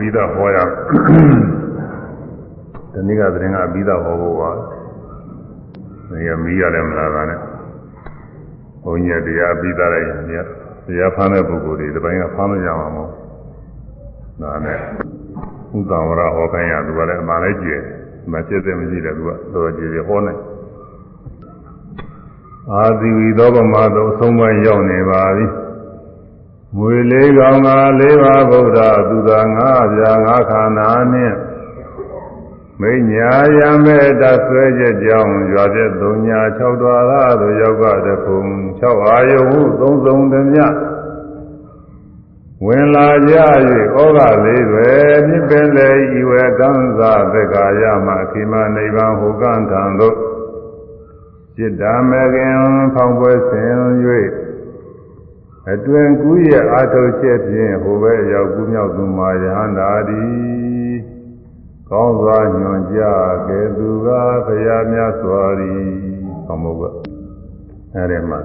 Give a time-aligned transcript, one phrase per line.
[0.00, 0.58] ပြီးတော့ဟောရ
[2.92, 4.50] ဒီနေ့ကသတင်းကပြီးတော့ဟောဖို့ပါ
[6.08, 7.40] ဒီကမီးရတယ်မလားကနဲ့
[8.82, 10.30] ဘုန်းကြီးတရားပြီးသားလိုက်ရင်တ
[10.98, 13.10] ရားဖမ်းတဲ့ပုဂ္ဂိုလ်တွေဒီပိုင်းကဖမ်းလို့ရမှာမဟုတ်
[14.42, 14.78] ဒါနဲ့
[15.76, 17.82] ဥဒ္ဒဝရဟောခိုင်းရသူကလည်းအမှန်လည်းကြည့်
[18.32, 20.34] မကျက်တဲ့မရှိတယ်သူကတော်ကြည့်ရဟောနေ
[22.72, 25.46] အာသီဝီသောဗမာသောအဆုံးပိုင်းရောက်နေပါပြီ
[26.76, 27.68] မွေလေးကောင်က
[28.00, 31.36] လေးပါဗုဒ္ဓသူသာငါးပြာငါးခန္ဓာနှင့်
[32.80, 38.40] မိညာယမဲ့တဆွဲချက်ကြောင့်ရွာတဲ့သုံးညာ၆တွားသာသို့ရောက်ကတခုံ
[38.80, 40.66] ၆အာယုဟုသုံးစုံသမျှ
[42.66, 43.34] ဝင်လာကြ၍
[43.94, 44.90] ဩဃလေးတွေ
[45.28, 50.16] မြစ်ပင်လေဤဝေကံသာသက္ကာယမခိမနိဗ္ဗာန်ဟူကံထံသို့
[51.56, 52.56] จิตဓမ္မခင်
[52.94, 53.72] ဖောင်းပွဲဆင်၍
[55.71, 60.95] အတွင်ကူးရဲ့အာထုတ်ချက်ဖြင့်ဟိုဘက်ရောက်ကူးမြောက်သူမာယဟန္တာသည်
[61.89, 63.01] ကောင်းစွာညွန်ကြ
[63.47, 64.07] ကဲသူက
[64.45, 65.73] ဘုရားမြတ်စွာရီ
[66.45, 66.83] ကောင်းမို့က
[67.93, 68.39] အဲဒီမှာ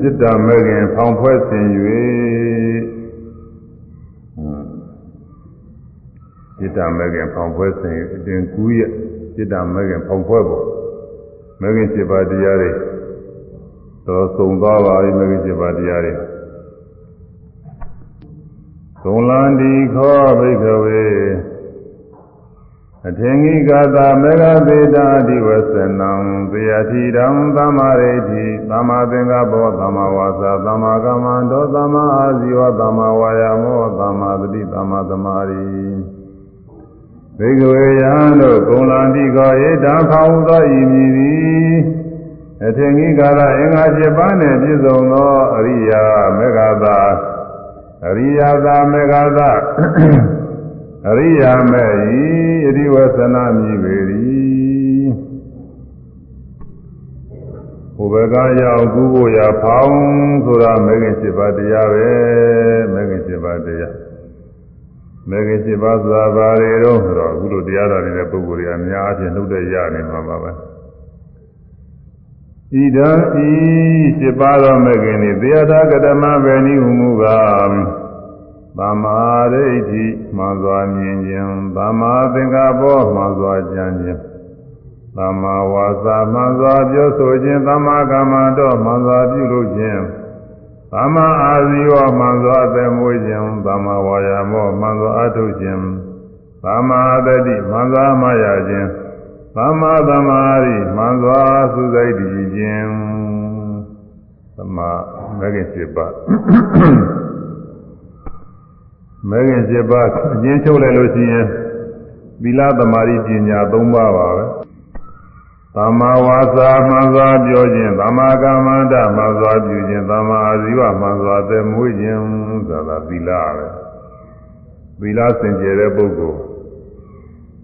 [0.00, 1.66] จิตဓမ္မခင်ဖောင်းပွဲဆင်၍
[6.58, 8.90] จิตဓမ္မခင်ဖောင်းပွဲဆင်အတွင်ကူးရဲ့
[9.36, 10.66] จิตဓမ္မခင်ဖောင်းပွဲပေါ်
[11.60, 12.70] မဂ္ဂင်7ပါးတရားတွေ
[14.07, 16.13] တော့သုံသွားပါပြီမဂ္ဂင်7ပါးတရားတွေ
[19.03, 21.07] သုံလန္ဒီခောဘိကဝေ
[23.07, 26.11] အထင်ကြီးကသာမေဃသေတာအဓိဝဆနံ
[26.51, 35.63] သေယတိတံသမ္မာရိတိသမ္မာသင်္ကပ္ပောသမ္မာဝါစာသမ္မာကမ္မန္တောသမ္မာအာဇီဝသမ္မာဝါယာမောသမ္မာသတိသမ္မာသမာဓိ
[37.37, 42.02] ဘေကဝေယံတို့ကုံလန္တိကောဧတံဖောင်းသောဤမည်သည်
[42.65, 46.03] အထင်ကြီးကာလအင်္ဂါ7ပါးနှင့်ပြည့်စုံသောအရိယာ
[46.37, 46.99] မေဃသာ
[48.07, 49.51] အရိယာသာမေဃသာ
[51.09, 51.85] အရိယာမေ
[52.21, 52.25] ဤ
[52.67, 53.95] အဒီဝသနာမြည်ပေ၏
[57.95, 59.97] ဘုဘကရောက်ကူဖို့ရဖောင်း
[60.45, 62.09] ဆိုတာမေဃ7ပါးတရားပဲ
[62.93, 63.93] မေဃ7ပါးတရား
[65.29, 70.51] မေခင်7ပါးသာဘာတွေတော့ဆိုတော့အခုလိုတရားတော်နေတဲ့ပုဂ္ဂိုလ်တွေအများအပြားနှုတ်တဲ့ရနေမှာပါပဲ
[72.73, 73.09] ဣဒံ
[73.45, 73.49] ဤ
[74.19, 77.73] 7ပါးသောမေခင်ဤသေယထာကတမဗေနိဟုမူကား
[78.77, 79.19] သမ္မာ
[79.53, 84.19] ဒိဋ္ဌိမှန်စွာမြင်ခြင်းသမ္မာသင်္ကပ္ပောမှန်စွာကြံခြင်း
[85.17, 90.01] သမ္မာဝါစာမှန်စွာပြောဆိုခြင်းသမ္မာကမ္မန္တောမှန်စွာပြုလုပ်ခြင်း
[90.93, 95.81] သမ္မာအာဇီဝမှန်စွာအသက်မွေးခြင်းသမ္မာဝါယာမောမှန်စွာအထုတ်ခြင်း
[96.63, 98.89] သမ္မာတတိမှန်စွာမရခြင်း
[99.57, 101.41] သမ္မာသမာဓိမှန်စွာ
[101.73, 102.89] သုစိတ်တည်ခြင်း
[104.57, 104.89] သမ္မာ
[105.39, 106.13] မဂ္ဂင်7ပါး
[109.29, 111.45] မဂ္ဂင်7ပါးအကျဉ်းချုပ်လိုက်လို့ရှိရင်
[112.41, 114.43] သီလသမာဓိပညာ3ပါးပါပဲ
[115.75, 122.21] သမ္မာဝါစာမှန်စွာပြောခြင်းသမ္မာကမ္မန္တမှန်စွာပြုခြင်းသမ္မာအာဇီဝမှန်စွာသက်မွေးခြင်း
[122.67, 123.67] ဆိုတာသီလပဲ
[124.99, 126.52] သီလစင်ကြယ်တဲ့ပုဂ္ဂိုလ်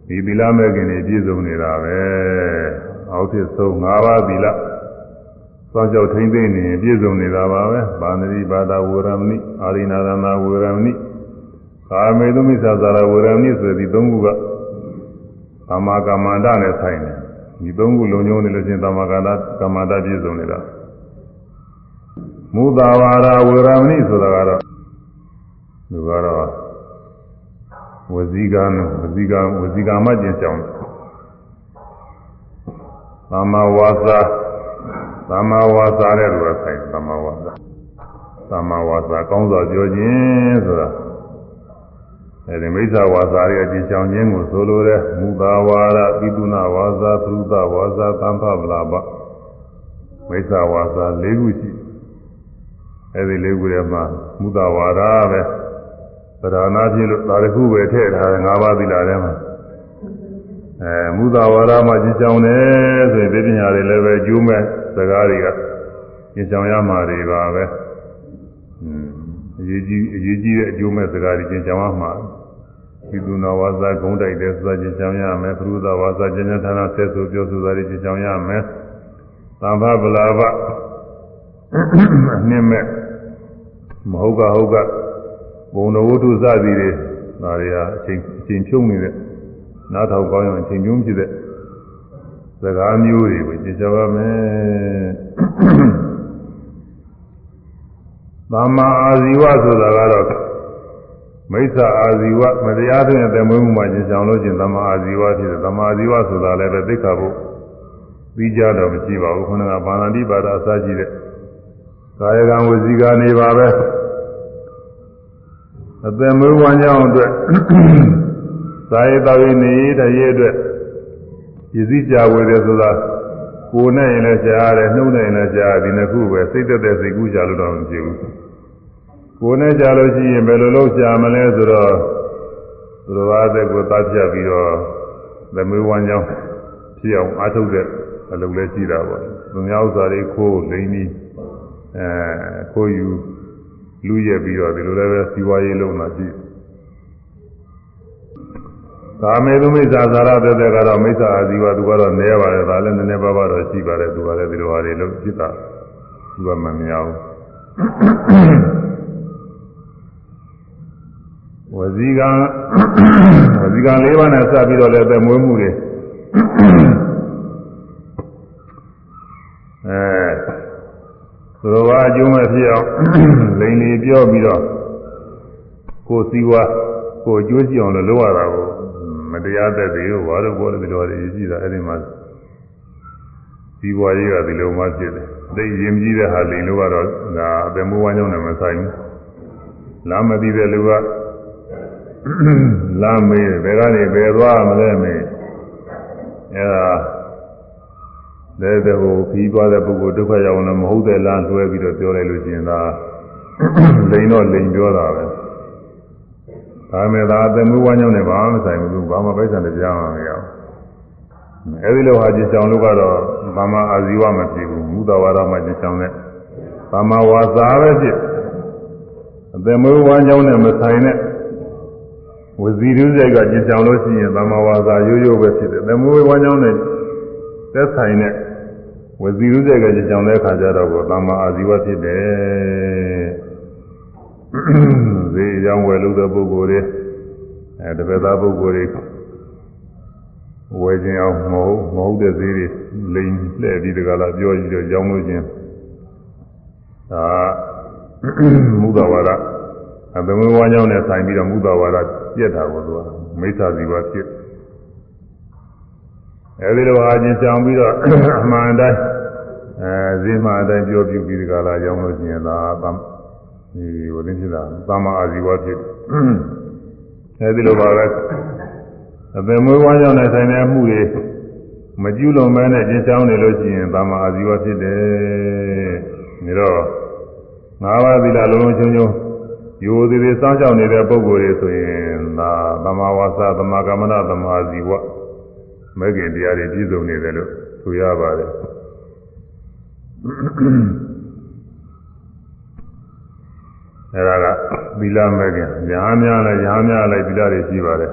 [0.09, 1.97] ဒီသီလမဲ့ခင်တွေပြည့်စုံနေတာပဲ
[3.11, 4.45] အောက်ထစ်ဆုံး၅ပါးသီလ
[5.71, 10.91] စောင့်ကြောက်ထိမ့်သိနေပြည့်စုံနေတာပါပဲပါဏိပါဒဝေရမဏိအာရိနာရဏဝေရမဏိ
[11.89, 14.27] ကာမေတုမိစ္ဆာသာရဝေရမဏိဆိုတဲ့ဒီ၃ခုက
[15.67, 17.17] သမ္မာကမ္မန္တနဲ့ဆိုင်တယ်
[17.61, 20.59] ဒီသုံးခုလုံးကျုံနေလို့ချင်းသမဂန္တကမ္မတာပြည့်စုံနေတာ
[22.55, 24.61] မုသာဝါဒဝေရမဏိဆိုတာကတော့
[25.91, 26.68] သူကတော့
[28.13, 28.65] ဝစီကံ
[29.01, 30.61] ဝစီကံဝစီကံမှကျင်ကြောင်း
[33.31, 34.19] သမ္မာဝါစာ
[35.29, 37.51] သမ္မာဝါစာတဲ့လူကဆိုင်သမ္မာဝါစာ
[38.49, 40.89] သမ္မာဝါစာကောင်းစွာပြောခြင်းဆိုတာ
[42.47, 48.93] အဲဒီမိစ္ဆာဝါစာရဲ့အကျဉ်းချောင်းခြင်းကိုဆိုလိုတဲ့မူတာဝါဒပိတုနာဝါစာသုဒဝါစာသံဖဗလာပ
[50.29, 51.69] မိစ္ဆာဝါစာ၄ခုရှိ
[53.15, 54.03] အဲဒီ၄ခုထဲမှာ
[54.41, 55.41] မူတာဝါဒပဲ
[56.41, 59.33] ပဓာနာဖြစ်လို့ဒါတစ်ခုပဲထည့်ထားတယ်၅ပါးသီလထဲမှာ
[60.83, 64.61] အဲမူတာဝါဒမှာကျဉ်းချောင်းတယ်ဆိုရင်ဒီပညာတွေလည်းပဲကျိုးမဲ့
[64.95, 65.47] စကားတွေက
[66.33, 67.63] ကျဉ်းချောင်းရမှာတွေပါပဲ
[69.59, 72.11] အရေးကြီးအရေးကြီးတဲ့အကျိုးမဲ့စကားတွေကျဉ်းချောင်းရမှာ
[73.09, 78.63] ပိသုနာဝါစာဂုံးတိုက်တဲ့စာကျင်ချောင်းရမယ်ပရုသဝါစာကျင်ချဌာနဆက်ဆိုပြောဆိုတာတွေကျင်ချောင်းရမယ်
[79.61, 80.39] သံဃဗလာဘ
[82.35, 82.85] အနှင်းမဲ့
[84.11, 84.75] မဟုတ်ကဟုတ်က
[85.73, 86.89] ဘုံတော်ဝတ္ထုစသည်တွေ
[87.41, 89.13] ဒါတွေဟာအချိန်အချိန်ဖြုံးနေတဲ့
[89.93, 91.29] နားထောင်ကောင်းရင်အချိန်ဖြုံးဖြစ်တဲ့
[92.61, 95.09] စကားမျိုးတွေကိုကျင်ချောင်းရမယ်
[98.51, 100.25] သမ္မာအာဇီဝဆိုတာကတော့
[101.51, 107.27] မိစ္ဆာအာဇီဝမတရားတဲ့တမွေးမှုမှာကျင်ဆောင်လို့ချင်းသမာအာဇီဝဖြစ်တယ်သမာအာဇီဝဆိုတာလည်းပဲသိက္ခာပု
[108.35, 111.09] ပြီးကြတော့မရှိပါဘူးခုနကဘာဏတိပါဒအစရှိတဲ့
[112.19, 113.67] ကာယကံဝစီကနေပါပဲ
[116.07, 117.31] အသက်မွေးဝမ်းကြောင်းအတွက်
[118.91, 120.53] သာယတော်ရည်နေတရေအတွက်
[121.75, 122.89] ရည်စည်းကြဝေတယ်ဆိုတာ
[123.71, 128.17] ကိုယ်နဲ့ရင်လည်းကြားရတယ်နှုတ်နဲ့ရင်လည်းကြားဒီနှစ်ခုပဲစိတ်သက်သက်စိတ်ကူးကြလို့တော့မဖြစ်ဘူး
[129.41, 131.93] ကိုယ်နဲ့ကြားလို့ရှိရင်ဘယ်လိုလုပ်ကြမလဲဆိုတော့
[133.05, 134.71] သူတော်ဘာသက်ကိုသတ်ပြပြီးတော့
[135.55, 136.27] သမီးဝမ်းကြောင်း
[136.99, 137.85] ဖြစ်အောင်အားထုတ်တဲ့
[138.31, 141.09] အလုပ်လည်းရှိတာပေါ့သူများဥစ္စာတွေခိုးလိမ့်ပြီး
[141.97, 142.07] အဲ
[142.73, 143.07] ခိုးယူ
[144.07, 146.27] လူရက်ပြီးတော့ဒီလိုလည်းပဲစီဝါရေးလုံးလာရှိ
[149.21, 155.49] ကာမေသူမိစ္ဆာသာရတဲ့တဲ့ကတော့မိစ္ဆာအာဇီဝသူကတော့နည်းပါတယ်ဒါလည်းနည်းနည်းပါးပါးတော့ရှိပါတယ်သူကလည်းဒီလိုဟာတွေလို့ဖြစ်တာ
[156.35, 157.11] သူကမမြောက်
[161.75, 162.21] ဝဇီက
[163.61, 165.69] ဝဇီက၄ပါးနဲ့စပြီးတော့လည်းပဲမွေးမှုတွေ
[169.87, 170.18] အဲ
[171.61, 172.87] သူတော်ဘာအကျိုးမဲ့ဖြစ်အောင်
[173.59, 174.61] လိန်လီပြောပြီးတော့
[176.07, 176.63] ကိုယ်စည်းဝါ
[177.25, 178.67] ကိုယ်အကျိုးကြည့်အောင်လို့လုပ်ရတာကို
[179.31, 181.95] မတရားတဲ့တွေဘာလို့ဘောလို့ဒီလိုတွေရှိတာအဲ့ဒီမှာ
[183.81, 187.07] ဒီဘွားကြီးကဒီလိုမှဖြစ်တယ်သိရင်ကြီးတဲ့ဟာလိန်လို့ကတော့
[187.37, 188.91] ငါအပေမိုးဝမ်းကြောင်းနဲ့မဆိုင်ဘူး
[190.09, 190.89] လာမသိတဲ့လူက
[193.01, 195.21] လာမေးဘယ်ကနေဘယ်သွားမလဲမေး
[196.53, 196.87] အဲ့ဒါ
[198.61, 202.79] လည်းတဲ့ဟိုခီးသွားတဲ့ပုဂ္ဂိုလ်ဒုက္ခရောက်လည်းမဟုတ်တဲ့လမ်းလွှဲပြီးတော့ပြောလိုက်လို့ရှိရင်ဒါ
[204.11, 205.23] လိန်တော့လိန်ပြောတာပဲ
[206.91, 210.59] ဒါမဲ့ဒါအသမွေးဝမ်းကြောင်းနဲ့ဘာမှမဆိုင်ဘူးဘာမှပိုက်ဆံတရားမှမရဘူး
[211.83, 213.17] အဲဒီလိုဟာကြည်ချောင်းလို့ကတော့
[213.55, 216.11] ဘာမှအာဇီဝမဖြစ်ဘူးမူတဝါဒမှကြည်ချောင်းတဲ့
[216.91, 218.17] ဘာမှဝါစာပဲဖြစ်
[219.55, 221.17] အသမွေးဝမ်းကြောင်းနဲ့မဆိုင်တဲ့
[222.61, 226.75] ဝစီရုစိတ်ကကြည်ချောင်းလို့ရှိရင်ဘာမှဝါစာရိုးရိုးပဲဖြစ်တယ်သမွေးဝမ်းကြောင်းနဲ့
[227.73, 228.33] သက်ဆိုင်တဲ့
[229.21, 233.27] ဝစီရုစိတ်ကကြည်ချောင်းတဲ့အခါကျတော့ဘာမှအာဇီဝဖြစ်တယ်
[235.33, 236.79] ဈေးရောင်းဝယ်လို့တဲ့ပုဂ္ဂိုလ်တွေ
[237.81, 238.85] အဲတပည့်သားပုဂ္ဂိုလ်တွေ
[240.81, 242.65] ဝယ်ခြင်းအောင်မဟုတ်မဟုတ်တဲ့ဈေးတွေ
[243.13, 243.31] လိန်
[243.61, 245.43] လှည့်ပြီးတကလားပြောကြည့်တော့ရောင်းလို့ခြင်း
[247.11, 247.25] ဒါ
[248.81, 249.29] မူဒဝါဒ
[250.17, 251.97] အသမဝါကြောင့်နဲ့ဆိုင်ပြီးတော့မူဒဝါဒ
[252.35, 252.99] ပြက်တာကိုသူက
[253.39, 254.27] မိစ္ဆာဇီဝဖြစ်
[256.61, 257.93] အဲဒီလိုအားချင်းကြောင်ပြီးတော့
[258.43, 258.97] အမှန်တိုင်း
[259.83, 259.93] အဲ
[260.23, 262.57] ဈေးမှအတိုင်းပြောပြပြီးတကလားရောင်းလို့ခြင်းသာ
[263.75, 265.79] ဒီဝိသင်းဖြစ်တာသာမအာဇီဝဖြစ်
[267.41, 268.05] အဲဒီလိုပါပဲ
[269.37, 271.01] အပင်မွေးဝမ်းကြောင်းနဲ့ဆိုင်တဲ့အမှုတွေ
[272.03, 275.95] မကျူးလွန်မဲနဲ့ကျင်းချောင်းနေလို့ရှိရင်သာမအာဇီဝဖြစ်တယ်
[276.45, 276.81] ဒါတော့
[277.83, 279.07] ငါးပါးသီလလုံးလုံးချုံချုံ
[279.85, 282.51] ယူသေးသေးစောင့်ရှောက်နေတဲ့ပုဂ္ဂိုလ်တွေဆိုရင်ဒါ
[282.83, 284.91] သမာဝါစာသမာကမ္မနာသမာဇီဝ
[285.99, 287.49] မဲ့ခင်တရားတွေပြည့်စုံနေတယ်လို့
[287.81, 288.51] ဆိုရပါတယ်
[294.13, 294.45] အဲဒါက
[294.99, 298.11] သီလမဲ့ခင်ညာများလည်းညာများလည်းသီလတွေရှိပါတယ်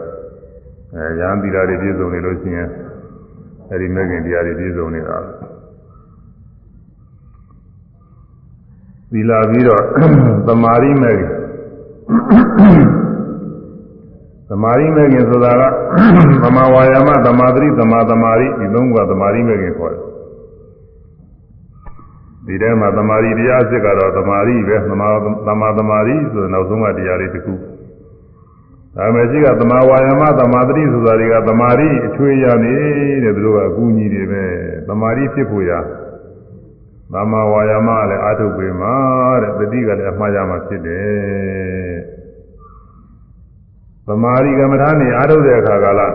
[0.94, 2.68] အဲညာသီလတွေပြည့်စုံနေလို့ရှိရင်
[3.70, 5.16] အဲဒီမဲ့ခင်တရားတွေပြည့်စုံနေတာ
[9.12, 9.82] သီလပြီးတော့
[10.46, 11.32] သမာဓိမဲ့ခင်
[14.48, 15.62] သမာဓိမဲ့ခင်ဆိုတာက
[16.42, 20.15] သမာဝါယာမသမာဓိသမာသမာဓိဒီသုံးခုကသမာဓိမဲ့ခင်ခေါ်တယ်
[22.46, 25.08] ဒီထဲမှာသမာဓိတရားစစ်ကတော့သမာဓိပဲသမာ
[25.46, 27.54] သမာသမာဓိဆိုနောက်ဆုံးကတရားလေးတစ်ခု
[28.96, 32.74] ဒါမဲ့ရှိကသမာဝါယမသမာဓိဆိုတာတွေကသမာဓိအချွေရနေ
[33.22, 34.44] တဲ့သူတို့ကအကူအညီတွေပဲ
[34.88, 35.72] သမာဓိဖြစ်ဖို့ရ
[37.12, 38.94] သမာဝါယမလည်းအာထုတ်ပေမှာ
[39.42, 41.96] တဲ့တတိကလည်းအမှားရမှာဖြစ်တယ်
[44.06, 46.14] သမာဓိကမ္မထာနေအာထုတ်တဲ့အခါကလား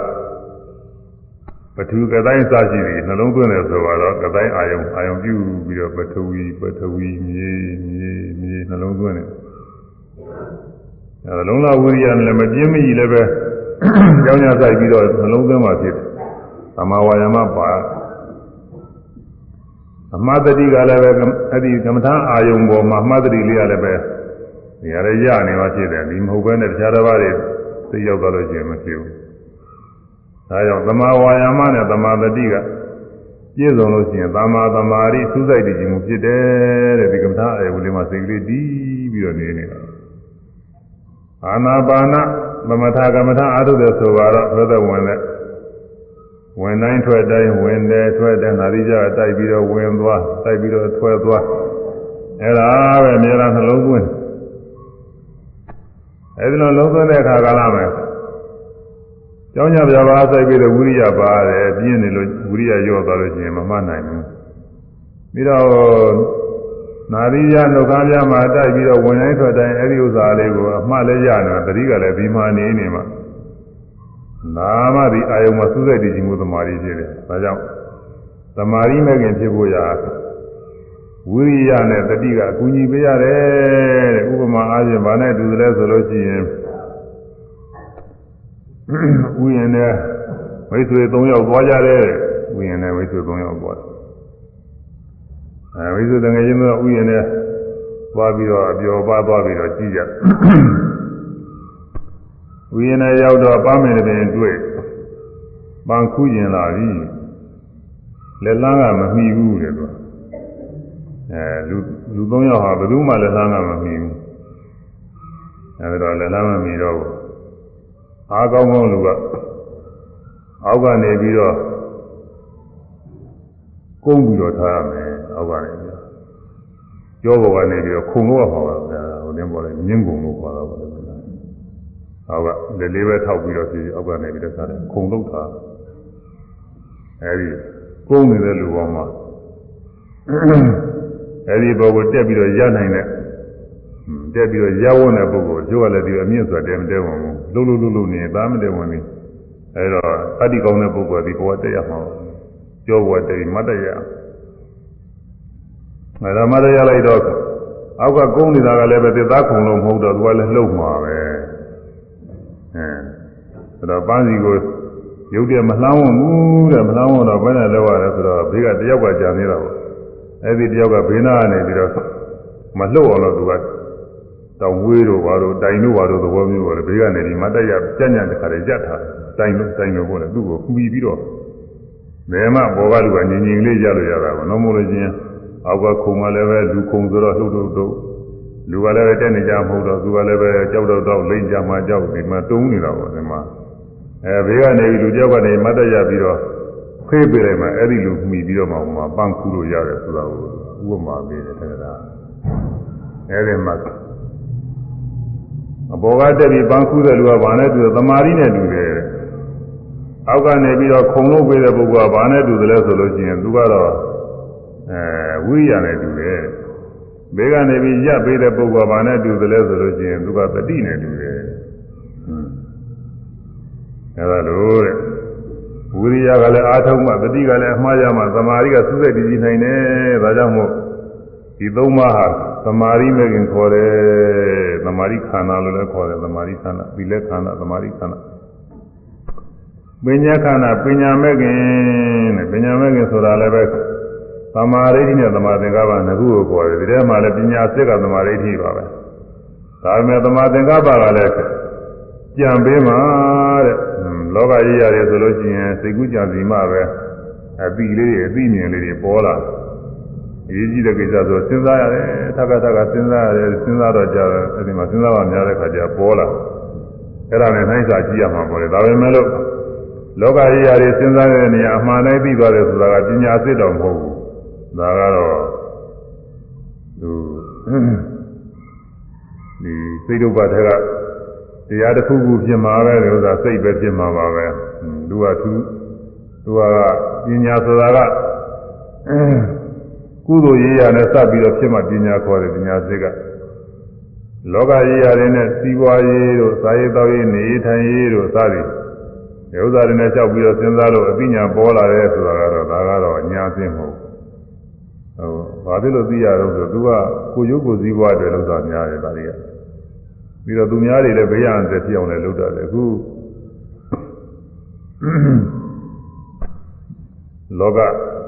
[1.75, 5.35] ပထူကတိုင်းစရှိသည်နှလုံးသွင်းတယ်ဆိုတော့ကတိုင်းအာယုံအာယုံပြု
[5.65, 7.51] ပြီးတော့ပထဝီပထဝီမြေ
[7.87, 8.11] မြေ
[8.41, 9.27] မြေနှလုံးသွင်းတယ်
[11.27, 13.21] အဲလုံးလာဝိရိယနဲ့လည်းမပြင်းမကြီးလည်းပဲ
[14.25, 16.05] ကြောင်းညာဆိုင်ပြီးတော့နှလုံးသွင်းမှဖြစ်တယ်
[16.75, 17.69] သမာဝါယမပါ
[20.15, 21.09] အမသတိကလည်းပဲ
[21.51, 23.93] အဲ့ဒီကမ္မထာအာယုံပေါ်မှာအမသတိလေးကလည်းပဲ
[24.83, 27.31] နေရာရရနေမှဖြစ်တယ်ဒီမဟုတ်ဘဲနဲ့တခြားတစ်ပါးတွေ
[27.91, 29.11] သိရောက်သွားလို့ရှိရင်မဖြစ်ဘူး
[30.51, 32.55] ဒါကြောင့်သမာဝါယာမနဲ့သမာသတိက
[33.55, 38.65] ပြည့်စုံလို့ရှိရင်သမာသမာဓိသုစိတ်တည်ခြင်းဖြစ်တယ်တဲ့ဒီကမ္ဘာအေဝလေးမှာစိတ်ကလေးတည်
[39.13, 39.79] ပြီးတော့နေနေတာ
[41.45, 42.15] အာနာပါန
[42.67, 45.19] သမထကမ္မထအာထုတဲ့ဆိုတော့ဘုဒ္ဓဝင်တဲ့
[46.61, 51.43] ဝင်တိုင်းထွက်တိုင်းဝင်တယ်ထွက်တယ်နာရီကြတိုက်ပြီးတော့ဝင်သွားတိုက်ပြီးတော့ထွက်သွား
[52.41, 52.69] အဲ့ဒါ
[53.03, 54.07] ပဲအများအားနှလုံးသွင်း
[56.39, 57.89] အဲဒီလိုလုံးသွင်းတဲ့အခါကလာမယ်
[59.53, 64.23] ကျောင်းညပြပါစိုက်ပြီးတော့ဝိရိယပါတယ်ပြင်းနေလို့ဝိရိယရော့သွားလို့ရှိရင်မမှတ်နိုင်ဘူး
[65.33, 65.65] ပြီးတော့
[67.13, 73.03] နာရီရနှုတ်ကားပြမှာတိုက်ပြီးတော့ဝင်တိုင်းထွက်တိုင်းအဲဒီဥစ္စာလေးကိုအမှတ်လည်းရနေတာတတိကလည်းဒီမှာနေနေမှာ
[74.57, 77.61] နာမဒီအာယုံမှာစူးစိုက်တည်ခြင်းမှုသမာဓိဖြစ်တယ်ဒါကြောင့်
[78.57, 79.85] သမာဓိမဲ့ခင်ဖြစ်ဖို့ရာ
[81.31, 83.41] ဝိရိယနဲ့တတိကအကူအညီပေးရတယ်
[84.15, 86.43] တဲ့ဥပမာအားဖြင့်ဗာနဲ့တူတယ်လဲဆိုလို့ရှိရင်
[88.91, 89.91] ဥယျာဉ်နဲ့
[90.71, 92.05] မိတ်ဆွေ၃ယောက်သွားကြတယ်
[92.57, 93.87] ဥယျာဉ်နဲ့မိတ်ဆွေ၃ယောက်သွားတယ်
[95.75, 97.23] အဲမိတ်ဆွေတငယ်ချင်းတို့ဥယျာဉ်နဲ့
[98.13, 100.03] သွားပြီးတော့အပျော်ပါသွားပြီးတော့ကြည့်ကြဥ
[102.87, 104.55] ယျာဉ်နဲ့ရောက်တော့ပန်းမင်တဲ့ပင်တွေ့
[105.87, 106.89] ပန်းခူးကျင်လာပြီ
[108.43, 109.85] လက်လန်းကမမီဘူးတဲ့သူ
[111.33, 111.77] အဲလူ
[112.15, 114.15] လူ၃ယောက်ဟာဘယ်သူမှလက်လန်းကမမီဘူး
[115.79, 117.20] အဲဒါတော့လက်လန်းမမီတော့ဘူး
[118.31, 119.07] အားကောင်းကောင်းလူက
[120.65, 121.55] အောက်ကနေပြီးတော့
[124.05, 126.03] ကုန်းပြီးတော့ထားရမယ်အောက်ကနေပြီးတော့
[127.23, 130.91] ကြောဘောကနေပြီးတော့ခုံလို့ရမှာပါဗျာဟိုတင်းပေါ်လေမြင်းကုံလို့ခေါ်တော့ပါတယ်
[132.29, 132.47] အောက်က
[132.79, 135.49] လက်လေးပဲထောက်ပြီးတော့ပြီးအောက်ကနေပြီးတော့ထားတယ်ခုံလို့ထား
[137.23, 137.47] အဲဒီ
[138.09, 139.05] ကုန်းနေတဲ့လူပေါ်မှာ
[141.49, 143.05] အဲဒီဘောကိုတက်ပြီးတော့ရနိုင်တဲ့
[144.33, 149.05] တက်ပြီးတော့ရဝန်းတဲ့ပုဂ္ဂိုလ်ကျိုးကလည်းဒီအမြင့်ဆိုတာတဲမတဲဝင်ဘူးလှုပ်လှုပ်လှုပ်လှုပ်နေသားမတဲဝင်ဘူး
[149.75, 151.99] အဲတော့တတိကောင်းတဲ့ပုဂ္ဂိုလ်ဒီဘဝတက်ရမှာ
[152.85, 153.87] ကြောဘဝတက်ပြီးမတ်တရ
[156.23, 157.21] အဲဒါမတ်တရလိုက်တော့
[158.01, 161.15] အောက်ကကုန်းနေတာကလည်းပဲသစ္စာခုံလို့မဟုတ်တော့သူကလည်းလှုပ်မှာပဲ
[163.79, 164.55] အဲဒါတော့ပန်းစီကို
[165.35, 169.75] ရုပ်တည်းမလှမ်းဝဘူးတဲ့မလှမ်းဝတော့ဘယ်နဲ့လောက်ရလဲဆိုတော့ဘေးကတယောက်ကကြာနေတာပေါ့
[170.45, 171.91] အဲဒီတယောက်ကဘေးနာကနေပြီးတော့
[172.79, 173.51] မလှုပ်အောင်လို့သူက
[174.61, 179.01] တောင်ဝေးတို့ဘာတို့တိုင်တို့ဘာတို့သဘောမျိုးပေါ့လေဘေးကနေဒီမတက်ရကြညံ့တခါတည်းကြက်ထား
[179.37, 181.19] တိုင်လို့တိုင်လို့ပေါ့လေသူ့ကိုခုပြီးပြီးတော့
[182.31, 185.11] ဘယ်မှဘောကလူကငြင်ငြင်လေးရလို့ရတာပေါ့နော်မို့လို့ချင်း
[185.67, 187.93] အောက်ကခုံကလည်းပဲလူခုံဆိုတော့လှုပ်လှုပ်တော့
[188.71, 193.39] လူကလည်းပဲတက်နေကြမဟုတ်တော့သူကလည်းပဲကြောက်တော့တော့လိမ့်ကြမှာကြောက်ဒီမှာတုံးနေတာပေါ့ဒီမှာ
[194.25, 196.39] အဲဘေးကနေလူကြောက်ကနေမတ်တရပြီးတော့
[197.07, 198.77] ဖေးပေးလိုက်မှအဲ့ဒီလူမှီပြီးတော့မှ
[199.17, 200.39] ပန်းခုလို့ရတယ်ဆိုတာကို
[200.93, 201.91] ဥပမာပေးတယ်တဲ့ဒါ
[203.29, 203.75] အဲ့ဒီမှာ
[205.93, 208.93] အဘောကတက်ပြီးပန်းခူးတဲ့လူကဘာနဲ့တူသမာဓိနဲ့တူတယ်
[210.29, 213.91] အောက်ကနေပြီးတော့ခုံလို့ပေးတဲ့ပုဂ္ဂိုလ်ကဘာနဲ့တူတယ်လဲဆိုလို့ရှိရင်သူကတော့
[214.91, 215.01] အဲ
[215.45, 216.41] ဝိရိယနဲ့တူတယ်
[217.35, 221.39] ဘေးကနေပြီးရပ်ပေးတဲ့ပုဂ္ဂိုလ်ကဘာနဲ့တူတယ်လဲဆိုလို့ရှိရင်သူကတတိနဲ့တူတယ်
[224.17, 224.95] အဲဒါလို့တဲ့
[225.99, 230.69] ဝိရိယကလည်းအာထုံးမှတတိကလည်းအမှားရမှသမာဓိကစုစိတ်တည်ကြည်နိုင်တယ်ဒါကြောင့်မို့
[231.57, 233.91] ဒီသုံးပါးဟာ သမာဓိမဲ့ခင်ခေါ်တယ်
[234.85, 238.17] သမာဓိခန္ဓာလို့လည်းခေါ်တယ်သမာဓိခန္ဓာသီလခန္ဓာသမာဓိခန္ဓာ
[240.05, 241.57] ပညာခန္ဓာပညာမဲ့ခင်
[242.37, 243.63] တဲ့ပညာမဲ့ခင်ဆိုတာလည်းပဲ
[244.55, 248.83] သမာဓိနဲ့သမာသင်္ကပ္ပနှစ်ခုကိုခေါ်တယ်ဒီထဲမှာလည်းပညာစစ်ကသမာဓိပါပဲ
[249.83, 251.33] ဒါပေမဲ့သမာသင်္ကပ္ပကလည်း
[252.37, 252.99] ကြံပေးမှာ
[253.65, 253.77] တဲ့
[254.35, 256.81] လောကကြီးရတယ်ဆိုလို့ရှိရင်စိတ်ကူးကြံစီမှပဲ
[257.63, 259.60] အပိလေးတွေအပိမြင်လေးတွေပေါ်လာတယ်
[260.51, 262.05] အရေးကြီးတဲ့ကိစ္စဆိုစဉ်းစားရတယ်
[262.35, 266.27] ထပ်ထပ်ကစဉ်းစားရတယ်စဉ်းစားတော့ကြာတယ်အဲဒီမှာစဉ်းစားပါများတဲ့ခါကျပေါ်လာ
[267.29, 269.29] အဲ့ဒါနဲ့နှိုင်းစာကြည့်ရမှာပေါ့လေဒါပေမဲ့လို့
[270.21, 274.15] လောကကြီးရာတွေစဉ်းစားတဲ့နေရာအမှန်တိုင်းသိသွားတယ်ဆိုတာကပညာစစ်တော်မဟုတ်ဘူး
[274.79, 275.41] ဒါကတော့
[277.01, 277.11] သူ
[279.63, 279.73] ဒီ
[280.05, 280.69] စိတ်ဒုက္ခတွေက
[281.69, 284.45] တရားတစ်ခုခုဖြစ်မှာပဲလို့ဆိုတာစိတ်ပဲဖြစ်မှာပါပဲ
[285.09, 285.51] သူကသူ
[286.43, 286.61] သူက
[287.25, 287.97] ပညာဆိုတာက
[290.31, 293.05] ကုသိုလ်ရေးရနဲ့စပ်ပြီးတော့ဖြစ်မှပညာခေါ်တယ်ပညာစိတ်က
[294.53, 298.65] လောကရေးရတယ်နဲ့စီးပွားရေးတို့စာရေးတောက်ရေးနေထိုင်ရေးတို့စသည်
[299.51, 303.95] ဒီဥစ္စာတွေနဲ့လျှောက်ပြီးတော့စဉ်းစားလို့အပညာပေါ်လာတယ်ဆိုတာကတော့ဒါကတော့အညာသိမဟုတ်
[305.17, 305.31] ဟို
[305.65, 306.89] ဘာဖြစ်လို့သိရတော့ဆိုသူက
[307.33, 309.31] ကိုရုပ်ကိုစည်းပွားတယ်လို့ဆိုတာများတယ်ဒါတွေက
[310.45, 312.83] ပြီးတော့သူများတွေလည်းဘေးရန်သက်ဖြစ်အောင်လည်းလုပ်တာလေအခု
[317.59, 317.79] လောက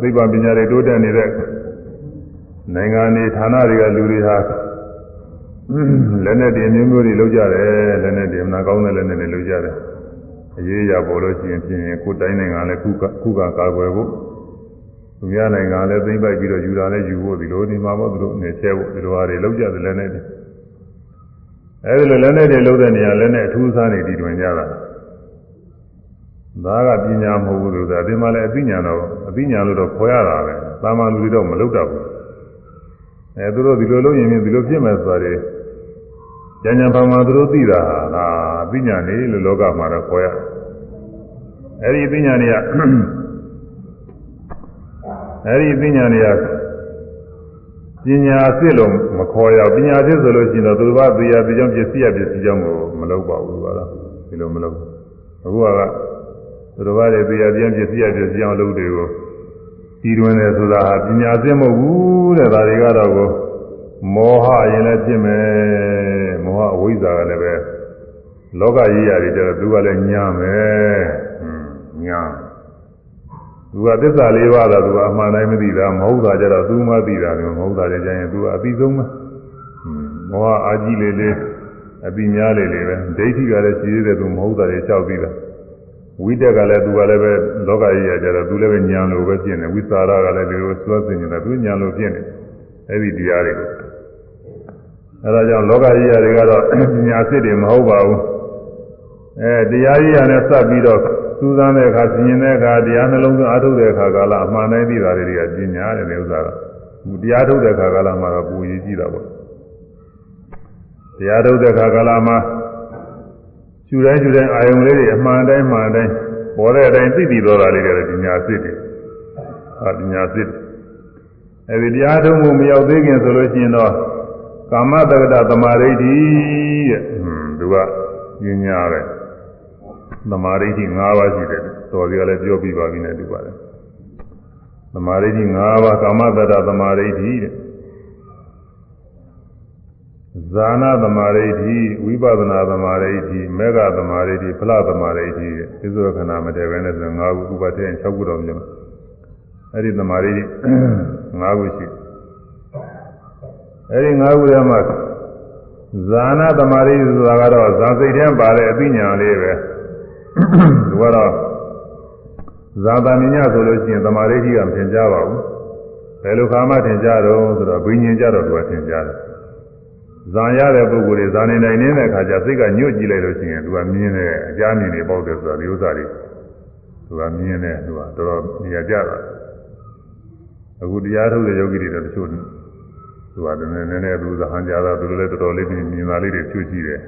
[0.02, 1.30] သိပ္ပံပညာတွေတိုးတက်နေတဲ့
[2.72, 4.38] နိုင်ငံတွေဌာနတွေကလူတွေဟာ
[6.26, 9.76] လက်နဲ့တင်မျိုးမျိုးတွေလုပ်ကြတယ်လက်နဲ့တင်မနာကောင်းတဲ့လက်နဲ့တွေလုပ်ကြတယ်
[10.58, 14.10] အရေးရပေါ်လို့ရှိရင်ဖြင့်ကိုယ်တိုင်းနိုင်ငံလည်းခုကခုကကာကွယ်ဖို့
[15.20, 20.24] သူများနိုင်ငံလည်းသိမ့်ပိုက်ပြီးတော့ယူတာလည်းယူဖို့ဒီလိုဒီမှာပေါ့သူတို့အနေချဲဖို့ဒီလိုဟာတွေလုပ်ကြတယ်လက်နဲ့တင်
[21.88, 24.66] အဲဒီလိုလက်နဲ့တွေလုပ်တဲ့နေရာလက်နဲ့အထူးအဆန်းတွေတည်တွင်ကြတာ
[26.66, 32.13] ဒါကပညာမဟုတ်ဘူးလို့ဆိုတာဒီမှာလည်းအသိဉာဏ်တော့အသိဉာဏ်လို့တော့ခေါ်ရတာပဲသာမန်လူတွေတော့မလုပ်တတ်ဘူး
[33.38, 35.34] အဲသူတို့ဒီလိုလုပ်ရင်ဒီလိုဖြစ်မယ်ဆိုတာတွေ
[36.64, 37.82] ဉာဏ်ဉာဏ်ပါမှာသူတို့သိတာ
[38.14, 38.26] ဟာ
[38.64, 40.44] အပညာနေလို့လောကမှာတော့ခေါ်ရတယ်
[41.84, 42.56] အဲ့ဒီအပညာနေက
[45.48, 46.28] အဲ့ဒီအပညာနေက
[48.06, 53.88] ပညာအစ်စ်လို့မခေါ်ရပညာအစ်စ်ဆိုလို့ရှိရင်တော့သူတို့ကတရားတရားပစ္စည်းရပစ္စည်းကြောင့်ကိုမလုပ်ပါဘူးကတော့
[54.28, 54.76] ဒီလိုမလုပ်
[55.46, 55.68] အခုက
[56.76, 59.08] သူတို့ကလည်းတရားတရားပစ္စည်းရပစ္စည်းကြောင့်လုပ်တွေကို
[60.04, 63.30] ဒီတွင်တယ်ဆိုတာဟာပညာအစ်စ်မဟုတ်ဘူးတဲ့ဒါတွေကတော့ကို
[64.14, 65.44] မောဟရင်လည်းဖြစ်မယ်
[66.46, 67.54] မောဟအဝိဇ္ဇာကလည်းပဲ
[68.60, 71.02] လောကကြီးရာတွေကျတော့သူကလည်းညာမယ်
[72.06, 72.22] ညာ
[73.72, 79.06] သူကသစ္စာလေးပါးတော့သူကအမှန်တိုင်းမသိတာမဟုတ်တာကြတော့သူမှသိတာလည်းမဟုတ်တာကြရင်သူကအပြီးဆုံးပဲ
[80.32, 81.36] မောဟအာကြီးလေးလေး
[82.08, 85.30] အပြီးများလေးလေးပဲဒိဋ္ဌိကလည်းရှိသေးတယ်သူမဟုတ်တာတွေကြောက်ပြီးတာ
[86.22, 87.34] ဝိတက်ကလည်းသူကလည်းပဲ
[87.68, 92.22] လောကကြီးရာကြတော့သူလည်းပဲညာလိုပဲဖြစ်နေဝိသရာကလည်းဒီလိုစွဲစင်နေတာသူညာလိုဖြစ်နေ
[92.90, 93.68] အဲ့ဒီတရားတွေကို
[95.24, 96.62] အဲဒါကြောင့်လောကကြီးရာတွေကတော့
[96.94, 98.22] ပညာစစ်တွေမဟုတ်ပါဘူး
[99.42, 101.00] အဲတရားကြီးရာနဲ့စပ်ပြီးတော့
[101.40, 106.48] စူးစမ်းတဲ့အခါဆင်ញင်တဲ့အခါတရားနှလုံးသွင်းအားထုတ်တဲ့အခါကာလအမှန်တိုင်းသိတာတွေကပညာတဲ့ဥစ္စာက
[107.22, 109.26] တရားထုတ်တဲ့အခါကာလမှာတော့ပူရည်ကြည့်တာပေါ့
[111.18, 112.38] တရားထုတ်တဲ့အခါကာလမှာ
[113.94, 116.12] ကျူတိုင်းကျူတိုင်းအာယုံလေးတွေအမှန်တိုင်းမှန်တိုင်း
[116.58, 118.74] ပေါ်တဲ့အတိုင်းသိပြီးတော့တာလေးတွေပညာစစ်တွေ
[119.82, 120.48] ဟာပညာစစ်
[121.70, 123.92] အဲဒီတရားထုတ်မှုမရောက်သေးခင်ဆိုလို့ရှိရင်တော့
[124.72, 126.16] ကာမတက္ကတသမာဓိဋ္ဌိ
[126.90, 127.76] တဲ့ဟွန်းသူက
[128.42, 129.02] ပညာပဲ
[130.32, 133.56] သမာဓိဋ္ဌိ၅ပါးရှိတယ်တော်စီကလည်းပြောပြပါပြီနဲ့တူပါတယ်
[134.94, 137.54] သမာဓိဋ္ဌိ၅ပါးကာမတတ္တသမာဓိဋ္ဌိတဲ့
[140.34, 148.68] ဇာနာသမာဓိဋ္ဌိဝိပဿနာသမာဓိဋ္ဌိမေဃသမာဓိဋ္ဌိဖလသမာဓိဋ္ဌိတဲ့သစ္စာခဏမတည့်ပဲနဲ့ဆို၅ခုဥပဒေ6ခုတော့ပြောမယ်
[149.74, 150.44] အဲ့ဒီသမာဓိဋ္ဌိ
[151.42, 151.86] ၅ခုရှိ
[153.92, 154.80] အဲ့ဒီ၅ခုထဲမှာ
[156.10, 159.52] ဇာနာသမာဓိဆိုတာကတော့ဇာစိတ်ထဲပါတဲ့အသိဉာဏ်လေးပဲ
[160.90, 161.32] သူကတော့
[162.84, 165.42] ဇာတာမြညာဆိုလို့ရှိရင်သမာဓိကြီးကမထင်ကြပါဘူး
[166.24, 169.33] ဘယ်လိုခါမှထင်ကြတော့ဆိုတော့ဘိညာဉ်ကြတော့သူကထင်ကြတယ်
[170.32, 176.06] ဇာရတဲ့ပုဂ္ဂိုလ်တွေဇာနေနိုင်နေတဲ့အခါကျစိတ်ကညှို့ကြည့်လိုက်လို့ရှိရင်သူကမြင်တယ်အကြမ်းမြင်နေပေါ့တယ်ဆိုတာဒီဥစ္စာတွေ
[177.08, 179.18] သူကမြင်တယ်သူကတော်တော်နေရာကြတာ
[180.82, 187.00] အခုတရားထုတ်တဲ့ယောဂီတွေတော့တချို့သူကနည်းနည်းနည်းသူဇဟန်ကြတာသူတို့လည်းတော်တော်လေးမြင်တာလေးတွေချွတ်ကြည့်တယ်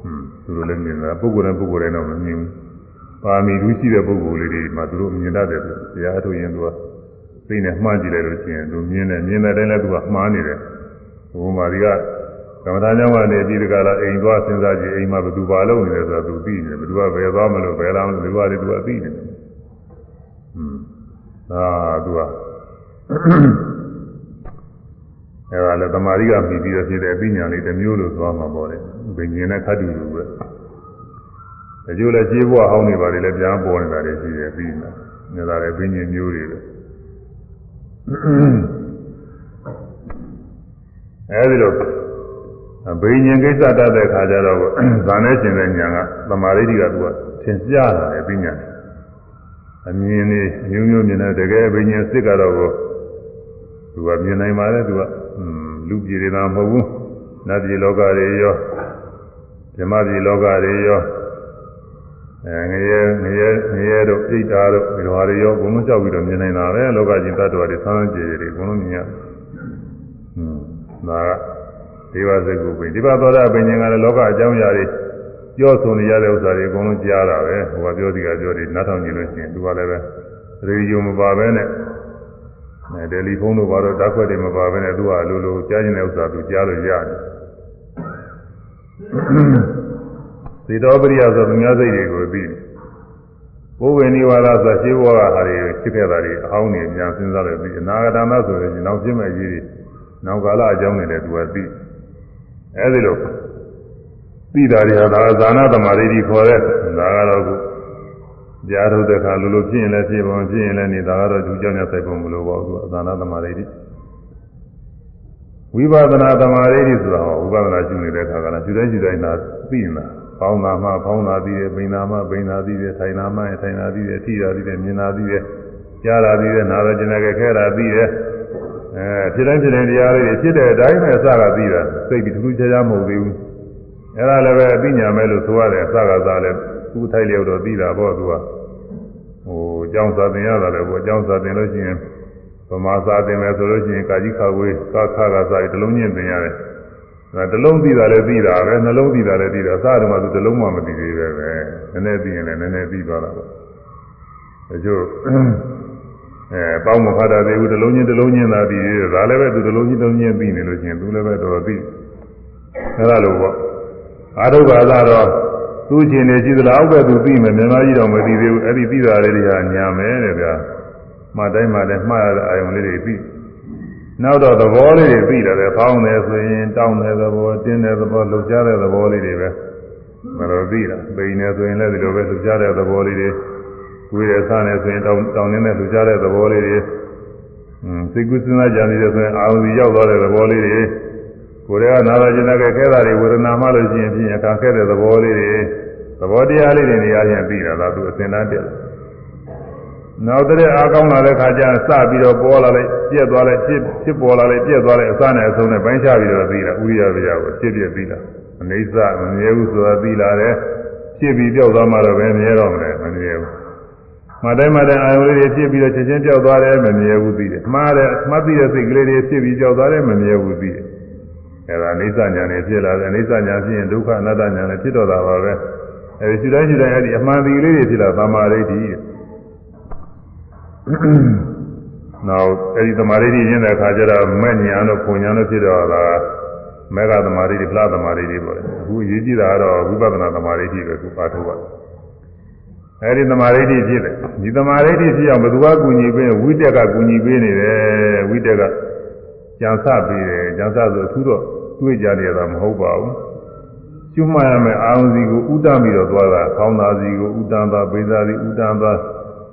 [0.00, 2.50] ဟွန်းသူတို့လည်းမြင်တာပုဂ္ဂိုလ်တိုင်းပုဂ္ဂိုလ်တိုင်းတော့မမြင်ဘူး
[3.22, 6.66] ပါမီလူရှိတဲ့ပုဂ္ဂိုလ်လေးတွေမှသူတို့မြင်တတ်တယ်တရားထုတ်ရင်သူက
[7.48, 10.58] သိနေမှားကြည့်လိုက်လို့ရှိရင်သူမြင်တယ်မြင်တဲ့တိုင်းလည်းသူကမှားနေတယ်
[11.32, 11.86] ဘုမာဒီက
[12.66, 20.80] ကမ္မထာကြောင့်ကနေပြီးဒီကလာအိမ်သွားစဉ်းစားကြည့်အိမ်မှာဘယ်သူပါလို့နေလဲဆိုတော့သူသိနေတယ်ဘယ်သူကဘယ်သွားမလို့ဘယ်လာမလို့ဒီကလေးသူကသိနေတယ်ဟွန်း
[21.50, 21.66] ဒါ
[22.04, 22.18] သူက
[25.50, 28.76] အဲဒါလည်းတမာရီကပြီးပြီးတော့ဖြစ်တဲ့အပညာလေးတစ်မျိုးလို့သွားမှာပေါ့လေ
[29.16, 30.22] ဘိညာဉ်နဲ့ခတ်တူလူပဲ
[31.86, 34.90] တချို့လည်းခြေဘွားဟောင်းနေပါလေလည်းပြန်ပေါ်နေတာတွေရှိတယ်ပြီးနေတာ
[35.34, 36.58] နေတာလည်းဘိညာဉ်မျိုးတွေပဲ
[41.32, 41.72] အဲဒီလို
[43.00, 44.58] ဘိညာဉ်ကိစ္စတတ်တဲ့ခါကျတော့
[45.06, 45.96] ဇာနဲ့ရှင်တဲ့ညာက
[46.28, 47.06] သမာဓိကသူက
[47.42, 48.52] သင်ကြားတာလေပညာ
[49.88, 52.52] အမြင်နေမျိုးမျိုးမြင်တဲ့တကယ်ဘိညာဉ်စစ်ကတော့
[53.92, 55.00] သူကမြင်နိုင်ပါလေသူက
[55.88, 56.86] လူပြည်တွေသာမဟုတ်ဘူး
[57.48, 58.54] နတ်ပြည်လောကတွေရော
[59.76, 61.00] ဓမ္မပြည်လောကတွေရော
[62.46, 71.30] အဲငရဲငရဲငရဲတို့ဣဒ္ဓါတို့ဒီလိုဟာတွေရောဘုံလုံးကြောက်ပြီးတော့မြင်နေတာပဲလောကကြီးတ attva တွေဆန်းဆန်းကြည်ကြည်တွေဘုံလုံးမြင်ရဟွန်းဒါက
[72.16, 74.84] ဒေဝစကုပ္ပိဒီပါသောတာပင်ဉ္ဇကလည်းလောကအကြောင်းအရာတွေ
[75.56, 79.98] ပြောဆိုနေရတဲ့ဥစ္စာတွေအကုန်လုံးကြားတာပဲဟိုကပြောစီကပြောတယ်နားထောင်ကြည့်လို့ရှိရင်သူကလည်းပဲ
[80.66, 81.68] ရေဒီယိုမပါပဲနဲ့
[82.94, 87.18] အဲတယ်လီဖုန်းတို့ဘာလို့ဓာတ်ခွက်တွေမပါဘဲနဲ့သူကလိုလိုကြားနေတဲ့ဥစ္စာသူကြားလို့ရတယ်
[90.66, 92.66] သေတော်ပရိယဆိုသူများစိတ်တွေကိုသိတယ်
[93.80, 99.60] ဘုဝေနိဝါဒဆိုရှင်းဘောကဟာတွေဖြစ်ခဲ့တာတွေအဟောင်းနေပြန်စဉ်းစားလို့ပြီးအနာဂတနာဆိုရင်နောက်ပြည့်မဲ့ကြီးတွေ
[100.26, 101.62] နောက်ကာလအကြောင်းတွေလည်းသူကသိ
[102.80, 103.16] အဲဒီလို
[104.54, 106.60] သိတာတွေဟာဒါကဇာနာတမာရီခေါ်တဲ့
[106.98, 107.54] ဒါကတော့ခု
[108.70, 113.64] ကြားထုတ်တဲ့အခါလိုလိုဖြစ်ရင်လည်းဖြစ်ပုံဖြစ်ရင်လည်းနေဒါကတော့သူကြောင့်လည်းစိုက်ပုံမလိုပါဘူးဇာနာတမာရီ
[115.74, 119.32] ဝိပဿနာတမာရီဆိုတာဟောဝိပဿနာရှုနေတဲ့အခါကလည်းရှုတိုင်းရှုတိုင်းသာ
[119.70, 120.06] သိနေတာ
[120.40, 125.42] ပေါင်းတာမှပေါင်းတာသိတယ်ပိန်တာမှပိန်တာသိတယ်ထိုင်တာမှထိုင်တာသိတယ်ထိတာသိတယ်မြင်တာသိတယ်
[126.04, 128.08] ကြားတာသိတယ်နားရကျင်တာခဲခဲတာသိတယ်
[128.96, 133.36] အဲဖြစ်တိုင်းဖြစ်တိုင်းတရားလေးတွေဖြစ်တဲ့အတိုင်းပဲအစကသိတာစိတ်ပြီးထူးထူးခြားခြားမဟုတ်သေးဘူး
[134.16, 136.50] အဲ့ဒါလည်းပဲအသိဉာဏ်ပဲလို့ဆိုရတယ်အစကစားလဲ
[136.92, 138.32] သူ့ထိုက်လျောက်တော့သိတာပေါ့သူက
[139.46, 141.96] ဟိုအကြောင်းစာသင်ရတာလည်းပေါ့အကြောင်းစာသင်လို့ရှိရင်
[142.70, 146.54] ဗမာစာသင်မယ်ဆိုလို့ရှိရင်ကာကြီးခါဝေးကာခါကစာဒီလုံးညင်သင်ရတယ်
[147.34, 151.48] ဒါတစ်လုံးသိတာလည်းသိတာပဲနှလုံးသိတာလည်းသိတာအစတုန်းကသူတစ်လုံးမှမသိသေးပဲပဲ
[151.92, 154.98] နည်းနည်းသိရင်လည်းနည်းနည်းသိသွားတာပေါ့ဒါကြော
[156.52, 161.76] အဲပေါင်းမဖတ်တာသေးဘူးတစ်လုံးချင်းတစ်လုံးချင်းသာသိသေးတယ်ဒါလည်းပဲသူတစ်လုံးချင်းတစ်လုံးချင်းသိနေလို့ရှိရင်သူလည်းပဲတော်တော်သိ
[162.98, 163.54] အဲဒါလိုပေါ့
[164.40, 165.28] အာရုပ္ပါသာတော့
[165.88, 170.52] သူ့ချင်းနေရှိသလားအောက်ကသူသိမယ်မြန်မာကြီးတော့မသိသေးဘူးအဲ့ဒီသိတာလေးတွေကညာမယ်တဲ့ဗျာ
[171.36, 173.14] မှတ်တိုင်းမှလည်းမှားရတဲ့အာယုံလေးတွေသိ
[174.22, 179.48] နောက်တော့သဘောလေးတွေသိတယ်ဖောင်းတယ်ဆိုရင်တောင်းတဲ့သဘောတင်းတဲ့သဘောလှုပ်ရှားတဲ့သဘောလေးတွေပဲ
[180.38, 183.28] မလို့သိတာပိန်နေဆိုရင်လည်းဒီလိုပဲလှုပ်ရှားတဲ့သဘောလေးတွေ
[184.10, 186.76] ကိုယ်ရဆန်းနေဆိုရင်တောင်းတောင်းနေတဲ့လှုပ်ရှားတဲ့သဘောလေးတွေ
[187.84, 190.82] อืมစိတ်ကူးစဉ်းစားကြနေတယ်ဆိုရင်အာရုံကြီးရောက်သွားတဲ့သဘောလေးတွေ
[191.68, 195.52] ကိုယ်ကနာလာကျင်တဲ့ခဲတာတွေဝေဒနာမှလို့ရှိရင်ဖြင့်အခါခဲတဲ့သဘောလေးတွေ
[196.20, 198.86] သဘောတရားလေးတွေနေရာချင်းသိတာဒါသူအစဉ်တန်းတက်တယ်
[200.26, 208.18] နောက်တဲ့အားကောင်းလာတဲ့ခါကျစပြီးတော့ပေါ်လာလိုက်ပြက်သွားလိုက်ဖြစ်ဖြစ်ပေါ်လာလိုက်ပြက်သွားလိုက်အစနဲ့အဆုံးနဲ့ပိုင်းခြားပြီးတော့သိတာဥရိယဗျာကိုဖြစ်ပြသိတာ
[208.60, 210.54] အနေစမမြဲဘူးဆိုတာသိလာတယ်
[211.18, 213.65] ဖြစ်ပြီးပြောက်သွားမှတော့ပဲမြဲတော့မလဲမမြဲဘူး
[214.44, 220.84] မတိုင်းမတိုင်းအာယုလေးတွေဖြစ်ပြီးတော့ချက်ချင်းပြောက်သွားတယ်မမြဲဘူးသိတယ်မှားတယ်မှတ်သိတဲ့စိတ်ကလေးတွေဖြစ်ပြီးပြောက်သွားတယ်မမြဲဘူးသိတယ်
[221.68, 225.52] အဲဒါအိဋ္ဌညာနဲ့ဖြစ်လာတယ်အိဋ္ဌညာဖြစ်ရင်ဒုက္ခအနတ္တညာနဲ့ဖြစ်တော့တာပါပဲ
[226.22, 228.96] အဲဒီရှိတိုင်းရှိတိုင်းအဲဒီအမှန်တရားလေးတွေဖြစ်လာသမာဓိတည်း
[232.28, 236.04] နောက်အဲဒီသမာဓိတည်းရင်းတဲ့အခါကျတော့မဲ့ညာတို့ပုံညာတို့ဖြစ်တော့တာ
[236.94, 241.56] မေဃသမာဓိတွေဖလားသမာဓိတွေပေါ့အခုအရေးကြီးတာကတော့ဝိပဿနာသမာဓိတွေပဲခုပါထုတ်ပါ
[243.02, 244.00] အဲဒီသမာဓိဖြစ်တယ်
[244.42, 248.62] ဒီသမာဓိဖြစ်အောင်ဘယ်သူကကူညီပေးဝိတက်ကကူညီပေးနေတယ်ဝိတက်က
[249.60, 251.42] ကြံစပေးတယ်ကြံစဆိုအထူးတော့
[251.78, 253.14] တွေးကြရတာမဟုတ်ပါဘူး
[254.14, 258.92] ကျွမှတ်ရမယ်အာရုံစီကိုဥတ္တပြီးတော့သွားတာခေါင်းသားစီကိုဥတ္တန်သာပိသာစီဥတ္တန်သာ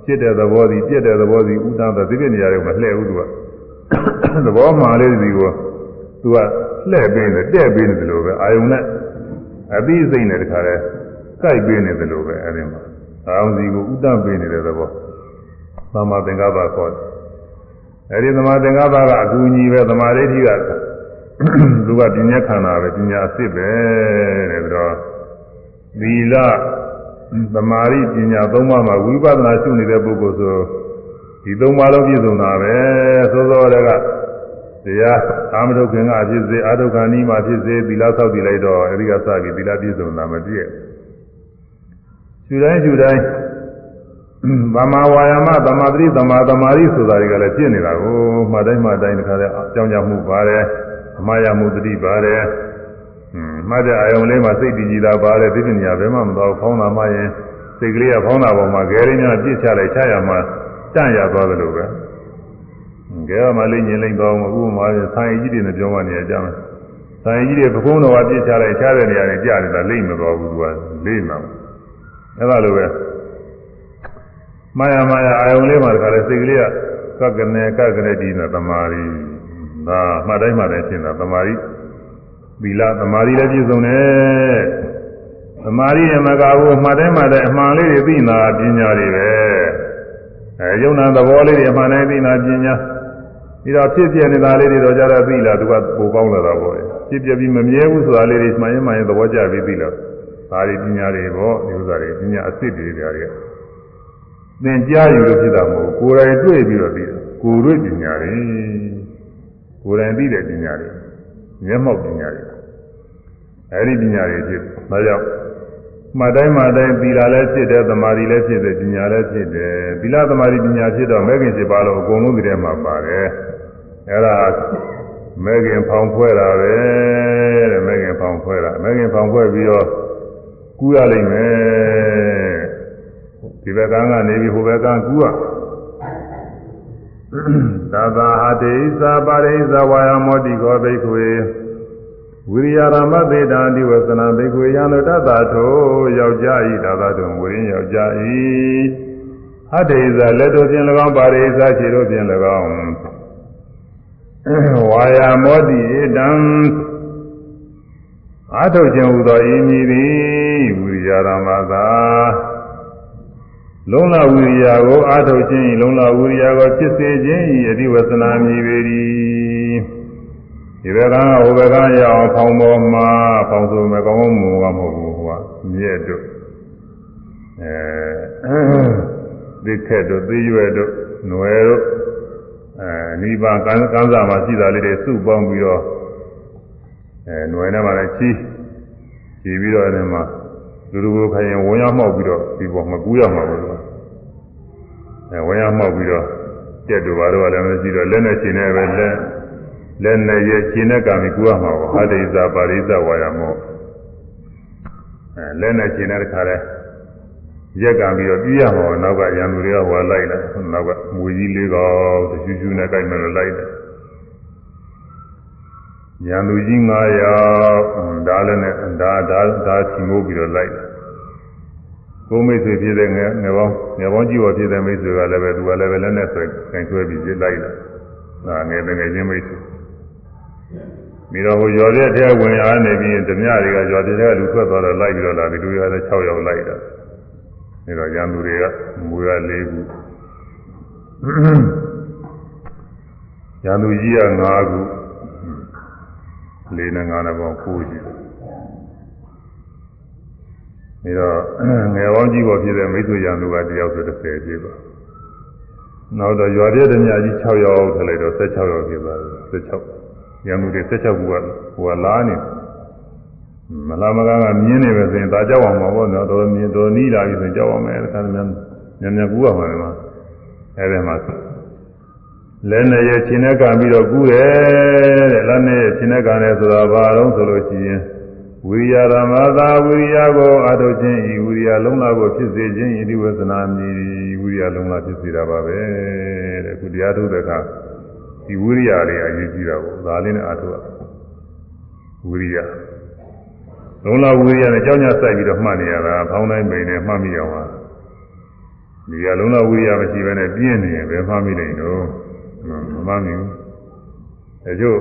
[0.04, 3.20] ဖြစ်တဲ့သဘောစီပြက်တဲ့သဘောစီဥတ္တန်သာဒီပြနေရတယ်မလှည့်ဘူးသူက
[4.46, 5.50] သဘောမှန်လေးစီကို
[6.22, 6.36] သူက
[6.90, 8.82] လှည့်ပေးနေတဲ့ပေးနေတယ်လို့ပဲအာယုံနဲ့
[9.76, 10.74] အသိစိတ်နဲ့တခါလဲ
[11.40, 12.93] ကြိုက်ပေးနေတယ်လို့ပဲအဲဒီမှာ
[13.26, 14.88] အာရုံစီကိုဥတ္တပေးနေတဲ့သဘော
[15.92, 17.00] သမာသင်္ကပ္ပခေါ်တယ်
[18.12, 20.48] အဲဒီသမာသင်္ကပ္ပကအကူအညီပဲသမာဓိဋ္ဌိက
[21.86, 23.70] သူကပညာခန္ဓာပဲပညာအစ်စ်ပဲ
[24.50, 24.94] တဲ့ပြီးတော့
[26.00, 26.34] သီလ
[27.54, 30.56] သမာဓိပညာသုံးပါးမှာဝိပဿနာရှုနေတဲ့ပုဂ္ဂိုလ်ဆို
[31.44, 32.74] ဒီသုံးပါးလုံးပြည့်စုံတာပဲ
[33.32, 33.90] သို့သောတည်းက
[34.84, 35.20] တရား
[35.54, 40.66] အာမဒုက္ခင်ကဖြစ်စေအာဒုက္ခနီးမှာဖြစ်စေသီလဆောက်တည်လိုက်တော့အဲဒီကစပြီးသီလပြည့်စုံတာမပြည့်
[42.48, 43.20] ရှုတိုင်းရှုတိုင်း
[44.74, 48.16] ဗမာဝါယာမသမာဓိသမာသမာဓိဆိုတာတွေကလည်းပြည့်နေတာကို
[48.52, 50.62] မှတ်တိုင်းမှတ်တိုင်းတခါတည်းအကြောင်းကြောင့်မှုပါတယ်
[51.18, 52.40] အမှားရမှုတတိပါတယ်
[53.32, 57.28] ဟွန်းမှတ်တဲ့အာယုံလေးမှာစိတ်တည်ကြည်တာပါတယ်ဒီပညာဘယ်မှမတော်ဖောင်းတာမှရင်
[57.78, 60.38] စိတ်ကလေးကဖောင်းတာပေါ်မှာဂဲရင်းများပြစ်ချလိုက်ချရမှာ
[60.94, 61.84] တန့်ရသွားတယ်လို့ပဲ
[63.28, 66.54] ဂဲရမှာလေးညင်လိုက်တော့ဥပမာဆိုင်းကြီးတွေနဲ့ပြောမှနေကြမယ်
[67.24, 70.62] ဆိုင်းကြီးတွေပကုံးတော်ကပြစ်ချလိုက်ချတဲ့နေရာနဲ့ကြာနေတာလိမ့်မတော်ဘူးသူက
[71.06, 71.38] လိမ့်မှာ
[72.38, 72.86] အဲ့ဒါလိုပဲ
[74.78, 76.62] မာယာမာယာအာယုံလေးမှာတခါလဲစိတ်ကလေးက
[77.20, 79.04] ကကနေကကနေဒီနဲ့တမာရီ
[79.88, 81.54] ဒါမှတ်တိုင်းမှတ်တိုင်းရှင်းတာတမာရီ
[82.62, 84.58] သီလသမာဓိလည်းပြည့်စုံတယ်
[85.64, 89.28] သမာဓိနဲ့မကဘူးမှတ်တိုင်းမှတ်တိုင်းအမှန်လေးတွေသိနာပညာတွေပဲ
[90.60, 92.74] အဲယုံနာသဘောလေးတွေအမှန်တိုင်းသိနာပညာ
[93.62, 96.76] ပြီးတော့ဖြစ်ပြနေတာလေးတွေတော့ကြတော့သိလာသူကပိုကောင်းလာတာပေါ့
[97.08, 99.88] ဖြစ်ပြပြီးမမြဲဘူးဆိုတာလေးတွေမှန်ရင်မှန်ရင်သဘောကျပြီးသိလာ
[100.50, 103.30] ဒါတွေပညာတွေပေါ့ဒီဥစ္စာတွေပညာအစ်စ်တွေကြတယ်
[104.62, 108.32] သင်ကြားယူလို့ဖြစ်တာမဟုတ်ကိုယ်တိုင်တွေ့ပြီးတော့သိတာကိုယ်တွေ့ပညာတွေ
[109.84, 110.88] ကိုယ်တိုင်သိတဲ့ပညာတွေ
[111.66, 112.44] မျက်မှောက်ပညာတွေ
[113.72, 115.24] အဲဒီပညာတွေဖြစ်ဒါကြောင့်
[116.18, 123.26] မှတ်တိုင်းမှတိုင်းသီလလည်းဖြစ်တယ်သမာဓိလည်းဖြစ်တယ်ပညာလည်းဖြစ်တယ်သီလသမာဓိပညာဖြစ်တော့မဲခင်7ပါးလုံးအကုန်လုံးဒီထဲမှာပါတယ်
[124.10, 124.36] အဲဒါ
[125.44, 126.74] မဲခင်ဖောင်ဖွဲ့တာပဲ
[127.72, 129.86] တဲ့မဲခင်ဖောင်ဖွဲ့တာမဲခင်ဖောင်ဖွဲ့ပြီးတော့
[130.78, 132.58] ကူးရလိမ့်မယ်
[133.62, 135.24] ဒီဘက်ကကနေပြီးဟိုဘက်ကကူးရ
[137.92, 141.26] သာသာဟတေသာပါရိသဝါယမောတိကောဘိက္ခွေ
[142.52, 145.74] ဝိရိယရမသေတာဒီဝသနာဘိက္ခွေယံတတ္တထို
[146.18, 148.40] ယောက်ျားဤသာသာတုံဝိရိယယောက်ျားဤ
[149.70, 152.26] ဟတေသာလက်တို့ဖြင့်၎င်းပါရိသခြေတို့ဖြင့်၎
[152.58, 152.68] င်း
[154.90, 156.28] ဝါယမောတိဧတံ
[158.54, 160.33] အာထုတ်ခြင်းဟူသောဤမည်သည်ဝိ
[161.06, 161.86] ရိယာရမသာ
[163.90, 168.76] လုံလဝိရိယကိုအာထုတ်ခြင်းလုံလဝိရိယကိုဖြစ်စေခြင်းဤအတိဝသနာမြည်ပေ၏
[170.82, 173.08] ဒီဘက်ကဟိုဘက်ကရအောင်ဖောင်းပေါ်မှာ
[173.48, 175.40] ဖောင်းဆိုမကောင်းမှုကမဟုတ်ဘူးဟိုက
[175.72, 176.22] မြဲ့တို့
[177.60, 178.58] အဲ
[179.64, 180.90] ဒီထက်တို့သေးရွယ်တို့
[181.30, 181.82] နွယ်တို့
[182.80, 182.90] အဲ
[183.22, 185.82] နိဗ္ဗာန်ကံကံစားမှာရှိတာလေးတွေစုပေါင်းပြီးတော့
[187.28, 188.36] အဲနွယ်နဲ့မှလည်းချီး
[189.42, 190.22] ချီးပြီးတော့အဲဒီမှာ
[190.94, 193.62] လူလူကိုခိုင်ရင်ဝန်းရမှောက်ပြီးတော့ဒီပေါ်မှာကူးရမှာလို့
[195.30, 196.26] အဲဝန်းရမှောက်ပြီးတော့
[196.88, 199.14] တက်တူပါတော့လည်းမရှိတော့လက်နဲ့ရှင်နဲ့ပဲလက်
[200.02, 203.54] လက်နဲ့ရဲ့ရှင်နဲ့ကံပြီးကူးရမှာပေါ့ဟာဒိသပါရိသဝါယမော
[205.36, 206.56] အဲလက်နဲ့ရှင်နဲ့တခါလဲ
[207.82, 210.38] ရက်ကံပြီးတော့ပြီးရမှာပေါ့နောက်ကရံသူတွေကဟိုလိုက်လာ
[210.72, 213.68] နောက်ကမွေကြီးလေးကောင်တရှူးရှူးနဲ့ကြိုက်မယ်လို့လိုက်တယ်
[216.28, 217.36] ရန်သူကြီး9ယော
[217.72, 220.83] က်ဒါလည်းနဲ့ဒါဒါဒါချီမိုးပြီးတော့လိုက်တယ်
[222.28, 227.72] ကိုမိတ်ဆွေဖြစ်တဲ့ငယ်ငယ်ပေါင်းငယ်ပေါင်းကြီးပေါ်ဖြစ်တဲ့မိတ်ဆွေကလည်းပဲသူကလည်းပဲလက်နဲ့ဆွဲခိုင်ဆွဲပြီးပြလိုက်တယ်
[228.46, 229.56] ဒါငယ်ငယ်ချင်းမိတ်ဆွေ
[231.30, 238.64] ပြီးတော့ဟိုရော်တဲ့ထဲဝင်လာနေပြီးဓမြတွေကရော်တဲ့ထဲလူထွက်သွားတော့လိုက်ပြီးတော့လာဒီလူတွေကလည်း6ယောက်လိုက်တာဒါတော့ရန်သူတွေက
[239.08, 239.80] မူရ၄ခု
[243.64, 244.80] ရန်သူကြီးက5ခု
[246.76, 248.13] လေးနဲ့ငါးနဲ့ပေါင်း9ရှိတယ်
[251.04, 254.72] ဒါတော့ငယ်ပေါင်းကြီးပေါ်ဖြစ်တဲ့မိတ်ဆွေရန်သူကတယောက်ဆို30ပြည့်ပါ
[256.18, 261.32] နောက်တော့ရွာပြည့်တဲ့ညကြီး6ယောက်ထည့်လိုက်တော့16ယောက်ပြည့်သွားတယ်16ရန်သူတွေ16ခုက
[261.76, 262.36] ဟိုကလားနေ
[263.88, 268.48] မလာမကကမြင်းနေပဲဆိုရင်ဒါကြောက်အောင်မှာပေါ့နော်တော်မြင်တော်နီးလာပြီဆိုရင်ကြောက်အောင်မယ်တခါတည်းများ
[269.00, 269.90] ညံ့ညံ့ကူရမှာလေမှာ
[270.78, 271.16] အဲဒီမှာ
[272.70, 278.00] လဲနဲ့ရဲ့ခြေနဲ့ကံပြီးတော့ကူးတယ်တဲ့လက်နဲ့ရဲ့ခြေနဲ့ကံတယ်ဆိုတာဘာတော့ဆိုလို့ရှိရင်
[278.68, 283.96] ဝိရိယဓမ္မသာဝိရိယကိုအထုတ်ခြင်းဤဝိရိယလုံးလာကိုဖြစ်စေခြင်းဤဒီဝေသနာမြည်
[284.42, 285.78] ဝိရိယလုံးလာဖြစ်စေတာပါပဲ
[286.64, 287.58] တဲ့ခုတရားထုတ်တဲ့အခါ
[288.46, 290.76] ဒီဝိရိယလေးအရေးကြီးတာကိုဒါလေးနဲ့အထုတ်ရ
[292.28, 292.58] ဝိရိယ
[294.04, 297.64] လုံးလာဝိရိယနဲ့ကြောင်းကြစိုက်ပြီးတော့မှတ်နေရတာဖောင်းတိုင်းပိန်နဲ့မှတ်မိအောင်ပါ
[299.10, 302.02] ဒီကလုံးလာဝိရိယမရှိဘဲနဲ့ပြင်းနေရင်ဘယ်မှတ်မိနိုင်တော့
[302.68, 302.70] မ
[303.06, 303.46] မှန်ဘူး
[304.64, 304.98] အဲကျို့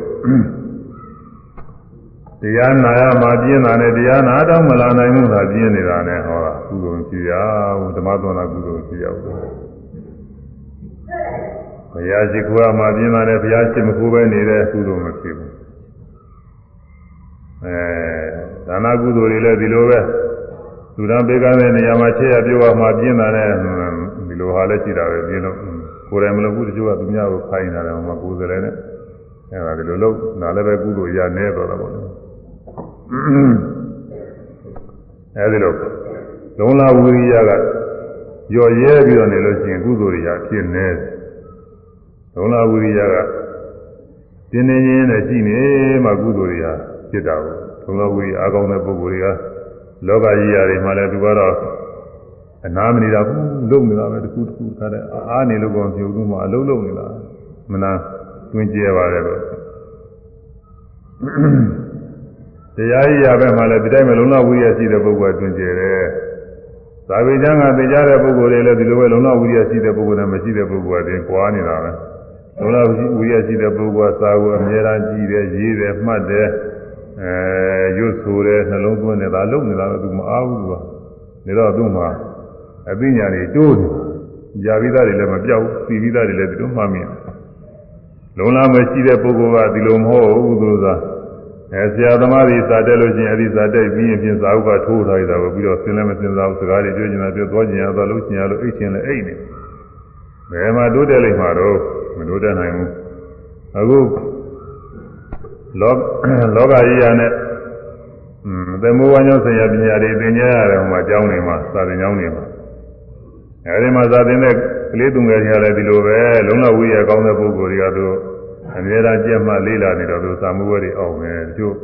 [2.44, 7.32] တရားနာရမှာပြင်းတာနဲ့တရားနာတော့မလာနိုင်ဘူးသာပြင်းနေတာနဲ့ဟောတာကုသိုလ်ရှိရ
[7.80, 9.24] ဘူးဓမ္မသနာကုသိုလ်ရှိရဘူး
[11.92, 15.52] ဘုရားရှိခိုးရမှာပြင်းတာနဲ့ဘုရားရှိမခိုးပဲနေတဲ့ကုသိုလ်မဖြစ်ဘူး
[17.64, 17.78] အဲ
[18.68, 20.00] ဒါနာကုသိုလ်တွေလည်းဒီလိုပဲ
[20.98, 23.48] လူတော်ပေးကမ်းတဲ့နေရာမှာချက်ရပြောရမှာပြင်းတာနဲ့
[24.28, 25.58] ဒီလိုဟာလည်းရှိတာပဲပြင်းလို့
[26.10, 28.74] ကိုယ်တိုင်မလုပ်ဘူးတချို့ကသူများကိုခိုင်းတာတယ်မှာကိုယ်စလဲနဲ့
[29.52, 32.03] အဲဒါဒီလိုလုပ်ဒါလည်းပဲကုသိုလ်ရနေတော့တာပေါ့လေ
[35.36, 35.74] အဲဒီလို
[36.58, 37.52] လုံးလာဝိရိယက
[38.56, 40.88] ရော်ရဲပြီးတော့နေလို့ရှိရင်ကုသိုလ်တွေရဖြစ်နေ
[42.34, 43.16] လုံးလာဝိရိယက
[44.52, 45.60] တင်းနေရင်းနဲ့ရှိနေ
[46.06, 46.66] မှကုသိုလ်တွေရ
[47.10, 47.36] ဖြစ်တာ
[47.84, 49.28] ကိုလုံးလာဝိရိယအကောင်းတဲ့ပုဂ္ဂိုလ်တွေက
[50.08, 51.54] လောကကြီးရာတွေမှာလည်းသူကတော့
[52.66, 57.08] အနာမနေတာဘူးလုံနေတာပဲတခုတခုခါတဲ့အားနေလို့ကောပြုတ်လို့မှအလုံးလုံးနေတာ
[57.72, 57.92] မနာ
[58.52, 59.42] တွင်ကျဲပါတယ်လို့
[62.78, 66.06] တရားကြီးရပဲမှလည်းဒီတိုင်းပဲလုံလဝိရိယရှိတဲ့ပုဂ္ဂိုလ်ကတွင်ကျဲတယ်
[67.08, 71.92] သာဝေကျမ်းကသိကြတဲ့ပုဂ္ဂိုလ်တွေလည်းဒီလိုပဲလုံလဝိရိယရှိတဲ့ပုဂ္ဂိုလ်နဲ့မရှိတဲ့ပုဂ္ဂိုလ်ကတင်ကွာနေတာပဲ
[72.60, 72.78] လုံလ
[73.18, 76.48] ဝိရိယရှိတဲ့ပုဂ္ဂိုလ်ကသာဝအမြဲတမ်းကြည့်တယ်ရေးတယ်မှတ်တယ်
[77.22, 77.34] အဲ
[77.98, 80.80] ရွတ်ဆိုတယ်နှလုံးသွင်းတယ်ဒါလုံနေတာတော့သူမအားဘူးသူကဒါ
[81.58, 82.08] တော့သူ့မှာ
[82.90, 87.12] အသိဉာဏ်တွေတိုးနေကြာပြီးသားတွေလည်းမပြောက်ပြီးပြီးသားတွေလည်းဒီလိုမှတ်မိတယ်
[88.38, 90.86] လုံလာမရှိတဲ့ပုဂ္ဂိုလ်ကဒီလိုမဟုတ်ဘူးသူက
[91.76, 99.34] အဲဆရာသမားတွေစာတက်လို့ချင်းအဲဒီစာတက်ပြီးရင်ပြင်စာဥပထိုးထားရတာကိုပြီးတော့ဆင်းလည်းမစင်စားဘူးစကားတွေပြောချင်တာပြောသွားချင်ရသွားလို့ချင်ရလို့အိတ်ချင်လည်းအိတ်နေ
[100.52, 101.78] ဘယ်မှာတိုးတက်လိမ့်မှာတော့
[102.18, 102.90] မတိုးတက်နိုင်ဘူး
[103.78, 104.00] အခု
[105.80, 105.94] လော
[106.56, 107.32] လောကကြီးရနဲ့
[108.46, 112.44] อืมသေမောဝါညောဆရာပညာတွေသင်ကြားရတယ်ဟိုမှာကျောင်းနေမှာစာသင်ကျောင်းနေမှာ
[113.66, 114.56] အဲဒီမှာစာသင်တဲ့
[114.92, 118.08] ကလေးသူငယ်တွေကလည်းဒီလိုပဲလုံလဝိရကောင်းတဲ့ပုဂ္ဂိုလ်တွေကသူ
[118.78, 121.76] အများအားကြက်မှလေးလာနေတော့သူစာမှုဝဲတွေအောင်မယ်တချို့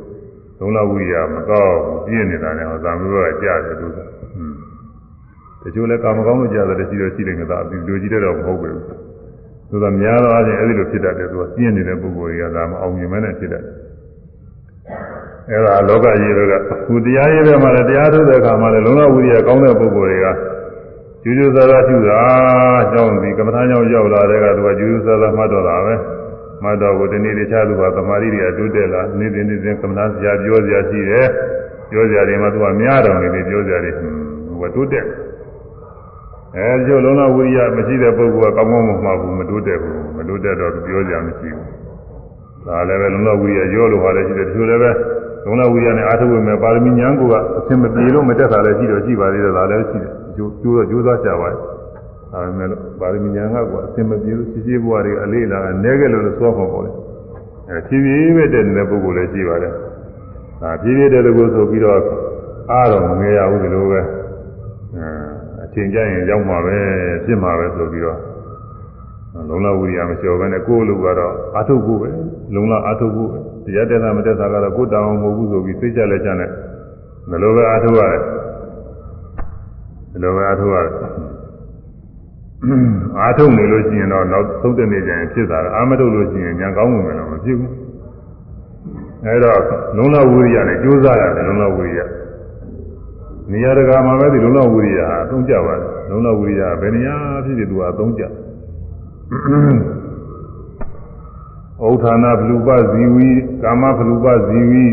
[0.59, 3.99] လုံလဝိရမကောင်းပြည့်နေတာနဲ့ဟောစာမှုဝဲကကြားတယ်သူက
[4.35, 4.55] อืม
[5.61, 8.73] တချို့လည်းကာမကောင်းလို့ကြားတယ်ရှိတော့ရှိတယ်ငါသာဒီလိုကြီးတော့မဟုတ်ဘူး
[9.69, 13.73] သူကများသောအားဖြင့်အဲဒီလိုဖြစ်တတ်တယ်သူကပြင်းနေတဲ့ပုဂ္ဂိုလ်တွေကဒါမအောင်မြင်မဲနဲ့ဖြစ်တတ်တယ်
[15.49, 16.53] အဲ့ဒါလောကကြီးတွေက
[16.87, 20.27] ခုတရားရေးတဲ့မှာလည်းတရားထုတ်တဲ့အခါမှာလည်းလုံလဝိရိယကောင်းတဲ့ပုဂ္ဂိုလ်တွေက
[21.23, 22.21] ကျူးကျူးဆာဆာပြုတာ
[22.91, 25.95] ကြောင့်ဒီကမ္မထာကြောင့်ရောက်လာတဲ့ကသူကကျူးကျူးဆာဆာမှတ်တော့တာပဲ
[26.63, 31.27] မှတ်တော့ကိုဒီနေ့တခြားသူကသမာဓိတွေအတူတက်လာနေ့စဉ်နေ့စဉ်ကမ္မထာဆရာပြောစရာရှိတယ်
[31.89, 35.05] ပြောစရာတွေမှာသူကများတော်နေပြီပြောစရာတွေဟိုကတိုးတက်
[36.55, 41.67] အဲဒီလိုလုံလဝိရိယမရှိတဲ့ပုဂ္ဂိုလ်ကကောင်းကောင်းမမှတ်ဘူးမတိုးတက်ဘူးမတိုးတက်တော့ပြောစရာမရှိဘူး
[42.65, 44.91] ဒါလည်းပဲလုံလဝိရိယရောလို့ဟာလည်းရှိတယ်တချို့လည်းပဲ
[45.45, 51.57] လုံလဝိရိယနဲ့အာထုဝေမဲ့ပါရမီဉာဏ်ကိုကအသင်မပြေလို့မတက်တာလည်းရှိတော့ရှိပါသေးတယ်ဒါလည်းရှိတယ်ကျိုးကျိုးတော့ကျိုးစားကြပါရဲ့
[52.31, 56.91] ဒါပေမဲ့ပါရမီဉာဏ်ကကအသင်မပြေလို့ရှိရှိဘဝတွေအလေးလာနေခဲ့လို့လို့ဆိုပါပေါ့လေ
[57.69, 59.73] အဲဖြည်းဖြည်းပဲတက်နေတဲ့ပုဂ္ဂိုလ်လည်းရှိပါတယ်
[60.61, 61.99] ဒါပြည့်ပြည့်တဲ့တကူဆိုပြီးတော့
[62.71, 63.99] အားတော့မငယ်ရဘူးဒီလိုပဲ
[65.63, 66.77] အချိန်ကြရင်ရောက်မှာပဲ
[67.25, 68.19] ဖြစ်မှာပဲဆိုပြီးတော့
[69.49, 72.09] လုံလဝိရိယမလျှော်ဘဲနဲ့ကိုယ်လူကတော့အာထုတ်ဖို့ပဲ
[72.53, 73.29] လုံလအာထုတ်ဖို့
[73.65, 76.49] တရားတက်တာမတက်တာကတော့ကိုယ်တောင်းမဟုတ်ဘူးဆိုပြီးသိကြလက်ချနဲ့
[77.29, 78.21] ဘယ်လိုပဲအာထုတ်ရတယ်
[80.11, 80.93] ဘယ်လိုပဲအာထုတ်ရတယ်
[83.19, 87.73] အာထုတ်နေလို့ရှိရင်တော့နောက်သုံးတဲ့နေ့ကျရင်ဖြစ်တာအာမထုတ်လို့ရှိရင်ညာကောင်းဝင်လို့မဖြစ်ဘူး
[89.25, 89.59] အဲတော့
[89.97, 92.01] လုံလဝိရိယနဲ့ကြိုးစားရတယ်လုံလဝိရိယ
[93.51, 98.23] နေရာတကာမှာပဲဒီလုံလဝိရိယဟာအသုံးကျပါတယ်လုံလဝိရိယဘယ်နေရာဖြစ်ဖြစ်သူကအသုံးကျ
[101.83, 103.29] ဩဌာနာဘလူပဇီဝီ
[103.63, 104.85] ကာမဘလူပဇီဝီ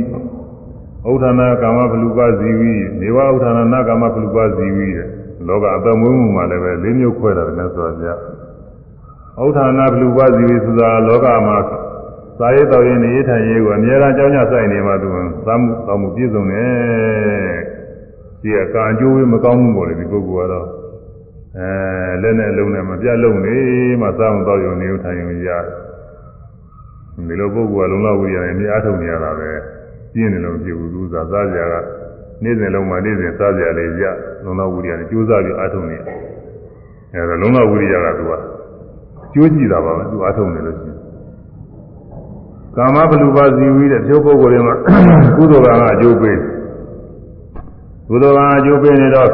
[1.09, 5.09] ဩဌာနာကာမဘလူပဇီဝီနေဝဩဌာနာနာကာမဘလူပဇီဝီတဲ့
[5.47, 8.07] လောကအတမွေးမှုမှာလည်းပဲလေးမျိုးခွဲတာလည်းဆိုကြ
[9.43, 11.59] ဩဌာနာဘလူပဇီဝီဆိုတာလောကမှာ
[12.39, 15.09] သာရေးတော်ရင်နေထိုင်ရေးကိုအများအားကြောင်းကြဆိုင်နေမှသူ
[15.47, 17.57] သာမှုတောင်းမှုပြည့်စုံတယ်
[18.43, 20.67] ဒီကကံအကျိုးဝေးမကောင်းမှုပေါ့လေဒီပုဂ္ဂိုလ်ကတော့
[21.59, 23.57] အဲလက်နဲ့လုံးနဲ့မပြတ်လုံးနေ
[24.01, 25.65] မှသာမှုတော်ရုံနေထိုင်ရုံရတယ်
[27.29, 29.51] ဒီလိုပုဂ္ဂိုလ်ကလုံလောက်ဝိရနဲ့မြအားထုတ်နေရတာပဲ
[30.13, 31.75] ပြင်းနေလို့ဖြစ်ဘူးသူသာစားကြက
[32.43, 34.05] နေ့စဉ်လုံးမှနေ့စဉ်စားကြလေရ
[34.45, 35.97] လုံလောက်ဝိရနဲ့ကြိုးစားပြီးအားထုတ်နေ
[37.15, 38.33] အဲဒါလုံလောက်ဝိရကသူက
[39.35, 40.97] ကြိုးကြည့်တာပါပဲသူအားထုတ်နေလို့ရှိရင်
[42.77, 44.75] ကာမဘလူပါဇီဝီတဲ့ပြောပုဂ္ဂိုလ်တွေမှာ
[45.37, 46.39] ကုသိုလ်ကံကအကျိုးပေး
[48.09, 49.31] ကုသိုလ်ကံအကျိုးပေးနေတော့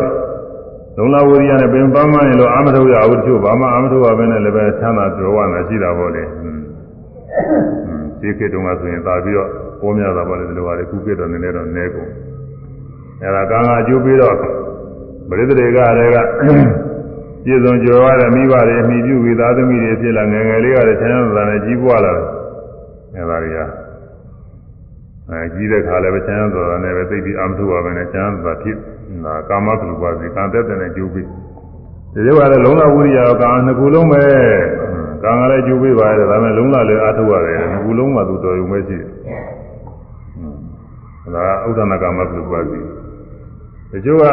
[0.97, 6.23] လုံလဝိရိယနဲ့ပင်ပန်းမနေလို့အာမထုတ်ရဘူးတချို့ဘာမှအာမထုတ်ရဘဲနဲ့လည်းပဲချမ်းသာကြွယ်ဝနေရှိတာပေါ့လေ
[8.21, 9.49] ဒီခေတ်တုန်းကဆိုရင်သာပြီးတော့
[9.81, 12.11] ပေါ်များတာပေါ့လေဒီလိုပါလေခုခေတ်တော့နည်းနည်းတော့နည်းကုန်
[13.23, 14.37] အဲဒါကံကအကျိုးပေးတော့
[15.29, 16.19] ပရိသေတွေကလည်းက
[17.45, 22.27] ပြည့်စုံကြွယ်ဝတဲ့မိဘတွေအမိပြုပြီးသားသမီးတွေဖြစ်လာငယ်ငယ်လေးကလည်းချမ်းသာတဲ့ကြီးပွားလာတယ်
[23.15, 23.59] အဲဒါတွေက
[25.31, 28.77] အဲကြီးတဲ့ခါလည်းပဲချမ်းသာတာနဲ့ပဲသိပြီးအာမထုပါပဲနဲ့ချမ်းသာဖြစ်
[29.25, 31.27] နာကာမတုပါစီကံတက်တဲ့ကျိုးပြီး
[32.15, 34.23] ဒီလိုကလည်းလုံးလဝိရိယကံနှစ်ခုလုံးပဲ
[35.23, 39.09] ကံကလည်းကျိုးပြီးပါတယ်ဒါပေမဲ့လုံးလလည်းအာထုရတယ်နှစ်ခုလုံးမှသူတော်ရုံပဲရှိတယ်
[41.35, 42.81] ဒါဥဒ္ဒနာကာမတုပါစီ
[43.93, 44.25] ဒီကျိုးက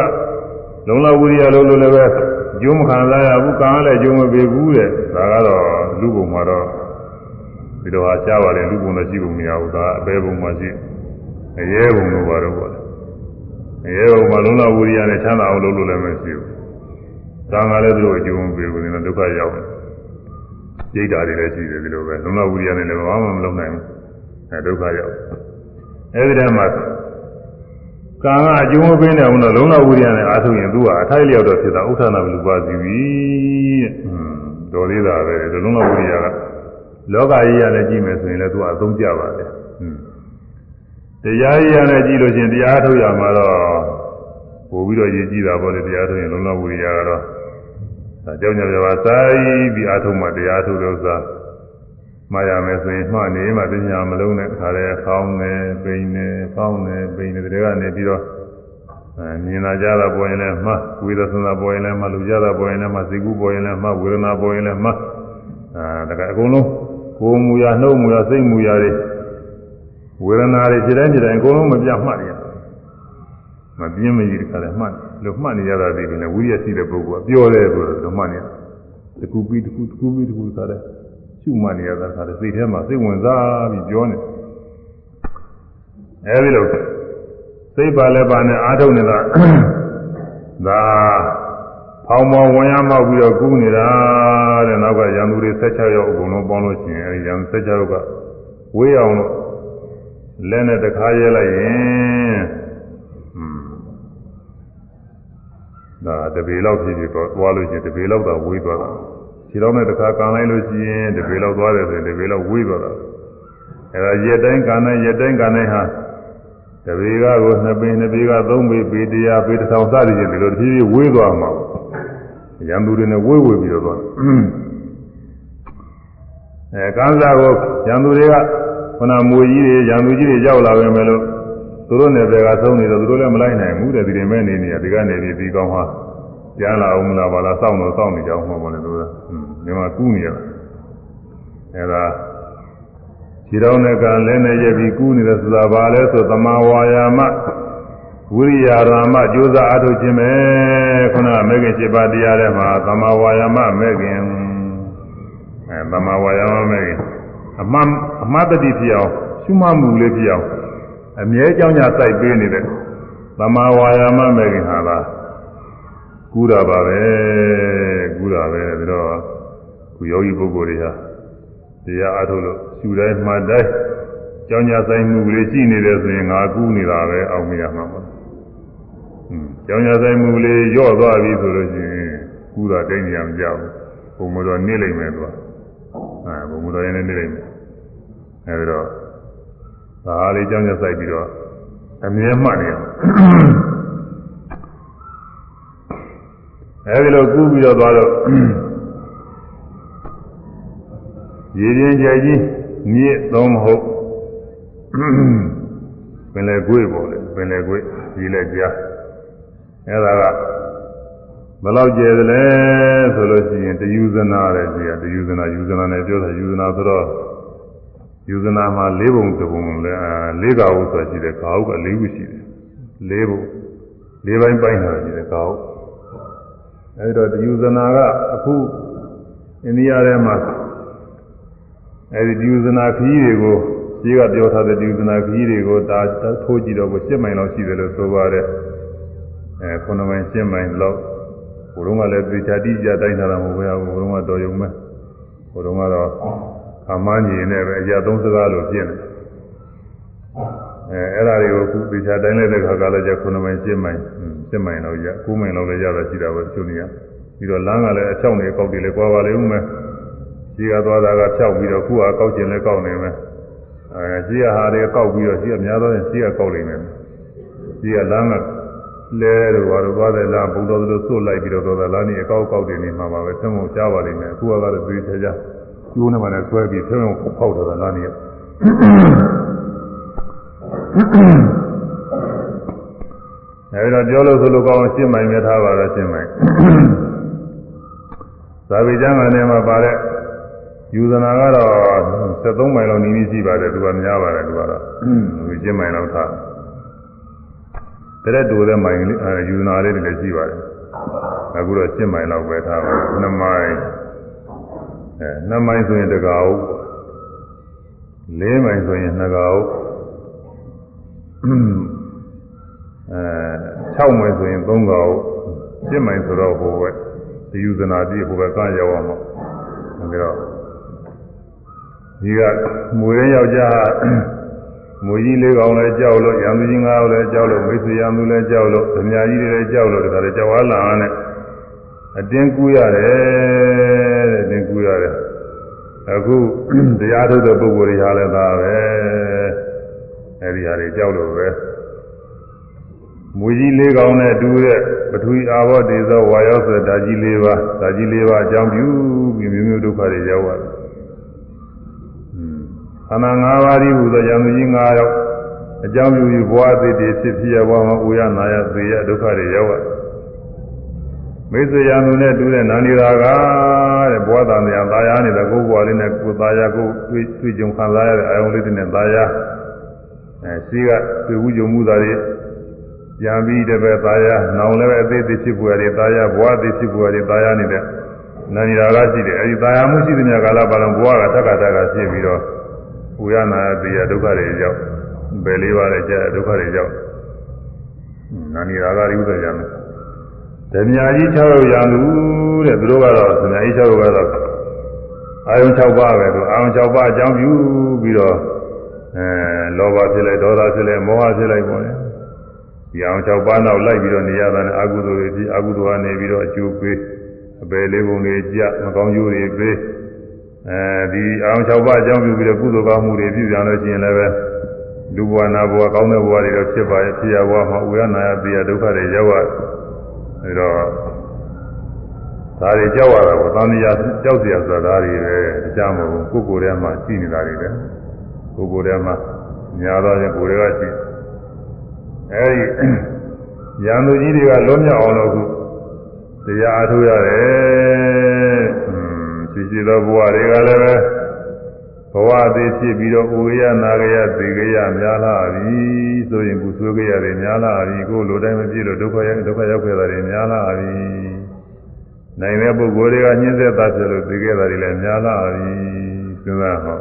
[0.88, 2.06] လုံးလဝိရိယလုံးလို့လည်းပဲ
[2.62, 5.64] ကျိုးမခံစားရဘူးကံကလည်းကျိုးမပေးဘူးတဲ့ဒါကတော့
[6.00, 6.66] လူပုံမှာတော့
[7.82, 10.70] ဒီလိုဟာရှားပါတယ်လူပုံတော့ရှိဖို့မရဘူးဒါအပေပုံမှာရှိ
[11.60, 12.72] အရဲပုံလို့ပါတော့ပေါ့
[13.88, 16.48] အရဲပုံမှာလုံးလဝိရိယနဲ့ချမ်းသာအောင်လုပ်လို့လည်းမရှိဘူး။
[17.52, 19.66] ဒါငါလည်းသူတို့အကျိုးမပေးဘူးနည်းဒုက္ခရောက်တယ်။
[20.96, 23.84] ရိတ်တာတွေလည်းရှိတယ်ဒီလိုပဲလုံးလဝိရိယနဲ့လည်းဘာမှမလုပ်နိုင်ဘူး။
[24.52, 25.14] အဲဒုက္ခရောက်။
[26.16, 26.66] အဲဒီတည်းမှာ
[28.24, 33.02] ကံကအကျိုးမပေးနိုင်ဘူးတော့လုံးလဝိရိယနဲ့အားထုတ်ရင်သူကအထိုက်လျောက်တော့ဖြစ်တာဥဋ္ဌာဏဘလူပါစီပြီ
[33.84, 36.26] တဲ့။ဟွန်းတော်သေးတာပဲလုံးလဝိရိယက
[37.14, 39.98] လောကကြီးရလည်းကြည့်မယ်ဆိုရင်လည်းသူကအသုံးကျပါတယ်။ဟွန်း
[41.24, 43.54] တရားကြီးရနဲ့ကြည့်လို့ချင်းတရားထုတ်ရမှာတော့
[44.72, 47.22] ပို့ပြီးတော့ရည်ကြည့်တာပေါ့လေတရားထုတ်ရင်လုံးလုံးဝိရိယကတော့
[48.26, 49.18] ဒါကြောင့်ညပြောပါစာ
[49.74, 51.16] ပြီးအားထုတ်မှတရားထုတ်လို့သာ
[52.34, 55.52] မှားရမယ်ဆိုရင်မှတ်နေမှပညာမလုံးနဲ့ခါရဲဖောင်းနေ
[55.84, 58.22] ပိန်နေဖောင်းနေပိန်နေတွေကနေပြီးတော့
[59.18, 64.98] အဲမြင်လာကြတာပေါ်ရင်လည်းမှတ်ဝေဒနာပေါ်ရင်လည်းမှတ်လူကြတာပေါ်ရင်လည်းမှတ်စိတ်ကူးပေါ်ရင်လည်းမှတ်ဝေဒနာပေါ်ရင်လည်းမှတ်
[65.76, 66.68] အဲဒါကအကုန်လုံး
[67.20, 68.92] ကိုယ်မူရနှုတ်မူရစိတ်မူရတွေ
[70.26, 72.30] ဝေဒနာတွေဖြစ်တိုင်းဖြစ်တိုင်းအကုန်လုံးမပြတ်မှတ်ရ
[73.80, 78.40] မပြင်းမကြီးတခါလဲမှတ်လို့မှတ်နေရတာဒီပြင်ဝိရိယရှိတဲ့ပုဂ္ဂိုလ်ကပြောတယ်ဆိုတော့မှတ်နေ
[79.22, 80.78] တကူပြီးတကူတကူပြီးတကူတခါလဲ
[81.42, 84.18] ရှုမှတ်နေရတာခါလဲစိတ်ထဲမှာစိတ်ဝင်စားပြီးပြောနေ
[86.28, 86.66] အဲဒီလို
[87.76, 89.18] စိတ်ပါလဲပါနဲ့အားထုတ်နေတာ
[90.68, 90.82] ဒါ
[92.08, 93.88] ဖောင်းမောင်းဝင်ရမောက်ပြီးတော့ကူးနေတာ
[94.68, 97.94] တဲ့နောက်ကရန်သူတွေ16ယောက်အကုန်လုံးပေါင်းလို့ရှိရင်အဲဒီရန်16ယောက်က
[98.78, 99.32] ဝေးအောင်လို့
[100.50, 102.40] လက်နဲ့တခါရဲလိုက်ရင်
[106.06, 108.90] ဒါတပေလောက်ဖြစ်ဖြစ်တော့သွားလို့ရှိရင်တပေလောက်တော့ဝေးသွားတာ
[109.50, 112.92] ခြေတော်နဲ့တခါကန်လိုက်လို့ရှိရင်တပေလောက်သွားတယ်ဆိုရင်တပေလောက်ဝေးသွားတာ
[113.94, 115.82] အဲဒါရက်တိုင်းကန်တိုင်းရက်တိုင်းကန်တိုင်းဟာ
[116.86, 121.50] တပေကကိုနှစ်ပေနှစ်ပေကသုံးပေပေတရားပေတစ်ထောင်စသည်ဖြင့်ဒီလိုတဖြည်းဖြည်းဝေးသွားမှာ
[122.70, 124.00] ရံသူတွေနဲ့ဝေးဝေးပြီးတော့သွား
[126.74, 127.54] အဲကန်းစားကို
[127.88, 128.34] ရံသူတွေက
[128.98, 131.22] ခုနမွေကြီးတွေရံသူကြီးတွေရောက်လာပဲမယ်လို့
[131.88, 135.84] သူတို့နယ်ပယ်ကသုံးနေတော့သူတို့လည်းမလိုက်နိုင်ဘူးတဲ့ဒီရင်မဲ့နေနေဒီကနေပြီးဒီကောင်းဟာ
[136.60, 139.02] ကြားလာအောင်မလားပါလားစောင့်တော့စောင့်နေကြအောင်မှမလဲသူက
[139.66, 140.44] ဒီမှာကူးနေရတာ
[141.76, 142.04] အဲဒါ
[143.48, 147.20] ခြေတော်နဲ့ကလဲနဲ့ရက်ပြီးကူးနေတယ်ဆိုတာဘာလဲဆိုသမာဝါယာမ
[148.36, 150.30] ဝိရိယရာမကြိုးစားအားထုတ်ခြင်းပဲ
[151.14, 154.20] ခုနကမဲခင်7ပါးတရားထဲမှာသမာဝါယာမမဲခင်
[155.70, 156.98] အဲသမာဝါယာမမဲခင်
[157.62, 157.88] အမှန်
[158.24, 159.12] အမှတ်တတိဖြစ်အောင်
[159.44, 160.46] ရှုမှတ်မှုလေးဖြစ်အောင်
[161.22, 162.64] အမြဲကြောင်းကြစိုက်ပေးနေတဲ့
[163.40, 165.04] သမာဝါယာမမဲ့ခင်ဟာလား
[166.34, 167.02] ကူးတာပါပဲ
[168.18, 169.12] ကူးတာပဲပြီးတော့
[169.96, 170.92] ခုယောဂီပုဂ္ဂိုလ်တွေဟာ
[171.86, 173.70] တရားအားထုတ်လို့ရှူတိုင်းမှတ်တိုင်း
[174.50, 182.12] ကြောင်းကြဆိုင်မှုကလေးရှိနေတယ်ဆိုရင်ငါကူးနေတာပဲအောင်မရမှာမဟုတ်ဘူး။ကြောင်းကြဆိုင်မှုကလေးညော့သွားပြီဆိုလို့ရှိရင်
[182.54, 183.72] ကူးတာတိတ်နေရမကြောက်ဘူး။
[184.18, 185.26] ဘုံမတော်နေလိမ့်မယ်သူက။
[186.26, 187.48] အဲဘုံမတော်ရင်လည်းနေလိမ့်မယ်။
[188.48, 188.86] အဲဒီတော့
[190.06, 191.28] ဒါလေးကြောင်းကြဆိုင်ပြီးတော့
[192.06, 193.69] အမြဲမှတ်နေရအဲ
[197.04, 198.12] ဒီလိုကူးပြီးတော့သွားတော့
[201.60, 202.42] ရည်ရင်ကြဲကြီး
[202.94, 203.84] မြစ်သုံးမဟုတ်
[206.34, 207.84] ပင်လေကွေးပေါ့လေပင်လေကွေး
[208.16, 208.74] ဒီလက်ကြား
[209.88, 210.24] အဲဒါက
[211.64, 212.42] ဘယ်လောက်ကျယ်သလဲ
[213.16, 217.06] ဆိုလို့ရှိရင်တယူဇနာတဲ့ကြီးကတယူဇနာယူဇနာနဲ့ပြောတာယူဇနာဆိုတော့
[218.30, 219.94] ယူဇနာမှာ၄ဘုံတစ်ဘုံလဲ
[220.42, 222.44] ၄ကဟုဆိုရှိတယ်ကာဟုက၄ခုရှိတယ်
[223.10, 223.42] ၄ဘုံ
[224.28, 225.69] ၄ပိုင်းပိုင်းတာရှိတယ်ကာဟု
[227.02, 227.98] အဲဒီတော့တယူဇနာက
[228.34, 228.56] အခု
[229.66, 230.36] အိန္ဒိယထဲမှာ
[232.16, 233.58] အဲဒီဒီယူဇနာခကြီးတွေကို
[234.02, 236.00] ကြီးကပြောထားတဲ့ဒီယူဇနာခကြီးတွေကိုဒါ
[236.44, 238.46] ထိုးကြည့်တော့ကို7မိုင်လောက်ရှိတယ်လို့ဆိုပါတယ်
[239.62, 240.98] အဲ9မိုင်7မိုင်လောက်
[241.74, 244.68] ဘုရုံးကလည်းသေချာတိကျတိုင်းထားတာမဟုတ်ဘူးဘုရုံးကတော်ရုံပဲ
[245.54, 246.10] ဘုရုံးကတော့
[246.86, 249.00] ခမန်းကြီးနဲ့ပဲအရာသုံးစကားလို့ပြင်တယ်
[250.92, 254.00] အဲအဲ့ဒါတွေကိုအခုသေချာတိုင်းလိုက်တဲ့ခါကလည်းကျ9မိုင်7မိုင်
[254.52, 256.82] 7မိုင်လောက်ရ9မိုင်လောက်လည်းရတာရှိတာပဲသူနေရ
[257.38, 259.64] ပြီးတော့လမ်းကလည်းအချောင်းတွေကောက်တွေလည်းကွာပါလိမ့်ဦးမယ်
[260.56, 263.16] ရှိကသွားတာကဖြောက်ပြီးတော့ခုဟာကောက်ကျင်လည်းကောက်နေမယ်
[263.96, 266.82] အဲရှိကဟာတွေကောက်ပြီးတော့ရှိကများသောရင်ရှိကကောက်နေမယ်
[267.80, 268.34] ရှိကလမ်းက
[269.22, 275.32] လဲတော့ဘာလို့သွားတယ်လားဘုံတော်တို့စွတ်လိုက်ပြီးတော့သွားတာလားနေအကောက်ကောက်တွေနေမှာပါပဲသုံးဖို့ကြားပါလိမ့်မယ်အခုကတော့သိချာချာ
[275.94, 278.04] ကျိုးနေမှလည်းဆွဲပြီးသုံးဖို့ဖောက်တော့တာလားနေ
[283.80, 286.28] အဲဒီတော့ပြောလို့ဆိုလို့ကောင်းရှင်းမိုင်မြထားပါတော့ရှင်းမိုင်
[288.70, 289.96] သာဝေကျမ်းကနေမှာပါတဲ့
[290.96, 291.72] ယူဇနာကတော့
[292.44, 294.82] 73မိုင်လောက်နီးနီးရှိပါတယ်သူကများပါတယ်သူကတော့
[295.48, 296.30] ဝေကျင်းမိုင်လောက်ထား
[298.24, 299.20] တဲ့တူတဲ့မိုင်လေး
[299.50, 300.60] ယူဇနာလေးတွေလည်းရှိပါတယ်
[301.58, 303.72] အခုတော့7မိုင်လောက်ပဲထားပါ2မိုင်
[305.22, 306.62] အဲ2မိုင်ဆိုရင်တကာဟုတ်
[308.40, 309.68] 4မိုင်ဆိုရင်2ကာဟုတ်
[313.14, 315.22] အဲ6မိုင်ဆိုရင်3ကာဟုတ်
[315.90, 316.90] 7မိုင်ဆိုတော့ဟိုပဲ
[317.52, 320.40] ဒီယူဇနာတိဟိုဘက်ကရောက်အောင်ပေါ့ဒါကြောင့်
[322.22, 322.42] ဒီက
[323.00, 323.80] မွေရင်းယောက်ျား
[325.06, 331.12] မွေကြီးလေးကောင်လည်းကြောက်လို့ရံသူကြီးငါးယောက်လည်းကြောက်လို့မိတ်ဆွေရံသူလည်းကြောက်လို့ဓမြကြီးတွေလည်းကြောက်လို့ဒါကြတဲ့ကြောက်အားလာနဲ့
[332.20, 335.14] အတင်းကူးရတယ်တဲ့အတင်းကူးရတယ်
[336.14, 336.36] အခု
[337.00, 338.78] တရားထုတ်တဲ့ပုဂ္ဂိုလ်တွေဟာလည်းဒါပဲ
[340.44, 341.48] အဲဒီဟာတွေကြောက်လို့ပဲ
[343.38, 344.80] မွေကြီးလေးကောင်နဲ့တူတဲ့
[345.12, 348.86] ပထဝီအာဘောတေဇောဝါယောဆိုတဲ့ဓာကြီးလေးပါဓာကြီးလေးပါအကြောင်းပြု
[349.38, 350.72] ပြီးမျိုးမျိုးဒုက္ခတွေရောက်ရတယ်
[353.08, 355.14] ခန္ဓာ၅ပါးဒီဟူသောဉာဏ်ကြီး၅ယောက်
[355.86, 359.74] အကြောင်းပြုပြီးဘဝအသေးတည်းဖြစ်ဖြစ်ရဘဝမှာဥရနာရသေရဒုက္ခတွေရောက်ရ
[361.52, 363.26] မိစ္ဆရာမှုနဲ့တူတဲ့နာနေရာက
[364.12, 369.24] တဲ့ဘဝတန်တရားသာယာနေတဲ့ကိုယ်ဘဝလေးနဲ့ကိုယ်သာယာကိုတွေ့တွေ့ကြုံခံစားရတဲ့အာယုံလေးတွေနဲ့သာယာ
[370.44, 370.90] အဲရှိက
[371.28, 372.14] တွေ့ဝုကြုံမှုသားတွေ
[373.26, 377.84] ရံပြီးတပည့်သာယာနောင်လည်းပဲအသေးသေးဖြစ်ပေါ်ရည်သာယာဘဝသေးဖြစ်ပေါ်ရည်သာယာနေတဲ့
[378.56, 382.42] နာနေရာကရှိတယ်အဲဒီသာယာမှုရှိတဲ့ညကာလပါလုံးဘဝကတက္ကတကဖြစ်ပြီးတော့
[383.24, 384.78] ဥရနာတိယဒုက္ခတွေရောက်
[385.44, 386.92] ဘယ်လေးပါးလဲကြာဒုက္ခတွေရောက်
[388.54, 389.70] နာနေရာကရိဥဒ္ဒရာမယ်
[390.74, 392.02] ဓမြကြီး6ရောက်ရလူ
[392.66, 394.30] တဲ့သူတို့ကတော့ဓမြကြီး6ရောက်ကတော့
[395.50, 397.52] အာယုံ6ပါးပဲသူအာယုံ6ပါးအကြောင်းပြု
[398.02, 398.36] ပြီးတော့
[399.18, 399.28] အဲ
[399.78, 401.92] လောဘဖြစ်လိုက်ဒေါသဖြစ်လိုက်မောဟဖြစ်လိုက်ပေါ့လေ
[402.93, 406.99] ဒီအောင်6ပါးနောက်လိုက်ပြီးတော့နေရတာနဲ့အကုသိုလ်တွေဒီအကုသိုလ်ကနေပြီးတော့အကျိုးပေး
[407.63, 409.77] အပယ်လေးပုံတွေကြမကောင်းကျိုးတွေပေး
[410.69, 414.27] အဲဒီအောင်6ပါးအကြောင်းပြုပြီးတော့ကုသိုလ်ကောင်းမှုတွေပြုပြန်လို့ရှိရင်လည်းပဲ
[415.17, 419.49] လူဘဝနာဘဝကောင်းတဲ့ဘဝတွေတော့ဖြစ်ပါရဲ့ဖြစ်ရဘဝမှာဥရနာယပိယဒုက္ခတွေရောက်ရ
[420.45, 420.73] အဲတော့
[422.61, 423.93] ဒါတွေကြောက်ရတာကိုသံဃာ
[424.25, 425.37] ကြောက်เสียဆိုတာဒါတွေပဲ
[425.75, 427.69] တရားမဟုတ်ဘူးကိုယ်ကိုယ်ထဲမှာရှိနေတာတွေပဲ
[428.57, 429.15] ကိုယ်ကိုယ်ထဲမှာ
[429.81, 430.89] ညာတော့ရင်ကိုယ်တွေကရှိ
[432.34, 432.90] အဲဒီ
[433.86, 435.42] ရန်သူကြီးတွေကလွတ်မြောက်အောင်လို့ခု
[436.46, 438.62] တရားအားထုတ်ရတယ်
[439.52, 440.94] ရှိရှိသောဘဝတွေကလည်းပဲ
[442.14, 445.78] ဘဝသေးဖြစ်ပြီးတော့ဥရနာရယသေကြရများလာပြီ
[446.30, 450.90] ဆိုရင်ကုသိုလ်ကြရတယ်များလာပြီကိုယ်လိုတိုင်းမပြည့်လို့ဒုက္ခရဒုက္ခရောက်ခဲ့တာတွေများလာပြီ
[452.42, 455.72] နိုင်တဲ့ပုဂ္ဂိုလ်တွေကညှင်းဆက်သားဖြစ်လို့သေခဲ့တာတွေလည်းများလာပြီ
[456.44, 457.00] စဉ်းစားဟော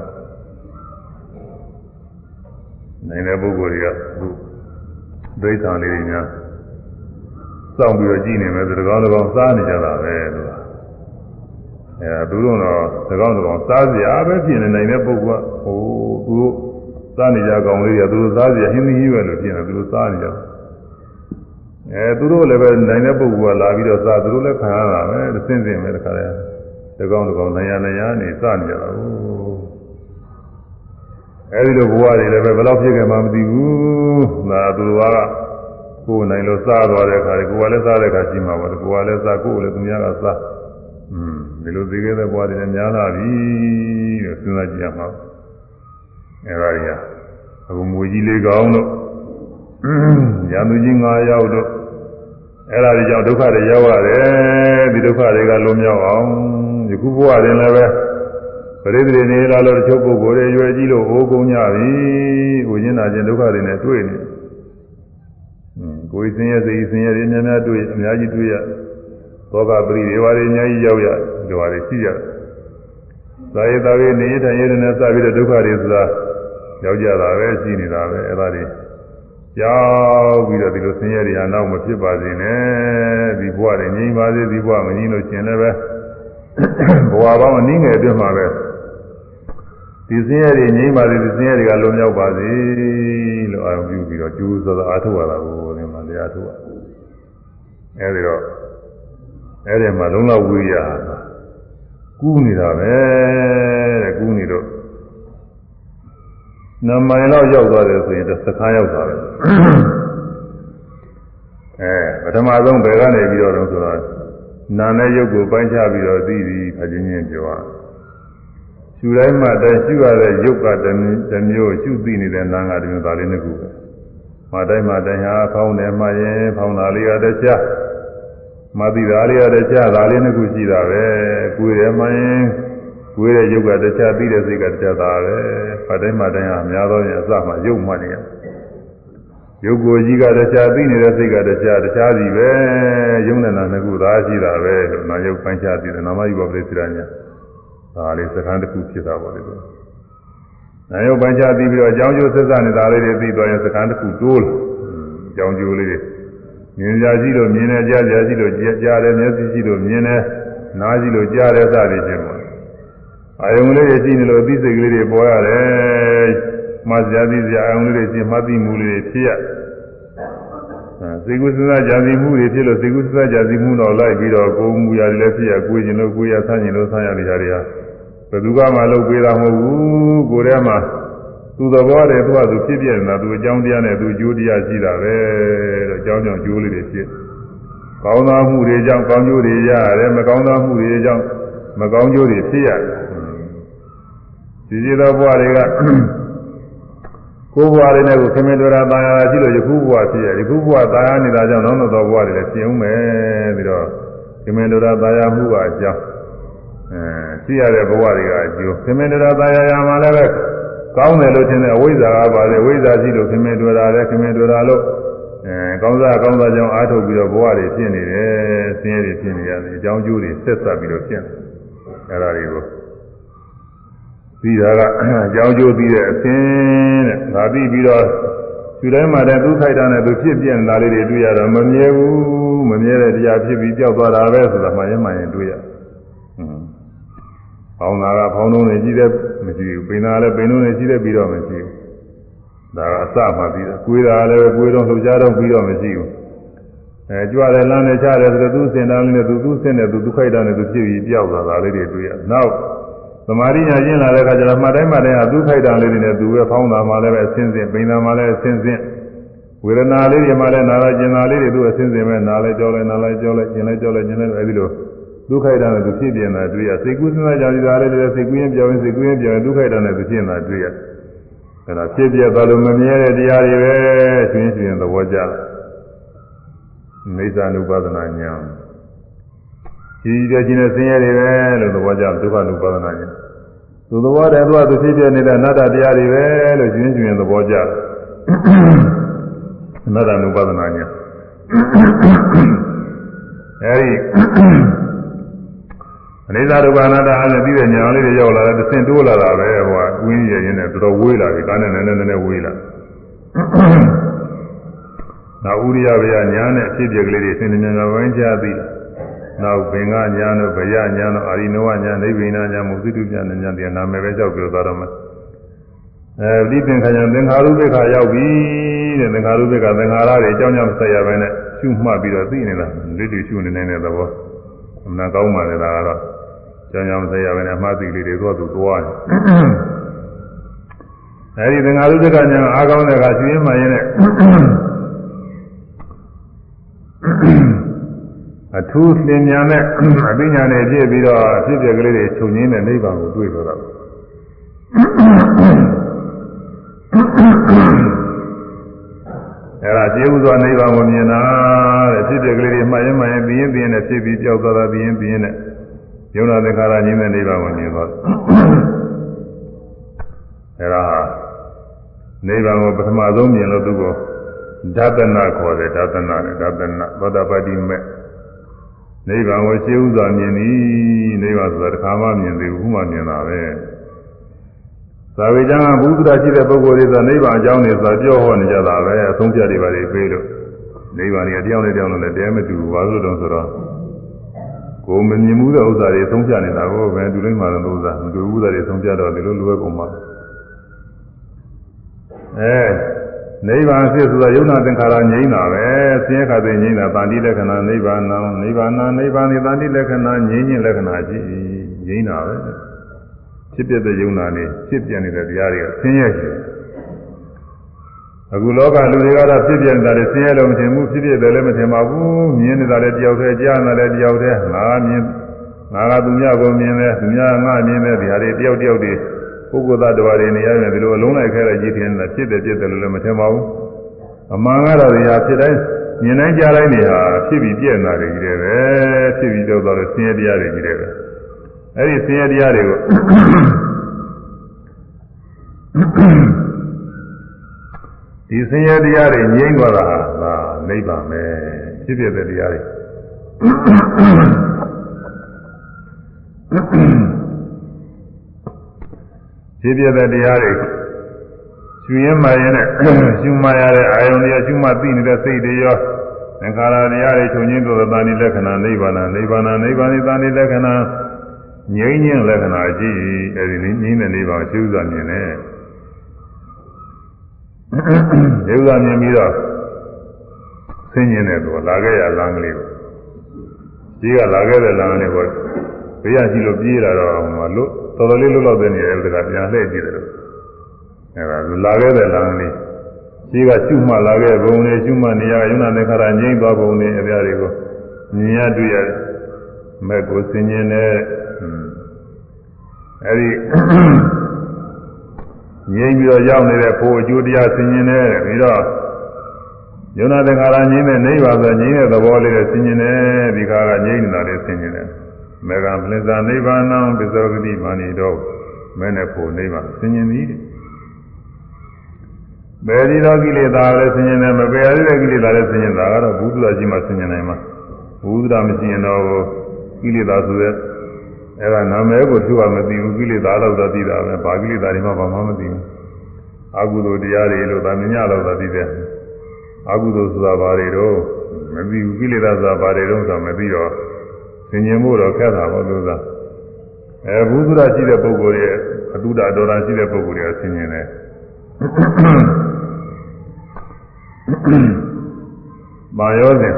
[3.09, 4.47] နိုင်တဲ့ပုဂ္ဂိုလ်တွေကအခု
[5.43, 6.26] ဒိဋ္ဌာန်လေးတွေများ
[7.76, 10.49] စောင့်ပြီးတော့ကြည့်နေမယ်ဆိုတကောင်းတကောင်းစားနေကြတာပဲလို့
[12.03, 15.78] အဲသူတို့တော့တကောင်းတကောင်းစားစရာပဲဖြစ်နေနိုင်တဲ့ပုဂ္ဂိုလ်ကဟို
[16.26, 16.55] သူတို့
[17.16, 20.28] စားနေကြကောင်လေးတွေကသူတို့စားစရာဟင်းသီးကြီးပဲလို့ဖြစ်နေသူတို့စားနေကြ
[21.95, 26.34] အဲသူတို့လည်းပဲနိုင်တဲ့ပုဂ္ဂိုလ်ကလာပြီးတော့စားသူတို့လည်းခံရတာပဲသင်စင်ပဲတခါတည်း
[26.99, 29.18] တကောင်းတကောင်းနိုင်ရနိုင်ရနေစားနေကြတာဟုတ်
[31.55, 35.18] အဲဒီလိုဘဝတွေလည်းပဲဘယ်လောက်ဖြစ်ခဲ့မှမသိဘူး။ဒါသူတော်က
[36.07, 40.36] ကိုယ်နိုင်လို့စားသွားတဲ့အခါကိုယ်ကလည်းစားတဲ့အခါရှိမှာပါ။ကိုယ်ကလည်းစားကိုယ်လည်းသူများကစား။
[41.12, 43.30] อืมဒီလိုသိခဲ့တဲ့ဘဝတွေလည်းများလာပြီ
[44.24, 45.07] လို့စဉ်းစားကြည့်ရမှာ။
[46.46, 46.99] အဲဒါကြီး
[47.68, 48.88] အခုမွေကြီးလေးကောင်းလို့
[50.53, 51.66] ရံသူကြီး9ယောက်တို့
[52.70, 56.26] အဲ့ဒါတွေကြောင့်ဒုက္ခတွေရောက်ရတယ်ဒီဒုက္ခတွေကလွန်မြောက်အောင်
[56.90, 57.84] ယခုဘဝတွင်လည်းပဲ
[58.83, 61.91] ပရိသေနေလာလို့တချို့ပုဂ္ဂိုလ်တွေရွယ်ကြီးလို့အိုးကုန်ကြပြီ။
[62.68, 64.16] ကိုကျင်နာခြင်းဒုက္ခတွေနဲ့တွေ့နေ။
[65.79, 68.55] อืมကိုယ်စင်ရဲ့စိတ်စင်ရဲ့များများတွေ့အများကြီးတွေ့ရ။
[69.53, 71.07] သောကပရိဒေဝတွေအများကြီးရောက်ရ
[71.49, 72.09] ဒီဟာတွေရှိရ။
[73.55, 76.03] သာယတာဝေနေထိုင်ရတဲ့နဲ့စပြီးတော့ဒုက္ခတွေဆိုတာ
[76.85, 78.62] ရောက်ကြတာပဲရှိနေတာပဲအဲ့ဒါတွေ
[79.62, 79.79] ရော
[80.33, 85.70] က်ပြီးတော့ဒီလိုဆင်းရဲတွေဟာနောက်မဖြစ်ပါစေနဲ့ဒီဘဝတွေငြိမ်းပါစေဒီဘဝမငြိမ်းလို့ရှင်လည်းပဲ
[87.11, 88.47] ဘဝပေါင်းအနည်းငယ်အတွင်းမှာပဲ
[90.09, 92.51] ဒီစင်းရဲတွေငြိမ်းပါစေဒီစင်းရဲတွေကလွန်မြောက်ပါစေ
[93.53, 96.51] လို့အာရုံပြုပြီးတော့ကျိုးစောအားထုတ်ရတာကိုဒီမှာတရားထုတ်ရ
[98.01, 98.43] အဲဒီတော့
[99.69, 100.99] အဲဒီမှာလုံးလောက်ဝိရိယ
[102.21, 102.95] ကူးနေတာပဲ
[104.03, 104.67] တဲ့ကူးနေတော့
[106.87, 109.15] နမိုင်လောက်ရောက်သွားတယ်ဆိုရင်သခါရောက်တာပဲ
[111.83, 114.01] အဲပထမဆုံးဘယ်ကနေပြီးတော့တော့ဆိုတော့
[114.79, 117.78] နာနဲ့ရုပ်ကိုပိုင်းခြားပြီးတော့သိပြီးခချင်းချင်းပြောရ
[119.01, 120.96] ရှူတိုင်းမှာတည်းရှူရတဲ့ရုပ်ကတစ်
[121.51, 123.68] မျိုးရှူသိနေတဲ့နာကတစ်မျိုးဒါလေးနှစ်ခုပဲ
[124.53, 127.61] မတိုင်းမှာတိုင်းဟာဖောင်းတယ်မှရင်ဖောင်းတာလေးကတခြား
[128.78, 131.05] မသိတာလေးကတခြားဒါလေးနှစ်ခုရှိတာပဲ
[131.57, 132.42] ကိုယ်ရမှရင်
[133.16, 135.38] ကိုယ်ရဲ့ရုပ်ကတခြားသိတဲ့စိတ်ကတခြားတာပဲ
[135.88, 138.16] မတိုင်းမှာတိုင်းဟာများသောရင်အစမှရုပ်မှနေရ
[139.64, 142.51] ရုပ်ကိုယ်ကြီးကတခြားသိနေတဲ့စိတ်ကတခြားတခြားစီပဲ
[143.28, 147.07] ယုံနဲ့နာနှစ်ခုသာရှိတာပဲလို့နာယုတ်ပိုင်းခြားသိတယ်နာမယုတ်ပရိစ္ဆေရညာ
[147.99, 149.40] ဒါလေးစကားတစ်ခုဖြစ်တာပေါ့လေ။
[150.90, 154.53] နာယုတ်ပိုင်းခြားသိပြီးတော့အကြောင်းကျိုးဆက်စပ်နေတာလေးတွေသိသွားရင်စကားတစ်ခုတိုးလာ။
[155.28, 155.99] အကြောင်းကျိုးလေးတွေ
[156.78, 160.22] မြင်ကြကြည့်လို့မြင်တယ်ကြားကြကြည့်လို့ကြားတယ်မျက်စိကြည့်လို့မြင်တယ်
[160.80, 162.40] နားကြည့်လို့ကြားတယ်စသည်ဖြင့်ပေါ့။
[163.42, 166.28] အာယုံလေးတွေကြည့်နေလို့သိစိတ်ကလေးတွေပေါ်ရတယ်။
[166.88, 169.30] မှတ်ကြသိစရာအာယုံလေးတွေရှင်းမှတ်သိမှုလေးတွေဖြစ်ရ။
[171.24, 177.61] စေကုသနာကြာစီမှုတွေဖြစ်လို့စေကုသနာကြာစီမှုတော့လိုက်ပြီးတော့ကိုယ်မူရာတွေလည်းဖြစ်ရကိုယ်ကျင်လို့ကိုယ်ရဆန်းကျင်လို့ဆန်းရနေကြတယ်ဟာ
[178.31, 180.76] ဘယ်သူကမှလုပ်ပေးတာမဟုတ်ဘူးကိုယ်ထဲမှာ
[181.57, 185.14] သူသဘောတည်းသူကသူဖြစ်ပြနေတာသူအကြောင်းတရားနဲ့သူအကျိုးတရားရှိတာပဲ
[185.89, 187.07] တော့အကြောင်းကြောင့်ကျိုးလေးတွေဖြစ်
[188.05, 191.22] ကောင်းသောမှုတွေကြောင့်ကောင်းကျိုးတွေရတယ်မကောင်းသောမှုတွေကြောင့်
[191.81, 192.99] မကောင်းကျိုးတွေဖြစ်ရတယ်
[194.68, 195.59] ဒီစီသောဘဝတွေက
[197.55, 203.87] ကိုယ်ဘဝတွေနဲ့ကိုခင်မင်တော်တာတာယာရှိလို့ယခုဘဝဖြစ်ရယခုဘဝတာယာနေတာကြောင့်နောက်နောက်သောဘဝတွေလည်းဖြစ်အောင်မယ်ပြီးတော့
[204.45, 206.01] ခင်မင်တော်တာတာယာမှုကအကြောင်း
[206.93, 207.03] အဲ
[207.45, 210.24] ရှိရတဲ့ဘဝတွေကအကျိုးခင်မင်တော်တာတာယာယာမှာလည်းပဲ
[210.97, 214.82] ကောင်းတယ်လို့ထင်တဲ့အဝိဇ္ဇာကပါလေဝိဇ္ဇာရှိလို့ခင်မင်တော်တာလည်းခင်မင်တော်တာလို့
[215.47, 221.30] အဲကောင်းစားကောင်းစားကြောင်းအားထုတ်ပြီးတော့ဘဝတွေဖြစ်နေတယ်ဆင်းရဲတွေဖြစ်နေရတယ်အကြောင်းကျိုးတွေဆက်ဆက်ပြီးတော့ဖြစ်နေ
[222.11, 222.62] အဲဒါတွေကို
[224.43, 224.80] ပြီးတာက
[225.26, 228.05] အကြောင်းကျိုးပြီးတဲ့အသင်းတဲ့ဒါပြီးပြီးတော့
[228.80, 235.78] သူတိုင်းမှာတဲ့သူခိုက်တာနဲ့သူဖြစ်ပြနေတာလေးတွေတွေ့ရတော့မမြဲဘူးမမြဲတဲ့တရားဖြစ်ပြီးကြောက်သွားတာပဲဆိုတာမှရင်မှရင်တွေ့ရဟွန်း
[237.79, 239.11] ဖောင်းတာကဖောင်းလုံးနေကြီးတဲ့
[239.47, 241.66] မရှိဘူးပိန်တာလည်းပိန်လုံးနေကြီးတဲ့ပြီးတော့မရှိဘူး
[242.76, 246.09] ဒါကအစမှပြီးတယ်ကိုယ်တာလည်းကိုယ်တော့လှုပ်ရှားတော့ပြီးတော့မရှိဘူး
[247.11, 252.51] အဲကြွတယ်လမ်းနဲ့ချတယ်ဆိုတော့သူစင်တာလေးနဲ့သူသူစင်တယ်သူသူခိုက်တာနဲ့သူဖြစ်ပြီးကြောက်သွားတာလေးတွေတွေ့ရနောက်
[253.26, 258.81] သမာဓိညာကျင့်လာတဲ့အခါကျတော့မှတ်တိုင်းမှတ်တိုင်းဟာသူ့ခိုက်တာလေးတွေနဲ့သူပဲဖောင်းတာမှလည်းပဲအစင်းစင်းပိန်တာမှလည်းအစင်းစင်း
[259.64, 264.68] ဝေဒနာလေးတွေမှလည်းနာလာကျင်တာလေးတွေသူအစင်းစင်းပဲနာလဲကြောလဲနာလဲကြောလဲကျင်လဲကြောလဲကျင်လဲအဲဒီလို
[265.29, 270.66] သူ့ခိုက်တာနဲ့သူဖြစ်ပြနေတာတွေ့ရစိတ်ကူးစဉ်းစားကြပြီးသားလေးတွေစိတ်ကူးရင်ပြောင်းရင်စိတ်ကူးရင်ပြောင်းရင်သူ့ခိုက်တာနဲ့သူဖြစ်နေတာတွေ့ရ
[271.66, 273.72] အဲဒါဖြစ်ပြသွားလို့မမြဲတဲ့တရားတွေပဲ
[274.33, 275.31] ရှင်ရှင်သဘောကျတယ်
[277.16, 278.33] မိစ္ဆာနုပါဒနာညာ
[280.03, 283.09] ကြီးကြီးကျယ်ကျယ်နဲ့ဆင်းရဲတွေပဲလို့သဘောကျဒုက္ခနုပါဒနာညာ
[283.89, 286.24] သူသဘောတည်းသူကသူဖြစ်ပြနေတဲ့အနတ္တတရားတွေပဲ
[286.59, 287.66] လို့ရှင်းရှင်းသဘောကျတယ်
[289.89, 290.87] အနတ္တနုပါဒနာညာ
[293.64, 293.91] အဲဒီ
[294.76, 294.78] အ
[296.35, 302.53] နိစ္စဒုက္ခအနတ္တအားဖြင့်ပြီးတဲ့ညာလေးတွေရောက်လာတယ်သင်တိုးလာတာပဲဟိုကကွင်းရရင်နဲ့တော်တော်ဝေးလာပြီကားနဲ့နည်းနည်းနည်းနည်းဝေးလာ
[305.45, 308.59] နောက်ဥရိယဗျာညာနဲ့အဖြစ်ပြကလေးတွေသင်္ကြန်ကပိုင်းခြားပြီး
[309.43, 314.91] နောက်ဘင်္ဂညာတို့ဗယညာတို့အာရိနဝညာနိဗ္ဗိဏညာမုသိတုညာညာတရားနာမည်ပဲကြောက်ပြောသွားတော့မယ်
[316.22, 318.26] အဲဒီသင်္ခါရသင်္ခါရုပ္ပခါရောက်ပြီ
[319.01, 322.66] တဲ့သင်္ခါရုပ္ပခါသင်္ခါရတွေအကြောင်းကြောင့်ဆက်ရပဲနဲ့ရှုမှတ်ပြီးတော့သိနေတာ
[322.99, 324.09] လိတူရှုနေနေတဲ့သဘော
[324.87, 325.99] အမှန်ကောင်းပါလေဒါကတော့
[326.73, 328.95] ကြောင်းကြောင့်ဆက်ရပဲနဲ့အမှားသိလေးတွေသွားသူသွားတယ်
[331.39, 333.85] အဲဒီသင်္ခါရုပ္ပခါညာအားကောင်းတဲ့အခါရှင်းမှရင်နဲ့
[338.57, 339.62] အထူးသင်ညာနဲ့
[340.11, 343.55] အပညာနဲ့ပြည့်ပြီးတော့အဖြစ်ပြကလေးတွေခြုံငင်းတဲ့နိဗ္ဗာန်ကိုတွေ့တော့တာ
[349.62, 351.21] အဲ့ဒါကျေဥစွာနိဗ္ဗာန်ကိုမြင်တာ
[351.93, 355.35] တဲ့ဖြစ်ပြကလေးတွေမှတ်ရင်မှတ်ရင်ပြင်းပြင်းနဲ့ဖြစ်ပြီးကြောက်သွားတာပြင်းပြင်းနဲ့
[356.19, 357.89] ယုံနာသင်္ခါရငြင်းတဲ့နိဗ္ဗာန်ကိုမြင်သွား
[360.59, 360.83] အဲ့ဒါ
[362.27, 363.83] နိဗ္ဗာန်ကိုပထမဆုံးမြင်လို့သူက
[364.77, 367.83] ဓာတနာခေါ်တယ်ဓာတနာနဲ့ဓာတနာသောတာပတ္တိမဲ့
[369.09, 370.57] နိဗ္ဗာန်ကိုရှင်းဥစွာမြင်သည်
[371.23, 373.41] နိဗ္ဗာန်ဆိုတာတစ်ခါမှမြင်သေးဘူးခုမှမြင်တာပဲ
[375.16, 380.25] သာဝေကျမ်းကဘုရားရှိတဲ့ပုဂ္ဂိုလ်တွေဆိုနိဗ္ဗာန်အကြောင်းတွေဆိုပြောဟောနေကြတာပဲအဆုံးဖြတ်တွေပါတွေပေးလို့
[380.97, 383.47] နိဗ္ဗာန်ကြီးတရားနဲ့တရားနဲ့လည်းတရားမတူဘူးဘာလို့လဲဆိုတော့
[384.89, 389.86] ကိုမမြင်မှုတဲ့ဥစ္စာတွေသုံးပြနေတာကိုပဲသူတိုင်းမှာတော့ဥစ္စာမတူဘူးဥစ္စာတွေသုံးပြတော့ဒီလိုလွယ်ကုန်ပါ
[392.41, 392.59] အဲ
[393.47, 395.66] နိဗ္ဗာန်ဖြစ်ဆိုတာယုံနာသင်္ခါရငြိမ်းတာပဲ
[396.07, 398.03] ဆင်းရဲခါသိငြိမ်းတာတန်တိလက္ခဏာနိဗ္ဗာန်
[398.43, 401.18] နိဗ္ဗာန်နိဗ္ဗာန်ဒီတန်တိလက္ခဏာငြိမ်းခြင်းလက္ခဏာရှိ
[401.86, 402.34] ငြိမ်းတာပဲ
[403.55, 406.28] ဖြစ်ပြတဲ့ယုံနာနေဖြစ်ပြနေတဲ့တရားတွေကဆင်းရဲရှိ
[408.35, 415.03] အခုလောကလူတွေကတော့ဖြစ်ပြနေတာလေဆင်းရဲလို့မထင်ဘူးဖြစ်ပြတယ်လည်းမထင်ပါဘူးမြင်နေတာလည်းတယောက်တည်းကြားနေတာလည်းတယောက်တည်းငါမြင်
[415.74, 418.93] ငါကသူများကိုမြင်တယ်သူများငါမြင်တယ်ဒီဟာတွေတယောက်တယောက်တွေ
[419.51, 423.45] ပုဂ္ဂိုလ်သားတော်တွေနေရရင်ဒီလိုအလုံးလိုက်ခဲလိုက်ကြည့်ထင်တာဖြစ်တယ်ဖြစ်တယ်လို့လည်းမထင်ပါဘူး
[424.35, 425.59] အမှန်ကတော့ဒီဟာဖြစ်တိုင်း
[426.03, 428.55] မြင်တိုင်းကြားတိုင်းနေဟာဖြစ်ပြီးပြည့်နေတာတွေကြီးတယ်ပဲ
[429.18, 430.87] ဖြစ်ပြီးတော့တော့ဆင်းရဲတရားတွေကြီးတယ်ပဲ
[431.76, 432.79] အဲ့ဒီဆင်းရဲတရားတွေကို
[438.29, 439.85] ဒီဆင်းရဲတရားတွေငြိမ့်သွားတာ
[440.20, 440.35] ဟာ
[440.68, 441.22] နိဗ္ဗာန်ပဲ
[441.85, 442.61] ဖြစ်ဖြစ်တဲ့တရားတွေ
[449.61, 450.53] ဖြစ်ဖြစ်တဲ့တရားတွေ
[451.85, 452.66] ရှင်ရင်မှရင်နဲ့
[453.20, 455.76] ရှင်မှရတဲ့အာယုန်တွေရှင်မှသိနေတဲ့စိတ်တွေရော
[456.41, 460.74] သင်္ခါရတရားတွေချုပ်ငင်းသောတာဏိလက္ခဏာနိဗ္ဗာန်နိဗ္ဗာန်နိဗ္ဗာန်သာဏိလက္ခဏာ
[461.76, 462.91] ငြိမ်းခြင်းလက္ခဏာရှိ
[463.37, 465.31] အဲဒီငြိမ်းတဲ့နိဗ္ဗာန်ရှိဥစွာမြင်တယ်
[467.71, 469.33] ဒီဥစွာမြင်ပြီးတော့
[470.93, 472.66] ဆင်းရဲတဲ့သူလာခဲ့ရလမ်းကလေးကို
[474.01, 475.27] ကြီးကလာခဲ့တဲ့လမ်းလေးကို
[476.03, 480.09] ဘေးရရှိလို့ပြေးလာတော့ဟိုမှာလို့တော်တော်လေးလွတ်လောက်တဲ့နေရာကပြန်လှည့်ကြည့်တယ်လို့
[481.16, 482.55] အဲဒါလာခဲ့တဲ့လမ်းလေး
[483.31, 487.51] ကြီးကရှုမှလာခဲ့ဘုံနဲ့ရှုမှနေရာယုံနာသင်္ခါရငြိမ့်သွားဘုံနဲ့အပြားတွေကို
[488.16, 488.97] မြင်ရတွေ့ရတယ်
[489.89, 490.93] မဲ့ကိုဆင်ញင်းတဲ့
[493.07, 493.29] အဲဒီ
[495.76, 498.62] ငြိမ့်ပြီးတော့ရောက်နေတဲ့ဖို့အကျိုးတရားဆင်ញင်းတဲ့ပြီးတော့
[499.99, 504.88] ယုံနာသင်္ခါရငြိမ့်တဲ့နိဗ္ဗာန်ဆိုငြိမ့်တဲ့သဘောလေးနဲ့ဆင်ញင်းတယ်ဒီခါကငြိမ့်နေတာလေးဆင်ញင်းတယ်
[505.47, 508.18] မေဃပလစ္စာနိဗ္ဗာန်ံပစ္စောဂတိမာနိတော့
[508.80, 510.28] မဲနဲ့ဖို့နိဗ္ဗာန်ဆင်ញင်းသည်
[512.68, 517.38] ဘယ်ဒီတော့ကိလေသာလည်းဆင်ញင်းတယ်မပယ်ရတဲ့ကိလေသာလည်းဆင်ញင်းတာကတော့ဘုဒ္ဓရာကြီးမှဆင်ញင်းနိုင်မှာ
[518.04, 519.01] ဘုဒ္ဓရာမရှိရင်တော့
[519.82, 520.54] ကိလေသာဆိုတဲ့
[521.41, 525.62] အဲ့ဒါနာမည်ကိုသူကမသိဘူးကိလေသာတော့တော့သိတာပဲဘာကိလေသာတွေမှဘာမှမသိဘူး
[526.59, 528.68] အကုသိုလ်တရားတွေလို့သာမညတော့တော့သိတယ်
[529.70, 530.97] အကုသိုလ်ဆိုတာဘာတွေတော့
[531.55, 533.70] မသိဘူးကိလေသာဆိုတာဘာတွေတော့ဆိုမသိတော့
[534.51, 535.97] သင်ញင်မှုတော့ခက်တာပေါ့လို့သာ
[537.07, 538.57] အဲဘုသူရရှိတဲ့ပုဂ္ဂိုလ်ရဲ့
[538.95, 540.86] အတုဒတော်တာရှိတဲ့ပုဂ္ဂိုလ်တွေကသင်ញင်တယ်
[545.99, 546.55] မာယောစဉ်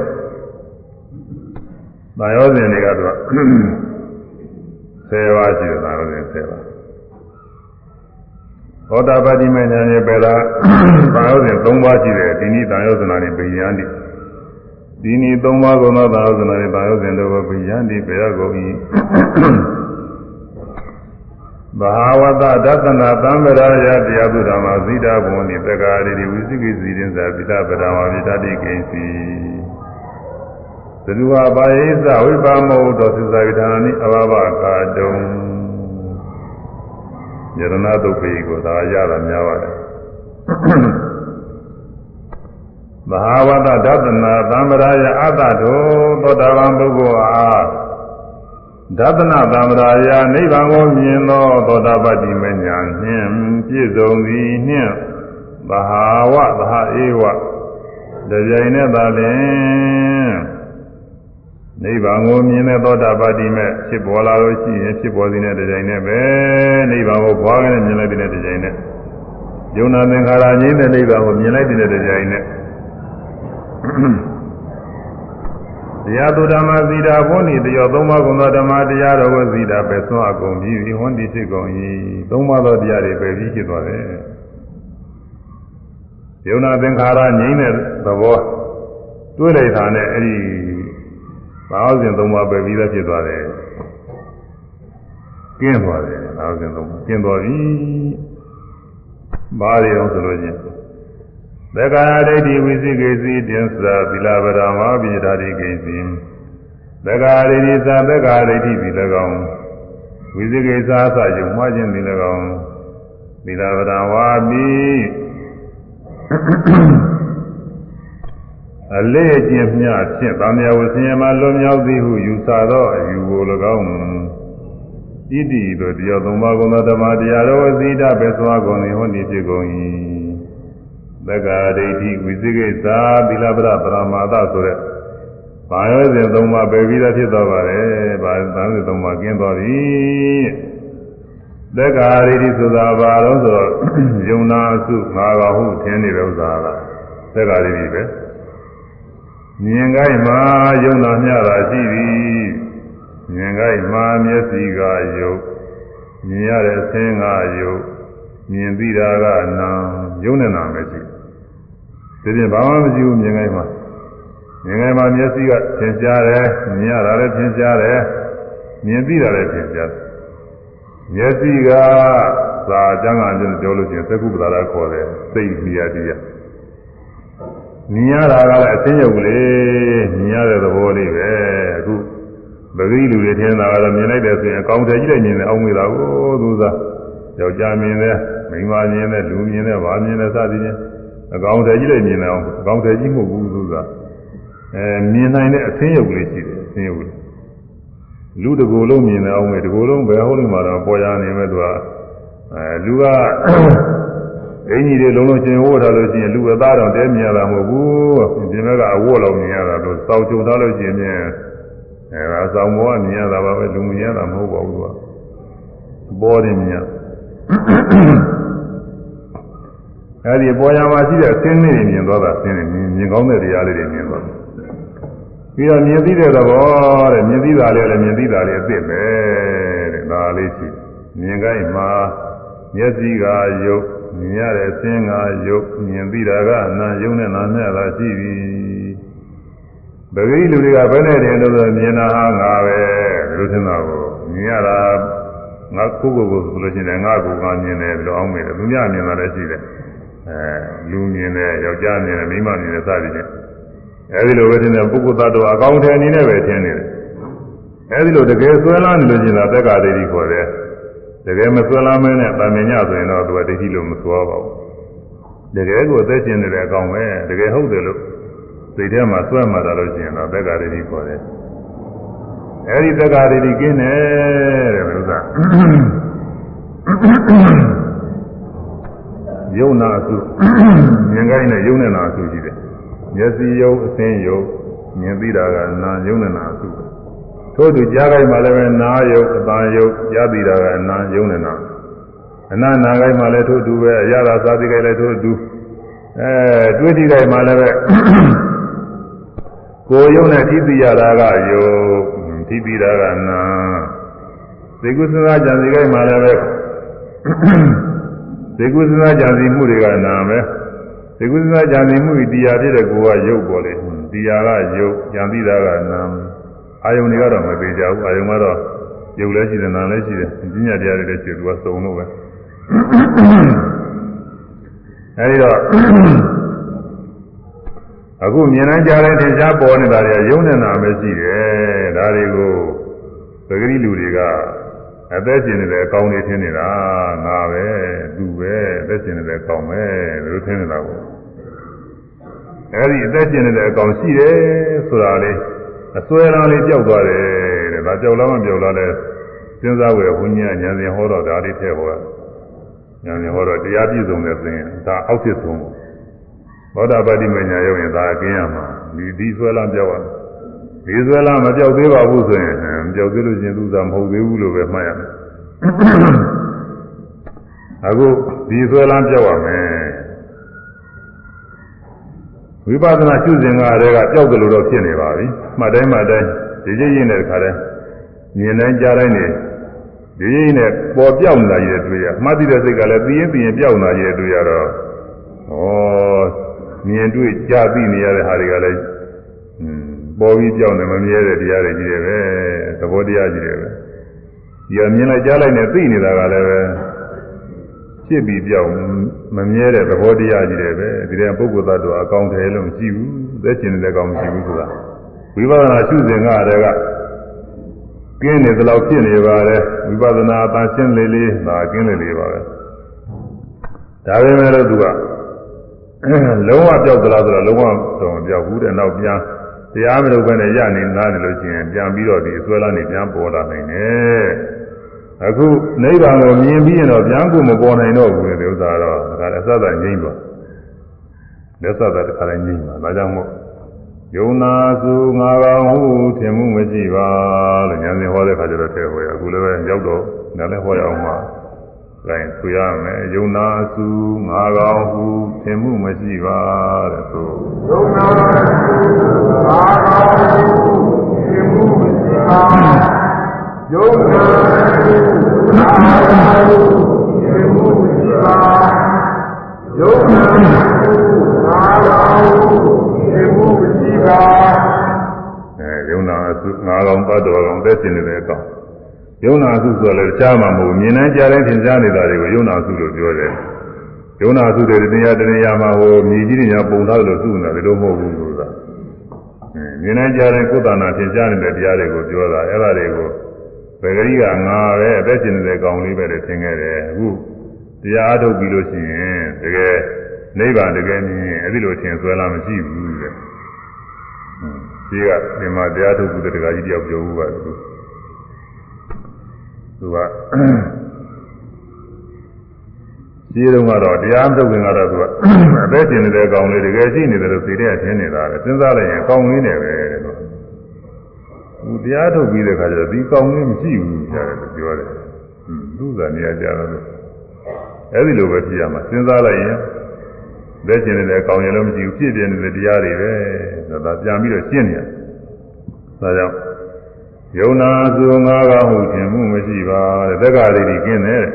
[2.19, 3.17] မာယောစဉ်တွေကတော့
[5.11, 6.63] 10ပါးရှိတယ်မာယောစဉ်10ပါး
[8.89, 10.41] သောတာပတိမေညာနဲ့ပဲလား
[11.13, 13.85] မာယောစဉ်3ပါးရှိတယ်ဒီနည်းတာယောဇနာနဲ့ဗိညာန်တိ
[15.03, 18.53] ဒီနည်း၃ပါးကုန်သောသာဝဇနာနဲ့သာယောဇဉ်တို့ကိုပြယန္တိပေရကုန်၏
[21.79, 29.05] ဘာဝတဒသနာသံဗရာယတရားသူဓမ္မဇိတာဘုံနိတက္ကာရိဝိသိကိစီရင်သာပိဋကပဒဝါပိဋတိကိဉ္စီ
[31.05, 35.13] သရုဝဘာယိသဝိပါမောတောသစ္စာវិဓာနိအဘဘကာတုံ
[37.59, 37.73] ယရဏ
[38.03, 39.75] တုတ်ပိကိုသာရတာများပါတယ်
[43.09, 45.79] မဟာဝတ္တဒသနာသံဗရာယအတ္တတော
[46.21, 47.65] သောတာပန်ပုဂ္ဂိုလ်အား
[48.97, 53.29] ဒသနာသံဗရာယနိဗ္ဗာန်ကိုမြင်သောသောတာပတ္တိမညာနှင့်
[53.67, 54.91] ပြည့်စုံသည်နှင့်
[55.69, 57.21] သသဟာဝသဟာဧဝ
[58.29, 60.60] တကြိမ်နဲ့သာလင်
[61.83, 66.19] နိဗ္ဗာန်ကိုမြင်တဲ့သောတာပတိမဲ့ဖြစ်ပေါ်လာလို့ရှိရင်ဖြစ်ပေါ်စီတဲ့တကြိမ်နဲ့ပဲ
[66.91, 68.73] နိဗ္ဗာန်ကိုဘွားကနေမြင်လိုက်တဲ့တကြိမ်နဲ့
[69.77, 72.43] ယုံနာသင်္ခါရငြိမ်းတဲ့နိဗ္ဗာန်ကိုမြင်လိုက်တဲ့တကြိမ်နဲ့
[76.05, 81.67] တရားသူဓမ္မသီတာဘုန်းဤတရောသုံးပါးကုန်သောဓမ္မတရားတော်ကိုသီတာပဲဆွမ်းအကုန်ပြီးဟွန်းဒီဖြစ်ကုန်၏
[82.31, 84.01] သုံးပါးသောတရားတွေပဲပြီးဖြစ်သွားတယ်
[86.47, 87.73] ယုံနာသင်္ခါရငြိမ်းတဲ့
[88.05, 88.37] သဘော
[89.37, 90.35] တွေးလိုက်တာနဲ့အဲ့ဒီ
[91.71, 93.43] ဘာဝစဉ်သုံးပါးပဲပြီးသားဖြစ်သွားတယ်
[95.59, 97.55] ကျင်းသွားတယ်ဘာဝစဉ်သုံးပါးကျင်းသွားပြီ
[99.59, 100.57] ဘာတွေအောင်ဆိုလို့ချင်း
[101.75, 105.97] သက္ကာဒိဋ္ဌိဝိသိကိစီတင်္စာသီလဗရမပိဓာတိကိစီ
[107.05, 108.93] သက္ကာဒိဋ္ဌိသာသက္ကာဒိဋ္ဌိသည်၎
[109.25, 109.39] င်း
[110.35, 112.47] ဝိသိကိသာအစယုံမှားခြင်းသည်၎င်း
[113.45, 114.67] သီလဗရဝါပိ
[118.99, 119.87] အလေးအကျင့်မြ
[120.17, 123.41] ဖြင့်ဗာမယဝဆင်းရဲမှလွန်မြောက်သည်ဟုယူဆသောအယူကို၎
[123.75, 123.85] င်း
[125.29, 129.65] ဣတိတို့တရားသုံးပါးကုန်သောဓမ္မတရားတော်အစည်းတပဲသွားကုန်သည်ဟောဒီဖြစ်ကုန်၏
[131.27, 134.77] သက္ကာဒိဋ္ဌိဝိသိကိသာသီလပရပရမာသဆိုတဲ့
[135.69, 137.85] ဘာရောစဉ်သုံးပါးပဲပြီးသားဖြစ်သွားပါတယ်။
[138.23, 139.79] ဘာသံစဉ်သုံးပါးကျင်းသွားပြီ။
[141.77, 143.71] သက္ကာဒိဋ္ဌိဆိုတာဘာလို့ဆိုတော့
[144.29, 146.67] ယုံနာစုငါကဟုထင်နေတဲ့ဥစ္စာက
[147.33, 148.03] သက္ကာဒိဋ္ဌိပဲ။
[149.63, 150.39] မြင်ကိုင်းမှာ
[150.83, 152.45] ယုံနာမျှတာရှိသည်။
[153.33, 154.79] မြင်ကိုင်းမှာမျက်စိက
[155.19, 155.39] ယုတ်
[156.27, 157.25] မြင်ရတဲ့အသင်းက
[157.59, 157.81] ယုတ်
[158.51, 159.25] မြင်သိတာက
[159.59, 159.69] နာ
[160.23, 160.99] ယုံနေတာမရှိ
[162.23, 163.65] ဒီပြင်ဘာမှမရှိဘူးမြင်ခိုင်းမှာ
[164.65, 166.47] မြင်ခိုင်းမှာမျက်စိကသင်ရှားတယ်
[166.79, 167.99] မြင်ရတာလည်းသင်ရှားတယ်
[168.85, 170.01] မြင်သိတာလည်းသင်ရှားတယ်
[171.15, 171.69] မျက်စိက
[172.69, 176.19] သာအကျမ်းကပြောလို့ရှိရင်သက္ကုပ္ပဒါရခေါ်တယ်စိတ်မြာတရား
[177.93, 181.29] မြင်ရတာကလည်းအသိဉာဏ်လေးမြင်ရတဲ့သဘောလေးပဲ
[181.77, 181.93] အခု
[182.77, 186.75] ပဂိလူတွေထင်တာကတော့မြင်လိုက်တယ်ဆိုရင်အကောင်းထည်ကြီးလိုက်မြင်တယ်အောင်းမိတာကိုသူစား
[187.39, 188.17] ယောက်ျားမြင်တယ်
[188.51, 190.77] မိန်းမမြင်တယ်လူမြင်တယ်ဘာမြင်တယ်စသည်ဖြင့်
[191.35, 193.73] အကောင်တည်းကြီးလည်းမြင်တယ်အောင်အကောင်တည်းကြီးမဟုတ်ဘူးသူက
[194.75, 197.15] အဲမြင်နိုင်တဲ့အသင်းရုပ်ကလေးရှိတယ်အသင်းရုပ်ကလေး
[198.43, 201.65] လူတကူလုံးမြင်တယ်အောင်မယ်တကူလုံးဘယ်ဟုတ်လို့မှတော့ပေါ်ရနေမဲ့သူက
[202.53, 203.03] အဲလူက
[204.71, 210.95] အင်ကြီးတွေလုံးလုံးကျင်ဝတ်ထားလို့ရှိရင်လူအသားတော့တဲမြင်ရတာမဟုတ်ဘူးပြင်ဘက်ကအဝတ်လောက်မြင်ရတာလို့စောက်ကြုံထားလို့ရှိရင်
[212.13, 216.83] အဲဒါစောင်းဘောကမြင်ရတာပါပဲလူမြင်ရတာမဟုတ်ပါဘူးသူကပေါ်နေမြင်
[220.25, 222.65] အဲဒီပေါ်ရမှာရှိတဲ့အသင်းလေးတွေမြင်သွားတာသင်းတွေ
[222.97, 224.35] မြင်ကောင်းတဲ့တရားလေးတွေမြင်သွားတယ်
[225.55, 229.03] ပြီးတော့မြင်သိတဲ့သဘောတဲ့မြင်သိတာလေးလည်းမြင်သိတာလေးအစ်စ်ပဲ
[229.93, 230.67] တဲ့ဒါလေးရှိ
[231.19, 231.89] မြင်ကိုင်းမှာ
[232.75, 233.25] မျက်စိက
[233.65, 233.83] ယုတ်
[234.21, 235.11] မြင်ရတဲ့အသင်းက
[235.47, 236.49] ယုတ်မြင်သိတာက
[236.79, 238.33] နာယုံနဲ့နာနဲ့သာရှိပြီ
[240.15, 242.77] ပဂိလူတွေကဘယ်နဲ့တည်းလို့ဆိုမြင်တာဟာငါပဲ
[243.37, 244.03] လို့ထင်တာကို
[244.33, 244.79] မြင်ရတာ
[245.75, 249.61] ငါကိုကိုကိုဆိုလို့ရှိရင်ငါကိုငါမြင်တယ်ဘယ်လိုအောင်မေးတယ်သူများမြင်တာလည်းရှိတယ်
[250.29, 250.41] အဲ
[250.91, 253.29] လူမြင်တယ်ယောက်ျားမြင်တယ်မိန်းမမြင်တယ်စသည်ဖြင့်
[254.15, 256.87] အဲဒီလိုပဲထင်တယ်ပုဂ္ဂိုလ်သတ္တဝါအကောင်းထဲအနေနဲ့ပဲထင်နေတယ်
[257.93, 260.45] အဲဒီလိုတကယ်ဆွဲလာနေလို့ရှိရင်တော့တက္ကဒိဋ္ဌိခေါ်တယ်
[261.25, 264.55] တကယ်မဆွဲလာမင်းနဲ့တာမင်ညဆိုရင်တော့သူကဒိဋ္ဌိလို့မဆွဲပါဘူး
[265.55, 267.99] တကယ်ကိုအသက်ရှင်နေတဲ့အကောင်ပဲတကယ်ဟုတ်တယ်လို့
[268.75, 271.19] စိတ်ထဲမှာဆွဲမှတာလို့ရှိရင်တော့တက္ကဒိဋ္ဌိခေါ်တယ်
[272.69, 275.23] အဲဒီတက္ကဒိဋ္ဌိကင်းတယ်တဲ့ဘုရား
[279.59, 280.15] ယုံနာစု
[281.13, 282.55] မြင်ကိုင်းနဲ့ယုံနဲ့နာစုရှိတယ်
[283.15, 284.39] မျက်စိယုံအသင်းယုံ
[284.99, 286.67] မြင်သိတာကနာယုံနဲ့နာစု
[287.55, 291.53] ထို့သူကြားကိုင်းမှာလည်းပဲနာယုံအတန်ယုံကြားသိတာကနာယုံနဲ့နာ
[292.53, 295.31] အနာနာကိုင်းမှာလည်းထို့သူပဲအရသာသာသိကိုင်းလည်းထို့သူ
[296.19, 296.31] အဲ
[296.79, 297.69] တွေးကြည့်ကိုင်းမှာလည်းပဲ
[299.89, 301.67] ကိုယုံနဲ့ထိသိရတာကယုံ
[302.47, 303.41] ထိသိတာကနာ
[304.81, 306.33] သိကုသနာကြံစီကိုင်းမှာလည်းပဲ
[308.57, 310.43] သေကုသနာကြံစီမှုတွေကနာမယ်
[311.17, 313.73] သေကုသနာကြံစီမှုတရားဖြစ်တဲ့ကိုယ်ကရုပ်ပေါ်လေ
[314.11, 316.01] တရားကရုပ်ကြံသိတာကနာ
[316.85, 318.57] အာယုန်တွေကတော့မသေးကြဘူးအာယုန်ကတော့
[319.19, 322.05] ရုပ်လည်းရှိတယ်နာလည်းရှိတယ်ပညာတရားတွေလည်းရှိတယ်သူကစုံလို့ပဲ
[325.17, 325.57] အဲဒီတော့
[328.25, 332.53] အခုမြင်နိုင်ကြတဲ့ထင်ရှားပေါ်နေတာတွေကယုံနေတာပဲရှိတယ်ဒါတွေကို
[333.47, 334.19] သတိလူတွေက
[335.15, 336.69] အသက်ရှင်နေတဲ့အကောင်တွေထင်နေတာ
[337.25, 337.65] ငါပဲ
[338.15, 339.81] သူပဲအသက်ရှင်နေတဲ့အကောင်ပဲ
[340.23, 340.99] လို့ထင်နေတာကို
[342.73, 344.37] အဲဒီအသက်ရှင်နေတဲ့အကောင်ရှိတယ်
[344.87, 345.37] ဆိုတာလေး
[345.97, 347.21] အစွဲရန်လေးကြောက်သွားတယ်
[347.73, 348.87] တဲ့ဒါကြောက်လားမကြောက်လားလဲ
[349.61, 351.97] စဉ်းစားဝယ်ဘုန်းကြီးကညာစဉ်ဟောတော့ဒါလေးထည့်ဟောတာ
[353.05, 355.59] ညာညာဟောတော့တရားပြည့်စုံတဲ့ဆိုရင်ဒါအောက်ဖြစ်ဆုံး
[356.75, 358.65] ဘောဓပါတိမညာရောက်ရင်ဒါအကင်းရမှာ
[358.95, 359.95] ဒီဒီဆွဲလမ်းပြောက်ရ
[360.85, 365.11] ဒီဆွဲလမ်းမပြောက်သေးပါဘူးဆိုရင်မပြောက်သေးလို့ရှင်သူသာမဟုတ်သေးဘူးလို့ပဲမှတ်ရမယ်
[367.87, 368.07] အခု
[368.49, 369.65] ဒီဆွဲလမ်းပြောက်ရမယ်
[372.67, 375.25] ဝိပဿနာရှုစဉ်ကတည်းကပြောက်တယ်လို့တော့ဖြစ်နေပါပြီ
[375.59, 376.27] မှတ်တိုင်းမှတ်တိုင်း
[376.65, 377.57] ဒီကြည့်ရင်တဲ့ခါတည်း
[378.37, 379.25] မြင်တိုင်းကြားတိုင်းနေ
[380.19, 385.61] ဒီရင်းနဲ့ပေါ်ပြောက်လာရတဲ့တွေ့ရမှတ်သိတဲ့စိတ်ကလည်းသိရင်သိရင်ပြောက်လာရတဲ့တွေ့ရတော့ဩ
[386.87, 388.79] မြင်တွေ့ကြားသိနေရတဲ့ဟာတွေကလည်း
[390.19, 392.17] ပေါ်ပြီးပြောက်နေမမြဲတဲ့တရားတွေကြီးတယ်ပဲ
[392.79, 393.67] သဘောတရားကြီးတယ်ပဲ
[394.67, 396.59] ဒီကမြင်လိုက်ကြားလိုက်နဲ့သိနေတာကလည်းပဲ
[398.11, 398.69] ဖြစ်ပြီးပြောက်
[399.35, 403.11] မမြဲတဲ့သဘောတရားကြီးတယ်ပဲဒီတဲ့ပုဂ္ဂိုလ်သတ္တဝါအကောင်းတယ်လို့မရှိဘူး
[403.43, 404.67] သက်ရှင်နေတဲ့ကောင်မရှိဘူးဆိုတာ
[405.35, 406.67] ဝိပဿနာရှုစဉ်ကတည်းက
[408.21, 412.39] ကင်းနေသလောက်ဖြစ်နေပါတယ်ဝိပဿနာအတန်ရှင်းလေးလေးဒါကင်းလေးလေးပါပဲ
[414.05, 414.85] ဒါပေမဲ့လို့သူက
[416.47, 417.63] လုံးဝပြောက်သလားဆိုတော့လုံးဝ
[418.01, 419.17] တော့မပြောက်ဘူးတဲ့နောက်ပြန်
[419.73, 424.25] တရားမလုပ်ဘဲနဲ့ရနေနားနေလို့ရှိရင်ပြန်ပြီးတော့ဒီအစွဲလာနေပြန်ပေါ်လာနိုင်တယ်
[425.27, 425.47] အခု
[425.83, 430.17] နိဗ္ဗာန်ကိုမြင်ပြီးရင်တော့ပြန်ကိုမပေါ်နိုင်တော့ဘူးလေဥစ္စာတော့ဒါကလည်းအစသငြိမ့်သွား
[431.61, 433.29] လက်စသတခါလည်းငြိမ့်သွားဒါကြောင့်မို့
[434.17, 435.81] ယုံနာစုငါကောင်ဟု
[436.17, 437.07] ထင်မှုမရှိပါ
[437.69, 440.01] လို့ညာစဉ်ဟောတဲ့ခါကျတော့ထဲဟောရအခုလည်းပဲရောက်တော့
[440.37, 441.15] နားလည်းဟောရအောင်ပါ
[442.07, 443.87] လိုင်းဆိုရမယ်ယုံနာစု
[444.27, 445.05] ငါကောင်ဟု
[445.41, 446.39] ထင်မှုမရှိပါ
[446.91, 447.27] တဲ့ဆို
[447.69, 448.23] ယုံနာစု
[449.45, 450.73] ငါကောင်ဟု
[451.27, 452.90] ထင်မှုမရှိပါ
[453.73, 454.95] ယုံနာစု
[455.55, 456.57] ငါကောင်ဟု
[457.21, 458.35] ထင်မှုမရှိပါ
[459.79, 460.91] ယုံနာစု
[461.45, 462.61] ငါကောင်ဟု
[462.95, 464.19] ထင်မှုမရှိပါ
[465.59, 468.43] အဲယုံနာစုငါကောင်တတ်တော်ကောင်သက်ရှင်နေတဲ့အကောင်
[469.25, 473.31] ယုံနာစုဆိုလည်းကြားမှာမဟုတ်မြင်နိုင်ကြတဲ့သင်ကြားနေတာတွေကိုယုံနာစုလို့ပြောတယ်
[474.21, 478.47] ယုံနာစုတွေတရားတရားမှာဟိုမြည်ကြီးတွေညာပုံထားလို့စုနေတာဒီလိုမဟုတ်ဘူးဆိုတာ
[479.81, 483.09] မြင်နိုင်ကြတဲ့ကုသနာသင်ကြားနေတဲ့တရားတွေကိုပြောတာအဲ့ဒါတွေကို
[483.81, 487.07] ဘယ်ကလေးကငါပဲအသက်ရှင်နေတဲ့ကောင်လေးပဲလို့ထင်ခဲ့တယ်အခု
[487.83, 489.75] တရားအထုတ်ပြီးလို့ရှိရင်တကယ်
[490.39, 493.13] နိဗ္ဗာန်တကယ်မြင်အဲ့ဒီလိုထင်ဆွဲလာမရှိဘူးတဲ့
[494.89, 495.09] ဒီက
[495.39, 497.51] ဒီမှာတရားထုတ်ပြီးတဲ့တရားကြီးတယောက်ပြောဘူးပါသူ
[499.79, 499.97] သူက
[503.33, 505.03] ဒီတုန်းကတော့တရားမထုတ်ခင်ကတော့သူက
[505.65, 510.17] အသက်ရှင်နေတဲ့ကောင်လေးတကယ်ရှိနေတယ်လို့သိတဲ့ထင်နေတာလေစဉ်းစားလိုက်ရင်ကောင်းလေးနဲ့ပဲတဲ့လို့
[511.63, 514.87] သူတရားထုတ်ပြီးတဲ့ခါကျတော့ဒီကောင်းလေးမရှိဘူးကြားတယ်လို့ပြောတယ်
[515.77, 516.69] သူ့သာနေရာကြတော့
[517.93, 519.57] အဲ့ဒီလိုပဲပြရမှာစဉ်းစားလိုက်ရင်
[520.67, 523.11] လက်ကျင်နေတဲ့ကောင်းရင်လည်းမရှိဘူးဖြစ်ပြနေတဲ့တရားတွေပဲ
[523.67, 524.81] ဆိုတာပြန်ပြီးတော့ရှင်းနေရ
[526.01, 526.35] ဒါကြောင့်
[527.39, 531.25] ယုံနာစုငါးပါးဟုခြင်းမှုမရှိပါတဲ့သက္ကာရိတိကင်းတယ်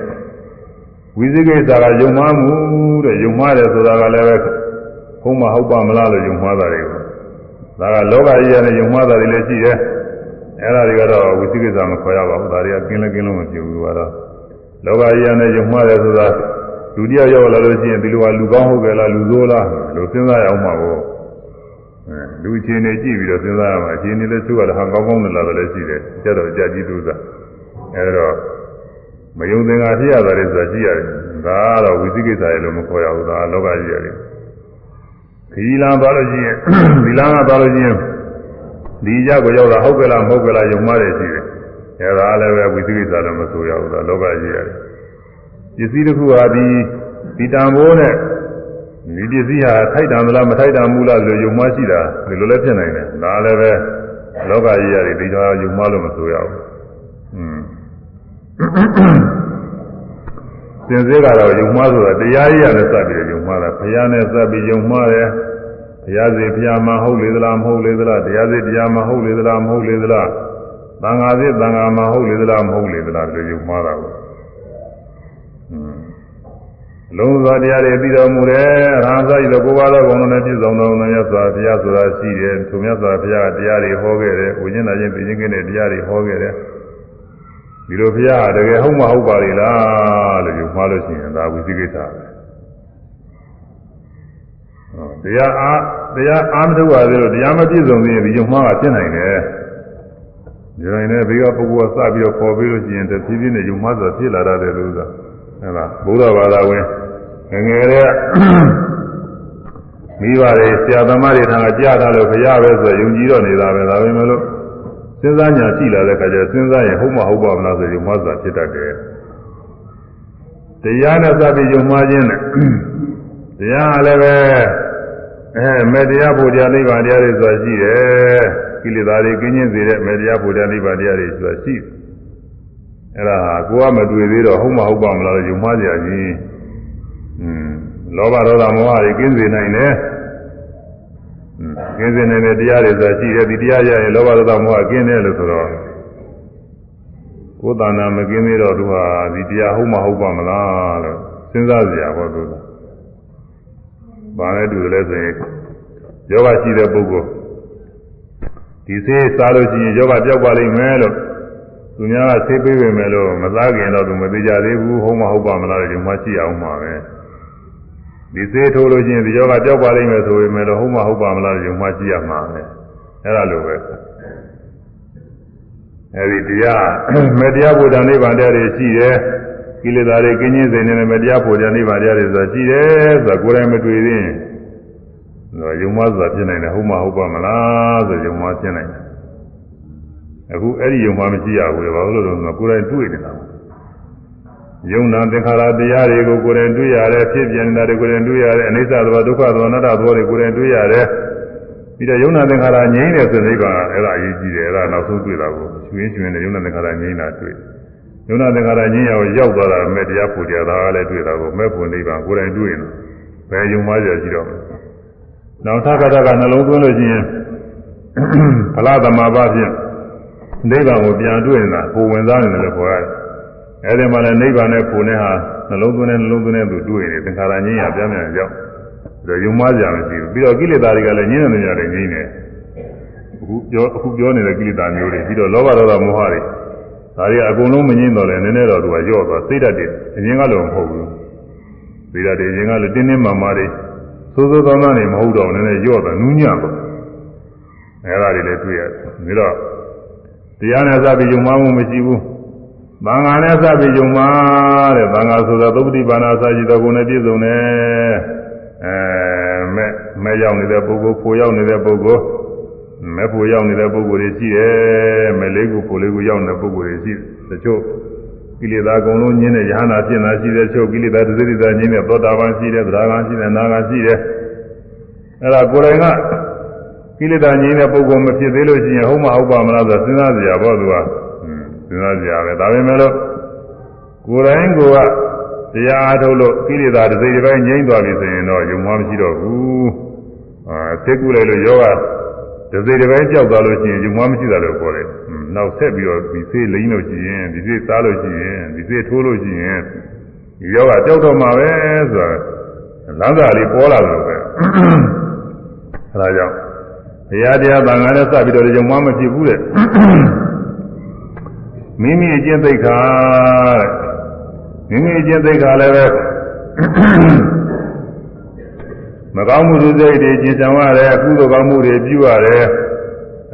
[1.19, 2.57] ဝိသိကိစ္စကယုံမှားမှု
[3.05, 4.37] တဲ့ယုံမှားတယ်ဆိုတာကလည်းပဲ
[5.23, 7.01] ဘုံမဟုတ်ပါမလားလို့ယုံမှားတာတွေကို
[7.81, 9.77] ဒါကလောကကြီးရတဲ့ယုံမှားတာတွေလည်းရှိတယ်
[10.63, 14.11] အဲ့ဒါတွေကတော့ဝိသိကိစ္စမခေါ်ရပါဘူးဒါတွေကကင်းလည်းကင်းလို့မဖြစ်ဘူးကတော့
[14.87, 16.27] လောကကြီးရတဲ့ယုံမှားတယ်ဆိုတာ
[16.97, 20.99] လူတယောက်ရောက်လာလို့ရှိရင်ဒီလိုကလူကောင်းဟုတ်ကြလားလူဆိုးလားလို့စဉ်းစားရအောင်ပါဘော
[22.09, 27.19] အဲလူချင်းနေကြည့်ပြီးတော့စဉ်းစားရမှာအချင်းနေလည်းသူကလည်းဟာကောင်းကောင်းနဲ့လာတယ်လည်းရှိတယ်ကျတော့ကြာကြီးသူစား
[27.97, 28.29] အဲဒါ
[29.39, 31.07] မယုံသင်္ကာဖြစ်ရတာလေဆိုတာကြည့်ရတယ်
[31.47, 34.15] ဒါကတော့ဝိသိကိစ္စရဲ့လို့မခေါ်ရဘူးဒါလောကကြီးရတယ်
[35.53, 36.57] ခီလံသွားလို့ရှိရင်
[37.05, 37.97] ဒီလံကသွားလို့ရှိရင်
[39.07, 41.45] ဒီကြကိုရောက်တာဟုတ်ကဲ့လားမဟုတ်ကဲ့လားယုံမှတယ်ရှိတယ်
[42.01, 44.77] အဲဒါလည်းပဲဝိသိကိစ္စလည်းမဆိုရဘူးဒါလောကကြီးရတယ်
[45.77, 46.67] ပစ္စည်းတစ်ခုဟာဒီ
[47.39, 48.15] ဒီတံမိုးနဲ့
[49.17, 53.71] ဒီပစ္စည်းဟာထိုက်တံမလားမထိုက်တံဘူးလားဆိုယုံမှရှိတာဒီလိုလည်းဖြစ်နိုင်တယ်ဒါလည်းပဲ
[54.51, 56.63] လောကကြီးရတယ်ဒီတော့ယုံမှလို့မဆိုရဘူး
[57.37, 57.59] อืม
[60.89, 65.29] စင်စစ်ကတော့ယုံမှားဆိုတာတရားကြီးရတယ်စပြီးယုံမှားတာဘုရားနဲ့စပြီးယုံမှားတယ်
[66.07, 70.29] ဘုရားစီဘုရားမဟုတ်လေသလားမဟုတ်လေသလားတရားစီတရားမဟုတ်လေသလားမဟုတ်လေသလား
[71.03, 74.13] သံဃာစီသံဃာမဟုတ်လေသလားမဟုတ်လေသလားဒီယုံမှားတာကို
[77.19, 86.55] လုံးစွာတရားတွေပြီးတော်မူတယ်ရဟန်းစာကြီးတော့ကိုယ်ပါသောဘုံတော်နဲ့ပြည့်စုံတော်မူတဲ့စွာဘုရားဆိုတာရှိတယ်သူမြတ်စွာဘုရားတရားတွေဟောခဲ့တယ်ဝိညာဉ်သားချင်းသိချင်းကင်းတဲ့တရားတွေဟောခဲ့တယ်
[87.89, 92.26] ဒီလိုဘုရားတကယ်ဟုတ်မဟုတ်ပါလေလားလို့ယူမှားလို့ရှိရင်ဒါဝိသိကိစ္စပဲ
[95.25, 95.81] တရားအား
[96.17, 99.39] တရားအားမထုတ်ပါသေးလို့တရားမပြည့်စုံသေးရင်ဒီယူမှားကဖြစ်နိုင်တယ်
[100.79, 105.07] ဒီလိုနဲ့ဘေးကပုဂ္ဂိုလ်ကစပြီးတော့ပေါ်ပြီးလို့ရှိရင်တဖြည်းဖြည်းနဲ့ယူမှားဆိုဖြစ်လာတယ်လို့ဆိုတာ
[105.63, 106.85] အဲဒါဘုရားဘာသာဝင်
[107.53, 108.11] ငငယ်တဲ့
[110.21, 114.43] မိဘတွေဆရာသမားတွေထံကကြားထားလို့ဘုရားပဲဆိုယုံကြည်တော့နေတာပဲဒါပဲမလို့
[115.21, 118.93] စဉ်းစားညာရှိလာတဲ့အခါကျစဉ်းစားရင်ဟုတ်မဟုတ်ပါမလားဆိုရင်မဆာဖြစ်တတ်တယ်
[120.83, 122.41] တရားနဲ့စပြီးယုံမှားခြင်းနဲ့
[123.59, 124.35] တရားကလည်းပဲ
[125.59, 128.45] အဲမေတ္တရားဘုရားနိဗ္ဗာန်တရားတွေဆိုတာရှိတယ်
[128.83, 131.97] ကိလေသာတွေကင်းကျင်းစေတဲ့မေတ္တရားဘုရားနိဗ္ဗာန်တရားတွေဆိုတာရှိတယ်
[133.17, 136.33] အဲ့ဒါဟာကိုယ်ကမတွေ့သေးတော့ဟုတ်မဟုတ်ပါမလားယုံမှားကြကြီး
[137.41, 137.71] อืม
[138.17, 139.93] လောဘဒေါသမောဟတွေကင်းစေနိုင်တယ်
[141.99, 145.69] ကင်းစေနိုင်တဲ့တရားတွေဆိုတာရှိတယ်ဒီတရားရရင်လောဘဒေါသမောဟကင်းတယ်လို့ဆိုတော့
[147.61, 149.03] ကိုယ်တဏ္ဍာမကင်းသေးတော့သူဟာ
[149.35, 151.19] ဒီတရားဟုတ်မဟုတ်ပါမလားလို့
[151.53, 152.63] စဉ်းစားကြရပါတော့။
[154.39, 155.35] ဘာလဲတူတယ်လဲဆိုရင်
[156.31, 157.29] ယောဂရှိတဲ့ပုဂ္ဂိုလ်
[158.87, 161.15] ဒီဆေးစားလို့ရှိရင်ယောဂပြောက်ပါလိမ့်မယ်လို့
[161.97, 166.93] သူများကဆေးပေးပေမဲ့လို့မစားခင်တော့သူမသိကြသေးဘူးဟုတ်မဟုတ်ပါမလားလို့ဒီမှာရှိအောင်ပါပဲ။
[168.35, 172.61] ဒီဆေးထိုးလို့ရှိရင်ဒီယောဂပြောက်ပါလိမ့်မယ်ဆိုပေမဲ့လို့ဟုတ်မဟုတ်ပါမလားလို့ဒီမှာရှိရမှာပဲ။
[173.25, 173.75] အဲ့ဒါလိုပဲ။
[176.17, 176.89] အဲဒီတရား
[177.39, 179.15] မေတ္တရားဘုရားနိဗ္ဗာန်တရားတွေရှိတယ်
[179.87, 182.87] ကိလေသာတွေကင်းကျင်းစေနေတဲ့မေတ္တရားဘုရားနိဗ္ဗာန်တရားတွေဆိုတာရှိတယ်
[183.25, 184.33] ဆိုတာကိုယ်တိုင်မတွေ့သေးရင်
[185.61, 189.03] တော့ယုံမဆိုတာဖြစ်နိုင်တယ်ဟုတ်မဟုတ်ပါမလားဆိုယုံမဖြစ်နိုင်တယ်
[190.53, 193.33] အခုအဲ့ဒီယုံမမရှိရဘူးလေဘာလို့လဲဆိုတော့ကိုယ်တိုင်တွေ့နေတာ
[194.93, 201.07] ယုံနာသင်္ခါရတရားတွေကိုကိုယ်တိုင်တွေ့ရတယ်ဖြစ်ပြနေတာတွေကိုယ်တိုင်တွေ့ရတယ်အနိစ္စသဘောဒုက္ခသဘောအနတ္တသဘောတွေကိုယ်တိုင်တွေ့ရတယ်
[201.97, 207.76] ပြီးတော့ယုံနာသင်္ခါရငြိမ့်တယ်ဆိုတဲ့နိဗ္ဗာန်အဲ့ဒါအရေးကြီးတယ်အဲ့ဒါနောက်ဆုံးတွေ့တာကိုရွှင်ရွှင်နဲ့ယုံနာသင်္ခါရငြိမ့်တာတွေ့ယုံ
[208.41, 212.83] နာသင်္ခါရငြိမ့်ရောက်ရောက်သွားတာမဲ့တရားပူကြတာလည်းတွေ့တာကိုမဲ့ဖို့နိဗ္ဗာန်ကိုယ်တိုင်တွေ့ရင်
[213.51, 214.59] ဘယ်ယုံမှကြရှိတော့မလဲ
[215.65, 217.23] နောက်ထပ်ကတကနှလုံးသွင်းလို့ရှိရင်
[218.75, 219.73] ဖလားသမဘာဖြင့်
[220.71, 223.07] နိဗ္ဗာန်ကိုပြန်တွေ့နေတာကိုဝင်စားနေတယ်လို့ခေါ်ရတယ်
[223.85, 225.33] အဲ့ဒီမှာလည်းနိဗ္ဗာန်နဲ့ပူနေဟာ
[225.69, 228.53] နှလုံးသွင်းနဲ့နှလုံးသွင်းနဲ့သူတွေ့နေသင်္ခါရငြိမ့်ရပြန်ပြန်ရောက်
[229.29, 232.23] ဒါယုံမှားကြမရှိဘူးပြီးတော့ကိလေသာတွေကလည်းငြင်းနေကြတယ်ငြင်းနေ
[233.43, 236.41] အခုပြောအခုပြောနေတဲ့ကိလေသာမျိုးတွေပြီးတော့လောဘဒေါသမောဟတွေ
[237.17, 239.87] ဒါတွေအကုန်လုံးမငြင်းတော့လဲနည်းနည်းတော့သူကညော့သွားစိတ်ဓာတ်တွေ
[240.17, 241.09] အရင်ကလည်းမဟုတ်ဘူး
[242.13, 243.67] စိတ်ဓာတ်တွေအရင်ကလည်းတင်းတင်းမာမာတွေ
[244.35, 246.75] သိုးသိုးသောသောတွေမဟုတ်တော့နည်းနည်းညော့သွားနူးညံ့သွား
[248.07, 249.55] အဲဒါတွေလည်းတွေ့ရတယ်ပြီးတော့
[250.61, 252.21] တရားနဲ့စပြီးယုံမှမှုမရှိဘူး
[253.05, 254.23] သံဃာနဲ့စပြီးယုံမှ
[254.97, 257.61] တဲ့သံဃာဆိုတာသုပ္ပတိပါဏာစာရှိတော်ကိုနဲ့ပြည့်စုံတယ်
[258.85, 258.95] အဲ
[259.75, 259.91] မဲ့
[260.25, 262.23] မဲ့ရောက်နေတဲ့ပုဂ္ဂိုလ်ဖိုရောက်နေတဲ့ပုဂ္ဂိုလ်
[263.15, 267.13] မဲ့ဖိုရောက်နေတဲ့ပုဂ္ဂိုလ်တွေရှိတယ်မဲ့လေးခုဖိုလေးခုရောက်နေတဲ့ပုဂ္ဂိုလ်တွေရှိ
[267.51, 267.81] တချို့
[268.61, 274.19] ကိလေသာအကုန်လုံးညင်းတဲ့ယဟနာဖြစ်တာရှိတယ်ချို့ကိလေသာဒသတိသာညင်းတဲ့သောတာပန်ရှိတယ်သရဂံရှိတယ်နာဂံရှိတယ်
[275.43, 276.05] အဲ့ဒါကိုယ်တိုင်က
[277.19, 283.15] ကိလေသာညင်းတဲ့ပုဂ္ဂိုလ်မဖြစ်သေးလို့ရှိရင်ဟုတ်မဟုတ်ပါမလားဆိုစဉ်းစားကြရပါသူကစဉ်းစားကြရပဲဒါပေမဲ့လို့
[284.27, 285.07] ကိုယ်တိုင်ကိုယ်
[285.73, 289.91] ကတရားအားထုတ်လို့ကိလေသာတစ်စိတ်တစ်ပိုင်းငြိမ့်သွားပြီဆိုရင်တော့ယုံမှမရှိတော့ဘူး
[290.69, 291.97] အာသိကုလိုက်လို့ယောဂ
[292.71, 295.07] တစ်စိတ်တစ်ပိုင်းကြောက်သွားလို့ရှိရင်ယုံမှမရှိတာလို့ပြောတယ်
[295.55, 299.81] နောက်ဆက်ပြီးတော့ဒီစိတ်လိမ့်လို့ရှိရင်ဒီစိတ်စားလို့ရှိရင်ဒီစိတ်ထိုးလို့ရှိရင်
[300.61, 301.71] ဒီယောဂကြောက်တော့မှာပဲ
[302.13, 302.29] ဆိုတာ
[303.21, 306.55] လမ်းစာလေးပေါ်လာလို့ပဲအဲဒါကြောင့်
[307.31, 309.61] တရားတရားသံဃာနဲ့စပြီးတော့ယုံမှမဖြစ်ဘူးတဲ့
[312.03, 312.99] မိမိအကျင့်သိက္ခာ
[314.91, 316.05] တဲ့မိမိကျင့်သိက္ခာလည်းပဲ
[319.37, 322.65] မကောင်းမှုတွေစိတ်တွေကျင့်ဆောင်ရတယ်အကုသိုလ်ကောင်းမှုတွေပြုရတယ်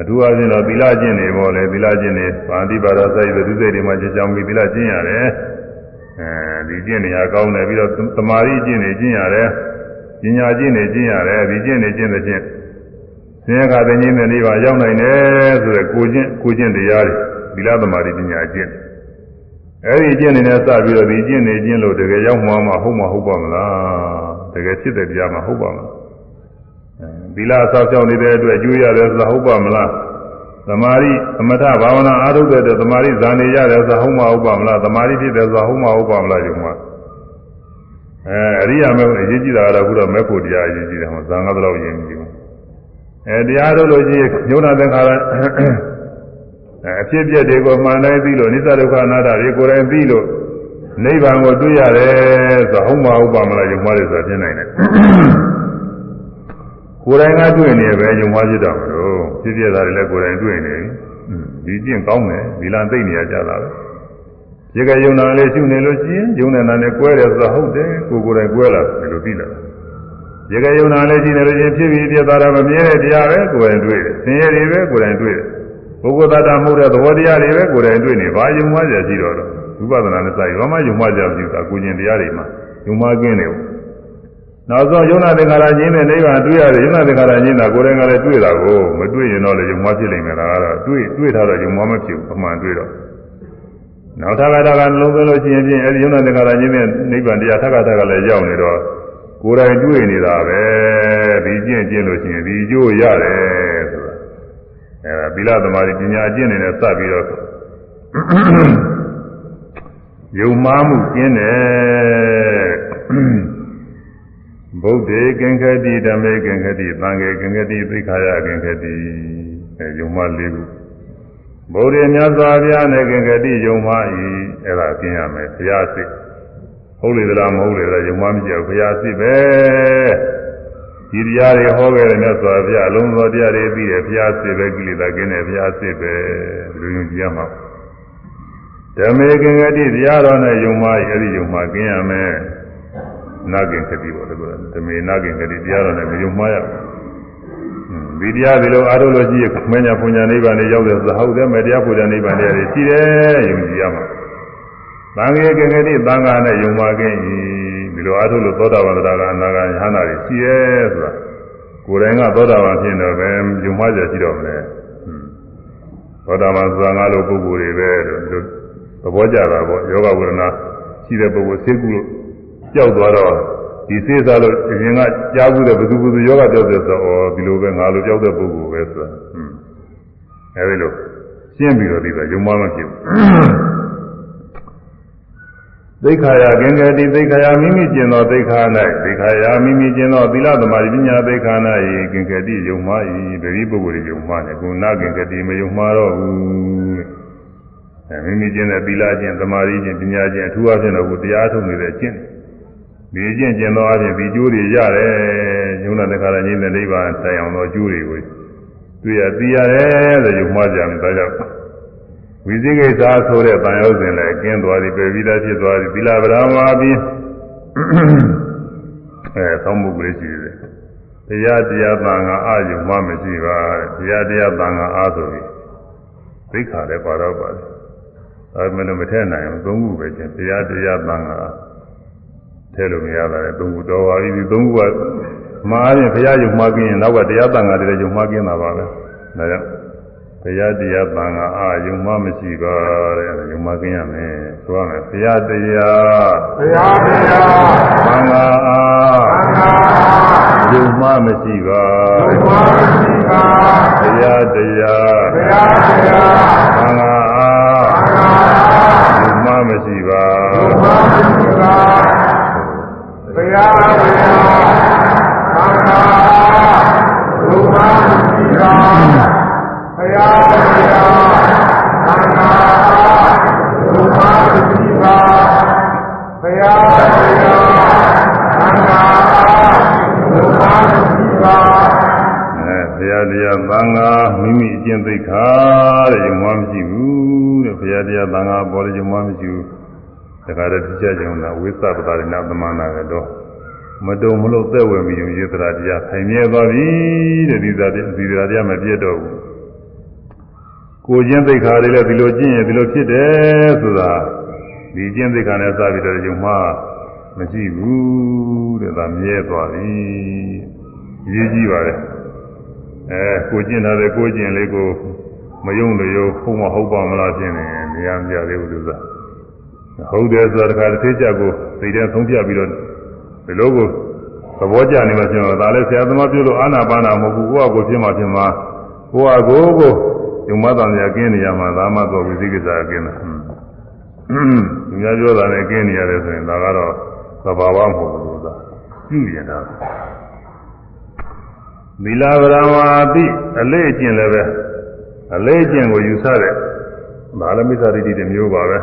[0.01, 5.27] အထူးအားဖြင့်တော့သီလကျင့်နေပေါ့လေသီလကျင့်နေဗာတိပါဒစိုက်တဲ့သူစိတ်တွေမှာကျင့်ဆောင်ပြီးသီလကျင့်ရတယ်
[6.21, 9.49] အဲဒီကျင့်နေရကောင်းတယ်ပြီးတော့သမာဓိကျင့်နေကျင့်ရတယ်
[10.23, 12.43] ပညာကျင့်နေကျင့်ရတယ်ဒီကျင့်နေကျင့်တဲ့ကျင့်
[13.45, 17.15] ဆင်းရဲခါသိခြင်းတဲ့နေပါရောက်နိုင်တယ်ဆိုတဲ့ကိုကျင့်ကိုကျင့်တရားတွေ
[17.55, 18.71] သီလသမာဓိပညာကျင့်
[19.87, 25.91] အဲဒီကျင့်နေနဲ့စပြီးတော့ဒီကျင့်နေကျင့်လို့တကယ်ရောက်မှမှဟုတ်မှဟုတ်ပါမလား တကယ်ဖြစ်တဲ့တရားမှဟုတ်ပါမလား
[27.35, 29.91] သီလဆောက်ရှောက်နေတဲ့အတွက်ကျွေးရတယ်ဆိုတာဟုတ်ပါမလား
[30.69, 36.73] သမာဓိသမထဘာဝနာအားထုတ်တဲ့သမာဓိဇာနေရတယ်ဆိုတာဟုတ်မှဟုတ်ပါမလားသမာဓိဖြစ်တယ်ဆိုတာဟုတ်မှဟုတ်ပါမလားယုံမှာ
[38.29, 42.21] အဲအရိယာမေအရေးကြီးတာကတော့ခုတော့မေဖို့တရားအရေးကြီးတယ်ဟောဇာငါးတော့ယဉ်ကြည့်
[43.29, 45.11] အဲတရားထုတ်လို့ရှိရင်ညုံနာသင်္ခါရ
[47.03, 50.25] အဖြစ်ပြက်တွေကိုမှန်တိုင်းသိလို့နိစ္စဒုက္ခအနာတ္တတွေကိုယ်တိုင်သိလို့
[51.05, 54.69] နိဗ္ဗာန်ကိုတွေ့ရတယ်ဆိုဟုတ်မဟုတ်ပါမလားယုံမှားတယ်ဆိုတာသိနိုင်တယ်
[57.05, 60.77] ကိုယ်တိုင်ကတွေ့နေပဲယုံမှားဖြစ်တော့မလို့ဖြစ်ပြတာတွေလည်းကိုယ်တိုင်တွေ့နေ
[61.65, 63.69] ဒီကျင့်ကောင်းတယ်ဒီလားသိနေရကြတာပဲ
[64.77, 69.59] ရေကယုံနာလေးရှုနေလို့ရှိရင်ယုံနေတာနဲ့ကွဲတယ်ဆိုတာဟုတ်တယ်ကိုယ်ကိုယ်တိုင်ကွဲလာတယ်လို့သိလာတယ်
[70.53, 75.47] ရေကယုံနာလေးရှိနေလို့ရှိရင်ဖြစ်ပြီးပြသွားတာမမြဲတဲ့တရားပဲကိုယ်တိုင်တွေ့တယ်ဆင်းရဲတွေပဲကိုယ်တိုင်တွေ့တယ်
[76.03, 82.45] ပုဂ္ဂိုလ်သတ္တမဟုတ်တဲ့သဘောတရားတွေပဲကိုယ်တိုင်တွေ့နေဘာယုံမှကြရှိတော့တော့ ဝိပဿနာနဲ့စာရင်ဘာမှယုံမှကြမရှိဘူးအကူကျင်တရားတွေမှာ
[82.87, 83.61] ယုံမှကင်းနေဘူး
[84.71, 92.91] နောက်ဆုံးယုံနာသင်္ခါရကျင်းတဲ့နိဗ္ဗာန်တွေ့ရတယ်ယုံနာသင်္ခါရကျင်းတာကိုယ်တိုင်ကလည်းတွေ့တာကိုမတွေ့ရင်တော့လည်းယုံမှဖြစ်လိမ့်မယ်ဒါကတော့တွေ့တွေ့ထားတော့ယုံမှမဖြစ်ဘူးအမှန်တွေ့တော့
[94.21, 98.79] နောက်ထပ်ကတကနှလုံးသွင်းလို့ရှိရင်ဖြင့်အဲဒီယုံနာတက္ကရာချင်းနဲ့နိဗ္ဗာန်တရားထပ်ကတကလည်းရောက်နေတော့
[99.43, 100.63] ကိုယ်တိုင်တွေ့နေတာပဲ
[101.45, 104.15] ဒီကျင့်ကျင့်လို့ရှိရင်ဒီအကျိုးရတယ်ဆိုတာ
[105.07, 107.25] အဲဗီလာသမารီပညာအကျင့်နေနဲ့စပ်ပြီးတော့
[110.41, 112.73] ယုံမှားမှုကျင်းတယ်
[114.83, 118.95] ဗုဒ္ဓေကင်္ခတိဓမ္မေကင်္ခတိသံဃေကင်္ခတိသိက္ခာယကင်္ခတိ
[119.79, 120.63] အဲယုံမှားလေးခု
[121.73, 124.27] ဗုဒ္ဓမြတ်စွာဘုရားနဲ့ကင်္ခတိယုံမှားဤ
[124.65, 126.11] အဲ့ဒါကျင်းရမယ်ဘုရားစိတ်
[127.01, 129.35] ဟုတ်လေသလားမဟုတ်လေသလားယုံမှားမကြဘူးဘုရားစိတ်ပဲ
[131.11, 136.13] ဒီတရားတွေဟောခဲ့တဲ့မြတ်စွာဘုရားအလုံးစုံတရားတွေပြီးတယ်ဘုရားစိတ်ပဲကိလေသာကင်းတယ်ဘုရားစိတ်ပဲ
[136.81, 137.47] လူယုံကြည်ရမှာ
[138.99, 142.33] ဓမ္မေကင်္ဂတိတရားတော်နဲ့ယုံမှားအဲ့ဒီယုံမှားကင်းရမယ်
[143.53, 146.93] နာကင်္ဂတိပေါ့လေကွာဓမ္မေနာကင်္ဂတိတရားတော်နဲ့မယုံမှားရဘူး
[148.21, 154.05] ဒီတရားဒီလိုအားထုတ်လို့ရှိရင်မညာပညာနိဗ္ဗာန်တွေရောက်တယ်ဆိုတာဟုတ်တယ်မတရားပညာနိဗ္ဗာန်တွေရှိတယ်ယုံကြည်ရမှာ
[155.17, 157.37] သံဃေကင်္ဂတိသံဃာနဲ့ယုံမှားကင်းဤ
[157.95, 161.13] ဒီလိုအားထုတ်လို့သောတာပန်တရားကအနာဂါယဟနာတွေရှိရဲ့ဆိုတာ
[161.87, 163.29] ကိုယ်တိုင်ကသောတာပန်ဖြစ်တော့ပဲ
[163.65, 164.57] ယုံမှားကြရှိတော့မလဲ
[166.27, 168.62] သောတာပန်ဆိုတာငါလိုပုဂ္ဂိုလ်တွေပဲလို့
[169.03, 170.49] သဘောကျတာပေါ့ယောဂဝေဒနာ
[171.05, 172.05] ရှိတဲ့ပုဂ္ဂိုလ်သိကုလို့
[172.75, 173.33] ကြောက်သွားတော့
[173.89, 175.01] ဒီစေးစားလို့အရင်က
[175.35, 179.55] ကြားဘူးတဲ့ဘယ်သူဘယ်သူယောဂပြောတဲ့ဆိုတော့ဒီလိုပဲငါလိုကြောက်တဲ့ပုဂ္ဂိုလ်ပဲဆိုတာဟွန်း
[180.57, 180.93] အဲဒီလို
[181.57, 183.73] ရှင်းပြီးတော့ဒီကယုံမှမဖြစ်ဘူး
[186.05, 188.61] သိခာယကင်္ဂတိသိခာယမိမိကျင်သောသိခာ၌
[189.05, 191.55] သိခာယမိမိကျင်သောသီလသမာဓိပညာသိခာ၌
[192.13, 192.95] ကင်္ဂတိယုံမှ၏
[193.43, 196.43] တတိပုဂ္ဂိုလ်ယုံမှတယ်ကုဏကင်္ဂတိမယုံမှတော့ဘူး
[196.99, 197.22] အဲ
[198.25, 202.17] မိမိကျင်တဲ့သီလကျင့်သမာဓိကျင့်ပညာကျင့်အထူးအဖြင့်တော့ကိုတရားထုတ်နေတဲ့ကျင့်
[203.15, 205.13] ဒီကျင့်ကျင်သောအပြင်ဒီကျိုးတွေရတယ်
[205.85, 208.19] ယုံနာတခါရငြိမ့်တဲ့နိဗ္ဗာန်တိုင်အောင်သောကျိုးတွေကို
[209.03, 211.35] တွေ့ရသိရတယ်ဆိုယုံမှကြတယ်ဒါကြောင့်
[212.47, 216.99] ဝိသိကိစ္စဆိုတဲ့တန်ရုပ်စဉ်လည်းကျင်းသွားပြီပဲပြီးသားဖြစ်သွားပြီသီလဗရမပြီး
[219.37, 220.55] အဲသောမှုကလေးရှိတယ်
[221.29, 223.57] တရားတရားတန်ခါအာယုမှမရှိပါ
[223.99, 225.47] တရားတရားတန်ခါအာဆိုပြီး
[226.53, 227.72] သိခါလည်းပါတော့ပါတယ်
[228.55, 231.39] ဒါပေမဲ့လို့မထည့်နိုင်ဘူးသုံးခုပဲကျင်တရားတရားတန်ခါ
[232.75, 234.91] ထည့်လို့မရတာလေသုံးခုတော်ပါပြီဒီသုံးခုက
[235.71, 238.85] မှားရင်ဘုရားယုံမှားကင်းရင်နောက်ကတရားတန်ခါတည်းယုံမှားကင်းတာပါပဲ
[239.39, 239.67] ဒါကြောင့်
[240.43, 242.75] တရားတရားတန်ခါအာယုံမှားမရှိပါ
[243.17, 247.53] တဲ့ယုံမှားကင်းရမယ်ဆိုရမယ်ဘုရားတရားဘုရားတရား
[248.07, 248.79] တန်ခါအာ
[249.33, 249.71] တန်ခါ
[250.73, 251.83] ယုံမှားမရှိပါ
[252.33, 253.43] ယုံမှားမရှိပါ
[254.01, 256.37] ဘုရားတရားဘုရားတရား
[256.77, 257.12] တန်ခါ
[259.45, 260.25] မမရှိပါ
[260.81, 261.73] ဘုရားမရှိပါ
[263.35, 264.73] ဘုရားတရား
[265.55, 266.01] သံဃာ
[267.41, 268.73] ဘုရားမရှိပါ
[269.97, 271.21] ဘုရားတရား
[272.05, 272.59] သံဃာ
[273.93, 275.17] ဘုရားရှိပါ
[276.41, 279.03] ဘုရားတရားသံဃာ
[280.31, 281.59] ဘုရားရှိပါ
[282.57, 285.47] အဲဘုရားတရားသံဃာမိမိအကျင့်သိက္ခာ
[286.13, 286.82] တဲ့ယုံမှမရှိဘူး
[288.09, 289.65] တဲ့ဘုရားတရားသံဃာပေါ်တယ်ယုံမှမရှိဘူး
[290.47, 293.27] တခါတည်းသိကြကြုံတာဝိသပတာရဏသမဏကတော့
[294.07, 296.87] မတုံမလို့သက်ဝင်ပြီးရေသရာတရားခိုင်မြဲသွားပြီ
[297.49, 299.37] တဲ့ဒီသာဒီသရာတရားမပြတ်တော့ဘူး
[301.07, 304.11] ကိုချင်းသိက္ခာတွေလည်းဒီလိုကျင့်ရင်ဒီလိုဖြစ်တယ်ဆိုတာ
[304.95, 306.53] ဒီကျင့်သိက္ခာနဲ့စပြီးတော့ယုံမှ
[307.39, 309.93] မရှိဘူးတဲ့ဒါမြဲသွားပြီ
[311.33, 311.93] ရေးကြည့်ပါလေ
[313.11, 314.89] အဲကိုကျင့်တာလေကိုကျင့်လေးကို
[315.65, 317.53] မယုံလို့ရောဘုံမဟုတ်ပါမလားဖြစ်
[317.95, 318.99] နေနေရာမပြသေးဘူးလို့ဆိုတာ
[320.11, 321.51] ဟုတ်တယ်ဆိုတာတခါတစ်သေးချက်ကို
[321.81, 322.69] သိတဲ့သုံးပြပြီးတော့
[323.47, 323.87] ဒီလိုကို
[324.59, 328.47] သဘောကျနေမှဖြစ်မှာဒါလည်းဆရာသမားပြောလို့အာနာပါနာမဟုတ်ဘူးကိုယ့်အကိုဖြစ်မှဖြစ်မှာ
[329.13, 329.93] ကိုယ့်အကိုကို
[330.49, 333.41] ယုံမတန်ရကင်းနေရမှာဒါမှတော့ဝိသိကိစ္စကင်းတာဟွန်း
[334.89, 336.93] သူများပြောတာနဲ့ကင်းနေရတယ်ဆိုရင်ဒါကတော့
[337.45, 338.53] သဘာဝမဟုတ်ဘူးသာ
[339.09, 339.59] ပြုရတာ
[342.05, 343.25] သီလဗရမအတိ
[343.61, 344.43] အလေးအကျင့်လည်းပဲ
[345.37, 346.55] အလေးအကျင့်ကိုယူဆတဲ့
[347.41, 348.79] ဘာလမိစ္ဆာဒိဋ္ဌိတမျိုးပါပဲ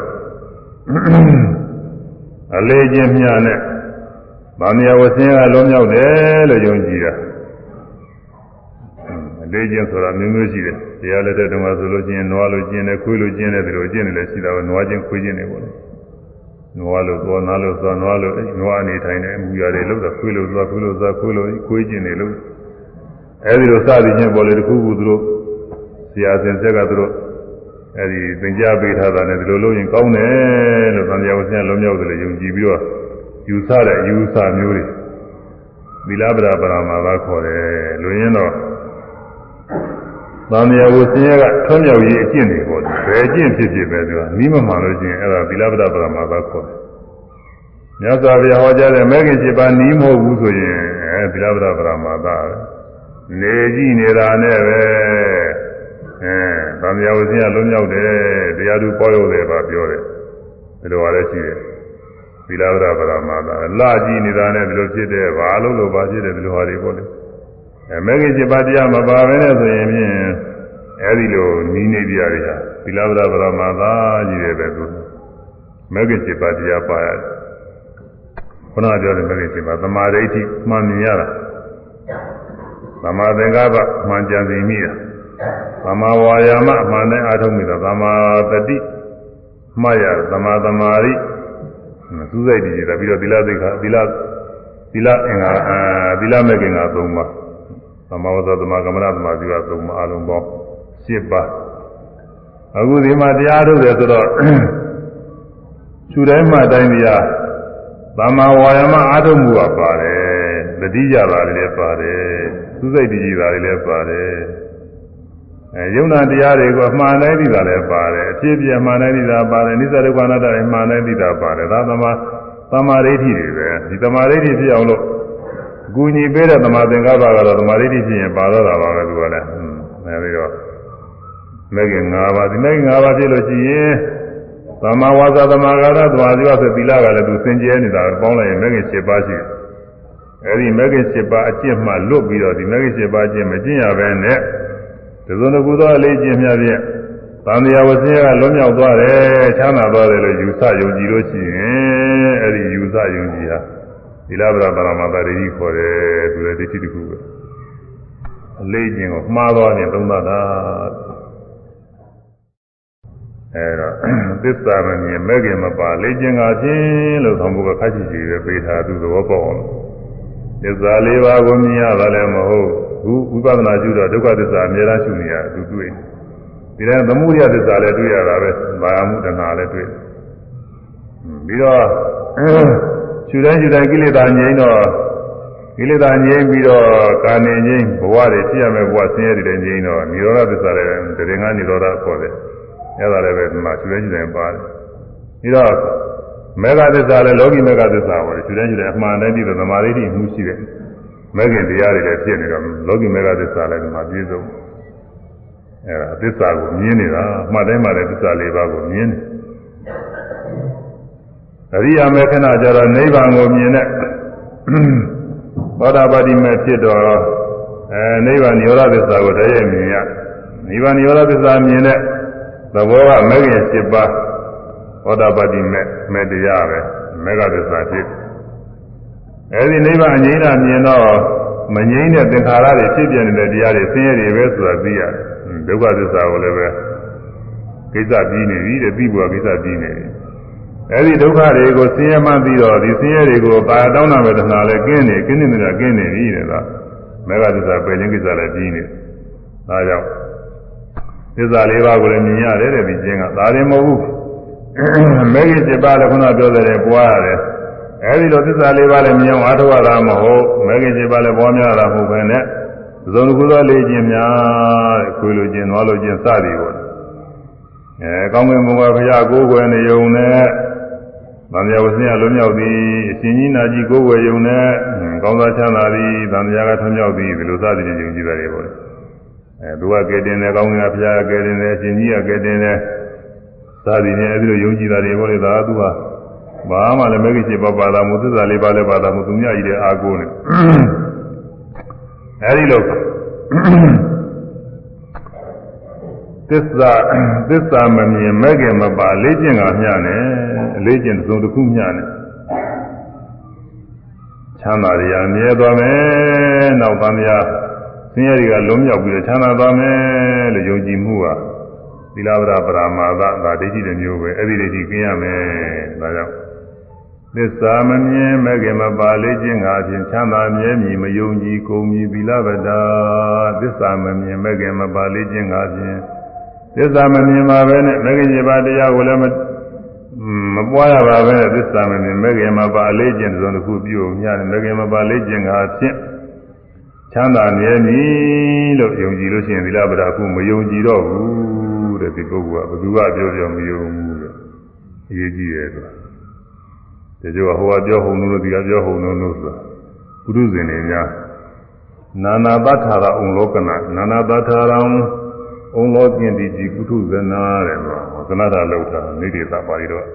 [2.57, 3.57] အလေးအကျင့်မျှနဲ့
[4.59, 7.13] ဗာမယဝဆင်းကလုံးမြောက်တယ်လို့ယုံကြည်တာ
[9.51, 15.69] လေးကျင့်ဆိုတာမျိုးမျိုးရှိတယ်တရားလက်တဲ့တုန်းကဆိုလို့ချင်းနွားလိုကျင့်တယ်ခွေးလိုကျင့်တယ်ဒီလိုကျင့်တယ်လည်းရှိတာပဲနွားချင်းခွေးချင်းတွေပေါ့လေ
[16.79, 22.33] နွားလိုသွားနားလိုသွားနွားလိုနွားအနေထိုင်တယ်အမူအရာတွေလို့တော့ခွေးလိုသွားခွေးလိုသွားခွေးလိုခွေးကျင့်တယ်လို့
[23.45, 25.21] အဲဒီလိုစသည်ချင်းပေါ်လေတခုခုသူတို့
[26.11, 27.11] ဆရာစင်ဆက်ကသူတို့
[27.99, 32.81] အဲဒီသင်ကြားပေးထားတာနဲ့ဒီလိုလုပ်ရင်ကောင်းတယ်လို့သံဃာဝဆရာလုံးမြောက်တယ်လို့ယုံကြည်ပြီးတော့
[33.49, 34.83] ယူဆတဲ့ယူဆမျိုးတွေ
[36.07, 37.63] သီလပဒပရမာသာခေါ်တယ်
[38.01, 38.51] လူရင်းတော့
[40.51, 46.77] သံဃာဝဆင်းရဲကထွံ့မြောက်ရေးအကျင့်တွေပေါ့ဘယ်အကျင့်ဖြစ်ဖြစ်ပဲသူကနီးမမှန်လို့ချင်းအဲ့ဒါသီလပဒပရမသာခေါ်တယ်
[48.01, 52.37] မြတ်စွာဘုရားဟောကြားတဲ့မဲခင်7ပါးနီးမဟုတ်ဘူးဆိုရင်အဲသီလပဒပရမသာ
[53.39, 54.81] နေကြည့်နေတာနဲ့ပဲ
[56.23, 56.35] အဲ
[56.81, 58.09] သံဃာဝဆင်းရဲလုံးမြောက်တယ်
[58.57, 60.01] တရားသူပေါ်ရောက်တယ်ပါပြောတယ်
[60.81, 61.57] ဒီလိုပါလဲရှိတယ်
[62.47, 67.03] သီလပဒပရမသာလာကြည့်နေတာနဲ့ဒီလိုဖြစ်တယ်ဘာလို့လို့ဘာဖြစ်တယ်ဒီလိုဟာတွေပေါ့လေ
[67.89, 70.13] အဲမဂ္ဂင်7ပါးတရားမပါဘဲနဲ့ဆိုရင်ဖြင့်
[71.03, 73.93] အဲဒီလိုနီးနေကြရတာသီလဗဒဗရမသာ
[74.29, 74.83] ကြီးတယ်ပဲသူ
[75.93, 77.29] မဂ္ဂင်7ပါးတရားပါရတယ်
[78.71, 81.27] ခုနကပြောတဲ့မဂ္ဂင်7ပါးသမာဓိဋ္ဌိမှန်မြင်ရတာ
[83.03, 83.75] သမာသင်္ကပ္ပ
[84.07, 84.93] မှန်ကြံသိမိတာ
[85.85, 88.11] သမာဝါယာမမှန်တဲ့အာထုံးမိတာသမာ
[88.51, 88.77] တတိ
[89.81, 91.13] မှတ်ရသမာသမာဓိ
[92.31, 93.97] စူးစိုက်တည်ကြတာပြီးတော့သီလသိက္ခာသီလ
[94.93, 95.51] သီလအင်္ဂါ
[96.19, 97.29] သီလမဲ့ကင်္ဂါ၃ပါး
[98.09, 100.45] သမာဝဇ္ဇသမကမ္မရသမာဓိကသုံးပါအလုံးပေါင်း
[101.05, 101.47] 7ပါး
[102.77, 104.27] အခုဒီမှာတရားထုတ်တယ်ဆိုတော့
[106.11, 107.23] ခြူတိုင်းမှတိုင်းတရား
[108.17, 110.19] သမာဝါယမအားထုတ်မှုကပါတယ်
[110.81, 112.23] တတိယပါလည်းပါတယ်
[112.79, 114.33] သုစိတ်တည်ကြည်တာလည်းပါတယ်
[115.75, 122.11] အဲယုံနာတရားတွေကိုအမှန်တိုင်းသိတာလည်းပါတယ်အဖြစ်ပြအမှန်တိုင်းသိတာပါတယ်နိစ္စဒုက္ခအနတ္တတွေအမှန်တိုင်းသိတာပါတယ်ဒါသမာ
[122.71, 125.01] သမာဓိဋ္ဌိတွေပဲဒီသမာဓိဋ္ဌိဖြစ်အောင်လို့
[125.87, 129.77] အကူညီပေးတဲ့သမာသင်္ကပ္ပကတော့သမာဓိဋ္ဌိဖြစ်ရင်ပါတော့တာပါပဲသူကလည်းဟွန်း
[130.07, 130.51] အဲဒီတော့
[131.75, 133.91] မဂ္ဂင်၅ပါးဒီမဂ္ဂင်၅ပါးဖြစ်လို့ရှိရင်
[134.81, 139.45] သမာဝါစာသမာဂါရသမာဓိဝဆိုသီလကလည်းသူစင်ကြဲနေတာပေါင်းလိုက်ရင်မဂ္ဂင်၈ပါးရှိတယ်
[140.45, 144.39] အဲဒီမဂ္ဂင်၈ပါးအကျင့်မှလွတ်ပြီးတော့ဒီမဂ္ဂင်၈ပါးအကျင့်မကျင့်ရဘဲနဲ့
[145.29, 146.81] ဒီလိုတစ်ခုသောအလေးကျင့်မြတ်ဖြင့်
[147.45, 153.59] သံဃာဝဆင်းရဲကလွတ်မြောက်သွားတယ်ချမ်းသာသွားတယ်လို့ယူဆယုံကြည်လို့ရှိရင်အဲဒီယူဆယုံကြည်ဟာ
[154.27, 157.17] သီလဗရာပရမတာရိခေါ်တယ်သူလည်းဒိဋ္ဌိတစ်ခုပဲ
[158.61, 160.39] အလေးကျင့်ကိုမှားသွားရင်သုံးသပ်တာ
[163.55, 163.93] အဲတော့
[164.43, 169.61] သစ္စာမမြင်မဲ့ခင်မပါလေးကျင့်ကဖြင့်လို့ဆောင်ဖို့ကခက်ချီချီပဲပေးထားသူသဘောပေါက်အောင်
[170.63, 175.89] သစ္စာလေးပါးကိုမြင်ရတာလည်းမဟုတ် ဘူးဝိပဿနာကျူတော့ဒုက္ခသစ္စာအများအားရှုနေရသူတွေ့
[176.77, 178.49] ဒီထဲသမုဒိယသစ္စာလည်းတွေ့ရတာပဲ
[178.81, 179.87] ဘာမှုတဏှာလည်းတွေ့
[181.47, 181.83] ပြီးတော့
[183.29, 184.81] ရှုတိုင်းရှုတိုင်းကိလေသာငြိမ်းတော့
[185.77, 186.85] ကိလေသာငြိမ်းပြီးတော့
[187.25, 192.33] ကာနေငြိမ်းဘဝတွေဖြစ်ရမယ်ဘဝဆင်းရဲတွေငြိမ်းတော့និရောဓသစ္စာလည်းတရင်ကនិရောဓခေါ်တယ်။
[192.99, 194.61] အဲဒါလည်းပဲဒီမှာရှုတိုင်းရှုတိုင်းပါတယ်။
[195.41, 195.73] ပြီးတော့
[196.61, 200.59] မေဃသစ္စာလည်းလောကီမေဃသစ္စာပေါ်တယ်ရှုတိုင်းရှုတိုင်းအမှန်တည်းပြီးတော့သမာဓိတိမှုရှိတယ်။
[201.35, 204.41] မေခင်တရားတွေလည်းဖြစ်နေတော့လောကီမေဃသစ္စာလည်းဒီမှာပြည့်စုံ
[205.87, 209.21] အဲဒါသစ္စာကိုမြင်နေတာအမှတ်တိုင်းမှာလည်းသစ္စာလေးပါးကိုမြင်တယ်
[211.75, 213.85] အရိယာမေခဏကြတော့နိဗ္ဗာန်ကိုမြင်တဲ့
[215.79, 216.99] သောတာပတိမေဖြစ်တော့
[217.93, 219.95] အဲနိဗ္ဗာန်နိရောဓသစ္စာကိုတည်းရဲ့မြင်ရ
[220.67, 221.99] နိဗ္ဗာန်နိရောဓသစ္စာမြင်တဲ့
[222.73, 224.09] သဘောကမဂ္ဂင်7ပါး
[225.05, 225.81] သောတာပတိမေ
[226.13, 226.79] မေတရားပဲ
[227.23, 228.05] မေဃသစ္စာဖြစ်
[229.55, 231.17] အဲဒီနိဗ္ဗာန်အငြိမ်းတာမြင်တော့
[231.75, 235.11] မငြိမ်းတဲ့သင်္ခါရတွေဖြစ်ပြနေတဲ့တရားတွေဆင်းရဲတွေပဲဆိုတာသိရတယ်
[235.67, 236.67] ဒုက္ခသစ္စာကိုလည်းပဲ
[237.93, 240.05] ကိစ္စပြီးနေပြီတဲ့ပြီးဘုရားကိစ္စပြီးနေပြီ
[240.93, 246.53] အဲဒီဒုက္ခတွေကိုဆင်းရဲမှပြီးတော့ဒီဆင်းရဲတွေကိုပါတောင်းတာပဲတဏှာလည်းကင်းနေကင်းနေတာကင်းနေပြီတဲ့က
[247.27, 248.83] မေဃသစ္စာပယ်ခြင်းကိစ္စလည်းပြီးနေ
[249.69, 250.05] ဒါကြောင့်
[251.35, 254.01] သစ္စာလေးပါးကိုလည်းမြင်ရတယ်တဲ့ဒီကျင်းကဒါရင်မဟုတ်ဘူး
[255.33, 257.39] မေဃ7ပါးလည်းခုနပြောတဲ့ပွားရတယ်
[258.05, 262.43] အဲဒီလိုသစ္စာလေးပါးလည်းမြင်အောင်အားထုတ်ရတာမဟုတ်မေဃ7ပါးလည်းပွားများတာမဟုတ်ပဲနဲ့
[263.13, 264.31] သုံးခုသောလေးခြင်းများ
[264.99, 266.75] တဲ့ခွေလိုခြင်းသွားလိုခြင်းစသည်ပေါ့
[268.03, 270.41] အဲကောင်းကင်ဘုရားဘုရားကိုယ်ွယ်နေုံနဲ့
[271.53, 272.77] သံဃာဝဆင်းရလွံ့မြောက်သည်
[273.11, 274.65] အရှင်ကြီးနာကြီးကိုယ်ွယ်ယုံနဲ့
[275.23, 278.65] ကောင်းသောချမ်းသာသည်သံဃာကထွံ့မြောက်သည်ဒီလိုစသည်ဖြင့်ယုံကြည်တယ်ပေါ့
[279.61, 282.77] အဲသူကကဲတင်တယ်ကောင်းကင်ဘုရားကဲတင်တယ်အရှင်ကြီးကကဲတင်တယ်
[283.85, 285.83] စသည်ဖြင့်အဲဒီလိုယုံကြည်တယ်ပေါ့လေဒါကသူက
[286.69, 290.29] ဘာမှလည်းမဂ္ဂင်7ပါးပါတာမူသစ္စာလေးပါးလည်းပါတာမူသူများကြီးတဲ့အာကိုနဲ့
[292.45, 292.81] အဲဒီလို
[296.49, 296.91] သစ္စာ
[297.49, 300.23] သစ္စာမမြင်မဲ့ခင်မပါလေးကျင့်ကမျှနဲ့
[300.77, 302.07] အလေးကျင့်သုံးတစ်ခုမျှနဲ့
[304.59, 307.37] ချမ်းသာရမြဲသွားမယ်နောက်သံဃာ
[308.13, 309.97] ဆင်းရဲတွေကလုံးမြောက်ပြီးတော့ချမ်းသာသွားမယ်
[310.53, 311.33] လို့ယုံကြည်မှုဟာ
[312.13, 315.39] သီလဗရာပရာမာသဒါဒိဋ္ဌိတစ်မျိုးပဲအဲ့ဒီဒိဋ္ဌိကျင်းရမယ်
[316.01, 316.48] ဒါကြောင့်
[317.35, 322.79] သစ္စာမမြင်မဲ့ခင်မပါလေးခြင်းငါဖြင့်ချမ်းသာမြဲမြည်မယုံကြည်ကုန်မြည်သီလဗတာ
[323.61, 325.97] သစ္စာမမြင်မဲ့ခင်မပါလေးခြင်းငါဖြင့်
[326.75, 329.21] သစ္စာမမြင်ပါပဲနဲ့မဂ္ဂင်7ပါးတရားကိုလည်း
[330.55, 335.95] မပွားရပါပဲနဲ့သစ္စာမမြင်မဂ္ဂင်မပါအလေးကျင့်သုံးတစ်ခုပြုမြတယ်မဂ္ဂင်မပါလေးကျင့်ငါဖြင့်
[337.13, 344.33] ချမ်းသာမြဲမည်လို့ယုံကြည်လို့ရှိရင်သီလပဒါခုမယုံကြည်တော့ဘူးတဲ့ဒီပုဂ္ဂိုလ်ကဘယ်သူကပြောပြောမယုံဘူးတဲ့
[345.09, 345.98] အရေးကြီးတယ်ဆိုတာ
[347.21, 349.53] ဒီကြောဟိုကပြောဟုံလို့ဒီကပြောဟုံလို့ဆိုတာ
[350.23, 351.07] ပုရုဇဉ်တွေများ
[352.23, 354.79] နာနာတထာရအုံလောကနာနာနာတထာရံ
[355.75, 357.97] အုံလောကျင်တိကြည်ကုထုဇနာတဲ့မှာ
[358.27, 360.05] သနတာလောက်တာနေတိတာပါဠိတော့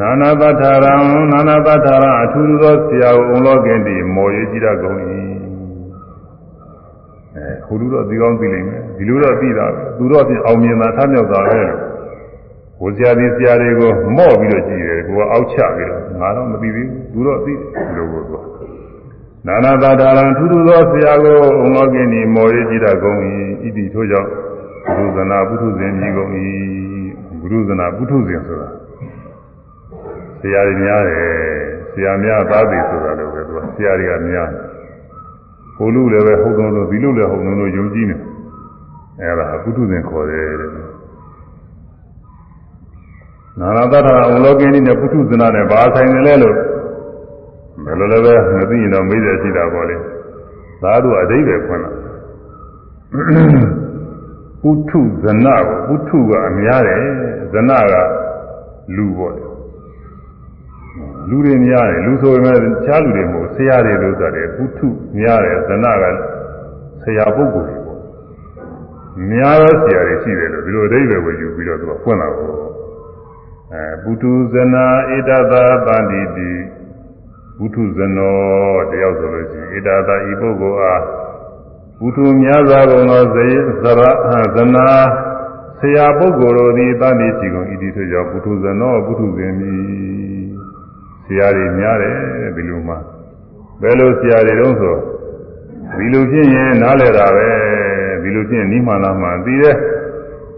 [0.00, 0.94] နာနာတထာရံ
[1.32, 4.98] နာနာတထာရအထူးသောဆရာကိုအုံလောကင်တိမော်ရည်ကြည့်ရကုန်၏
[7.36, 9.66] အဲဟိုလူတော့ဒီကောင်းသိလိမ့်မယ်ဒီလူတော့သိတာ
[9.98, 11.85] သူတော့ပြင်အောင်မြင်တာထမြောက်တာပဲလို့
[12.78, 17.52] ဟိုဆရာဒီဆရာတွေကိုမော့ပြီးတော့ကြည့်တယ်ကိုကအောက်ချပြီးတော့ငါတော့မသိသေးဘူးသူတော့သိ
[17.96, 18.38] လို့ကိုသူ
[19.46, 23.18] နာနာတာတာရန်ထူးထူးသောဆရာကိုအုံလောကင်ဒီမော်ရည်ကြည့်ရကုန်၏
[23.62, 24.30] ဣတိထို့ကြောင့်
[24.94, 26.30] ဘုရုဇနာပုထုဇဉ်ကြီးကုန်၏
[27.40, 28.68] ဘုရုဇနာပုထုဇဉ်ဆိုတာ
[30.40, 31.26] ဆရာတွေများတယ်
[31.92, 34.62] ဆရာများသားပြီဆိုတာလည်းပဲသူကဆရာတွေကများတယ်
[35.76, 38.16] ဟိုလူလည်းပဲဟုတ်တော်လို့ဒီလူလည်းဟုတ်တော်လို့ယုံကြည်နေ
[39.20, 40.95] အဲဒါပုထုဇဉ်ခေါ်တယ်တဲ့
[43.60, 46.56] နာနာတထာအဝလောကင်းကြီးနဲ့ပုထုဇနာနဲ့ဘာဆိုင်တယ်လဲလို့
[47.84, 49.96] ဘယ်လိုလဲပဲမသိရင်တော့မေးတယ်ရှိတာပေါ့လေ
[50.82, 51.90] သာဓုအဓိပ္ပာယ်ဖွင့်လာ
[54.62, 57.00] ပုထုဇနာကိုပုထုကအများတယ်
[57.52, 57.94] ဇနာက
[58.96, 59.44] လူပေါ့လေ
[61.28, 64.88] လူတွေများတယ်လူဆိုရင်လည်းတခြားလူတွေမဟုတ်ဆရာတွေလို့ဆိုတယ်ပုထု
[65.18, 66.04] များတယ်ဇနက
[67.02, 67.98] ဆရာပုဂ္ဂိုလ်တွေပေါ့
[69.30, 72.65] များသောဆရာတွေရှိတယ်လို့ဒီလိုအဓိပ္ပာယ်ကိုယူပြီးတော့သူကဖွင့်လာတော့
[73.72, 76.50] အဲပုထုဇနာဣဒသာတန္တိတိ
[77.58, 78.36] ပုထုဇနော
[78.90, 81.02] တယောက်ဆိုလို့ရှိရင်ဣဒသာဤပုဂ္ဂိုလ်အား
[81.98, 83.48] ပုထုများစွာကုန်သောဇေ
[83.82, 84.02] ဇရ
[84.54, 84.86] ဇနာ
[85.78, 89.80] ဆရာပုဂ္ဂိုလ်တို့သည်တန္တိချီကုန်ဣတိဆိုကြောင့်ပုထုဇနောပုထုဇဉ်မည်
[91.24, 92.16] ဆရာတွေများတယ်
[92.56, 92.94] ဒီလိုမှ
[93.80, 94.96] ဘယ်လိုဆရာတွေတုံးဆို
[95.98, 97.48] ဒီလိုဖြစ်ရင်နားလည်တာပဲ
[98.22, 99.76] ဒီလိုဖြစ်ရင်နိမှန်လားမှန်သိတယ်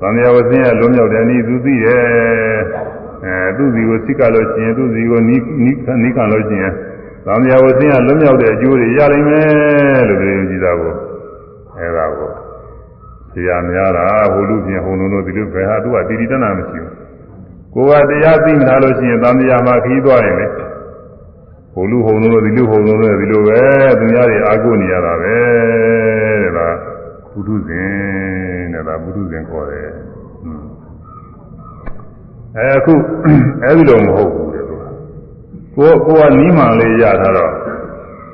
[0.00, 2.58] သံဃာဝဆင်းရလွံ့မြောက်တယ်နီးသူသိတယ်
[3.24, 6.72] အဲသူ့စီကိုစိတ်ကလို့ရှိရင်သူ့စီကိုနီးနီးနီးခံလို့ရှိရင်
[7.26, 10.92] သံဃာဝဆင်းရလွံ့မြောက်တဲ့အကျိုးတွေရနိုင်မယ်လို့ပြောကြည့်တာကို
[11.78, 12.30] အဲဒါကို
[13.32, 16.92] ဆရာများတာဟိုလူပြင်ဟိုလူတို့ဒီလိုပဲဟာသူကတည်တည်တနာမရှိဘူး
[17.74, 20.46] ကိုယ်ကတရားသိမလားလို့ရှိရင်သံဃာမှာခီးသွားရင်လေ
[21.74, 23.60] ဟိုလူဟိုလူတို့ဒီလူဟိုလူတို့ဒီလိုပဲ
[23.98, 25.36] သူများတွေအာကိုနေရတာပဲ
[26.42, 26.76] တဲ့လား
[27.32, 30.07] ဘုဒ္ဓဇင်တဲ့လားဘုဒ္ဓဇင်ခေါ်တယ်
[32.56, 32.94] အဲအခု
[33.64, 34.74] အဲဒီလိုမဟုတ်ဘူးတဲ့သူ
[35.76, 37.54] ကိုကိုကနီးမှန်လေးရထားတော့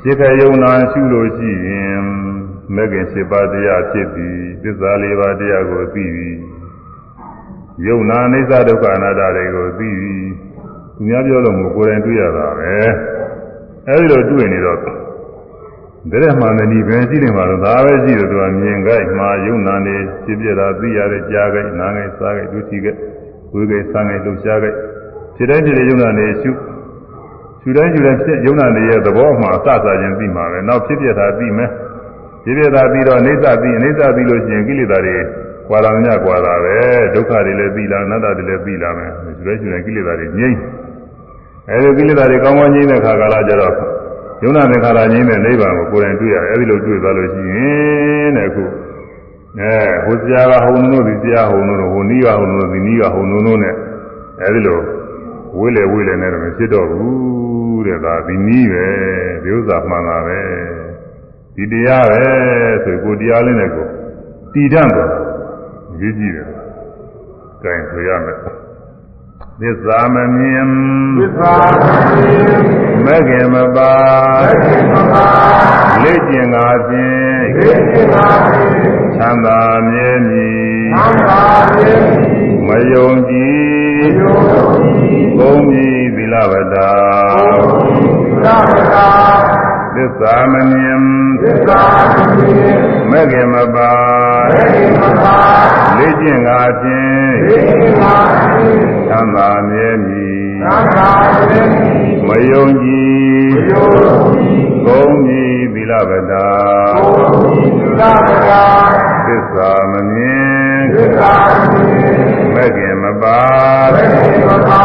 [0.03, 2.01] စိတ်ခယုံနာရှုလို့ရှိရင်
[2.75, 6.39] မဂ္ဂင်7ပါးတရားဖြစ်ပြီးသစ္စာ4ပါးတရားကိုသိပြီး
[7.87, 10.31] ယုံနာအိစ္ဆဒုက္ခအနတ္တတွေကိုသိပြီး
[10.97, 12.75] သူများပြောလို့မို့ကိုယ်တိုင်တွေ့ရတာပဲ
[13.89, 14.97] အဲဒီလိုတွေ့နေတော့တဲ့
[16.23, 22.99] တဲ့မှန်တယ်ဒီပဲရှိတယ်မှာတော့ဒါပဲရှိတယ်သူကမြင်ကြိုက်မှာယုံနာနေဖြစ်ပြတာသိရတဲ့ကြားကြိုက်နားကြိုက်စားကြိုက်ဒုတိကြိုက်
[23.55, 24.77] ဝေကြိုက်စားကြိုက်လှုပ်ရှားကြိုက်
[25.37, 26.51] ဖြစ်တဲ့ဖြစ်တဲ့ယုံနာနေရှု
[27.61, 31.71] ရှုတိုင်းရှုတိုင်းဖြစ်ယုံနာနေရဲ့သဘောမှအစစချင်းသိမှာပဲနောက်ဖြစ်ပြတာသိမယ်
[32.45, 35.17] ဖြစ်ပြတာပြီးတော့အိဋ္ဌသိအိဋ္ဌသိလို့ရှိရင်ကိလေသာတွေ
[35.69, 36.77] ကွာလာမြကွာလာပဲ
[37.15, 40.59] ဒုက္ခတွေလည်းပြီးလာအနတ္တတွေလည်းပြီးလာမယ်ရှုတိုင်းရှုတိုင်းကိလေသာတွေငြိမ့်
[41.71, 43.75] အဲဒီကိလေသာတွေကောင်းကောင်းငြိမ့်တဲ့ခါကာလကျတော့
[44.43, 48.65] ယုံနာသင်္ခါရငြိမ့်တဲ့နိဗ္ဗာန်ကိုကိုယ်တိုင်တွေ့ရတယ်အဲဒီလိုတွေ့သွားလို့ရှိရင်တဲ့အခု
[49.61, 49.73] အဲ
[50.05, 53.75] ဟိုဆရာကဟိုနုံတို့ဒီဆရာဟိုနုံတို့ဟိုနီးကဟိုနုံတို့ဒီနီးကဟိုနုံတို့နဲ့
[54.43, 54.81] အဲဒီလို
[55.59, 58.87] ဝေးလေဝေးလေနဲ့တော့မဖြစ်တော့ဘူးတဲ့ဒါဒီနီးပဲ
[59.43, 60.41] ဒီဥစ္စာမှန်တာပဲ
[61.57, 62.25] ဒီတရားပဲ
[62.85, 63.87] ဆိုကိုတရားလေးနဲ့ကို
[64.53, 65.11] တည်တတ်တော့
[66.01, 66.49] ရေးကြည့်တယ်။
[67.63, 68.39] ကြိုင်ဆိုရမယ်။
[69.61, 70.69] သစ္စာမမြင်
[71.19, 71.87] သစ္စာမ
[72.17, 72.57] မြင်
[73.05, 73.93] မဂ္ဂင်မပါ
[74.45, 75.29] မဂ္ဂင်မပါ
[76.03, 78.73] လက်ကျင်ငါဖြင့်လက်ကျင်ငါဖြင့်
[79.17, 81.43] ချမ်းသာမြဲမြည်ချမ်းသာ
[81.77, 86.91] မြဲမြည်မယုံကြည်မယုံကြည်ဘုံမြည်သီလဝတ္တာ
[87.63, 89.09] ဘုံမြည်သီလဝတ္တာ
[89.95, 91.01] သစ္စာမမြင်
[91.43, 91.81] သစ္စာ
[92.13, 92.77] မမြင်
[93.11, 93.93] မဂ္ဂင်မပါ
[94.51, 95.37] မဂ္ဂင်မပါ
[95.99, 98.15] လက်ကျင်ငါဖြင့်လက်ကျင်ငါ
[98.75, 103.89] ဖြင့်ချမ်းသာမြဲမြည်ချမ်းသာမြဲမြည်မယုံကြည်မယုံ
[104.35, 106.49] ကြည်ဘုံမြည်သီလဝတ္တာ
[106.97, 108.65] ဘုံမြည်သီလဝတ္တာ
[109.27, 113.41] သစ္စာမမြင်သစ္စာမမြင်မဂ္ဂင်မပါ
[113.95, 114.83] မဂ္ဂင်မပါ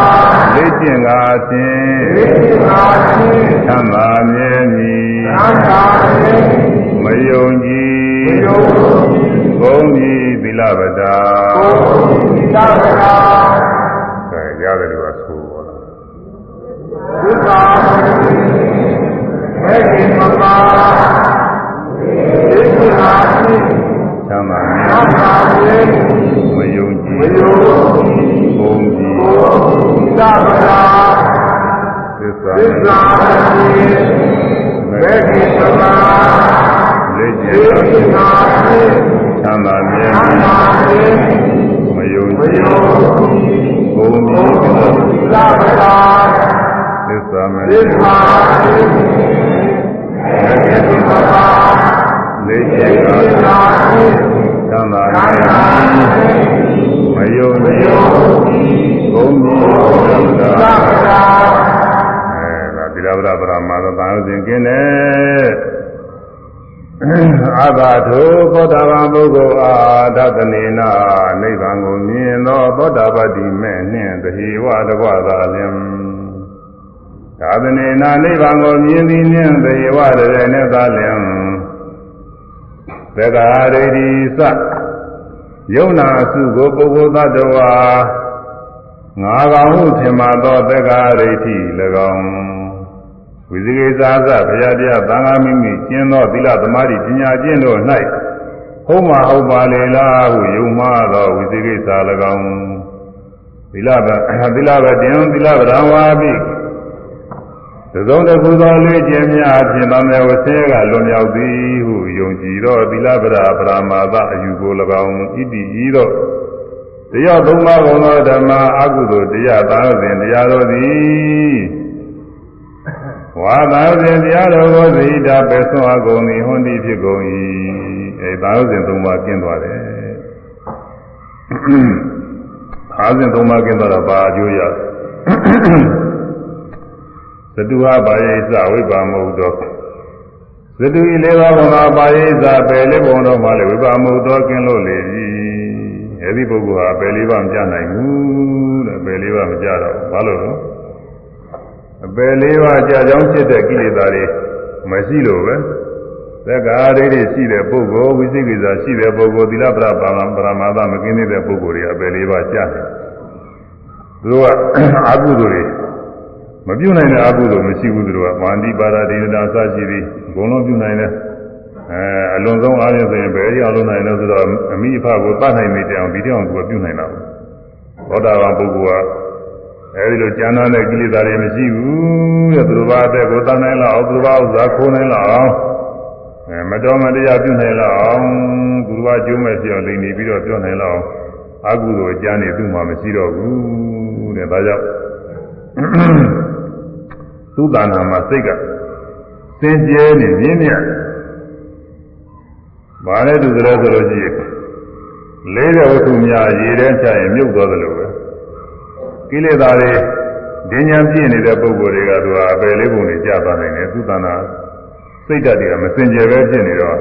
[0.55, 11.17] လက်ကျင်ငါဖြင့်လက်ကျင်ငါဖြင့်ချမ်းသာမြဲမြည်ချမ်းသာမြဲမြည်မယုံကြည်မယုံကြည်ဘုံမြည်သီလဝတ္တာ
[11.57, 11.73] ဘုံ
[12.09, 13.13] မြည်သီလဝတ္တာ
[13.55, 13.68] အဲ
[14.69, 15.79] ရတယ်လို့ဆိုပါလား
[17.21, 17.79] ဘုရား
[19.63, 20.55] ဘယ်ဒီမှာပါ
[21.97, 23.55] ဒီကိဟာရှိ
[24.29, 24.61] သမာ
[25.09, 25.77] ဓိ
[26.55, 29.17] မယုံကြည်မယုံဘုံကြည်
[30.17, 30.81] သာဗရာ
[32.19, 35.41] သစ္စာသစ္စာဘယ်ဒီ
[35.79, 35.93] မှာ
[37.17, 38.29] လက်ကျင်သာ
[39.43, 40.55] သမာဓိသမာ
[40.85, 41.28] ဓိ
[69.29, 70.89] ဂ္ဂိုလ်အားဒသနေနာ
[71.41, 75.73] နိဗ္ဗာန်ကိုမြင်သောသောတာပတ္တိမဲ့နှင့်တဟိဝတကွသာလင်
[77.39, 81.19] သာသနေနာနိဗ္ဗာန်ကိုမြင်သည်နှင့်တဟိဝတရေနဲ့သာလင်
[83.15, 84.39] သက္ကာရိတိသ
[85.75, 87.71] ယုံနာအစုကိုပုဂ္ဂိုလ်သတ္တဝါ
[89.21, 91.57] ငါကောင်ဟုထင်မှသောသက္ကာရိတိ၎
[92.11, 92.23] င်း
[93.49, 97.79] ဝိဇိကိသာသဘုရားတရားသံဃာမိမိကျင့်သောသီလသမာဓိပညာကျင့်တို့၌
[98.91, 101.97] ဟုတ်မှာဟုတ်ပါလေလားဟုယုံမှားသောဝိဇိကိသာ၎
[102.33, 102.45] င်း
[103.73, 104.07] သီလဗ
[104.55, 106.31] သီလဗတင်သီလဗရံဝါပိ
[108.07, 114.71] သုံးတစ်ခုသောလေ့ကျင့်များဖြင့်သမေဝဆေကလွန်မြောက်သည်ဟုယုံကြည်သောသီလဗရာပရမာသအယူကို၎
[115.01, 116.09] င်းဣတိဤသော
[117.11, 121.57] တရားသုံးပါးကုန်သောဓမ္မအကုသိုလ်တရားသာစဉ်တရားတော်သည်
[123.41, 127.21] ဝါသာစဉ်တရားတော်ကိုသိတာပဲဆွမ်းအကုန်သည်ဟွန်ဒီဖြစ်ကုန်၏
[128.21, 129.79] အဲသာစဉ်သုံးပါးကျင့်သွားတယ်
[132.91, 134.59] သာစဉ်သုံးပါးကျင့်သွားတာဘာအကျိုးရ
[137.55, 139.53] သတုဟဘာယေသဝိပါမဟုတ်တော့
[140.79, 144.97] သတုဤလေးပါးဘုံသာပါယေသပယ်လေးဘုံတော်မှလည်းဝိပါမဟုတ်တော့ကျင့်လို့လေ၏
[146.23, 150.51] အဲဒီပုဂ္ဂိုလ်ဟာပယ်လေးပါးမကြနိုင်ဘူးတဲ့ပယ်လေးပါးမကြတော့ဘာလို့လဲ
[152.05, 154.23] အပယ်လေးပါးကြာကြောင်းဖြစ်တဲ့ကိလေသာတွေ
[154.91, 155.55] မရှိလို့ပဲ
[156.47, 162.85] သက္ကာရိတွေရှိတဲ့ပုဂ္ဂိုလ်ဝိသိကိစ္စရှိတဲ့ပုဂ္ဂိုလ်သီလပရပါမပရမာသမကင်းတဲ့ပုဂ္ဂိုလ်တွေအပယ်လေးပါးကြာတယ်
[164.21, 164.47] သူတို့က
[165.11, 165.63] အကုသိုလ်တွေ
[166.67, 170.05] မပြုတ်နိုင်တဲ့အကုသိုလ်မရှိဘူးသူတို့ကမာန္တိပါရဒိဋ္ဌာစရှိပြီး
[170.35, 171.11] ဘုံလုံးပြုတ်နိုင်တယ်
[171.91, 172.01] အဲ
[172.35, 174.43] အလွန်ဆုံးအားဖြင့်ဆိုရင်ဘယ်ရောက်လို့နိုင်လဲဆိုတော့
[174.73, 177.21] အမိအဖကိုတတ်နိုင်နေတယ်အောင်ဒီတောင်သူကပြုတ်နိုင်တာပေါ့
[178.09, 179.05] သောတာပန်ပုဂ္ဂိုလ်က
[179.95, 185.53] အဲဒီလိုကျမ်းသာတဲ့ကိလေသာတွေမရှိဘူးတဲ့သူတို့ဘာအသက်ကိုတတ်နိုင်လောက်အောင်သူတို့ဘာဥစ္စာခိုးနိုင်လောက်အောင်အဲ
[186.71, 188.25] မတော်မတရားပြုတ်နိုင်လောက်အောင်
[188.87, 190.99] သူတို့ဘာကျိုးမဲ့ပြောင်းလိမ့်နေပြီးတော့ပြောင်းနိုင်လောက်
[191.65, 194.83] အောင်အကုသိုလ်အကျမ်းတွေသူ့မှာမရှိတော့ဘူးတဲ့ဒါကြောင့်
[197.55, 198.49] သူ့တဏ္ဍာမှာစိတ်က
[199.59, 200.81] စင်ကြဲနေမြင်းမြတ်
[203.05, 204.33] ဘာလဲသူကြလဲဆိုလို့ရှိရင်
[205.55, 208.05] လေးတဲ့ဝတ္ထုများရေထဲချရင်မြုပ်သွားတယ်လို့ပဲ
[209.29, 209.91] ကိလေသာတွေ
[210.71, 214.35] ဒင်းညာပြည့်နေတဲ့ပုံကိုယ်တွေကသူဟာအပယ်လေးပုံတွေကြာသွားနိုင်တယ်သူတဏ္ဍာ
[215.29, 216.97] စိတ်ဓာတ်တွေကမစင်ကြယ်ပဲဖြစ်နေတော့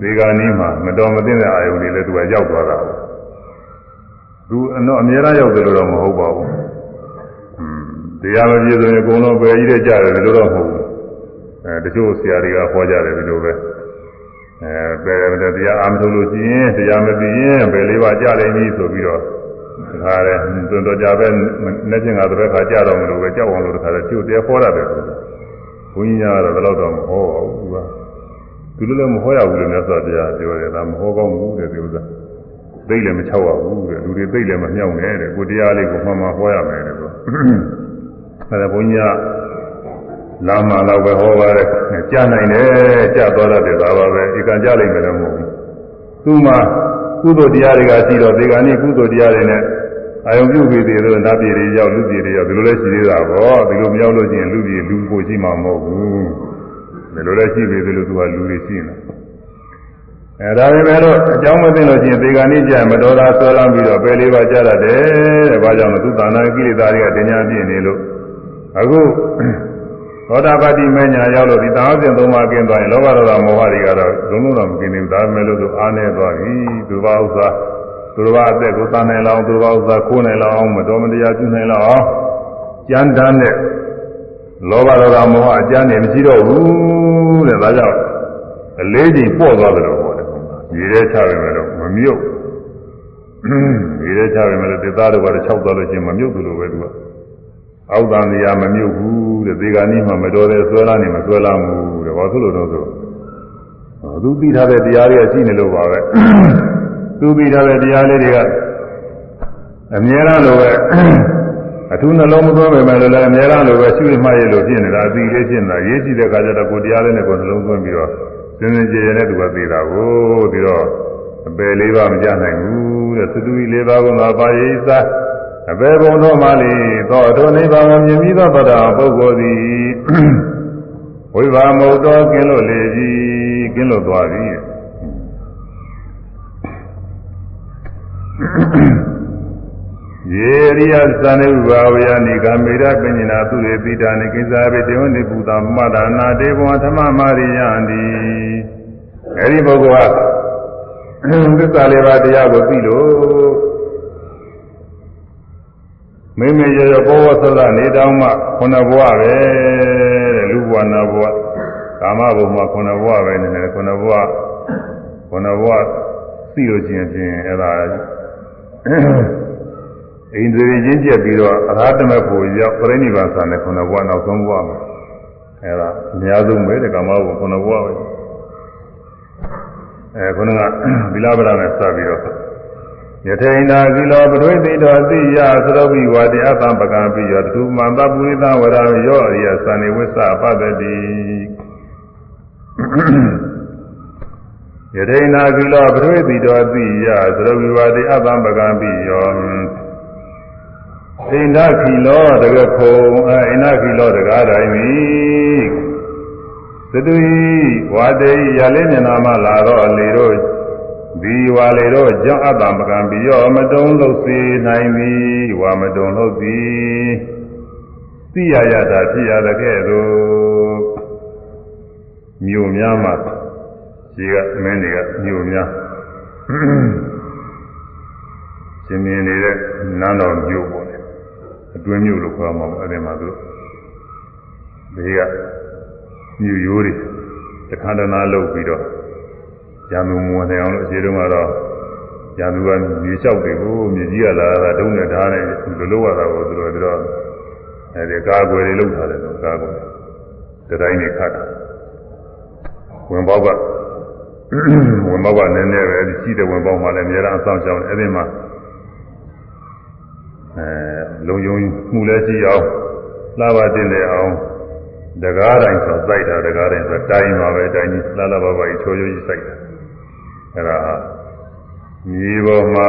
[0.00, 2.78] ဒီကနေ့မှမတော်မသင့်တဲ့အာယုန်တွေလည်းသူကရောက်သွားတာ
[4.48, 6.50] သူအတော့အများအားရောက်တယ်လို့တော့မဟုတ်ပါဘူး
[8.22, 10.84] တရားမပြည့်စုံရင်အကုန်လုံးပဲကြီးတဲ့ကြတယ်လို့တော့မဟုတ်ဘူး
[11.64, 13.52] အဲတချို့ဆရာတွေကဟောကြတယ်ဒီလိုပဲ
[14.62, 19.20] အဲပဲတရားအားမထုတ်လို့ရှိရင်တရားမပြီးရင်ဘယ်လေးပါကြလိမ့်မည်ဆိုပြီးတော့
[20.04, 20.38] ဒါကြတယ်
[20.70, 21.26] တွင်တော်ကြပဲ
[21.90, 24.88] နေ့ချင်းကတပည့်ခါကြတော့မလို့ပဲကြောက်အောင်လို့တခါတည်းကျို့တရားဟောရတယ်
[25.98, 27.54] ဘုန်းကြီးများကတော့ဘယ်တော့မဟောပါဘူး
[28.78, 32.02] သူကသူလည်းမဟောရဘူးလို့မြတ်စွာဘုရားပြောတယ်ဒါမဟောကောင်းဘူးတဲ့ဒီဥစ္စာ
[32.88, 37.10] သိလည်းမချောက်ရဘူးတဲ့လူတွေသိလည်းမမြောက်နဲ့တဲ့ကိုတရားလေးကိုမှန်မှဟောရမယ်တဲ့ဆို
[38.50, 39.38] အဲဒါဘုန်းကြီးက
[40.48, 41.68] လာမှတော့ပဲဟောပါတယ်
[42.12, 45.48] ကြားနိုင်တယ်ကြားသွားတဲ့ဒါပါပဲဒီကံကြားလိမ့်မယ်လို့မဟုတ်ဘူး
[46.24, 46.54] သူမှ
[47.22, 49.62] ကုသိုလ်တရားတွေကရှိတော့ဒီကနေ့ကုသိုလ်တရားတွေနဲ့
[50.28, 56.26] အာယုံပြုပြီးသေးတယ်နတ်ပြည်တွေရောက်လူပြည်တွေရောက်ဒီလိုလဲရှိသေးတာပေါ့ဒီလိုမရောက်လို့ချင်းလူပြည်လူကိုရှိမှာမဟုတ်ဘူး
[57.14, 58.94] ဒီလိုလဲရှိပြီဒီလိုသူကလူတွေရှိနေ
[60.42, 65.00] အဲဒါပေမဲ့လို့အကြောင်းမသိလို့ချင်းဒီကနေ့ကျမတော်တာဆွဲလမ်းပြီးတော့ပယ်လေးပါကြတတ်တယ်
[65.50, 67.98] တဲ့ဘာကြောင့်လဲသူတဏ္ဍာကိလေသာတွေကတင်ညာပြည့်နေလို့
[68.80, 69.00] အခု
[70.28, 76.52] သောတာပတိမညာရောက်လို့ဒီသာဝစဉ်သုံးပါးကျင်းသွားရင်လောဘဒေါသမောဟတွေကတော့လုံးလုံးတော့မကျင်းဘူးဒါပေမဲ့လို့သူအားနေသွားပြီ
[76.88, 77.48] သူဘာဥစ္စာ
[78.18, 82.04] သူတော်ဘာအသက်ကိုတန်နိုင်လောက်သူတော်ဘာဥစ္စာခိုးနိုင်လောက်မတော်မတရားပြုနိုင်လောက်အောင်
[82.90, 83.54] ကြမ်းတမ်းတဲ့
[84.70, 87.96] လောဘဒေါသမောဟအကျမ်းနေမရှိတော့ဘူးတဲ့ဒါကြောင့်
[88.80, 90.26] အလေးချိန်ပေါ့သွားတယ်လို့ဟောတယ်
[90.76, 92.20] ရေထဲချပဲမဲ့တော့မမြုပ်
[94.04, 96.84] ရေထဲချပဲမဲ့လို့တေသားတို့ကတော့၆သွားလို့ချင်းမမြုပ်ဘူးလို့ပဲသူက
[97.92, 102.84] အောက်တန်တရားမမြုပ်ဘူးတဲ့ဒီကနေ့မှမတော်တဲ့ဆွဲလာနေမဆွဲလာဘူးတဲ့ဘာဖြစ်လို့တော့ဆို
[104.22, 105.98] သူသိထားတဲ့တရားတွေကရှိနေလို့ပါပဲ
[107.20, 108.38] သူသိထားတဲ့တရားလေးတွေက
[109.96, 110.70] အမြဲတမ်းလိုပဲ
[111.92, 118.10] အထူးနှလုံးမသွင်းပေမဲ့လည်းအမြဲတမ်းလိုပဲရှိမှရလို့ဖြစ်နေတာအသိလေးဖြစ်နေတာရေးကြည့်တဲ့အခါကျတော့ကိုတရားလေးနဲ့ကိုနှလုံးသွင်းပြီးတော့
[118.58, 120.10] စင်စင်ကြယ်ကြယ်နဲ့သူကသိတာကို
[120.52, 120.84] ပြီးတော့
[121.48, 124.90] အပယ်လေးပါမကြနိုင်ဘူးတဲ့သတုကြီးလေးပါကငါပါရိသ
[125.72, 126.72] အပေဘုံသောမလီ
[127.10, 129.60] သောထိုနိဗ္ဗာန်ကိုမြင်ပြီးသောတရာပုဂ္ဂိုလ်သည်
[131.34, 133.10] ဝိဘာမုတ်တော်ကင်းလို့လေပြီ
[133.74, 134.46] ကင်းလို့သွားပြီ
[138.38, 148.02] ယေရိယသံဥဘာဝယနိကမေရပညနာသူရေပိတာနိကိသာဘေတေဝနိပူတာမတ္တနာတေဘောဓမ္မမာရိယံတိ
[149.38, 153.52] အဲဒီပုဂ္ဂိုလ်ကသစ္စာလေးပါးတရားကိုသိလို့
[156.38, 158.28] မိမိရရဘောဝသရနေတောင်းမှ
[158.58, 161.24] ခုနဘဝပဲတဲ့လူဘဝနာဘဝ
[162.00, 164.12] ကာမဘုံမှာခုနဘဝပဲနေတယ်ခုနဘဝ
[165.30, 165.70] ခုနဘဝ
[166.54, 167.72] သိလို့ချင်းချင်းအဲ့ဒါ
[168.86, 174.78] အိန္ဒြေချင်းကျက်ပြီးတော့အရဟတမေဖို့ရောက်ပြိဋိဘံဆန်တဲ့ခုနဘဝနောက်ဆုံးဘဝမှာ
[175.62, 177.92] အဲ့ဒါအများဆုံးပဲတဲ့ကာမဘုံခုနဘဝပဲ
[180.16, 180.60] အဲခုနက
[181.12, 182.22] ဗိလာဗရနဲ့စပြီးတော့
[183.26, 188.76] ယထေနာကိလောပရိသိတောသိယသရုပ်ဘိဝတိအတ္တပကံပိယောတုမန္တပုရိသဝရ
[189.06, 190.94] ယောအရိယသန္နေဝိသပတ္တိ
[194.98, 199.28] ယထေနာကိလောပရိသိတောသိယသရုပ်ဘိဝတိအတ္တပကံပိယော
[201.30, 202.98] အိန္ဒခိလောတကခုံ
[203.30, 205.62] အိန္ဒခိလောတကားတိုင်းသည်
[206.92, 207.38] သတုဤ
[207.94, 210.34] ဝါတေရလေးမျက်နာမှလာတော့လေတို့
[211.22, 217.08] ဒီဝါလေတို့ကြောင့်အတ္တမကံပြီးရောမတုံလို့စေနိုင်သည်ဝါမတုံလို့သည်
[218.32, 220.08] သိရရတာဖြစ်ရတဲ့ကဲ့သို့
[222.46, 223.14] မြို့များမှာ
[224.18, 225.68] ခြေကမင်းတွေကမြို့များ
[228.86, 229.56] ရှင်မြင်နေတဲ့
[230.00, 230.96] နန်းတော်မြို့ပေါ့လေ
[231.76, 233.28] အတွင်းမြို့လို့ခေါ်မှာပေါ့အဲ့ဒီမှာသူ
[234.94, 235.20] ဒီက
[236.40, 236.92] မြို့ရိုးတွေ
[237.70, 238.82] တခါတနာလုပ်ပြီးတော့
[239.92, 241.48] ရံသူမဝင်နိုင်အောင်လို့အခြေတုန်းကတော့
[242.40, 242.68] ရံသူက
[243.02, 245.44] မြေလျှောက်တွေကိုမြေကြီးကလာတာတုံးနဲ့ဓာတ်နဲ့
[245.78, 246.98] လူလိုရတာကိုသူတို့ကတော့
[247.94, 249.74] အဲဒီကာကွယ်တွေလုပ်ထားတယ်လို့ကာကွယ်
[250.68, 251.42] တတိုင်းနေခတ်တာ
[253.10, 253.77] ဝင်ပေါက်က
[254.50, 258.24] ဝင်ပေါက်ကနည်းနည်းပဲရှိတဲ့ဝင်ပေါက်မှလည်းအများအားအဆောင်ရှောင်းအဲဒီမှာ
[260.56, 260.68] အဲ
[261.28, 261.56] လုံယုံ
[261.92, 262.64] မှုလည်းရှိအောင်
[263.38, 264.32] လှပါတင်တယ်အောင်
[265.22, 269.54] တကားတိုင်းဆိုစိုက်တာတကားတိုင်းဆိုတိုင်းပါပဲတိုင်းကြီးလှလှပါပါကြီးချိုးချိုးကြီးစိုက်တာ
[270.54, 270.78] အဲ့ဒါ
[272.10, 272.88] မြေပေါ်မှာ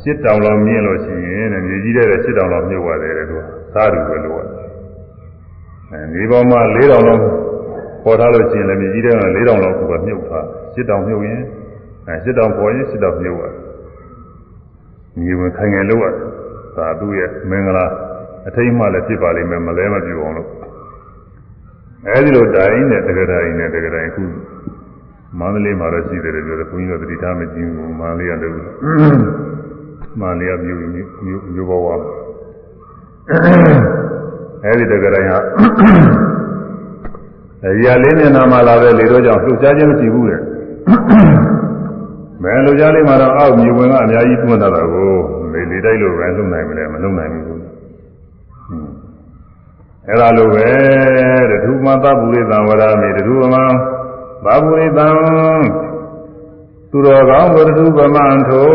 [0.00, 3.40] ရှစ်တောင်လောက်မြင့်လို့ရှိရင်တဲ့မြေကြီးတဲ့ရှစ်တောင်လောက်မြုပ်ရတယ်တဲ့သူက
[3.74, 4.40] သာဓုပဲလို့
[5.90, 7.22] အဲမြေပေါ်မှာ၄တောင်လောက်
[8.04, 10.44] ပေါ်ထားလို့ရှိရင်လည်းမြေကြီးတဲ့က၄တောင်လောက်ကမြုပ်ထား
[10.74, 11.40] ရှစ်တောင်မြုပ်ရင်
[12.06, 13.54] အဲရှစ်တောင်ပေါ်ရင်ရှစ်တောင်မြုပ်ရတယ်
[15.20, 16.14] မြေဝင်ခိုင်ငယ်လို့ရတယ်
[16.76, 17.86] ဒါသူ့ရဲ့မင်္ဂလာ
[18.48, 20.48] အထိတ်မှလည်းဖြစ်ပါလိမ့်မယ်မလဲမပြူအောင်လို့
[22.06, 24.24] အဲဒီလိုတိုင်းနဲ့တက္ကရာကြီးနဲ့တက္ကရာကြီးခု
[25.38, 28.54] မန္တလေးမှာတော့ရှိတယ်ပြောတယ်ဘုန်းကြီးတို့တတိထားမကြည့်ဘူးမန္တလေးကလည်း
[30.20, 31.86] မန္တလေးကမြို့မြို့မြို့ဘဝ
[34.64, 36.53] အဲဒီတက္ကရာကြီးဟာအ
[37.84, 40.40] ရာလေးမျက်နှာမှာလာတဲ့လေတော့ကြောင့်လှုပ်ရှားခြင်းမရှိဘူးတဲ့
[42.42, 45.12] မဲလှုပ်ရှားလေးမှာတော့အောက်မြေဝင်ကအများကြီးတွန်းထားတာကို
[45.52, 47.44] လေလေတိုက်လို့ပဲလုံနိုင်မလဲမလုံနိုင်ဘူး
[50.08, 50.68] အဲ့ဒါလိုပဲ
[51.50, 53.64] တဲ့ဒုမသဗ္ဗုရိသံဝရမေဒုမံ
[54.44, 55.08] သဗ္ဗုရိသံ
[56.90, 58.72] သူတော်ကောင်းဝရဒုဗမံထို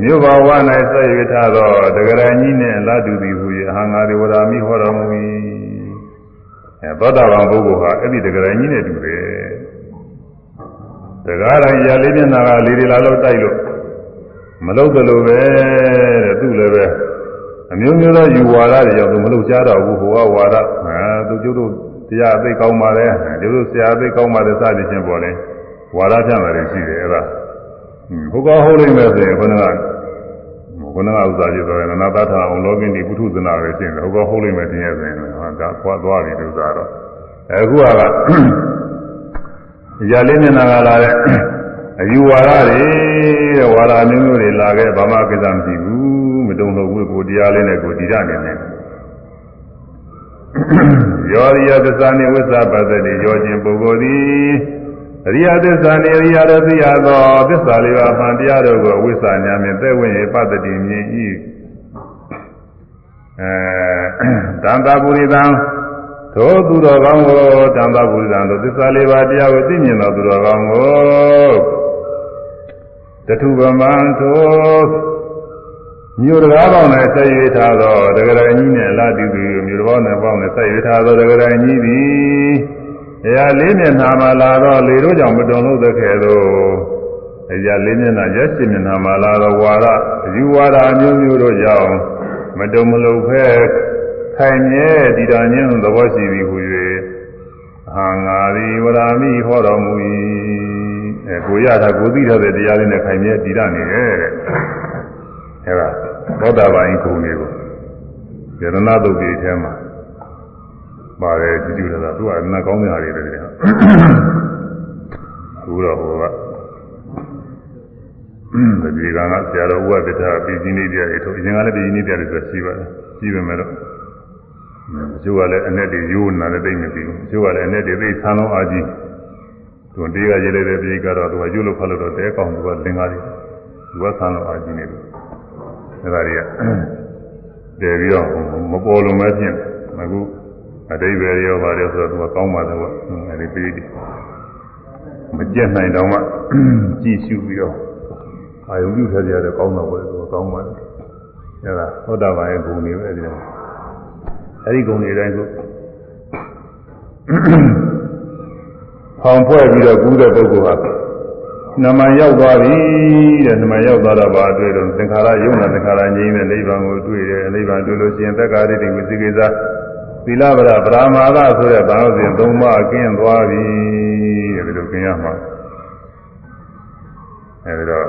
[0.00, 0.48] မြို့ဘဝ၌
[0.90, 5.04] ဆက်ရထားသောတဂရဏကြီးနှင့်လာတူသည်ဟူ၍အဟံငါဒေဝရာမိဟောတော်မူ၏
[6.86, 9.22] အဲသောတာပန်ပုဂ္ဂိုလ်ဟာအဲ့ဒီတဂရဏကြီးနဲ့တူတယ်
[11.26, 13.56] တကားတိုင်းရာလေးမျက်နှာကလေးတွေလာလို့တိုက်လို့
[14.66, 16.84] မလုပ်သလိုပဲတဲ့သူလည်းပဲ
[17.72, 20.56] အမျိုးမျိုးသောယူဝါဒတွေကြောင့်သူမလုပ်ကြတော့ဘူးဟိုကဝါဒ
[20.86, 21.70] အဲသူကျုပ်တို့
[22.08, 25.30] တရားအသိကောင်းပါတယ်ကျုပ်တို့ဆရာအသိကောင်းပါတယ်စသည်ချင်းပေါ်လဲ
[25.96, 27.20] ဝါဒပြမယ်ရှိတယ်အဲ့ဒါ
[28.32, 29.64] ဟိုကဟုတ်လိမ့်မယ်ဆိုရင်ခဏက
[30.96, 35.16] ခဏကဥစ္စာပြတော့နနာသထာအောင်လောကင်းဒီပုထုဇနာပဲရှင်းတယ်ဟိုကဟုတ်လိမ့်မယ်တင်ရဆိုရင်
[35.60, 36.90] ဟာဒါခွာသွားပြီဥစ္စာတော့
[37.52, 37.82] အခုက
[40.10, 41.14] ရာလေးမျက်နှာကလာတဲ့
[42.02, 42.84] အယူဝါဒတွေ
[43.58, 48.58] တဲ့ဝါဒမျိုးမျိုးတွေလာခဲ့ဘာမှကိစ္စမရှိဘူးမတုံလို့ဝိကိုတရားလေးနဲ့ကိုဒီရနေတယ်
[51.32, 54.50] ယောရိယသစ္စာနိဝိသပတ္တိယောခြင်းပုဂ္ဂိုလ်သည်
[55.28, 61.04] အရိယသစ္စာနိအရိယတို့သိရသောသစ္စာလေးပါးမှန်တရားတို့ကိုဝိသညာဖြင့်သက်ဝင်ရပတ္တိမြင်၏
[63.40, 63.52] အဲ
[64.62, 65.42] တန်တာပုရိသံ
[66.34, 67.42] သောသူတော်ကောင်းကို
[67.76, 71.50] တန်တာပုရိသံတို့သစ္စာလေးပါးတရားကိုသိမြင်သောသူတော်ကောင်းကို
[73.26, 74.86] တထုဗမံသော
[76.22, 82.52] မြို့တကားပေါင်းနဲ့ဆက်ရွေးထားသောတဂရဏကြီးနဲ့လာတိသူမြို့တော်နဲ့ပေါင်းနဲ့ဆက်ရွေးထားသောတဂရဏကြီးသည်
[83.22, 86.40] တရားလေးမျက်နှာမှာလာတော့လေတို့ကြောင့်မတုံလို့သခဲသော
[87.52, 89.86] အရာလေးမျက်နှာရက်ရှင်မျက်နှာမှာလာတော့ဝါဒ
[90.26, 91.90] အယူဝါဒအမျိုးမျိုးတို့ကြောင့်
[92.58, 93.44] မတုံမလုံဖဲ
[94.36, 96.56] ခိုင်မြဲတည်တာညင်းသဘောရှိသည်ဟူ၍
[97.94, 99.92] ဟာငါသည်ဝရာမိဟောတော်မူ၏
[101.28, 104.32] အဲကိုရတာကိုသိထားတဲ့တရားလေးနဲ့ခိုင်မြဲတည်တာနေရဲ့တဲ့
[105.66, 105.88] အဲဒါ
[106.40, 107.50] သောတာပန်ဂုဏ်တွေကို
[108.60, 109.72] ယရဏသုတ်တိထဲမှာ
[111.20, 116.24] ပါတယ်ကြည့်ကြည့်လာတာသူကအနကောင်းတဲ့ဟာတွေပဲတဲ့ဘုရားဟောက
[118.82, 123.70] တတိကံကဆရာတော်ဥပဒ္ဒတာပြည်ကြီးနေတရားတွေထုတ်အရင်ကလည်းပြည်ကြီးနေတရားတွေဆိုရှိပါတယ်ရှိပေမဲ့တော့
[125.16, 128.84] အကျိုးကလည်းအနဲ့တွေရိုးနာလည်းသိမ့်မပြီးဘူးအကျိုးကလည်းအနဲ့တွေသိဆန်းလုံးအားကြီး
[129.94, 133.18] သူတေးကရေးလိုက်တဲ့ပြည်ကတော့သူကရုပ်လို့ဖတ်လို့တော့တဲကောင်းသူကလင်္ကာတွေ
[133.90, 135.00] သူကဆန်းလုံးအားကြီးနေတယ်
[136.04, 136.40] အဲဒါတွေက
[137.80, 138.26] တည်ပြီးတော့
[138.72, 139.52] မပေါ်လုံးပဲဖြစ်
[140.00, 140.20] အခု
[140.92, 142.86] အတိဘယ်ရောပါတယ်ဆိုတော့သူကကောင်းပါတယ်ကွ
[143.30, 143.84] အဲဒီပြည်တွေ
[145.36, 146.18] မကြက်နိုင်တော့မှ
[147.02, 147.85] ကြည့်ရှုပြီးတော့
[148.70, 150.76] အာယုပြုထားကြရတဲ့ကောင်းတော့ပဲသူကကောင်းပါတယ်
[151.64, 153.38] အဲဒါသောတာပန်ရဲ့ဂုဏ်တွေပဲအဲဒီတော့
[154.64, 155.46] အဲဒီဂုဏ်တွေတိုင်းကို
[159.22, 160.74] ဖောင်ဖွဲ့ပြီးတော့ကူးတဲ့ပုဂ္ဂိုလ်ဟာ
[161.84, 162.76] နမရောက်သွားပြီ
[163.46, 169.40] တဲ့နမရောက်သွားတော့ဘာတွေ့တော့သင်္ခါရယုံနာသင်္ခါရငြိမ်းတဲ့နိဗ္ဗာန်ကိုတွေ့တယ်နိဗ္ဗာန်တွေ့လို့ရှိရင်သက္ကာရိတိဝိသိကိစ္စ
[170.24, 173.62] သီလဗရဗราမာဒဆိုတဲ့ဘာလို့ဆိုရင်သုံးပါးကင်းသွားပြီ
[174.56, 175.32] တဲ့ဒီလိုကင်းရမှာ
[177.66, 178.06] အဲဒီတော့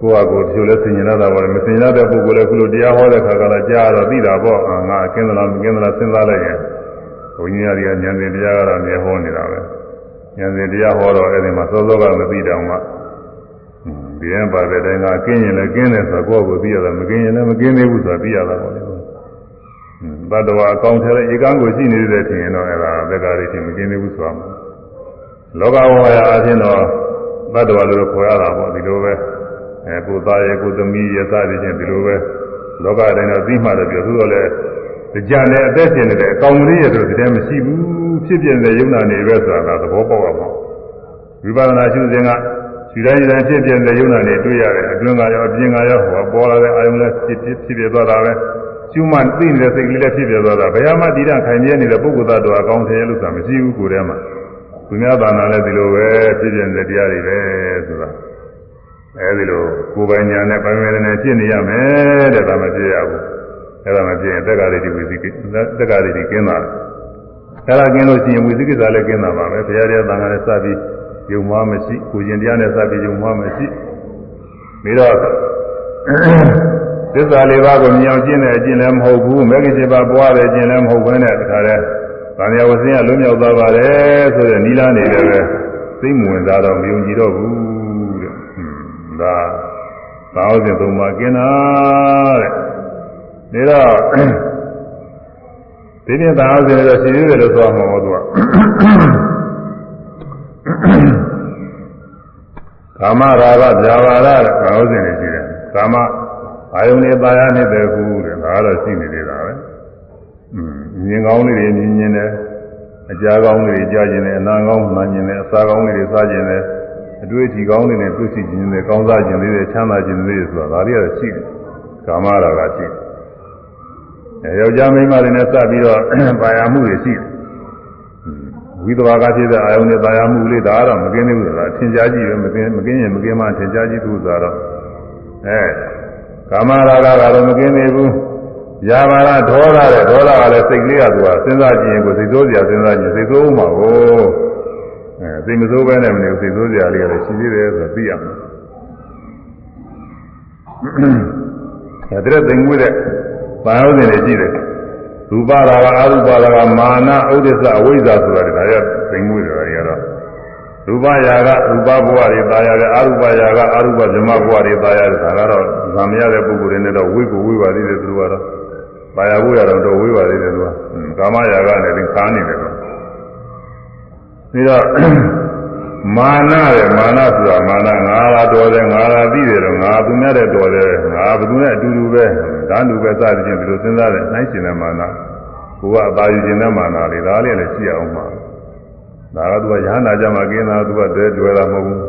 [0.00, 6.58] ကိုယ့်ဟာကိုယ်ဖြိုလဲဆင်ញင်ရတာပါလေမဆင်ញင်တဲ့ပုဂ္ဂိုလ်လည်းခုလိုတရားဟောတဲ့ခါကလည်းကြားတော့သိတာပေါ့အာငါကင်းသလားမကင်းသလားစဉ်းစားလိုက်ရင်
[7.36, 9.58] ဘုန်းကြီးတွေကဉာဏ်ရှင်တရားကတော့အမြဲဟောနေတာပဲ
[10.38, 12.76] ဉာဏ်ရှင်တရားဟောတော့အဲဒီမှာစောစောကမသိတောင်မှ
[14.20, 18.82] ဒီရင်ပါတဲ့တိုင်းကကင်းရင်လည်းကင်းတယ်ဆိုတော့ကိုယ့်ကိုယ်သိရတာမကင်းရင်လည်းမကင်းသေးဘူးဆိုတာသိရတာပေါ့လေ
[20.30, 24.32] ဘတ်တော်အကောင့်ထဲဧကံကိုရှိနေတဲ့ထင်ရင်တော့အဲဒါသက္ကာရိချင်းမကင်းသေးဘူးဆိုတာ
[25.60, 26.80] လောကဝါယအချင်းတော့
[27.54, 29.12] ဘတ်တော်လို့ခေါ်ရတာပေါ့ဒီလိုပဲ
[29.86, 32.16] အဲကိုသားရဲ့ကိုသမီးရဲ့စသည်ချင်းဒီလိုပဲ
[32.84, 34.42] လောကတိုင်းတော့ပြီးမှတော့ပြောသူတော့လေ
[35.28, 37.80] ကြံတဲ့အသက်ရှင်နေတဲ့အကောင်ကလေးရဲ့ဆိုတဲ့မရှိဘူး
[38.26, 40.48] ဖြစ်ပြနေတဲ့ယုံနာနေပဲဆိုတာသဘောပေါက်ရမှာ
[41.44, 42.30] ဝိပဿနာရှုစဉ်က
[42.90, 48.32] ရှုတိုင်းတိုင်းဖြစ်ပြနေတဲ့ယုံနာနေတွေ့ရတယ်အတွင်းကရောအပြင်ကရောဟောပေါ်လာတဲ့အာယုံလည်းဖြစ်ဖြစ်ဖြစ်ပြသွားတာပဲ
[48.92, 54.16] ရှုမှသိနေတဲ့စိတ်ကလေးလည်းဖြစ်ပြသွားတာဘယ်မှဒီတခိုင်မြဲနေတဲ့ပုဂ္ဂိုလ်သားတော်အကောင်ထဲလို့ဆိုတာမရှိဘူးကိုယ်ထဲမှာ
[54.88, 56.06] သူများသာနာလည်းဒီလိုပဲ
[56.40, 57.38] ဖြစ်ပြနေတဲ့တရားတွေပဲ
[57.86, 58.08] ဆိုတာ
[59.18, 59.62] အဲဒီလို
[59.94, 63.22] ကိုယ်ပိုင်ညာနဲ့ပိုင်ဝေဒနာဖြစ်နေရမယ်တဲ့ဒါမှဖြစ်ရဘူး
[63.84, 65.28] အဲဒါမှဖြစ်ရင်တက္ကရာတိဝိသိကိ
[65.78, 66.56] တက္ကရာတိကင်းတာ
[67.66, 70.78] အဲဒါကင်းလို့ရှိရင်ဝိသိကိစ္စလည်းကင်းတာပါပဲဘုရားတရားသံဃာနဲ့စပြီး
[71.32, 73.66] ယုံမှမရှိကိုကျင်တရားနဲ့စပြီးယုံမှမရှိ
[74.82, 75.14] ပြီးတော့
[77.14, 81.82] သစ္စာလေးပါးကိုမြင်အောင်ကျင့်တဲ့အကျင့်လည်းမဟုတ်ဘူးမဂ္ဂင်7ပါးပွားတဲ့အကျင့်လည်းမဟုတ်ဘဲနဲ့တခါတည်း
[82.38, 85.40] သံဃာဝဆင်းကလွတ်မြောက်သွားပါတယ်ဆိုတဲ့နိလားနေလည်းပဲ
[86.00, 87.69] သိမဝင်သားတော့မယုံကြည်တော့ဘူး
[89.22, 89.36] ဒါ
[90.34, 91.48] သာဝစဉ်သုံးပါးกินတာ
[93.52, 94.00] တဲ့ဒါတော့
[96.06, 98.16] ဒီနေ့သာဝစဉ်တော့ရှင်ရွေးတယ်လို့ဆိုအောင်ဟောသူက
[102.98, 105.44] ကာမရာဂဗျာပါဒတဲ့သာဝစဉ်တွေရှိတယ်
[105.74, 105.94] ကာမ
[106.74, 109.52] အာယုန်တွေပါရနေတဲ့ကူတဲ့ဒါကတော့ရှိနေသေးတာပဲ
[111.06, 112.30] မြင်ကောင်းလေးတွေမြင်မြင်တယ်
[113.12, 116.62] အကြာကောင်းလေးတွေကြားကျင်တယ်အနာကောင်းမှန်ကျင်တယ်အစာကောင်းလေးတွေစားကျင်တယ်
[117.22, 121.44] အတွေ့အထိကောင်းတွေနဲ့တွေ့ရှိခြင်းနဲ့ကောင်းစားခြင်းတွေချမ်းသာခြင်းတွေဆိုတာဒါတွေကတော့ရှိတယ်
[122.06, 123.00] ကာမရာဂရှိတယ်
[124.44, 126.00] အဲယောက်ျားမိန်းမတွေနဲ့စပြီးတော့
[126.42, 127.24] ပါရမှုတွေရှိတယ်
[128.84, 134.56] ဝိသဘာကဖြစ်တဲ့အာယုန်နဲ့ပါရမှုလေးဒါကတော့မကင်းသေးဘူးဆိုတာထင်ရှားကြည့်ပဲမကင်းမကင်းရင်မကင်းမှထင်ရှားကြည့်သူဆိုတော့
[135.46, 135.62] အဲ
[136.50, 138.12] ကာမရာဂကတော့မကင်းသေးဘူး
[138.88, 143.96] ယာဘာရဒေါသတဲ့ဒေါသကလည်းစိတ်ကလေးကသူကစဉ်းစားကြည့်ရင်ကိုစိတ်ဆိုးစရာစဉ်းစားကြည့်စိတ်ဆိုးမှာကို
[145.21, 148.35] အဲစိတ်မဆိုးပဲနဲ့မနေဘူးစိတ်ဆိုးစရာလေးလည်းရှိသေးတယ်ဆိုသိရမယ်
[152.11, 152.91] အဲဒီတဲ့သိငွေတဲ့
[153.65, 154.51] ဘာလို့နေလဲရှိတယ်
[155.31, 158.73] ရူပရာဂအရူပရာဂမာနဥဒိစ္စအဝိဇ္ဇာဆိုတာဒါရ
[159.11, 160.01] သိငွေတယ်ဒါရတော့
[160.87, 165.65] ရူပရာဂရူပဘဝတွေตายရတယ်အရူပရာဂအရူပဇမဘဝတွေตายရတယ်ဒါကတော့
[165.95, 168.43] ဇာမရတဲ့ပုဂ္ဂိုလ်တွေနဲ့တော့ဝိကိုဝိပါသေးတယ်သူတို့ကတော့
[169.15, 170.67] ပါရဖို့ရတော့တော့ဝိပါသေးတယ်သူက
[171.17, 172.68] ကာမရာဂနဲ့သင်္ခါနေတယ်တော့
[174.52, 174.84] ပြီးတော့
[176.16, 182.24] မာနရဲ့မာနဆိုတာမာနငါလာတော်တယ်ငါလာသိတယ်တော့ငါသူများတဲ့တော်တယ်ငါဘယ်သူနဲ့အတူတူပဲ
[182.70, 185.02] ဓာတ်တူပဲစသဖြင့်ဒီလိုစဉ်းစားတယ်နှိုင်းရှင်တဲ့မာန
[185.80, 188.24] ကိုကအသာယူခြင်းတဲ့မာနလေးဒါလေးလည်းရှိအောင်ပါ
[189.36, 192.00] ဒါကသူကရဟန္တာကြမှာกินတာသူကတဲတွေ့တာမဟုတ်ဘူး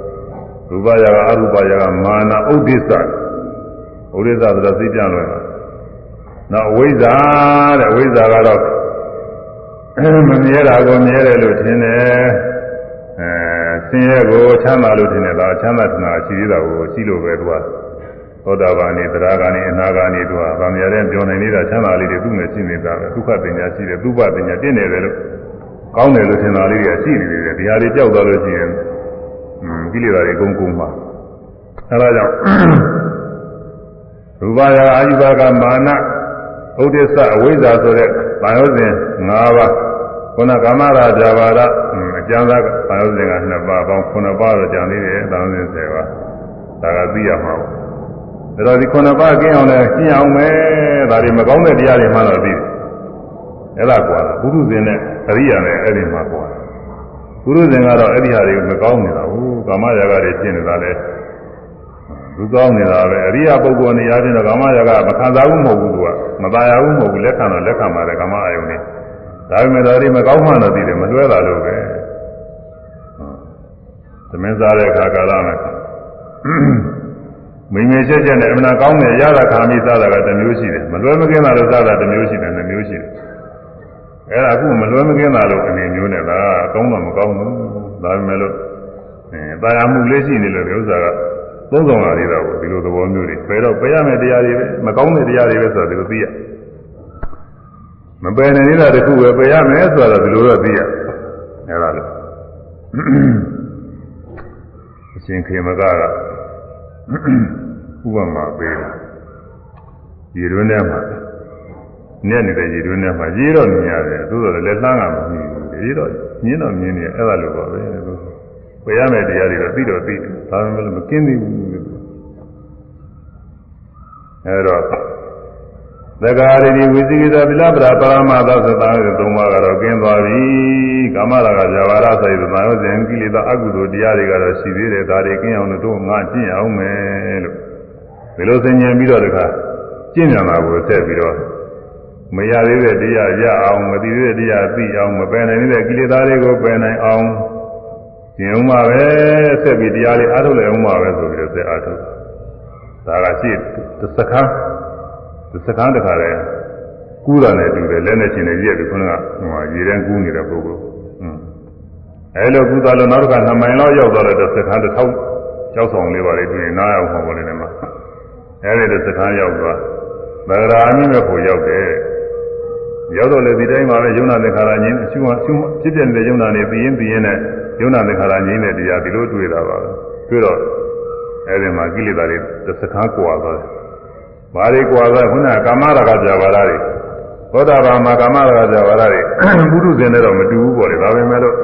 [0.70, 2.90] ရူပရာကအရူပရာကမာနဥဒိစ္စ
[4.18, 5.40] ဥဒိစ္စဆိုတာသိပြန်လွယ်တာ
[6.52, 7.14] နောက်ဝိဇ္ဇာ
[7.80, 8.60] တဲ့ဝိဇ္ဇာကတော့
[9.98, 12.00] မမြဲတာကိုမြဲတယ်လို့ထင်တယ်
[13.20, 13.30] အဲ
[13.88, 17.52] ဆင်းရဲကိုချမ်းသာလို့ထင်တယ်လားချမ်းသာထင်တာရှိသေးတာကိုရှိလို့ပဲသူက
[18.44, 25.16] သောတာပန်နေတရားကနေအနာကနေသူကဗာမရတဲ့ပြောနိုင်နေတာချမ်းသာလေးတွေသူ့နဲ့ရှိနေတာပဲဒုက္ခပညာရှိတယ်သူ့ဘပညာတင့်နေတယ်လို့
[25.96, 28.70] ကောင်းတယ်လို့ထင်တာလေးတွေကရှိနေတယ်ဒီဟာတွေကြောက်သွားလို့ရှိရင်
[29.92, 30.90] ကိလေသာတွေကုန်ကုန်မှာ
[31.92, 32.34] အဲဒါကြောင့်
[34.42, 35.90] ရူပရာအာယုဘကမာန
[36.84, 38.10] ဥဒိစ္စအဝိဇ္ဇာဆိုတဲ့
[38.42, 38.92] ဘာယောစဉ်
[39.30, 39.74] ၅ပါး
[40.36, 41.60] ခုနကာမရာဇာဘာရ
[42.20, 42.58] အကျမ်းသာ
[42.88, 46.08] ဘာယောစဉ်က2ပါးပေါင်း9ပါးတော့ကြံသေးတယ်တောင်းစဉ်10ပါး
[46.82, 47.82] ဒါကသိရမှာပေါ့
[48.56, 50.54] ဒါတော့ဒီ9ပါးကျင်းအောင်လဲကျင့်အောင်မယ်
[51.12, 52.62] ဒါတွေမကောင်းတဲ့တရားတွေမှတော့သိတယ်
[53.78, 54.98] အဲ့ဒါကွာဘုရုဇင်နဲ့
[55.30, 56.46] အရိယာနဲ့အဲ့ဒီမှာကွာ
[57.44, 60.92] ဘုရုဇင်ကတော့အဲ့ဒီဟာတွေမကောင်းနေတာဘူးကာမရာဂတွေကျင့်နေတာလဲ
[62.36, 66.08] သူကောင်းနေတာပဲအရိယာပုဂ္ဂိုလ်နေရာချင်းတော့ကာမရာဂမခံစားဘူးမဟုတ်ဘူးသူက
[66.43, 68.81] မตายရဘူးမဟုတ်ဘူးလက်ခံတော့လက်ခံပါတယ်ကာမအာယုန်နဲ့
[69.51, 71.75] ဒါပေမဲ့ဒါတွေမကောင်းမှတော့သိတယ်မလွဲတာလို့ပဲ
[74.31, 75.55] သမင်းစားတဲ့အခါကာလမှာ
[77.73, 83.11] မိမေချက်ချက်နဲ့အမှန်ကောင်းတဲ့ရတာခါမိစားတာကတစ်မျိုးရှိတယ်မလွဲမကင်းတာလို့စားတာတစ်မျိုးရှိတယ်နှစ်မျိုးရှိတယ်
[84.31, 87.53] အဲ့ဒါအခုမလွဲမကင်းတာလို့အနေမျိုးနဲ့လားကောင်းတော့မကောင်းဘူး
[88.03, 88.55] ဒါပေမဲ့လို့
[89.33, 91.07] အဲတာယာမှုလေးရှိနေလို့ဒီဥစ္စာက
[91.72, 96.26] သုံးဆောင်လာသေးတာကိုဒီလိုသဘောမျိုးတွေပယ်တော့ပယ်ရမယ့်တရားတွေပဲမကောင်းတဲ့တရားတွေပဲဆိုတော့ဒီလိုသိရ
[98.24, 100.80] မပယ်နိုင်သေးတာတခုပဲပယ်ရမယ်ဆိုတော့ဒီလိုတော့သိရ
[101.68, 102.10] အဲ့ဒါလို့
[105.16, 105.84] အရှင်ခေမကက
[108.06, 108.90] ဥပမာပေးတာ
[110.38, 111.00] ရေတွင်းထဲမှာ
[112.30, 116.10] နဲ့နေတဲ့ရေတွင်းထဲမှာရေတော့မြင်ရတယ်သို့တော်လည်းလှမ်းကမမြင်ဘူးရေတော့
[116.44, 118.01] မြင်တော့မြင်နေအဲ့ဒါလိုပါပဲလို့
[118.86, 121.56] ပယ်ရမယ့်တရားတွေတော့သိတော့သိတယ်ဒါပေမဲ့မကင်းသေးဘူး
[124.46, 124.82] အဲ့တော့
[126.22, 128.84] သက္ကာရိတိဝိသိကိသပိလပရာပရမသသတ္တ
[129.20, 130.42] သုံးပါးကတော့ကျင်းသွားပြီ
[131.16, 137.56] ကာမရာဂဇာဝရဆိုင်သမာယောဇဉ်ကိလေသာအကုသိုလ်တရားတွေကတော့ရှိသေးတယ်ဒါတွေကင်းအောင်လို့တို့ငါကျင့်အောင်မယ်လို့
[138.36, 139.46] ဒီလိုသင်ញင်ပြီးတော့တခါ
[140.14, 141.36] ကျင့်ကြံတာကိုဆက်ပြီးတော့
[142.36, 147.26] မရသေးတဲ့တရားရအောင်မသိသေးတဲ့တရားသိအောင်မပယ်နိုင်တဲ့ကိလေသာတွေကိုပယ်နိုင်အောင်
[148.42, 149.04] ကျင့်အောင်ပါပဲ
[149.64, 151.98] ဆက်ပြီးတရားလေးအားထုတ်လိုက်အောင်ပါပဲဆိုပြီးတော့ဆက်အားထုတ်
[153.08, 153.52] ဒါကရှိ
[154.00, 154.42] သက္ကာ
[155.66, 156.30] စကားတခါလဲ
[157.26, 160.82] ကူးတာနဲ့တူတယ်လက်နဲ့ရှင်နဲ့ရက်ပြီးခုနကဟိုရေတန်းကူးနေတဲ့ပုဂ္ဂိုလ်
[161.22, 161.38] อืม
[162.36, 165.12] အဲလိုကူးတာလို့နောက်တစ်ခါ2မိုင်လောက်ရောက်တော့တဲ့စကားတစ်ထောက်
[165.74, 167.70] ကြောက်ဆောင်လေးပါလေတွေ့ရင်နားအောင်ဟောပေါ်နေတယ်မှာ
[168.64, 169.78] အဲဒီလိုစကားရောက်သွား
[170.50, 171.88] သဂရာအမြင့်မဲ့ကိုရောက်တယ်
[173.18, 177.38] ရောက်တော့လေဒီတိုင်းမှာပဲယုံနာသင်္ခါရငြင်းအရှုံအရှုံဖြစ်တဲ့ယုံနာနေပြီးရင်ပြီးရင်နဲ့
[177.82, 179.90] ယုံနာသင်္ခါရငြင်းတဲ့တရားဒီလိုတွေ့တာပါပဲ
[180.30, 180.58] တွေ့တော့
[181.48, 183.68] အဲဒီမှာကိလေသာတွေတစ်စကားကွာသွားတယ်
[184.56, 186.78] ဘာတွေကွာသွားခုနကကာမရာဂပြဘာရတွေ
[187.54, 189.20] သောတာပန်မှာကာမရာဂပြဘာရတွေ
[189.72, 191.56] ဘုရုဇင်နဲ့တော့မတူဘူးပေါ့လေဒါပေမဲ့လို့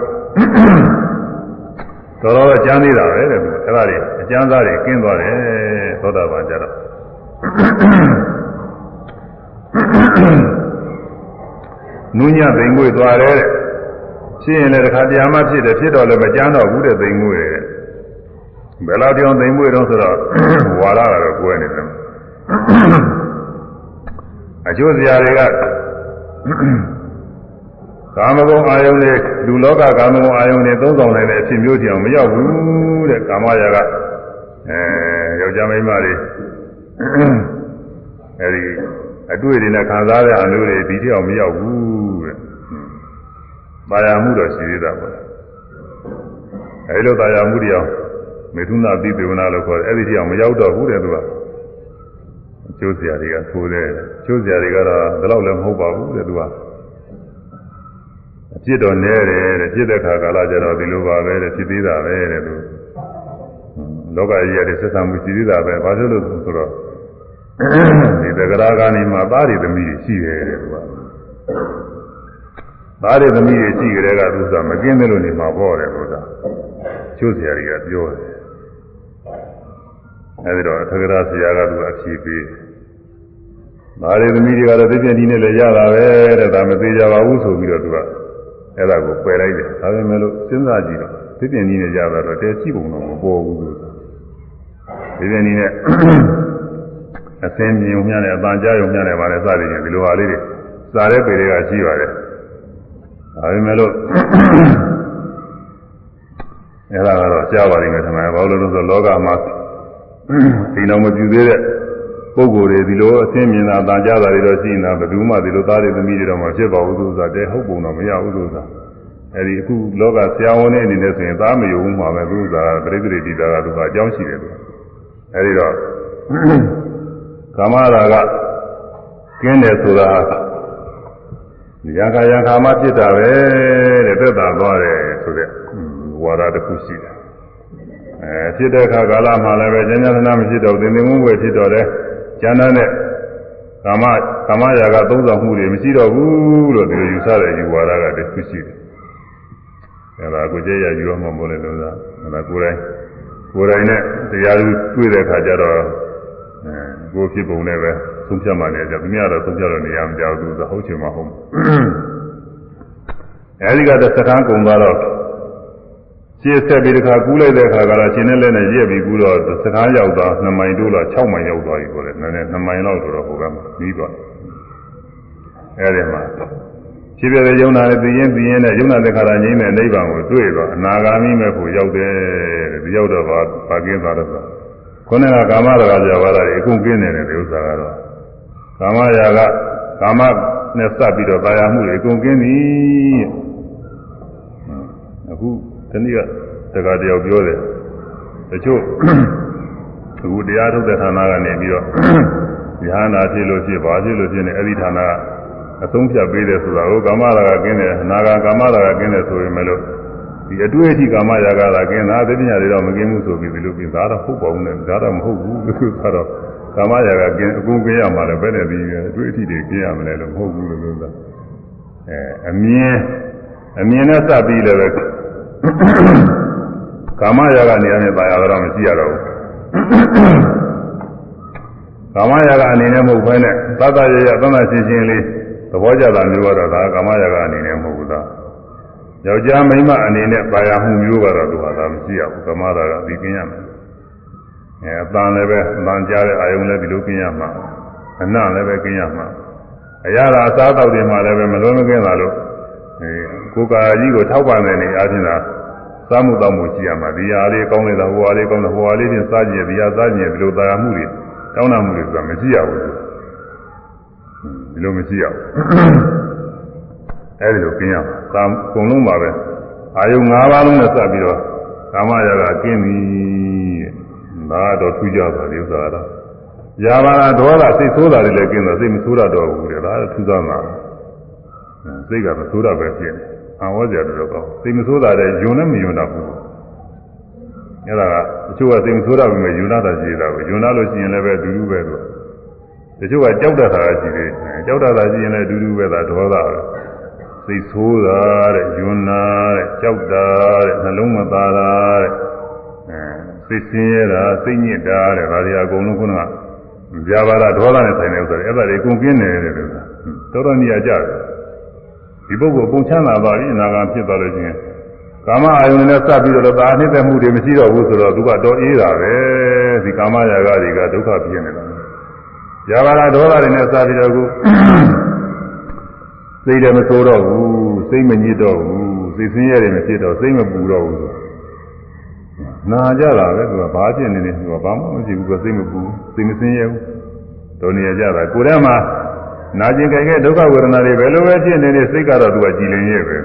[2.21, 5.35] တော်တော်ကျမ်းသေးတာပဲတဲ့အဲ့ဒါတွေအကျမ်းသားတွေကင်းသွားတယ်
[6.01, 6.73] သောတာပန်ကြတော့
[12.17, 13.56] နုညသိမ်ငွေသွားတယ်တဲ့
[14.43, 17.61] ဖြစ်ရင်လည်းတစ်ခါတရားမှဖြစ်တယ်ဖြစ်တော့လည်းမကြမ်းတော့ဘူးတဲ့သိမ်ငွေတဲ့
[18.87, 20.15] ဘယ်လောက်တောင်သိမ်ငွေတော့ဆိုတော့
[20.81, 21.87] ဝါရကတော့ကွဲနေတယ်
[24.69, 25.41] အကျိုးစရာတွေက
[28.17, 29.13] ကာမဂုဏ်အာယုန်တွေ
[29.47, 33.77] လူလောကကာမဂုဏ်အာယုန်တွေသုံးဆောင်နိုင်တဲ့အဖြစ်မျိုးတောင်မရောက်ဘူးတဲ့ကာမရာက
[34.69, 34.79] အဲ
[35.41, 36.13] ယောက်ျားမိန်းမတွေ
[38.41, 38.61] အဲဒီ
[39.33, 42.35] အတွေ့တွေနဲ့ခံစားတဲ့အမျိုးတွေဒီတောင်မရောက်ဘူးတဲ့။
[43.89, 45.13] ပါရမှုတော့ရှိသေးတာပေါ့။
[46.89, 47.85] အဲဒီလိုပါရမှုတရား
[48.55, 51.17] မေထုနာပိပေဝနာလို့ခေါ်တယ်။အဲဒီတောင်မရောက်တော့ဘူးတဲ့သူက။
[52.79, 53.87] ကျိုးစရာတွေကဆိုးတယ်
[54.25, 56.41] ကျိုးစရာတွေကတော့ဒီလောက်လည်းမဟုတ်ပါဘူးတဲ့သူက
[58.55, 62.53] အဖြစ်တော့နဲတယ်တဲ့ဖြစ်တဲ့ခါကာလကျတော့ဒီလိုပါပဲတဲ့ဖြစ်သေးတာပဲတဲ့သူ
[64.15, 66.69] လောကကြီးရတဲ့ဆက်ဆံမှုရှိသေးတာပဲဘာလို့လို့ဆိုတော့
[68.21, 70.75] ဒီတဂရကနေမှာသားတွေသမီးတွေရှိတယ်တဲ့သူက
[73.03, 76.21] သားတွေသမီးတွေရှိကြတဲ့ကသူကမကင်းတယ်လို့နေမှာပေါ့တယ်လို့သာ
[77.17, 78.37] ကျိုးစရာတွေကပြောတယ်
[80.45, 82.41] အဲဒီတော့သက္ကရာဆရာကသူအဖြေပေး။
[84.01, 86.05] ဒါရီသမီးတွေကတော့သိပြင်းဒီနဲ့လည်းရတာပဲ
[86.39, 87.97] တဲ့ဒါမသေးကြပါဘူးဆိုပြီးတော့သူက
[88.77, 93.77] အဲ့ဒါကိုပယ်လိုက်တယ်။ဒါပေမဲ့လို့စဉ်းစားကြည့်တော့သိပြင်းဒီနဲ့ရတာတော့တဲရှိပုံတော့မပေါ်ဘူးလို့။
[95.19, 95.71] သိပြင်းဒီနဲ့
[97.45, 100.37] အစင်းမြင်ုံမြနဲ့အပန်ကြားုံမြနဲ့ပါလဲစသည်ဖြင့်ဒီလိုဟာလေးတွေ
[100.93, 102.11] စားတဲ့ပေတွေကရှိပါတယ်။
[103.41, 103.91] ဒါပေမဲ့လို့
[106.91, 109.35] အဲ့ဒါကတော့ကြားပါလိမ့်မယ်ထင်တယ်။ဘာလို့လဲဆိုတော့လောကမှာ
[110.73, 111.59] ဒီတော့မပြူသေးတဲ့
[112.35, 118.63] ပုဂ္ဂိုလ်တွေဒီလိုအသိမြင်တာတာကြားတာတွေတော့ရှိနေတာဘယ်သူမှဒီလိုသားတွေသမီးတွေတော့မဖြစ်ပါဘူးသူဆိုတာတဲဟုတ်ပုံတော့မရဘူးသူဆိုတာ
[119.35, 124.47] အဲဒီအခုလောကဆရာဝန်တွေအနေနဲ့ဆိုရင်သားမယုံမှာပဲသူကပရိသေတိတာကသူကအကြောင်းရှိတယ်သူ
[125.35, 125.73] အဲဒီတော့
[127.57, 128.15] ကာမရာဂ
[129.41, 130.07] ကင်းတယ်ဆိုတာ
[131.95, 133.29] ရံခါရံခါမှဖြစ်တာပဲ
[134.05, 135.49] တဲ့သက်သာသွားတယ်ဆိုတဲ့
[136.23, 137.13] ဝါဒတစ်ခုရှိတယ်
[138.23, 141.85] အဲဖြစ်တဲ့အခါကာလမှာလည်းပဲဉာဏ်ဉာဏ်နာမရှိတော့သင်္သင်မှုပဲဖြစ်တော့တယ်
[142.41, 142.89] ဉာဏ်နဲ့
[143.85, 144.03] ကာမ
[144.47, 148.75] ကာမရာဂသုံးဆောင်မှုတွေမရှိတော့ဘူးလို့ဒီလိုယူဆတဲ့ယူဝါဒကတစ်ခုရှိတယ်
[150.19, 151.91] အဲဒါကိုကြည့်ရယူရမှာမဟုတ်လေလို့သာ
[152.23, 152.77] အဲဒါကိုယ်တိုင်
[153.53, 154.01] ကိုယ်တိုင်နဲ့
[154.31, 154.65] တရားသူ
[154.95, 155.81] တွေ့တဲ့အခါကျတော့အဲ
[157.13, 157.91] ကိုယ်ဖြစ်ပုံနဲ့ပဲ
[158.27, 161.31] သုံးဖြတ်မှလည်းကြသူများတော့သုံးဖြတ်လို့နေရာမကြောက်ဘူးဆိုဟုတ်ချင်မှဟုတ်
[163.63, 164.97] အဲဒီကတော့စကန်းကုံသွားတော့
[166.41, 173.43] ရှင်းဆက်ပြီးတခါကူးလိုက်တဲ့အခါကတော့ရှင်းနဲ့လက်နဲ့ရက်ပြီးကူးတော့စကားရောက်သွား2မိုင်တိုးလား6မိုင်ရောက်သွားပြီဆိုတော့နည်းနည်း2မိုင်လောက်ဆိုတော့ဟိုက
[173.77, 174.13] ပြီးသွား
[175.79, 176.21] အဲဒီမှာ
[177.19, 182.11] ဖြစ်ပြတဲ့ယုံနာနဲ့သိရင်သိရင်နဲ့ယုံနာတဲ့ခါရငြိမ်းတဲ့နိဗ္ဗာန်ကိုတွေ့တော့အနာဂါမိမဲ့ဖို့ရောက်တယ်
[182.71, 184.29] တဲ့ဒီရောက်တော့ဘာဘာကင်းသွားတော့
[185.09, 187.93] ခုနကကာမရာဂကြောဘာသာတွေအကုန်ကင်းနေတယ်ဒီဥစ္စာကတော့
[188.79, 189.39] ကာမရာဂ
[190.01, 190.21] ကာမ
[190.77, 192.55] နဲ့စပ်ပြီးတော့တာယာမှုတွေအကုန်ကင်းပြီ
[195.31, 195.49] အခု
[195.91, 196.19] ဒီနေ့က
[196.73, 197.59] တက္ကတယောက်ပြောတယ်
[198.51, 198.81] တချို့
[200.23, 201.85] အခုတရားထုတ်တဲ့ဌာနကနေပြီးတော့
[202.85, 205.11] ဉာဏ်နာဖြစ်လို့ဖြစ်ပါဖြစ်လို့ဖြစ်နေအဲ့ဒီဌာနက
[205.83, 209.81] အဆုံးဖြတ်ပေးတယ်ဆိုတာကိုကာမရာဂကင်းတယ်အနာဂါကာမရာဂကင်းတယ်ဆိုရင်မလို့
[210.47, 216.27] ဒီအတွေ့အထိကာမရာဂကကင်းတာသိပညာတွေတော့မကင်းဘူးဆိုပြီးဒီလိုပြင်ဒါတော့ဟုတ်ပါဘူးနဲ့ဒါတော့မဟုတ်ဘူးလို့ဆိုတော့
[216.75, 221.09] ကာမရာဂကင်းအကုန်ကင်းရမှာလည်းဘယ်နဲ့ပြီးအတွေ့အထိတွေကင်းရမလဲလို့မဟုတ်ဘူးလို့ဆိုတာ
[222.09, 222.19] အဲ
[222.49, 222.95] အမြင်
[223.81, 224.87] အမြင်နဲ့စပ်ပြီးလည်းပဲ
[227.21, 229.21] ကာမရာဂနေရာနဲ့ပါရတော့မရှိရတော့ဘူး
[232.15, 235.23] ကာမရာဂအနေနဲ့မဟုတ်ဘဲနဲ့သတ္တရရသန္တာရှင်းရှင်းလေး
[235.71, 238.25] သဘောကျတာမျိုးကတော့ဒါကာမရာဂအနေနဲ့မဟုတ်ဘူးလား
[239.25, 243.63] ယောက်ျားမိန်းမအနေနဲ့ပါရမှုမျိုးကတော့သူဟာဒါမရှိရဘူးကာမရာဂသိကင်းရမယ်
[244.83, 247.49] အဲအတန်လည်းပဲအတန်ကြားတဲ့အာယုံလည်းဒီလိုကင်းရမှာ
[248.21, 249.27] အနလည်းပဲကင်းရမှာ
[250.07, 252.33] အရာသာအစားအသောက်တွေမှာလည်းပဲမလွန်မကင်းတာလို့
[253.01, 253.11] အဲ
[253.53, 255.35] ကိုယ်ကာကြီးကိုထောက်ပံ့တဲ့နေအားဖြင့်သာ
[256.09, 261.05] စားမှုတောက်မှုရှိရမှာဒီဟာလေးကောင်းနေတာဟိုဟာလေးကောင်းတယ်ဟိုဟာလေးချင်းစားကြည့်ဒီဟာစားကြည့်ဒီလိုတာယာမှုတွေ
[261.55, 262.81] တောင်းတမှုတွေဆိုတာမရှိရဘူး
[264.73, 266.16] ဒီလိုမရှိရဘူး
[267.41, 269.29] အဲဒီလိုကျင်းရမှာသာအကုန်လုံးပါပဲ
[269.97, 271.39] အာယုံ၅ပါးလုံးနဲ့စပ်ပြီးတော့
[271.93, 272.97] ကာမရာဂကင်းပြီ
[274.51, 276.07] ဒါတော့ထူးကြပါလေဥစ္စာကတော့
[276.85, 280.59] ယာဘာနာဒေါသစိတ်ဆိုးတာတွေလည်းကျင်းတော့စိတ်မဆိုးတာတော့ဘူးလေဒါကထူးဆန်းတာ
[282.09, 283.23] စိတ်ကမဆိုးတာပဲဖြစ်နေ
[283.61, 286.25] အာဝဇ္ဇရတော့ကောင်းစိတ်မဆိုးတာတဲ့ယုံနဲ့မယုံတာဘူး
[287.85, 288.15] အဲ့ဒါက
[288.47, 292.01] တချို့ကစိတ်မဆိုးတာပဲယုံတာရှိတာကိုယုံတာလို့ရှိရင်လည်းပဲဒူးဒူးပဲလို့
[292.99, 294.29] တချို့ကကြောက်တတ်တာရှိတယ်
[294.67, 296.76] ကြောက်တတ်တာရှိရင်လည်းဒူးဒူးပဲဒါဒေါသပဲ
[297.47, 298.21] စိတ်ဆိုးတာ
[298.55, 299.23] တဲ့ယွန်းနာ
[299.57, 300.25] တဲ့ကြောက်တာ
[300.65, 301.71] တဲ့နှလုံးမသားတာ
[302.01, 302.11] တဲ့
[302.89, 303.01] အဲ
[303.47, 306.21] စိတ်ဆင်းရဲတာစိတ်ညစ်တာတဲ့ဒါတွေအကုန်လုံးခုနက
[307.07, 309.81] ဇာဘာရဒေါသနဲ့ဆိုင်တဲ့ဥစ္စာတွေအဲ့ဒါတွေအကုန်ကင်းနေတယ်လို့ဆိုတာ
[310.33, 311.01] တော်တော်နေရာကြတယ်
[312.27, 314.55] ဒီပုဂ္ဂိုလ်ပုံချမ်းသာသွားပြီအနာဂတ်ဖြစ်သွားလို့ချင်း
[315.27, 319.13] ကာမအာယုန်နဲ့စပ်ပြီးတော့ဒါအနှစ်သက်မှုတွေမရှိတော့ဘူးဆိုတော့သူကတော့အေးတာပဲ
[319.83, 321.63] ဒီကာမရာဂတွေကဒုက္ခဖြစ်နေတာ
[322.69, 324.21] ဇာဘာရဒေါသတွေနဲ့စပ်ပြီးတော့ခု
[326.47, 331.11] စိတ်လည်းမဆိုးတော့ဘူးစိတ်မညစ်တော့ဘူးစိတ်ဆင်းရဲတယ်မဖြစ်တော့စိတ်မပူတော့ဘူးဆို
[332.71, 335.79] နာကြတာပဲသူကဘာဖြစ်နေလဲသူကဘာမှမရှိဘူးသူစိတ်မပူ
[336.15, 336.81] စိတ်မဆင်းရဲဘူး
[337.61, 338.75] တို့နေရကြတာကိုယ်ထဲမှာ
[339.59, 343.17] နာကျင်ကြတဲ့ဒုက္ခဝေဒနာတွေဘယ်လိုပဲဖြစ်နေနေစိတ်ကတော့သူကကြည်လင်ရဲ့ပဲ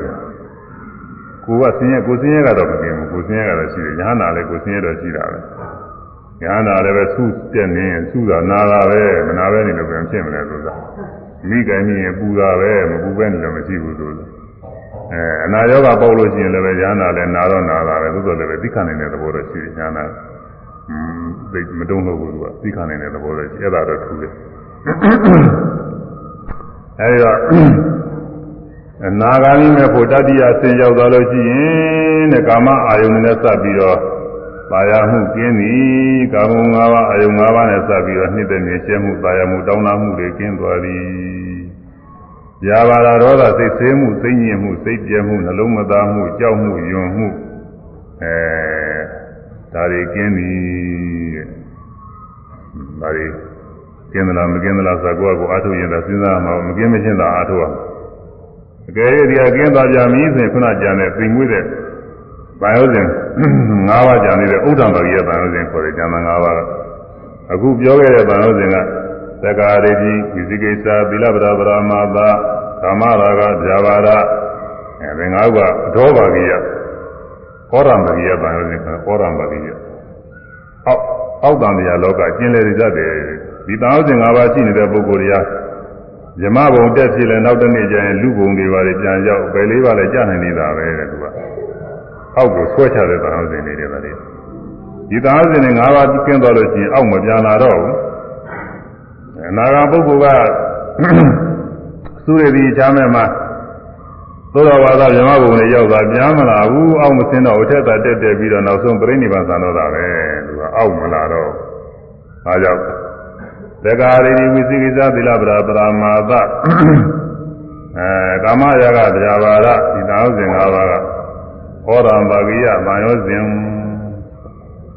[1.44, 5.38] ကိုကဆင်းရဲကိုဆင်းရဲကတော့မกินဘူးကိုဆင်းရဲကတော့ရှိတယ်ညာနာလည်းကိုဆင်းရဲတော့ရှိတာပဲ
[6.42, 10.74] ညာနာလည်းပဲဆုတက်နေဆုတာနာတာပဲမနာပဲနေလို့ပြန်ဖြစ်မလဲဆိုတာ
[11.48, 14.30] မိကံမြင်ပူတာပဲမပူပဲနေလို့မရှိဘူးဆိုလို့
[15.12, 20.04] အဲအနာရောဂါပေါက်လို့ရှိရင်လည်းပဲညာနာလည်းနာတော့နာတာပဲသို့တော်လည်းပဲသိခံနေတဲ့သဘောတော့ရှိတယ်ညာနာ
[20.90, 24.32] อืมသိမတုံးလို့ဘူးကသိခံနေတဲ့သဘောတော့ရှိအဲ့ဒါတော့ထူးတယ်
[27.00, 27.38] အဲဒီတော့
[29.06, 33.98] အနာဂါမိမဲ့ဖို့တတိယဆင်ရောက်သွားလို့ရှိရင်တဲ့ကာမအာယုန်နဲ့စပ်ပြီးတော့
[34.72, 41.02] ပါရမှုကျင်းသည်ကာမ၅ပါးအာယုန်၅ပါးနဲ့စပ်ပြီးတော့နှစ်သက်နေရှင်းမှုပါရမှုတောင်းတမှုတွေကျင်းသွားသည်။
[42.68, 47.28] ရာဘာရာဒေါသစိတ်ဆင်းမှုစိတ်ညစ်မှုစိတ်ပြဲမှုနှလုံးမသားမှုကြောက်မှုယွံမှု
[48.22, 48.34] အဲ
[49.72, 50.56] ဒါတွေကျင်းသည်
[51.34, 51.46] တဲ့။
[53.00, 53.26] ဒါတွေ
[54.12, 57.80] ကင်းသလားမကင်းသလားဆိုတော့ကိုယ့်အကိုအားထုတ်ရင်တော့စဉ်းစားမှာမကင်းမချင်းသာအားထုတ်ရမှာ။
[58.88, 61.64] အကယ်၍ဒီအကင်းသွားကြမည်ဆိုရင်ခုနကြံတဲ့သိမွေးတဲ့
[62.62, 63.06] ဘာယောဇဉ်
[63.88, 66.56] ၅ပါးကြံနေတဲ့ဥဒ္ဒံတော်ရဲ့ဘာယောဇဉ်ခေါ်တဲ့ကျမ်းသာ၅ပါး
[67.52, 68.76] အခုပြောခဲ့တဲ့ဘာယောဇဉ်က
[69.42, 72.28] သက္ကာရိတိဝိသိကိစ္စသီလပဒပရမသာ
[72.82, 74.08] ကာမရာဂဇာဘာရ
[75.00, 76.52] အဲဒီငါးခုကအထောပါကိယ
[77.70, 79.68] ဟောရမကိယတန်ရုံးနဲ့ဟောရမကိယ
[80.86, 81.02] အောက်
[81.42, 83.12] အောက်တန်တရားလောကကျင်လေရတတ်တယ်
[83.66, 85.36] ဒီတန်ရုံး၅ပါးရှိနေတဲ့ပုဂ္ဂိုလ်တွေက
[86.40, 91.24] ဇမဘုံတက်ဖြစ်လဲနောက်တစ်နေ့ကျရင်လူဘုံတွေပါလေပြန်ရောက်ပဲလေးပါလေကြာနိုင်နေတာပဲတဲ့သူက
[92.36, 94.12] အောက်ကိုဆွဲချတဲ့တန်ရုံးတွေနေတယ်ဗါလေ
[95.08, 97.96] ဒီတန်ရုံးတွေ၅ပါးကျင်းသွားလို့ရှိရင်အောက်မပြန်လာတော့ဘူး
[99.48, 100.46] အနာဂတ်ပုဂ္ဂိုလ်
[101.04, 103.24] ကသုရတိချမ်းမဲ့မှာ
[104.52, 110.04] သို့တော်ဘာသာဇမဘုံနဲ့ရောက်တာပြန်မလာဘူးအောက်မစင်းတော့အထက်သာတက်တက်ပြီးတော့နောက်ဆုံးပြိဋိဘံသံတော့တာပဲ
[110.46, 111.50] သူကအောက်မလာတော့
[112.46, 112.80] အားကြောင့်
[113.84, 116.32] သက္ကာရိဝိသိကိစ္စသီလပရာပရာမာသ
[117.98, 121.21] အဲကာမရာဂတရားဘာရဒီသာဝစဉ်၅ပါးက
[121.86, 123.44] ဟောရံပါကိယဗာယောစဉ်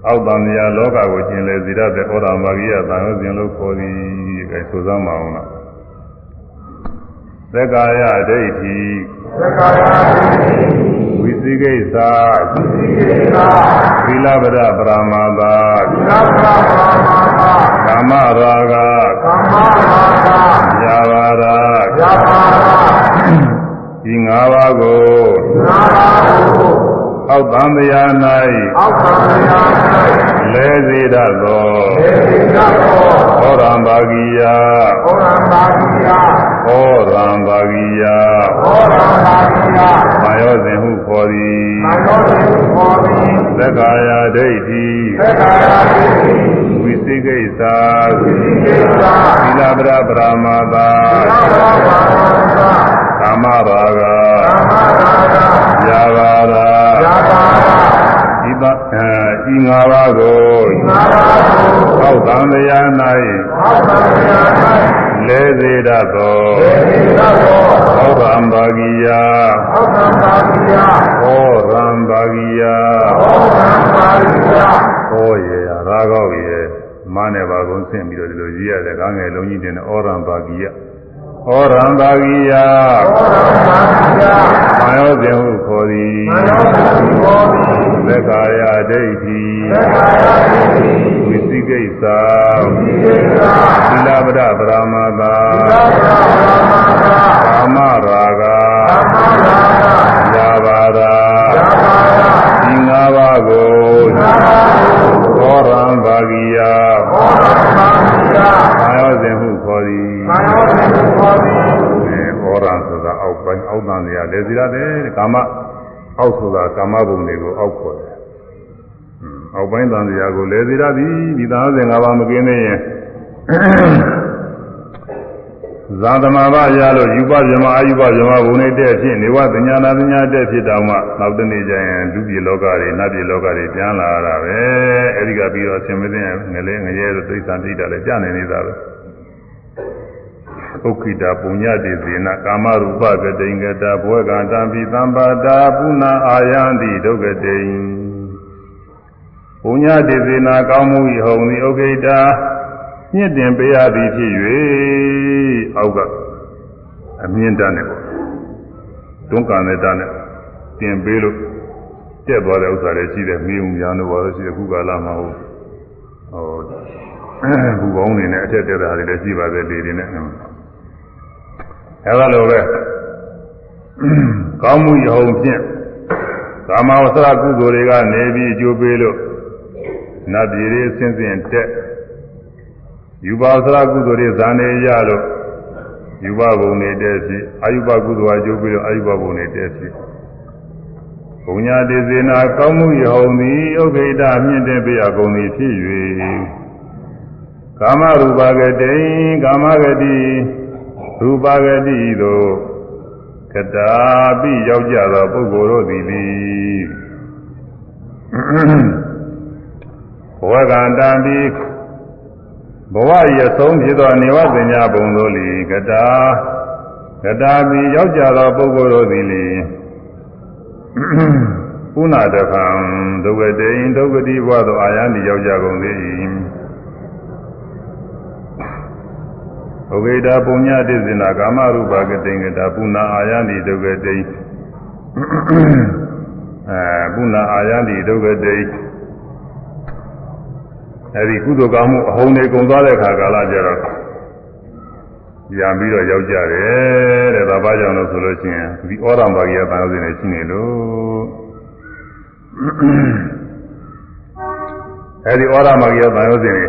[0.08, 3.94] အောက်တန်မြာလောကကိုကျင်လေဇိရတဲ့ဟောရံပါကိယဗာယောစဉ်လို့ခေါ်သည်
[4.52, 5.48] အဲဆိုစမ်းမအောင်လား
[7.54, 8.78] သက္ကာယဒိဋ္ဌိ
[9.40, 10.86] သက္ကာယဒိဋ္ဌိ
[11.22, 11.96] ဝိသိကိစ္စ
[12.52, 13.38] ဝိသိကိစ္စ
[14.06, 15.56] သီလပဒပရမသာ
[15.92, 17.10] သီလပဒပရမ
[17.40, 17.54] သာ
[17.86, 21.56] ကာမရာဂကာမရာဂယာဘာရာ
[22.00, 23.15] ယာဘာရာ
[24.08, 25.04] ဒီ၅ပါးကို
[25.66, 26.74] ၅ပါးကို
[27.30, 28.12] အောက်သံတရား၌
[28.80, 29.70] အောက်သံတရား၌
[30.54, 31.66] လဲစေတတ်သော
[31.98, 33.08] လဲစေတတ်သော
[33.40, 34.40] ဟောရံဘာဂိယ
[35.04, 36.10] ဟောရံဘာဂိယ
[36.66, 38.04] ဟောရံဘာဂိယ
[38.64, 39.80] ဟောရံဘာဂိယ
[40.24, 44.86] မာယောစဉ်ဟုခေါ်သည်မာယောစဉ်ဟုခေါ်သည်သက္ကာယဒိဋ္ဌိ
[45.20, 46.38] သက္ကာယဒိဋ္ဌိ
[46.82, 47.62] ဝိသိကိစ္စ
[48.22, 49.04] ဝိသိကိစ္စ
[49.42, 50.90] သီလပရပရမသာ
[51.28, 52.95] သီလပရပရမသာ
[53.26, 53.70] ကာမရာဂ
[54.00, 54.14] ကာ
[54.70, 55.48] မရာ
[55.82, 56.70] ဂယာဘာရာ
[57.04, 58.06] ယာဘာရာ
[58.50, 58.66] ဤသ
[59.54, 62.88] ဤငါးပါးကိုဤငါးပါးကိုအောက်သံတရား၌
[63.64, 64.50] အောက်သံတရား၌
[65.28, 67.62] လဲစေတတ်သောလဲစေတတ်သော
[67.96, 69.08] ဟောရံဘာဂိယ
[69.72, 70.74] ဟောရံဘာဂိယ
[71.22, 72.62] ဟောရံဘာဂိယ
[73.12, 74.62] ဟောရံဘာဂိယ
[75.10, 75.78] ဟောရေရာ
[76.12, 76.60] ကောက်ရေ
[77.16, 80.66] မနဲ့ပါကုန်းဆင့်ပြီးတော့ဒီလိုရေးရတယ်ကားငယ်လုံးကြီးတင်တဲ့ဩရံဘာဂိယ
[81.48, 84.24] ဩရံသာဂိယဩရံသာဂိယ
[84.80, 89.42] မာယောဇင်ဟုခေါ်သည်မာယောဇင်ဟုခေါ်သည်သက္ကာယဒိဋ္ဌိ
[89.72, 90.94] သက္ကာယဒိဋ္ဌိ
[91.28, 92.04] ဝိသိကိစ္စ
[92.64, 93.40] ဝိသိကိစ္စ
[93.90, 98.58] သီလပဒပရမသာသီလပဒပရမသာကာမရာဂကာ
[99.12, 99.60] မရာ
[100.34, 101.14] ဂယာဘာရာ
[101.56, 103.74] ယာဘာရာဒီငါးပါးကို
[104.18, 106.58] ငါးပါးကိုဟောရံဘာဂိယ
[107.10, 108.38] ဟောရံဘာဂိယ
[108.80, 109.50] မာယောဇင်ဟု
[114.20, 115.36] န်တွေကလေစီရတယ်ကာမ
[116.20, 118.16] အောက်ဆိုတာကာမဘုံတွေကိုအောက်ခေါ်တယ်
[119.56, 122.80] အောက်ပိုင်းတန်တရားကိုလေစီရသည်ဒီသာစဉ်၅ပါးမကင်းသေးရင်
[126.02, 134.58] ဇာသမဘာရလို့ယူပဇမအာယူပဇမဘုံနဲ့တဲ့ဖြစ်နေဝသညာနာသညာတဲ့ဖြစ်တောင်မှနောက်တနေ့ကျရင်လူပြည်လောကတွေနတ်ပြည်လောကတွေပြန်လာတာပဲ
[135.18, 136.22] အဲဒီကပြီးတော့ဆင်မသိ
[136.54, 138.72] ငလဲငရဲတို့သိစ္စာတိတာလည်းကြာနေနေတာပဲ
[140.88, 147.70] ဥက္ခိတာပုညတိဇေနကာမရူပကတိင်္ဂတာဘဝကံတံပိသံပါတာပုဏ္ဏအာယန္တိဒုက္ကတိင်
[149.64, 152.20] ပုညတိဇေနကောင်းမှု၏ဟုံသည်ဥက္ခိတာ
[153.16, 154.32] ညစ်တင်ပေးရသည်ဖြစ်၍
[155.78, 156.00] အောက်က
[157.24, 158.04] အမြင့်တန်းနဲ့ပေါ့
[159.30, 160.10] တွန်းကန်တဲ့တန်းနဲ့
[160.80, 161.36] တင်ပေးလို့
[162.28, 165.32] တက်သွားတဲ့ဥစ္စာတွေရှိတယ်မြေုံများလို့ပါလို့ရှိတယ်ခုကာလမှာဟို
[166.32, 166.56] ဟို
[167.80, 170.10] ဘူပေါင်းနေနဲ့အထက်တက်တာတွေလည်းရှိပါသေးတယ်ဒီနဲ့
[172.08, 172.60] အဲလိုပဲ
[174.62, 175.62] ကောင်းမှုယုံဖြင့်
[176.68, 179.18] ကာမဝဆရာကုသိုလ်တွေကနေပြီးအကျိုးပေးလို့
[180.32, 181.70] နတ်ပြည်တွေဆင်းဆင်းတက်
[183.28, 185.24] ယူပါဝဆရာကုသိုလ်တွေဇာနေရလို့
[186.26, 189.92] ယူပဘုံနေတက်ဖြစ်အာယုပကုသိုလ်အကျိုးပေးလို့အာယုပဘုံနေတက်ဖြစ်
[191.46, 195.74] ဘုံညာတေဇေနာကောင်းမှုယုံသည်ဥက္ခိတမြင့်တဲ့ပြရကုန်သည်ဖြစ်၍
[197.80, 198.96] ကာမရူပဂတိ
[199.44, 200.16] ကာမဂတိ
[201.22, 202.50] ရူပဂတိသို့
[203.54, 203.94] ကတာ
[204.42, 206.26] ပိရောက်ကြသောပုဂ္ဂိုလ်တို့သည်လေ
[210.40, 211.38] ဘဝကံတံပိ
[212.94, 216.06] ဘဝရဆုံးဖြစ်သောနေဝသညာဘုံတို့လီကတာ
[217.24, 219.46] ကတာပိရောက်ကြသောပုဂ္ဂိုလ်တို့သည်လေ
[221.94, 222.66] ပုဏ္ဏတခံ
[223.24, 225.98] ဒုက္ကတိဒုက္ကတိဘဝသို့အာယံတိရောက်ကြကုန်သည်
[229.94, 234.18] ဥဂေတာပုညတိဇနာကာမရူပကတိင်္ဂတာပုဏ္ဏအာယန္တိဒုက္ကတိ
[236.70, 238.58] အဲပုဏ္ဏအာယန္တိဒုက္ကတိ
[241.16, 243.80] အဲဒီကုသိုလ်ကောင်းမှုအဟုန်တွေကုန်သွားတဲ့ခါကာလကျတော့
[245.60, 251.24] ရံပြီးတော့ရောက်ကြတယ်တဲ့ဒါဘာကြောင့်လို့ဆိုလို့ရှိရင်ဒီဩရံဘာကြီးကတန်ရုပ်စင်နေရှိနေလို့
[255.28, 256.66] အဲဒီဩရံဘာကြီးကတန်ရုပ်စင်နေ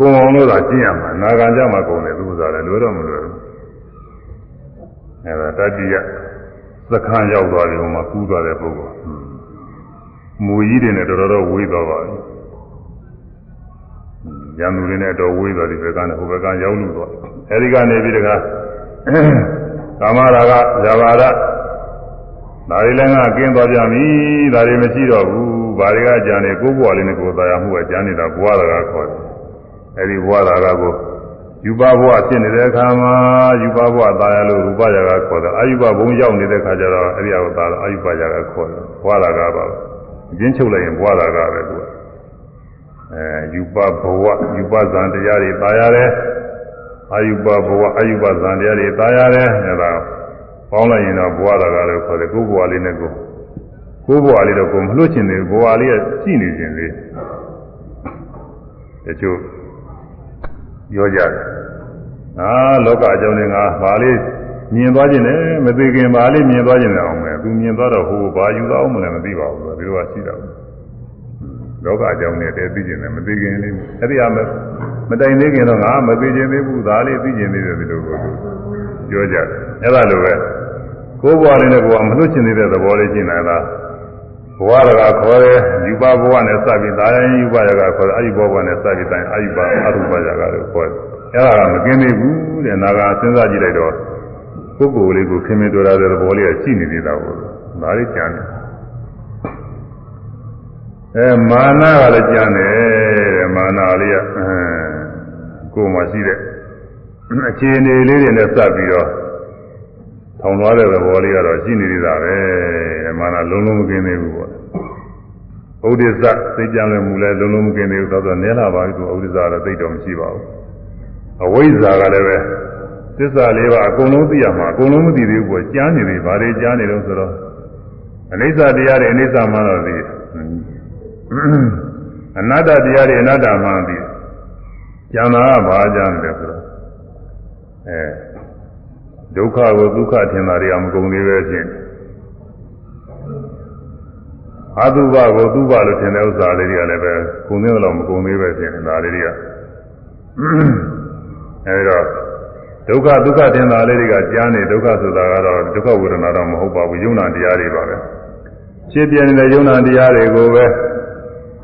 [0.00, 3.36] ကိုယ်အောင်လို့သာကျင့်ရမှာနာဂံကြမှာကုန်တယ်သူကစားတယ်လွယ်တော့မလွယ်ဘူး
[5.24, 5.94] အဲဒါတတိယ
[6.90, 8.94] သခန်းရောက်သွားပြီဟိုမှာကူးသွားတဲ့ပုဂ္ဂိုလ်
[10.44, 12.16] မူကြီးတွေနဲ့တော်တော်ဝေးသွားပါပြီ
[14.58, 17.10] ရန်သူတွေနဲ့တော့ဝေးသွားဒီဘက်ကနဲ့ဟိုဘက်ကရောက်လို့သွား
[17.50, 18.34] အဲဒီကနေပြီးတခါ
[20.00, 20.52] ကာမရာဂ
[20.84, 21.22] ဇဘာရ
[22.70, 24.04] ဒါတွေလည်းငါကင်းသွားကြပြီ
[24.54, 29.29] ဒါတွေမရှိတော့ဘူးဘာတွေကကြံနေကိုယ်ဘဝလေးနဲ့ကိုယ်သာယာမှုကကြံနေတာဘဝရာဂခေါ်တယ်
[29.98, 30.94] အဲဒီဘဝလာကကို
[31.66, 33.12] ယူပဘဝဖြစ်နေတဲ့အခါမှာ
[33.62, 39.76] ယူပဘဝသာရလို့ရူပရာကခေါ်တာအာယူပဘုံရောက်နေတဲ့အခါကျတော့အဲဒီအဝသာအာယူပရာကခေါ်တယ်ဘဝလာကပါပဲ
[40.32, 41.82] အချင်းချုပ်လိုက်ရင်ဘဝလာကပဲသူက
[43.14, 44.24] အဲယူပဘဝ
[44.56, 46.10] ယူပဇံတရားတွေသာရတယ်
[47.12, 49.92] အာယူပဘဝအာယူပဇံတရားတွေသာရတယ်အဲဒါ
[50.70, 53.14] ပေါင်းလိုက်ရင်တော့ဘဝလာကလို့ခေါ်တယ်ကိုယ်ဘဝလေးနဲ့ကိုယ်
[54.06, 56.92] ကိုယ်ဘဝလေးတော့ကိုယ်မလွတ်ချင်သေးဘူးဘဝလေးကရှိနေခြင်းလေး
[59.06, 59.38] တချို့
[60.90, 61.32] ပြောကြတယ်
[62.40, 62.50] အာ
[62.84, 64.18] လောကအကြောင်းတွေငါဘာလေး
[64.74, 70.52] မြင်သွားခြင်းနဲ့မသိခင်ဘာလေးမြင်သွားခြင်းနဲ့အောင်မယ်သူမြင်သွားတော့ဟိုဘာယူသွားအောင်မလဲမသိပါဘူးဒီလိုကရှိတာဘူး
[71.84, 74.38] လောကအကြောင်းနဲ့တည်းသိခြင်းနဲ့မသိခင်လေးအဲ့ဒီအမ
[75.10, 78.16] မတိုင်သေးခင်တော့ငါမသိခြင်းသေးဘူးဒါလေးသိခြင်းသေးတယ်ဒီလိုကို
[79.10, 79.46] ပြောကြတယ်
[79.82, 80.32] အဲ့ဒါလိုပဲ
[81.22, 83.56] ကိုယ်ဘဝလေးနဲ့ကိုယ်ကမလွတ်ချင်သေးတဲ့သဘောလေးရှင်းနေတာ
[84.60, 93.92] ဘဝရကခေါ်တယ်ယူပဘဝနဲ့စပြီးဒါရင်ယူပရကခေါ်တယ်အာယုဘဝနဲ့စပြီးတိုင်းအာယုပအရူပရကလို့ခေါ်တယ်အဲ့ဒါကမကင်းသေးဘူးတဲ့နာကစဉ်းစားကြည့်လိုက်တော့
[94.76, 97.34] ပုဂ္ဂိုလ်လေးကိုခင်မင်တော်ရတဲ့သဘောလေးကရှိနေသေးတာကို
[97.82, 98.46] ဒါလေးကြံတယ်
[101.16, 102.72] အဲမာနကလည်းကြံတယ်
[103.36, 104.48] တဲ့မာနလေးကအဲ
[105.74, 106.38] ကိုယ်မှရှိတဲ့
[107.50, 109.08] အခြေအနေလေးတွေနဲ့စပ်ပြီးတော့
[110.40, 112.36] ထောင်သွားတဲ့သဘောလေးကတော့ရှိနေသေးတာပဲ
[113.18, 114.50] မာနလုံးလုံးမကင်းသေးဘူးပေါ့
[115.88, 120.44] ဥဒိစ္စစိတ်ကြံလွယ်မှုလဲလုံးလုံးမကင်းသေးဘူးသောတော့နဲလာပါပြီသူဥဒိစ္စကတော့သိတော့မရှိပါဘူး
[121.44, 122.36] အဝိဇ္ဇာကလည်းပဲ
[123.18, 127.32] သစ္စာလေးပါအကုန်လုံးသိရမှာအကုန်လုံးမသိသေးဘူးပေါ့ကြားနေသေးဗါတွေကြားနေလို့ဆိုတော့
[128.32, 129.94] အနိစ္စတရားတွေအနိစ္စမှတော့သိ
[132.38, 133.96] အနတ္တတရားတွေအနတ္တမှသိ
[135.12, 136.62] ကျန်တာကဘာကြမ်းတယ်ဆိုတော့
[137.88, 138.00] အဲ
[139.36, 141.66] ဒုက္ခကိုဒုက္ခထင်တာတွေကမကုန်သေးပဲဖြစ်
[144.78, 147.14] အတုပကိုတုပလို့ထင်တဲ့ဥစ္စာလေးတွေကလည်းပဲ
[147.48, 149.28] ကုန်သေးတော့မကုန်သေးပဲဖြစ်နေတာလေးတွေက
[151.66, 152.04] အဲဒီတော့
[152.88, 157.96] ဒုက္ခဒုက္ခတင်တာလေးတွေကကြားနေဒုက္ခဆိုတာကတော့ဒုက္ခဝေဒနာတော့မဟုတ်ပါဘူးယုံနာတရားတွေပါပဲ
[158.92, 160.64] ဖြစ်ပြနေတဲ့ယုံနာတရားတွေကိုပဲ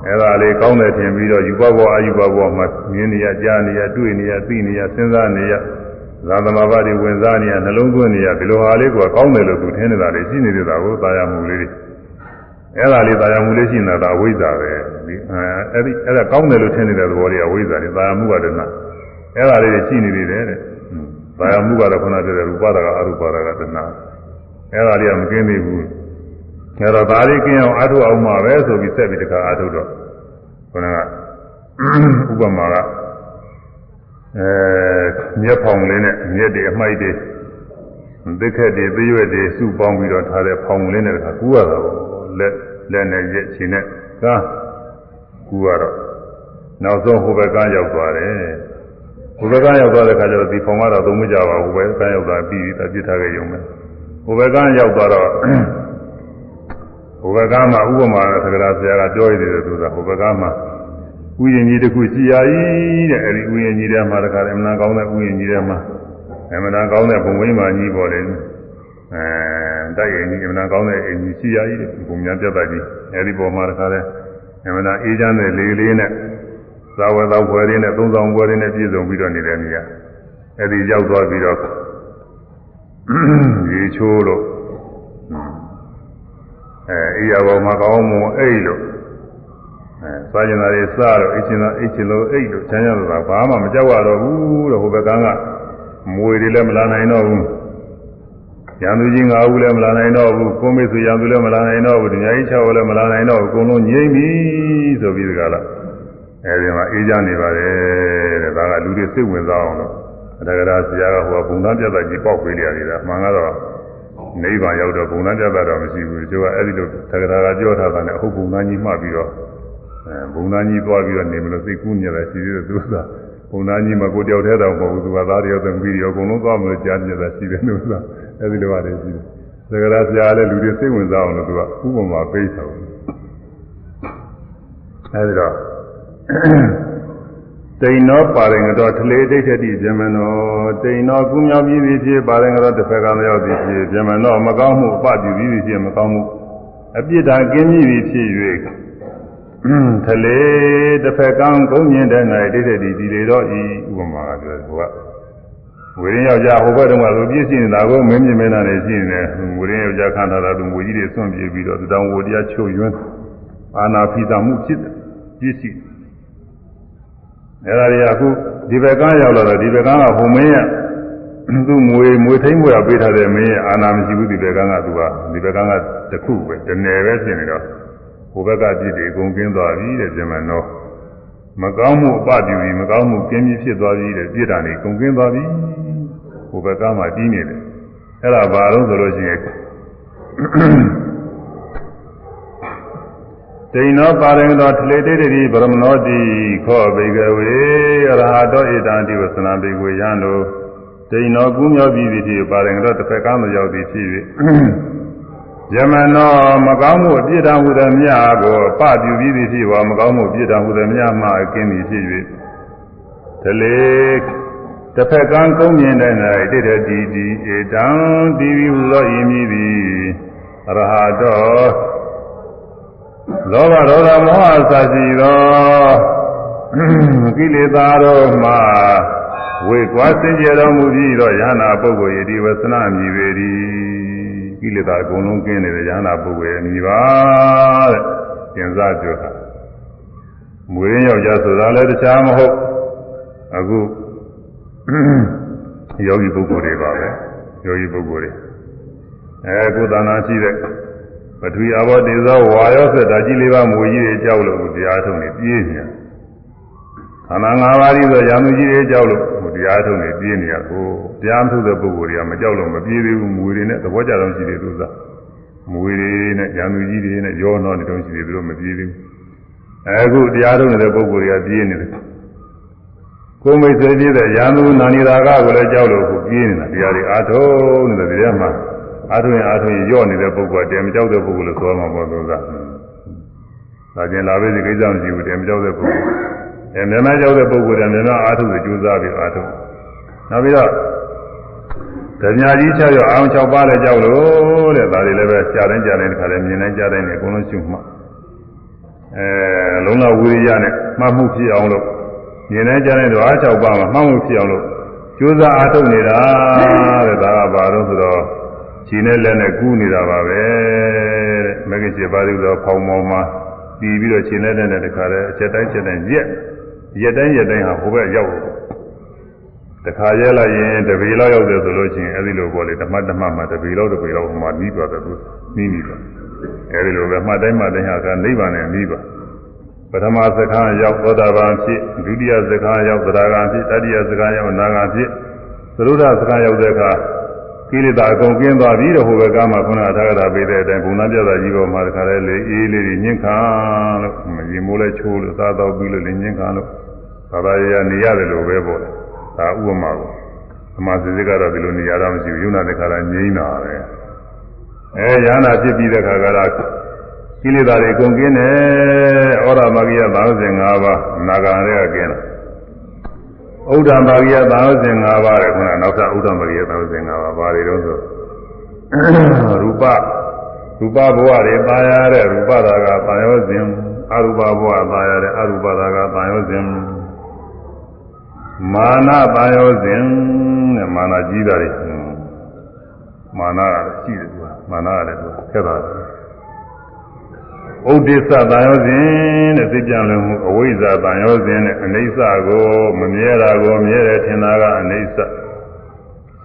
[0.07, 5.53] အဲဒါလေးကောင်းတယ်ထင်ပြီးတော့ယူပဘောအာယူပဘောမှာမြင်နေရကြားနေရတွေ့နေရသိနေရစဉ်းစားနေရ
[6.29, 11.69] သာသမဘာတွေဝင်စားနေရနှလုံးသွင်းနေရဒီလိုဟာလေးကကောင်းတယ်လို့သူထင်နေတာတွေရှိနေသေးတာကိုသာယာမှုလေးတွေ
[12.77, 14.73] အဲ့ဒါလေးသာယာမှုလေးရှိနေတာအဝိဇ္ဇာပဲ
[15.07, 15.15] ဒီ
[15.73, 18.61] အဲ့ဒီအဲ့ဒါကောင်းတယ်လို့ထင်နေတဲ့သဘောလေးကအဝိဇ္ဇာတွေသာယာမှုကတည်းက
[19.37, 20.59] အဲ့ဒါလေးတွေရှိနေသေးတယ်တဲ့
[21.39, 23.85] သာယာမှုကတော့ခုနပြောတဲ့ရူပဒါကအရူပဒါကတဏှာ
[24.73, 25.85] အဲ့ဒါလေးကမကင်းသေးဘူး
[26.81, 29.89] အဲ့တော့ဒါလေးကင်းအောင်အထုအောင်မှာပဲဆိုပြီးဆက်ပြီးတခါအထုတော့
[30.73, 30.97] ခုနက
[32.33, 32.77] ဥပမာက
[34.39, 34.51] အဲ
[35.43, 37.11] မျက်ဖောင်လေးနဲ့မျက်တွေအမိုက်တွေ
[38.41, 41.97] သစ်ခက်တွေသေးရွက်တွေစုပေါင်းပြီးတော့ထားတဲ့ဖောင်လေးနဲ့တခါကူးရတာပေါ့
[42.39, 42.53] လက်
[42.93, 43.85] လက်နဲ့ရက်ချင်နဲ့
[44.23, 44.43] ကား
[45.49, 45.95] ကူရတော့
[46.85, 48.35] နောက်ဆုံးဟိုဘက်ကရောက်သွားတယ်
[49.39, 53.59] ဟိုဘက်ကရောက်သွားတဲ့ခါကျတော့ဒီဖောင်ကတော့သုံးမကြပါဘူးပဲကန်းရောက်သွားပြီးပြီးပြစ်ထားခဲ့ရုံပဲ
[54.25, 55.29] ဟိုဘက်ကရောက်သွားတော့
[57.21, 60.49] ဟိုဘက်ကမှဥပမာသက္ကရာဆရာကပြောရည်တယ်သူကဟိုဘက်ကမှ
[61.43, 65.79] ဥယျာဉ်ကြီးတစ်ခုရှိရည်တဲ့အဲဒီဥယျာဉ်ကြီးထဲမှာတခါတည်းအမှန်ကောင်းတဲ့ဥယျာဉ်ကြီးထဲမှာ
[66.53, 68.31] အမှန်ကောင်းတဲ့ဘုံဝိမာကြီးပေါ်တယ်အဲ
[69.97, 72.85] တိုက်ရင်ကြီးအမှန်ကောင်းတဲ့အင်ကြီးရှိရည်ဘုံများပြတ်တတ်ကြီး
[73.15, 74.07] အဲဒီပေါ်မှာတခါတည်း
[74.67, 76.11] အမှန်အေးချမ်းတဲ့လေလေးနဲ့
[76.99, 79.83] သာဝသောပွဲလေးနဲ့သုံးဆောင်ပွဲလေးနဲ့ပြည့်စုံပြီးတော့နေတဲ့နေရာ
[80.61, 81.59] အဲဒီရောက်သွားပြီးတော့
[83.73, 84.43] ရေချိုးလို့
[86.91, 88.96] အဲအေးရပေါ်မှာကောင်းမွန်အိတ်လို့အဲ
[90.33, 95.27] စားကျင်တာတွေစားတော့အိတ်ချင်တာအိတ်ချင်လို့အိတ်လို့ချမ်းသာတာဘာမှမကြောက်ရတော့ဘူးလို့ဟိုဘက်ကက
[96.15, 97.45] မွေတွေလည်းမလာနိုင်တော့ဘူး
[98.83, 104.29] ရံသူကြီးငါးဦးလည်းမလာနိုင်တော့ဘူးကိုမိတ်ဆွေရံသူလည်းမလာနိုင်တော့ဘူးဒီညာကြီး၆ဦးလည်းမလာနိုင်တော့ဘူးအကုန်လုံးငြိမ့်ပြီ
[105.01, 105.61] ဆိုပြီးဒီကလာ
[106.45, 107.75] အဲဒီမှာအေးကြနေပါတယ်
[108.43, 109.93] တဲ့ဒါကလူတွေစိတ်ဝင်စားအောင်လို့
[110.41, 113.53] အတကရာဆရာကဟိုဘုံသားပြတ်ကြီးပေါက်ပေးလိုက်ရတယ်မှန်ကတော့
[114.43, 119.31] နိဗ္ဗာန်ရောက်တော့ဘုံသားပြတ်တော့မရှိဘူးကျိုးကအဲဒီလိုတကရာကပြောထားတာနဲ့အဟုတ်ဘုံသားကြီးမှတ်ပြီးတော့
[120.07, 122.81] အဲဘုံသားကြီးသွားပြီးတော့နေမလို့စိတ်ကူးနေတယ်ရှိသေးတယ်သူက
[123.51, 128.01] ဘုံသားကြီးမကိုတယောက်တည်းတော့မဟုတ်ဘူးသူကသားတယောက်သမီးတယောက်အကုန်လုံးသွားမလို့ကြားနေတာရှိတယ်လို့ဆိုတာ
[128.41, 129.23] အဲဒီလိုပါတယ်ရှိတယ်
[129.71, 132.87] သက္ကရာဆရာလည်းလူတွေစိတ်ဝင်စားအောင်လို့သူကဥပမာပေးထားတယ်
[135.15, 135.55] အဲဒီတော့
[137.83, 140.31] တိန်သောပါရင်ကတော့ထလေဒိဋ္ဌတိဇမနော
[140.83, 146.23] တိန်သောကုမြောက်ပြီးပြီဖြစ်ပါရင်ကတော့တစ်ဖက်ကမရောက်သည်ဖြစ်ဇမနောမကောင်းမှုအပပြုပြီးပြီဖြစ်မကောင်းမှု
[146.99, 148.29] အပြစ်ဒဏ်ကင်းပြီးပြီဖြစ်၍
[150.07, 150.41] ထလေ
[151.03, 152.23] တစ်ဖက်ကံကုန်းမြင်တဲ့၌
[152.55, 154.91] ဒိဋ္ဌတိဒီလေတော့ဤဥပမာကပြောတယ်ဟိုက
[156.01, 159.27] ဝေရင်ယောက်ျားဟိုဘက်တုန်းကသူပြည့်စည်နေတာကိုမင်းမြင်မင်းနာနေရှိနေတယ်
[159.59, 162.95] ဝေရင်ယောက်ျားခန္ဓာတော်သူငွေကြီးတွေဆွန့်ပြေးပြီးတော့တောင်ဝတရားချုပ်ယွန်း
[163.79, 164.93] အာနာဖိတာမှုဖြစ်တယ်
[165.39, 165.75] ပြည့်စည်
[167.67, 168.29] အဲ့ဒါတွေကအခု
[168.71, 170.57] ဒီဘက်ကရောက်လာတော့ဒီဘက်ကကဘုံမင်းရ
[171.69, 175.01] သူ့မွေမွေထိမ့်မွေရပေးထားတဲ့မင်းရဲ့အာနာမရှိဘူးဒီဘက်ကကသူက
[175.33, 175.73] ဒီဘက်ကက
[176.13, 177.76] တခုပဲတနယ်ပဲဖြစ်နေတော့ဟို
[178.47, 180.63] ဘက်ကပြစ်တွေအကုန်ကင်းသွားပြီတဲ့ပြင်မနော
[181.63, 185.43] မကောင်းမှုအပပြုပြီးမကောင်းမှုကင်းပြီးဖြစ်သွားပြီတဲ့ပြစ်တာနေကုန်ကင်းသွားပြီ
[186.51, 187.61] ဟိုဘက်ကမှပြီးနေတယ်
[188.23, 189.39] အဲ့ဒါဘာလို့ဆိုလို့ရှိရင်
[193.73, 196.19] ဒိဏောပါရင်သောထလေတေတိဗရမနောတိ
[196.67, 197.49] ခောဘေကဝေ
[198.11, 200.43] အရဟတောဣတံတိဝသနာဘေကဝေယံတို့
[201.11, 204.07] ဒိဏောကူးမြောက်ပြီးသည်ဖြစ်ပါရင်တော့တစ်ဖက်ကမရောက်သည်ဖြစ်၍
[205.75, 206.33] ယမနော
[206.67, 212.05] မကောင်းမှုအပြစ်ဒဏ်ဟူသည်မြတ်ကိုပပြုပြီးသည်ဖြစ်ပါမကောင်းမှုအပြစ်ဒဏ်ဟူသည်မြတ်မှအကင်းသည်ဖြစ်၍
[213.43, 213.77] ထလေ
[214.95, 216.15] တစ်ဖက်ကံကုန်းမြင်တဲ့၌
[216.51, 217.27] တိတ္တိတိ
[217.57, 217.87] ဧတံ
[218.39, 219.81] တိဝိဟူသောဤမည်သည်
[220.69, 221.97] အရဟတော
[223.53, 224.39] လောဘဒေါသမော
[224.71, 225.37] ဟစရှိသော
[227.37, 228.53] ကိလေသာတို့မှ
[229.69, 234.06] ဝေကွာစင်ကြယ်တော်မူပြီးတော့ယ ahanan ပုဂ္ဂိုလ်ယတိဝသနာမြည်ပေသည်
[234.61, 237.01] ကိလေသာအကုန်လုံးကင်းနေတဲ့ယ ahanan ပုဂ္ဂိုလ်ရဲ့မြည်ပါ
[237.93, 238.03] တဲ့
[238.55, 239.31] သင်္စားပြောတာ
[240.73, 242.55] မွေရင်းယောက်ျားဆိုတာလည်းတခြားမဟုတ်
[243.57, 243.79] အခု
[246.07, 247.09] ယောဂီပုဂ္ဂိုလ်တွေပါပဲ
[247.67, 248.31] ယောဂီပုဂ္ဂိုလ်တွေ
[249.47, 250.55] အဲကုသနာရှိတဲ့
[251.41, 255.81] ပထဝီအဘောတေဇောဝါရောဆက်တာကြီးလေးပါမွေကြီးတွေကြောက်လို့တရားထုံးနေပြေးနေ
[257.29, 260.87] ခန္ဓာ၅ပါးကြီးဆိုရံသူကြီးတွေကြောက်လို့တရားထုံးနေပြေးနေရကို
[261.21, 264.93] တရားမထုတဲ့ပုဂ္ဂိုလ်တွေကမကြောက်လို့မပြေးသေးဘူးမွေတွေနဲ့သဘောကြတော့ရှိတယ်သူစား
[265.73, 269.01] မွေတွေနဲ့ရံသူကြီးတွေနဲ့ရောနှောနေတော့ရှိတယ်သူတို့မပြေးသေးဘူး
[269.89, 271.91] အခုတရားထုံးနေတဲ့ပုဂ္ဂိုလ်တွေကပြေးနေတယ်
[273.43, 278.47] ကိုယ်မိတ်ဆွေပြည့်တဲ့ရံသူနာနီရာကကိုလည်းကြောက်လို့ကိုပြေးနေတာတရားတွေအားထုတ်နေတယ်တရားမှ
[279.13, 282.33] အာထုံရင်အာထုံရင်ညော့နေတဲ့ပုဂ္ဂိုလ်ကတည်းမကြောက်တဲ့ပုဂ္ဂိုလ်လို့ဆိုမှာပေါ့သူက။
[283.95, 286.05] ဒါကျင်လာပြီဒီကိစ္စမရှိဘူးတည်းမကြောက်တဲ့ပုဂ္ဂိုလ်။
[286.77, 289.43] အဲမြန်မာကြောက်တဲ့ပုဂ္ဂိုလ်တွေကမြန်မာအာထုကိုကြိုးစားပြီးအာထု။
[290.31, 290.71] နောက်ပြီးတော့
[292.21, 297.85] ဓမြကြီး၆ရောက်အောင်၆ပါးလည်းကြောက်လို့တဲ့ဒါတွေလည်းပဲကြားတိုင်းကြားတိုင်းတစ်ခါလည်းမြင်တိုင်းကြားတိုင်းနဲ့အကုန်လုံးရှုမှတ်။
[299.17, 301.85] အဲလုံးဝဝိရိယနဲ့မှတ်မှုဖြစ်အောင်လို့
[302.51, 304.65] မြင်တိုင်းကြားတိုင်းတော့အား၆ပါးမှာမှတ်မှုဖြစ်အောင်လို့
[305.19, 306.19] ကြိုးစားအားထုတ်နေတာ
[307.09, 308.21] တဲ့ဒါကဘာလို့ဆိုတော့
[308.89, 310.41] ခြေနဲ့လက်နဲ့ကူးနေတာပါပဲ
[311.47, 313.23] တဲ့မဂ္ဂင်7ပါးလို့တော့ဖောင်းမောင်းမှာ
[313.79, 316.27] ပြီးပြီးတော့ခြေနဲ့လက်နဲ့တခါတည်းအချက်တိုင်းချက်တိုင်းရက်
[317.03, 318.57] ရက်တိုင်းရက်တိုင်းဟာဟိုဘက်ရောက်တယ်
[319.87, 325.13] တခါရဲလိုက်ရင်တပေလောက်ရောက်တယ်ဆိုလို့ရှိရင်အဲဒီလိုပေါ့လေဓမ္မဓမ္မမှာတပေလောက်တပေလောက်ဟိုမှာပြီးသွားတယ်သူ
[325.57, 326.01] နီးနီးသွား
[326.73, 328.99] အဲဒီလိုပဲမှတ်တိုင်းမှတ်တိုင်းဟာကနိဗ္ဗာန်နဲ့ပြီးပါ
[329.93, 335.09] ပထမစကားရောက်သောတာပန်ဖြစ်ဒုတိယစကားရောက်သရဂံဖြစ်တတိယစကားရောက်အနာဂံဖြစ်
[335.77, 336.91] သရုဒ္ဓစကားရောက်တဲ့အခါ
[337.71, 343.37] ကိလေသာအကုန်ကင်းသွားပြီတော့ဟိုဘက်ကမှခုနအထာဂတာပေးတဲ့အတိုင်းဘုံသားပြတာကြီးပေါ်မှာတခါလဲလေအေးလေးတွေညှင်းခံ
[344.03, 344.15] လို့
[344.53, 346.69] ရေမိုးလဲချိုးလို့စားတော့ပြီးလို့လေညှင်းခံလို့
[347.31, 348.89] သာသာရရနေရတယ်လို့ပဲပေါ့လေ
[349.39, 350.13] ဒါဥပမာကို
[350.79, 353.75] အမှစစ်စစ်ကတော့ဒီလိုနေရတာမရှိဘူးယုံနာတခါလာငြိမ်းတာပဲ
[354.97, 356.45] အဲရဟနာဖြစ်ပြီးတဲ့ခါကလာ
[357.43, 358.55] ကိလေသာတွေအကုန်ကင်းတယ်
[359.45, 362.23] ဩရမဂိယသာဝစဉ်၅ပါးနာဂံတွေကကင်းတယ်
[363.75, 367.97] ဥဒ္ဓမာဂိယသာဝစဉ်၅ပါးတဲ့ခုနနောက်ထပ်ဥဒ္ဓမာဂိယသာဝစဉ်၅ပါးဘာတွေတော့ဆို
[369.63, 369.85] ရူပ
[370.81, 373.65] ရူပဘဝတွေပါရတဲ့ရူပသာကပါရောစဉ်
[374.13, 376.65] အရူပဘဝပါရတဲ့အရူပသာကပါရောစဉ်
[378.73, 380.03] မာနပါရောစဉ်
[380.77, 381.71] တဲ့မာနကြီးတာတွေ
[383.39, 385.77] မာနကရှိတယ်သူကမာနကလည်းသူခက်တာ
[387.93, 392.67] ဥဒိစ္စတန်ရောစဉ်တဲ့သိကြလွန်မှုအဝိဇ္ဇာတန်ရောစဉ်နဲ့အနိစ္စကို
[393.01, 395.17] မမြဲတာကိုမြဲတယ်ထင်တာကအနိစ္စ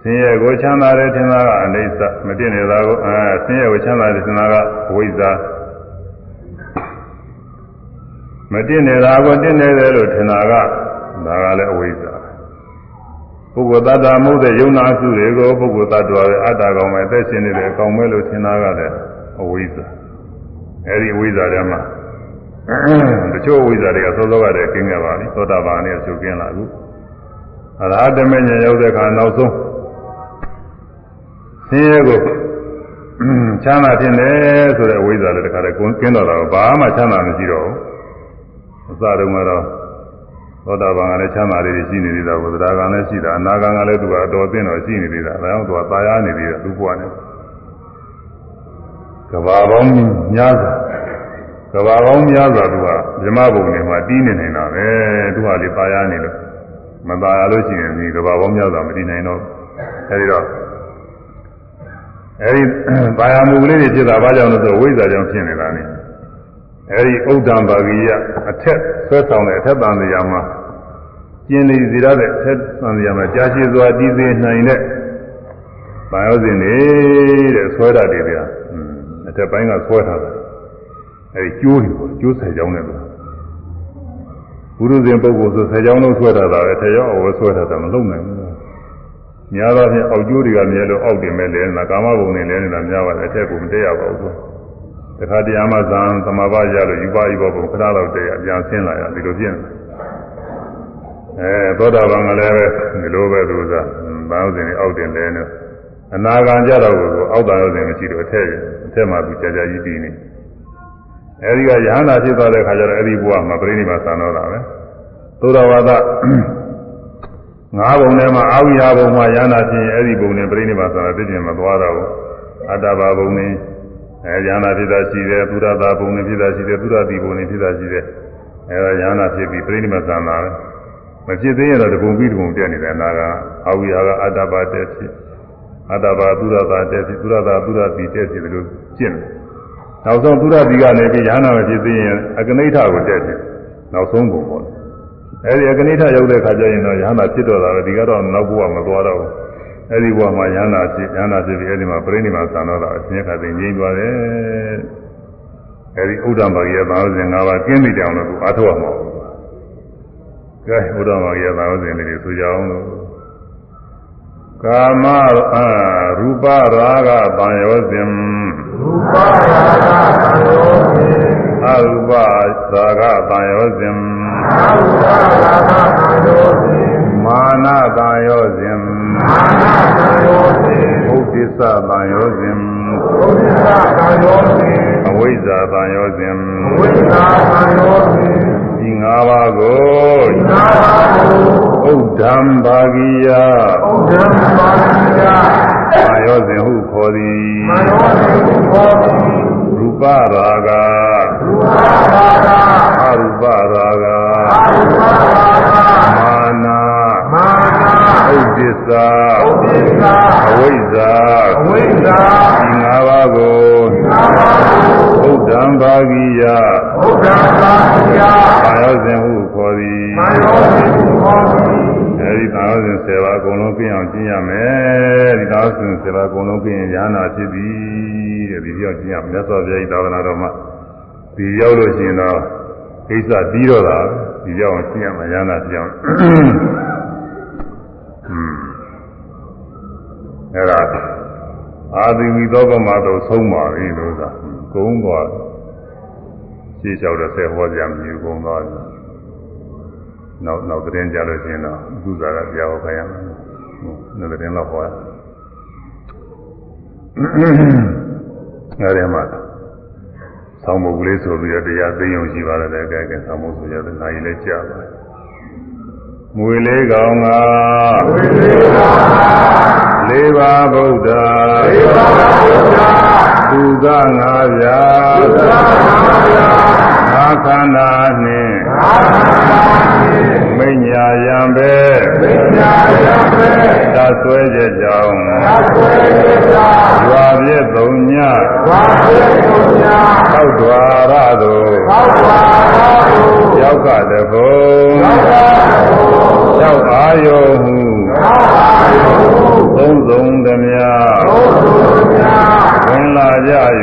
[0.02, 4.54] ဆင်းရဲကိုချမ်းသာတယ်ထင်တာကအနိစ္စမတည်နေတာကိုအဲဆင်းရဲကိုချမ်းသာတယ်ထင်တာက
[4.90, 5.30] အဝိဇ္ဇာ
[8.52, 10.52] မတည်နေတာကိုတည်နေတယ်လို့ထင်တာက
[11.26, 12.12] ဒါကလည်းအဝိဇ္ဇာ
[13.54, 18.94] ပုဂ္ဂိုလ်တ attva မဟုတ်တဲ့ယုံနာစုတွေကိုပုဂ္ဂိုလ်တ attva ပဲအတ္တကောင်ပဲအသက်ရှင်နေတယ်အကောင်ပဲလို့ထင်တာကလည်း
[19.40, 19.86] အဝိဇ္ဇာ
[20.88, 21.80] အဲဒီဝိဇ္ဇာထဲမှာ
[23.32, 26.64] တချို့ဝိဇ္ဇာတွေကသောသောကတည်းကင်းခဲ့ပါပြီသောတာပန်နဲ့ချုပ်ကင်းလာအခု
[27.82, 29.52] အရဟတမေညာရောက်တဲ့အခါနောက်ဆုံး
[31.68, 32.18] ဆင်းရဲကို
[33.64, 37.76] ချမ်းသာခြင်းတယ်ဆိုတဲ့ဝိဇ္ဇာလည်းတခါတည်းကင်းတော့တာဘာမှချမ်းသာမရှိတော့ဘူး
[38.90, 39.64] အစတုန်းကတော့
[40.65, 47.11] သောတာပန်ကလည်းချမ်းသာလေးရှိနေသေးတာဘုရားကလည်းရှိတာအနာဂံကလည်းသူကအတော်သိတော့ရှိနေသေးတာဒါကြောင့်သူကตายရနေသေးတယ်သူ့ဘဝနဲ့
[49.31, 49.91] ကဘာပေါင်း
[50.33, 50.73] များစွာ
[51.73, 52.87] ကဘာပေါင်းများစွာသူက
[53.21, 54.87] မြမဘုံတွေမှာတီးနေနေတာပဲ
[55.35, 56.35] သူကလေตายရနေလို့
[57.07, 59.39] မตายရလို့ရှိရင်ဒီကဘာပေါင်းများစွာမတီးနိုင်တော့
[60.09, 60.45] အဲဒီတော့
[62.43, 62.61] အဲဒီ
[63.19, 65.83] ตายရမှုကလေးတွေဖြစ်တာဘာကြောင့်လဲဆိုဝိဇ္ဇာကြောင့်ဖြစ်နေတာနေ
[66.90, 68.08] အဲဒီဥဒ္ဒံဘာဂိယ
[68.50, 68.78] အထက်
[69.08, 70.42] ဆွဲဆောင်တဲ့အထက်တန်တရားမှာ
[71.48, 74.80] ကျင်နေစီရတဲ့အထက်တန်တရားမှာကြာရှည်စွာတည်စေနိုင်တဲ့
[76.10, 76.74] ဘာယောဇဉ်နေ
[77.56, 78.42] တဲ့ဆွဲတာတွေဗျာ
[79.28, 80.30] အထက်ပိုင်းကဆွဲထားတာ
[81.34, 83.00] အဲဒီကျိုးတွေပေါ့ကျိုးဆယ်ကြောင်းနဲ့လို့
[84.76, 88.38] ဘုရုဇဉ်ပုဂ္ဂိုလ်ဆိုဆယ်ကြောင်းလုံးဆွဲထားတာပဲထရောအဝဲဆွဲထားတာမလုံနိုင်ဘူး
[89.54, 94.51] များသောဖြင့်အောက်ကျိုးတွေကမြဲလို့အောက်တင်မဲ့လဲနေတာကာမဘုံနဲ့လဲနေတာများပါတယ်အထက်ကိုမတက်ရပါဘူးတ
[95.30, 99.60] ခါတရားမှဇံသမဘာရလို့ယူပါယူပါဘုံခဏတော့တည်းအပြန်ဆင်းလာရဒီလိုဖြစ်နေ
[101.40, 102.64] အဲသောတာပန်ကလည်းပဲ
[103.02, 103.74] ဒီလိုပဲသူက
[104.30, 105.42] ဘာလို့စဉ်အောက်တင်လဲနေ
[106.14, 108.46] အနာဂံကြတော့ကိုအောက်တန်ရောစဉ်မရှိတော့အထက်
[108.86, 110.10] အထက်မှာသူကြာကြာကြီးတည်နေ
[111.44, 114.58] အဲဒီကယဟန္တာဖြစ်သွားတဲ့ခါကျတော့အဲဒီဘုရားမှာပြိဋိဘာသံတော်တာပဲ
[115.40, 115.90] သောတာဝါဒ
[117.78, 122.08] ငါးဘုံထဲမှာအာဝိဟာဘုံမှာယဟန္တာဖြစ်ရင်အဲဒီဘုံနဲ့ပြိဋိဘာသံတော်သိကျင်မသွားတော့ဘူး
[122.70, 123.50] အတ္တဘာဘုံနဲ့
[124.26, 128.04] အဲဉာဏဖြစ်တာရှိတယ်သုရတာဘုံနဲ့ဖြစ်တာရှိတယ်သုရတိဘုံနဲ့ဖြစ်တာရှိတယ်
[128.70, 130.50] အဲဒါဉာဏဖြစ်ပြီးပြိဋိမသံသာပဲ
[131.26, 133.20] မဖြစ်သေးရင်တော့တပုံပြီးတပုံပြတ်နေတယ်နာက
[133.68, 135.12] အဝိဟာကအတ္တပါတက်ဖြစ်
[135.92, 138.66] အတ္တပါသုရတာတက်ဖြစ်သုရတာသုရတိတက်ဖြစ်တယ်လို့
[138.98, 139.26] ကျင့်တယ်
[140.04, 143.38] နောက်ဆုံးသုရတိကနေပြီးဉာဏမဖြစ်သေးရင်အကနိဋ္ဌကိုတက်ဖြစ်
[143.94, 144.64] နောက်ဆုံးပုံပေါ့
[145.46, 149.30] အဲဒီအကနိဋ္ဌရောက်တဲ့ခါကျရင်တော့ဉာဏဖြစ်တော့တာပဲဒီကတော့နောက်ဘဝမသွားတော့ဘူး
[149.92, 154.14] အဲ့ဒီဘဝမှာယန္တာဖြစ်ယန္တာဖြစ်ပြီးအဲ့ဒီမှာပြိဋိမာသံတော့တာအရှင်ခါသိငြိမ်းသွားတယ်
[155.96, 158.92] အဲ့ဒီဥဒ္ဓမာဂိယသာဝစဉ်၅ပါးကျင်းပြီးတောင်လို့သူအားထုတ်ရမှာ
[160.66, 162.86] ကဲဥဒ္ဓမာဂိယသာဝစဉ်တွေဆိုကြအောင်လို့
[164.64, 165.04] ကာမ
[165.54, 165.68] အာ
[166.18, 166.44] ရူပ
[166.76, 168.08] ရာဂတံယောစဉ်
[168.80, 171.16] ရူပရာဂတံယောစဉ်
[171.64, 173.96] အရူပရာဂတံယောစဉ်
[174.50, 175.82] အရူပရာဂတံ
[176.26, 176.92] ယောစဉ်
[177.24, 177.66] မာန
[177.96, 178.71] တံယောစဉ်မာနတံယောစဉ်
[181.08, 182.56] ဘုဒ္ဓစ္စတံယောစဉ်
[183.18, 183.66] ဘုဒ္ဓစ္စ
[183.96, 184.76] တံယောစဉ်
[185.08, 188.36] အဝိဇ္ဇာတံယောစဉ်အဝိဇ္ဇာတံယောစဉ်
[188.78, 189.80] ဒီ၅ပါးကို
[190.30, 194.24] ဒီ၅ပါးကိုဥဒ္ဓံဘာဂိယဥဒ္ဓံ
[194.56, 195.22] ဘာဂိယ
[196.08, 200.68] မာယောစဉ်ဟုခေါ်သည်မာယောစဉ်ဟုခေါ်သည်ရူပရာဂ
[201.42, 202.48] ရူပရာဂ
[203.00, 205.56] အရူပရာဂအရူပရာဂ
[206.16, 206.91] မာနာမာနာ
[208.62, 210.02] ဥဒိစ္စဥဒိစ္စ
[210.48, 211.10] အဝိဇ္ဇာ
[211.58, 212.18] အဝိဇ္ဇာ
[212.58, 213.56] ဒီ၅ပါးကို
[213.92, 214.62] ဒီ၅ပါး
[215.22, 218.20] ကိုဥဒ္ဓံဘာဂိယဥဒ္ဓံဘာဂိယ
[218.64, 221.84] မာယောစဉ်ဟုခေါ်သည်မာယောစဉ်ဟုခေါ်သည်
[222.20, 227.74] အဲဒီသာဝစဉ်7ပါးအကုန်လုံးပြင်းအောင်ကျင့်ရမယ်ဒီသာဝစဉ်7ပါးအကုန်လုံးပြင်းရင်ဉာဏ်နာဖြစ်သည်
[228.50, 230.50] တဲ့ဒီပြောကျင့်ရမြတ်စွာဘုရားသာသနာတော်မှာ
[231.36, 232.38] ဒီရောက်လို့ရှိရင်တော့
[233.08, 233.98] ကိစ္စပြီးတော့တာ
[234.44, 235.92] ဒီရောက်အောင်ကျင့်ရမယ်ဉာဏ်နာဖြစ်အောင်
[240.54, 240.80] အဲ့ဒါ
[241.96, 244.28] အာသီဝီသောကမတော့ဆုံးပါပြီလို့သာ
[244.72, 245.26] ကုန်းသွား
[246.80, 248.80] ရှင်းလျှောက်တော့ဆယ်ဟောကြမြည်ကုန်းသွားပြီ
[250.44, 259.22] နောက်နောက်သတင်းကြလို့ရှိရင်တော့အခုစားကတရားဟောခိုင်းရမယ်ဟုတ်နေ့သတင်းတော့ဟောရအဲ့ဒီမှာ
[260.62, 265.01] ဆောင်းမုတ်ကလေးဆိုပြီးတော့တရားသိအောင်ရှိပါတယ်တဲ့ကဲကဲဆောင်းမုတ်ဆိုရတဲ့နိုင်လည်းကြားပါတယ်
[266.38, 267.26] မွေလေးကောင်က
[268.08, 271.08] မွေလေးကောင်ကလေးပါဗုဒ္ဓ
[271.66, 272.80] လေးပါဗုဒ္ဓ
[273.50, 273.86] သူက
[274.18, 274.82] ငါဗျာ
[275.20, 275.60] သူကငါ
[276.26, 276.48] ဗျာ
[277.12, 277.90] ငါခန္ဓာ
[278.22, 279.62] နှင့်ငါခန္ဓာ
[280.00, 281.74] နှင့်မိညာယံပဲ
[282.20, 282.72] မိညာ
[283.02, 283.48] ယံပဲ
[283.94, 285.92] သဆွဲချက်ကြောင့်သဆွဲ
[286.22, 288.12] ချက်ကြောင့်ရွာပြည့်သုံးည
[288.66, 289.84] ရွာပြည့်သုံးည
[290.32, 290.80] သောက်တော်
[291.10, 292.82] ရသို့သောက်တော်ရ
[293.16, 294.54] သို့ရောက်ကတဘုံ
[295.02, 295.81] ရောက်ကတဘုံ
[296.62, 297.76] သောက်အာယုဟု
[298.08, 300.84] သောက်အာယုဟုသုံးစုံသမျှ
[301.26, 302.30] သုံးစုံသမျှ
[302.86, 303.52] ဝင်လာကြ၍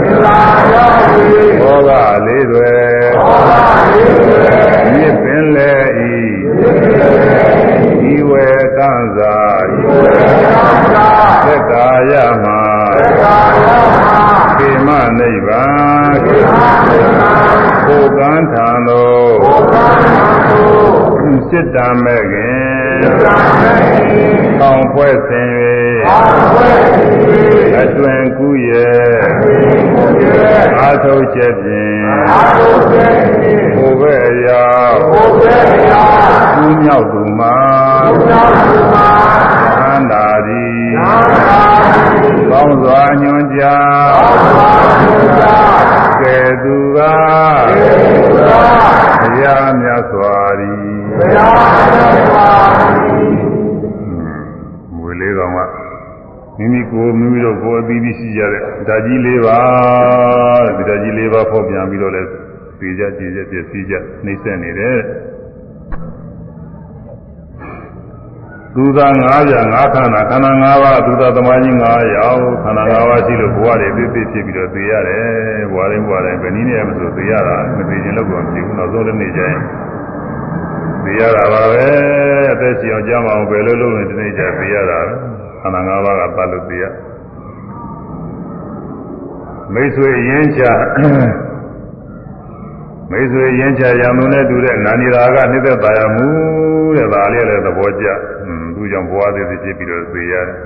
[0.00, 0.38] ဝင်လာ
[0.70, 0.76] ကြ၍
[1.60, 1.90] ဘောဂ
[2.26, 2.74] လေးတွေ
[3.16, 3.52] ဘောဂ
[3.92, 4.42] လေးတွေ
[4.92, 6.16] မြစ်ပင်လေဤ
[6.56, 7.42] မြစ်ပင်လေ
[8.10, 8.48] ဤဤဝေ
[8.78, 9.36] ကံသာ
[9.72, 10.12] ဤဝေ
[10.52, 11.08] ကံသာ
[11.44, 12.60] သက်ကာယမှာ
[12.96, 14.24] သက်ကာယမှာ
[14.58, 14.88] ခေမ
[15.18, 16.54] နိဗ္ဗာန်ခေမ
[16.88, 20.23] နိဗ္ဗာန်ဘုကံထံသို့ဘုရားတော်ကို
[21.50, 23.74] စစ်တမ်းမဲ့ခင်သာမေ
[24.58, 25.52] ဆောင်ဖွဲ့ဆင်
[26.08, 26.18] အာ
[26.54, 27.04] ဝဲတိ၍
[27.82, 29.04] အတွင်ကူးရဲ့
[29.40, 31.98] ဘုရားအာထုတ်ချက်ဖြင့်
[32.30, 33.06] အာဟုစေ
[33.42, 34.64] တိဘုဘဲ့ရာ
[35.08, 36.04] ဘုရားရာ
[36.56, 37.56] ကူးမြောက်သူမှာ
[38.06, 39.08] ဘုရားသူမှာ
[39.78, 40.66] သန္တာရီ
[40.96, 41.14] သာ
[41.46, 41.60] သာ
[42.22, 44.70] တိကောင်းစွာညွှန်ကြားသာ
[45.40, 45.56] သာ
[46.20, 47.10] ကဲသူကဘု
[48.38, 48.84] ရား
[49.20, 50.33] ဘုရားမြတ်စွာ
[51.54, 52.46] ရီဘုရားတော်ပါ
[52.98, 53.28] တိ
[54.96, 55.58] မွေလေးကောင်က
[56.58, 59.58] မိမိကိုယ်မိမိတို့ကိုယ်အသီးသီးရှိကြတဲ့ဓာကြီးလေးပါ
[60.66, 62.22] တဲ့ဒီဓာကြီးလေးပါဖောက်ပြန်ပြီးတော့လဲ
[62.78, 63.94] ပြေကြကြည်ကြပြည့်စည်ကြ
[64.24, 64.98] နှိမ့်ဆက်နေတယ်
[68.76, 71.84] သူသာ၅ပြ၅ခန္ဓာခန္ဓာ၅ပါးသူသာသမားကြီး၅
[72.16, 75.26] ရောက်ခန္ဓာ၅ပါးရှိလို့ဘဝတွေပြည့်ပြည့်ဖြစ်ပြီးတော့သိရတယ်
[75.72, 79.60] ဘဝတိုင်းဘဝတိုင်းဘယ်နည်းနဲ့မဆိုသိရတာမသိရင်လောက်တော့မဖြစ်ဘူးနောက်ဆုံးတစ်နေ့ကျရင်
[81.04, 81.86] သိရတာပါပဲ
[82.52, 85.14] အသက်ရှင်အောင်ကြားမအောင်ဘယ်လိုလုပ်ရင်ဒီနေ့ကျသိရတာပဲ
[85.60, 86.84] ခန္ဓာ၅ပါးကပတ်လို့သိရ
[89.72, 90.62] မိတ်ဆွေရင်းချ
[93.10, 96.26] မိတ်ဆွေရင်းချရံမှုနဲ့တူတဲ့နာနီရာကနှိမ့်သက်ပါရမှု
[96.96, 98.06] တဲ့ဒါလေးလည်းသဘောကျ
[98.46, 100.58] อืมသူကြောင့်ဘဝသေးသေးဖြစ်ပြီးတော့သိရတယ်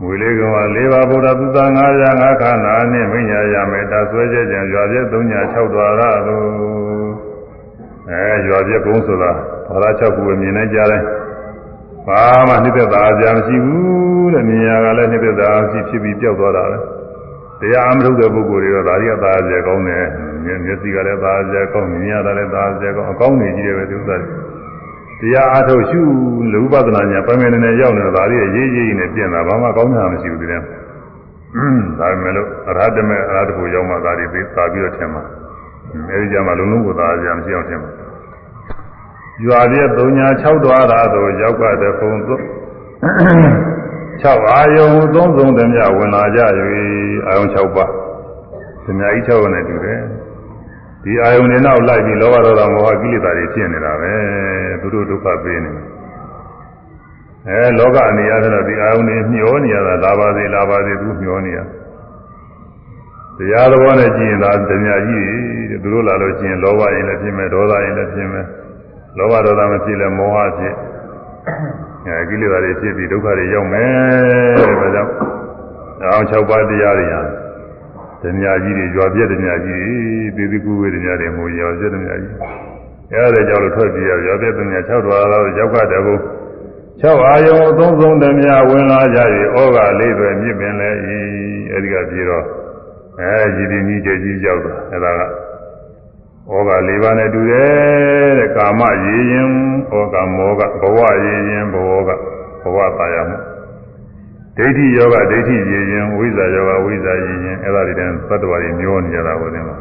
[0.00, 1.66] ငွေလေးကောင်က၄ပါးဗုဒ္ဓသုတ၅
[2.02, 7.01] ရာ၅ခန္ဓာနဲ့မိညာရမယ်ဒါဆွဲချက်ကြံရွာပြည့်၃ညာ၆ဒွါရတို့
[8.10, 9.30] အဲရွာပြည့်ကုန်းဆိုတာ
[9.70, 11.02] ဘာသာ၆ခုပဲမြင်နေကြတယ်
[12.06, 16.78] ဘာမှနှိမ့်သက်တာကြာမရှိဘူးတဲ့မြင်ရကလည်းနှိမ့်သက်တာရှိဖြစ်ပြီးပျောက်သွားတာပဲ
[17.60, 20.06] တရားအမထုတ်တဲ့ပုဂ္ဂိုလ်တွေကဒါကြီးကသာကြကောင်းတယ်
[20.44, 26.00] မျက်စိကလည်းသာကြကောင်းမြင်ရတာလည်းသာကြကောင်းအကောင်းနေကြီးတယ်ပဲသူဥစ္စာတွေတရားအထုတ်ရှု
[26.52, 35.22] လူပဒနာညာပမေနေနဲ့ရောက်နေတာဒါလေးရေးရေးနဲ့ပြင်တာဘာမှကောင်းတာမရှိဘူးဒီတဲ့ဒါပေမဲ့လို့အရဟတမေအရဟတကိုရောက်မှဒါတွေသိသာပြီးတော့ထင်မှာ
[36.10, 37.90] အဲဒီကြမှာလုံးလုံးကိုသာကြမရှိအောင်ထင်မှာ
[39.44, 42.42] ရွာပြည့်၃ညာ၆ဒွါရသို့ရောက်ကတဲ့ပုံသို့
[44.22, 46.40] 6အာယုံသုံးဆုံးတည်းမြဝင်လာကြ၍
[47.26, 47.90] အာယုံ6ပါး
[48.84, 50.00] သမြကြီး6နဲ့တူတယ်
[51.04, 54.12] ဒီအာယုံတွေနောက်လိုက်ပြီးလောဘဒေါသမောဟကိလေသာတွေဖြစ်နေတာပဲ
[54.80, 55.86] သူတို့ဒုက္ခပေးနေတယ်
[57.48, 61.81] အဲလောကအနေရတဲ့ဒီအာယုံတွေမျောနေရတာလာပါစေလာပါစေသူမျောနေရတ
[63.52, 65.26] ရားတော်နဲ့ကြည့်ရင်ဒါသမြကြီး
[65.70, 68.46] တွေသူတို့လာလို့ကြည့်ရင်လောဘရင်လည်းဖြစ်မယ်ဒေါသရင်လည်းဖြစ်မယ်
[69.18, 70.74] လောဘဒေါသမဖြစ်လဲမောဟဖြစ်
[72.06, 75.10] အဲကိလေသာတွေဖြစ်ပြီးဒုက္ခတွေရောက်မယ်ဒါကြောင့်
[76.04, 77.22] အောင်6ပါးတရားတွေဟာ
[78.22, 79.84] ဓမြကြီးတွေရွာပြည့်ဓမြကြီး
[80.36, 82.34] တွေသေသကုဝေဓမြတွေမို့ရွာပြည့်ဓမြကြီး
[83.12, 86.14] အဲဒါကြောင့်လို့ထွက်ပြေးရရွာပြည့်ဓမြ6တော်တော့ရောက်ကတကူ
[87.02, 89.18] 6အာယုံအသုံးဆုံးဓမြဝင်လာကြ၍
[89.54, 91.18] ဩဃလေးတွေမြစ်ပင်လဲဤ
[91.72, 92.44] အဲဒီကပြေတော့
[93.20, 95.22] အဲရည်ဒီကြီးကြကြီးရောက်တာအဲဒါက
[96.50, 99.48] ဩဃ၄ပါးနဲ့တူတယ်တဲ့ကာမရေရင်
[99.90, 102.10] ဩဃမောဃဘဝရေရင်ဘဝက
[102.62, 103.38] ဘဝပါရမှု
[104.56, 109.76] ဒိဋ္ဌိယောဂဒိဋ္ဌိရေရင်ဝိဇ္ဇာယောဂဝိဇ္ဇာရေရင်အဲ့ဒါတွေတည်းသတ္တဝါတွေမျောနေကြတာကိုသင်ပါ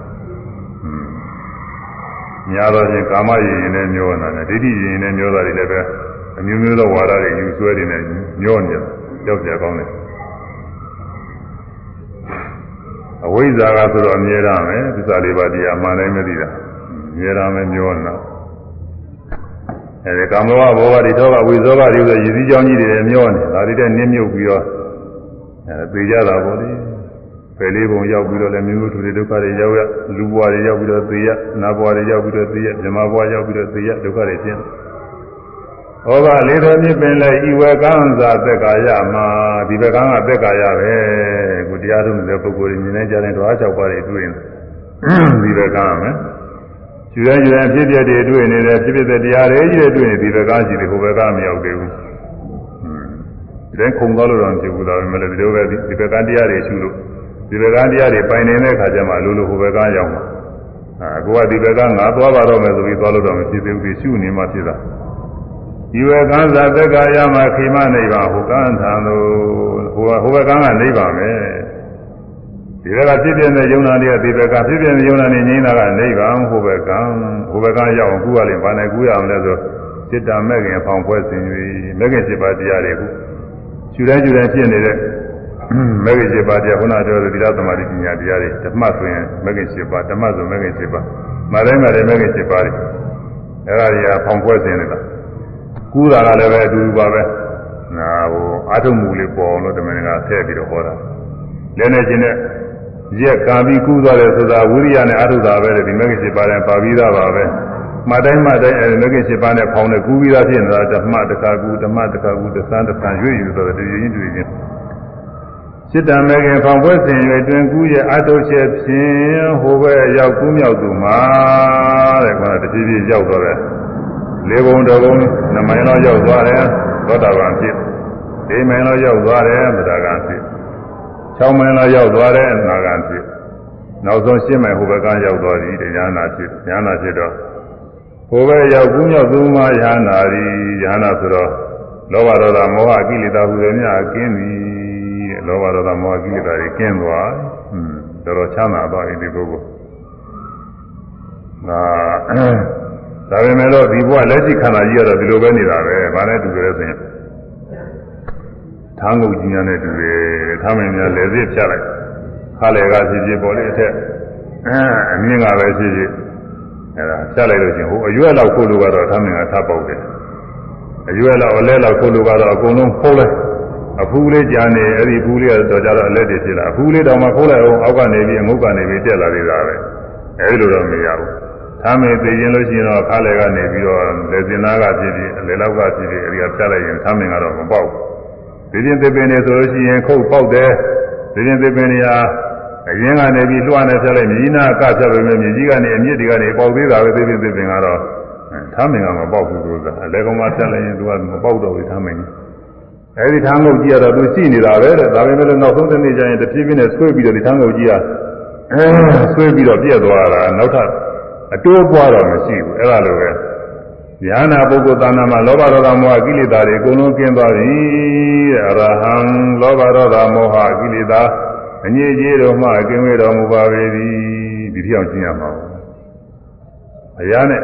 [2.51, 5.79] များသောဖြင့်ကာမရေရင်နဲ့မျောနေတာဒိဋ္ဌိရေရင်နဲ့မျောတာတွေလည်းပဲ
[6.39, 8.01] အမျိုးမျိုးသောဝါဒတွေယူဆွဲနေတယ်
[8.41, 8.83] မျောနေတယ်
[9.25, 9.89] ကြောက်ကြကောင်းတယ်
[13.25, 16.47] အဝိဇ္ဇာကဆိုတော့အမြဲတမ်းပဲသစ္စာလေးပါးတရားမှန်တိုင်းမသိတာ
[17.11, 18.15] အမြဲတမ်းပဲမျောနေတာ
[20.05, 24.63] အဲဒီကာမဝဘောဂတွေတော့ဝိဇောဂတွေဆိုရည်စည်းကြောင်းကြီးတွေမျောနေဒါတွေတဲ့နင်းမြုပ်ပြီးတော့
[25.67, 26.69] အဲသိကြတာပေါ့လေ
[27.57, 29.79] ဖယ်လေးပုံရောက်ပြီးတော့လည်းမျိုးမျိုးထူတွေဒုက္ခတွေရောက်ရ
[30.17, 31.29] လူဘဝတွေရောက်ပြီးတော့သိရ
[31.61, 34.57] နာဘဝတွေရောက်ပြီးတော့သိရဇမဘဝရောက်ပြီးတော့သိရဒုက္ခတွေဖြစ်
[36.09, 39.25] ဩဃလေးတော်မြစ်ပင်လဲဤဝကံသာသက်ကာယမှာ
[39.67, 40.93] ဒီဘကံကသက်ကာယပဲ
[41.67, 44.33] ခုတရားထုံးတဲ့ပုဂ္ဂိုလ်တွေမြင်နေကြတဲ့ဓဝါ၆ပါးတွေတွေ့ရင်
[45.43, 46.15] ဒီဘကံမယ်
[47.15, 51.91] ယူရယူရဖြစ်ဖြစ်တွေတွေ့နေတယ်ဖြစ်ဖြစ်တဲ့တရားတွေကြီးတွေတွေ့နေဒီဘကရှိတယ်ဟိုဘကမရောက်သေးဘူး။
[53.79, 56.95] ဒါခုံသွားလို့တော့မဖြစ်ဘူးဒါပေမဲ့ဒီလိုပဲဒီဘကတရားတွေရှုလို့
[57.49, 60.21] ဒီဘကတရားတွေပိုင်နေတဲ့ခါကျမှလိုလိုဟိုဘကရောက်မှာ။
[61.01, 64.75] အာကိုကဒီဘကငါသွားပါတော့မယ်ဆိုပြီးသွားလို့တော့မဖြစ်သေးဘူးဒီရှုနေမှဖြစ်တာ။
[65.93, 69.25] ဒီဝကံသာတက္ကရာမခိမနိဗ္ဗာန်ဟိုကံထံသို့
[69.93, 71.31] ဟိုဟိုဘကံကနိဗ္ဗာန်ပဲ။
[72.83, 76.99] ဒီဘက်ကဖြစ်ပြတဲ့ယုံနာတွေကဒီဘက်ကဖြစ်ပြတဲ့ယုံနာတွေငြိမ်းတာကနိဗ္ဗာန်ဟိုဘကံ
[77.51, 79.57] ဟိုဘကံရောက်အောင်ကူရလိမ့်ဘာနဲ့ကူရအောင်လဲဆို
[80.09, 81.41] စိတ္တမဲ့ခင်ဖောင်ဖွဲစဉ်၍
[81.99, 83.05] မဲ့ခင်7ပါးတရားတွေခု
[83.93, 84.95] ခြူတိုင်းခြူတိုင်းဖြစ်နေတဲ့
[86.05, 91.05] မဲ့ခင်7ပါးတရားခုနပြောတဲ့သီလသမာဓိပညာတရားတွေဓမ္မဆိုရင်မဲ့ခင်7ပါးဓမ္မဆိုမဲ့ခင်7ပါး
[91.53, 92.71] မတိုင်းမတိုင်းမဲ့ခင်7ပါးတွေ
[93.67, 94.99] အဲ့ဒါတွေကဖောင်ဖွဲစဉ်နေတာ
[95.93, 97.21] ကူတာကလည်းပဲအတူတူပါပဲ
[97.97, 100.93] နာဟိုအာထုံမှုလေးပေါ်အောင်လို့တမန်ကထည့်ပြီးတော့ဟောတာ
[101.79, 102.35] လဲနေခြင်းနဲ့
[103.21, 107.43] ရက်ကံပြီးကူးသွားတယ်ဆိုတာဝိရိယနဲ့အထုတာပဲလေဒီမဂ္ဂင်7ပါးနဲ့ပါပြီးသားပါပဲ
[108.09, 114.47] မှတ်တိုင်းမှတ်တိုင်းအဲမဂ္ဂင်7ပါးနဲ့ဖောင်းနဲ့ကူးပြီးသားဖြစ်နေတာဓမ္မတခါကူဓမ္မတခါကူသစမ်းတဆန်ရွေ့ယူဆိုတော့တည်ရင်တွေ့ရင်
[115.91, 121.19] စိတ္တမဂ္ဂင်ဖောင်းပွဲစဉ်၍တွင်ကူးရဲ့အထုချက်ဖြင့်ဟိုဘက်ရောက်ကူးမြောက်သူမှာ
[122.23, 123.57] တဲ့ကွာတဖြည်းဖြည်းရောက်တော့တယ်
[124.49, 125.25] လေးဘုံတစ်ဘုံနှ
[125.59, 126.63] စ်မိုင်လောက်ရောက်သွားတယ်
[127.07, 127.75] သောတာပန်ဖြစ်
[128.49, 130.41] လေးမိုင်လောက်ရောက်သွားတယ်သဒ္ဒါကံဖြစ်
[131.37, 133.23] 6မိုင်လောက်ရောက်သွားတယ်အနာဂံဖြစ်
[134.05, 137.33] နောက်ဆုံး10မိုင်ဟိုဘက်ကရောက်သွားပြီတရားနာဖြစ်ဉာဏဖြစ်တော့
[138.29, 140.43] ဟိုဘက်ရောက်ကူးမြောက်သူမှာဉာဏရီ
[140.83, 141.49] ဉာဏဆိုတော့
[142.13, 144.51] လောဘဒေါသမောဟကိလေသာဟူသည်များကင်းပြီ
[145.29, 147.29] တဲ့လောဘဒေါသမောဟကိလေသာတွေကင်းသွား
[147.69, 147.93] ဟွန်း
[148.25, 149.65] တော်တော်ချမ်းသာသွားပြီဒီပုဂ္ဂိုလ်
[151.67, 151.81] ငါ
[153.31, 156.97] ဒါပေမဲ့လို့ဒီဘဝလက်ရှိခန္ဓာကြီးကတော့ဒီလိုပဲနေတာပဲ။ဘာနဲ့တူကြလဲဆိုရင်
[158.99, 160.21] ထားငုတ်ကြီးများနဲ့တူတယ်။
[160.61, 161.85] ထားမင်းများလက်စစ်ဖြတ်လိုက်။
[162.59, 163.91] ခါလေကဖြစ်ဖြစ်ပေါ်လေအထက်
[165.13, 166.09] အမြင့်ကပဲဖြစ်ဖြစ်
[166.97, 169.99] အဲဒါဖြတ်လိုက်လို့ချင်းဟိုအရွက်လောက်ခိုးလို့ကတော့ထားမင်းကထပ်ပေါက်တယ်။
[171.09, 173.33] အရွက်လောက်အလဲလောက်ခိုးလို့ကတော့အကုန်လုံးဖုံးလိုက်။
[174.01, 179.75] အဖူးလေးကြာနေအဲ့ဒီဖူးလေးကတော့ကြာတော့အလက်တွေဖြစ်လာအဖူးလေးတောင်မှခိုးလိုက်အောင်အောက်ကနေပြီးအငုတ်ကနေပြီးတက်လာသေးတာပဲ။
[180.41, 181.31] အဲဒီလိုတော့မရဘူး။
[181.83, 184.01] သာမေသိရင်လို့ရှိရင်တော့ခါလေကနေပြီးတော့
[184.31, 188.01] လက်စင်သားကဖြစ်ပြီးအလေလောက်ကဖြစ်ပြီးအဲဒီကဖြတ်လိုက်ရင်သာမင်ကတော့မပေါက်ဘူး။
[188.71, 190.69] ဒီပြင်သစ်ပင်တွေဆိုလို့ရှိရင်ခုတ်ပေါက်တယ်။
[191.33, 192.17] ဒီပြင်သစ်ပင်တွေဟာ
[192.89, 197.99] အရင်ကနေပြီးလွှမ်းနေဖြတ်လိုက်မြည်နာကဖြတ်ပေမဲ့မြည်ကြီးကနေအမြင့်တွေကနေပေါက်သေးတာပဲသစ်ပင်သစ်ပင်ကတော့
[198.73, 202.29] သာမင်ကမပေါက်ဘူးဆိုတာအလေကောင်မှဖြတ်လိုက်ရင်သူကမပေါက်တော့ဘူးသာမင်ကြီး။
[203.19, 207.91] အဲဒီထမ်းငုတ်ကြီးကတော့သူရှိနေတာပဲတဲ့ဒါပေမဲ့လည်းနောက်ဆုံးတစ်နေ့ကျရင်တဖြည်းဖြည်းနဲ့ဆွေးပြီးတော့ဒီထမ်းငုတ်ကြီးက
[208.73, 208.85] အဲ
[209.33, 210.87] ဆွေးပြီးတော့ပြက်သွားတာနောက်ထပ်
[211.53, 213.29] အတိုးပွားတော့မရှိဘူးအဲ့ဒါလိုပဲ
[214.27, 217.71] ဉာဏပုဂ္ဂိုလ်သာနာမှာလောဘဒေါသမောဟကိလေသာတွေအကုန်လုံးကျင်းသွားပြီ
[218.51, 219.13] တဲ့အရဟံ
[219.61, 221.21] လောဘဒေါသမောဟကိလေသာ
[221.85, 224.11] အငြိအကျေးတော်မှကင်းဝေတော်မူပါပေသည်
[224.73, 225.65] ဒီတိအောင်ကျင့်ရမှာပါ
[227.21, 227.61] အရာနဲ့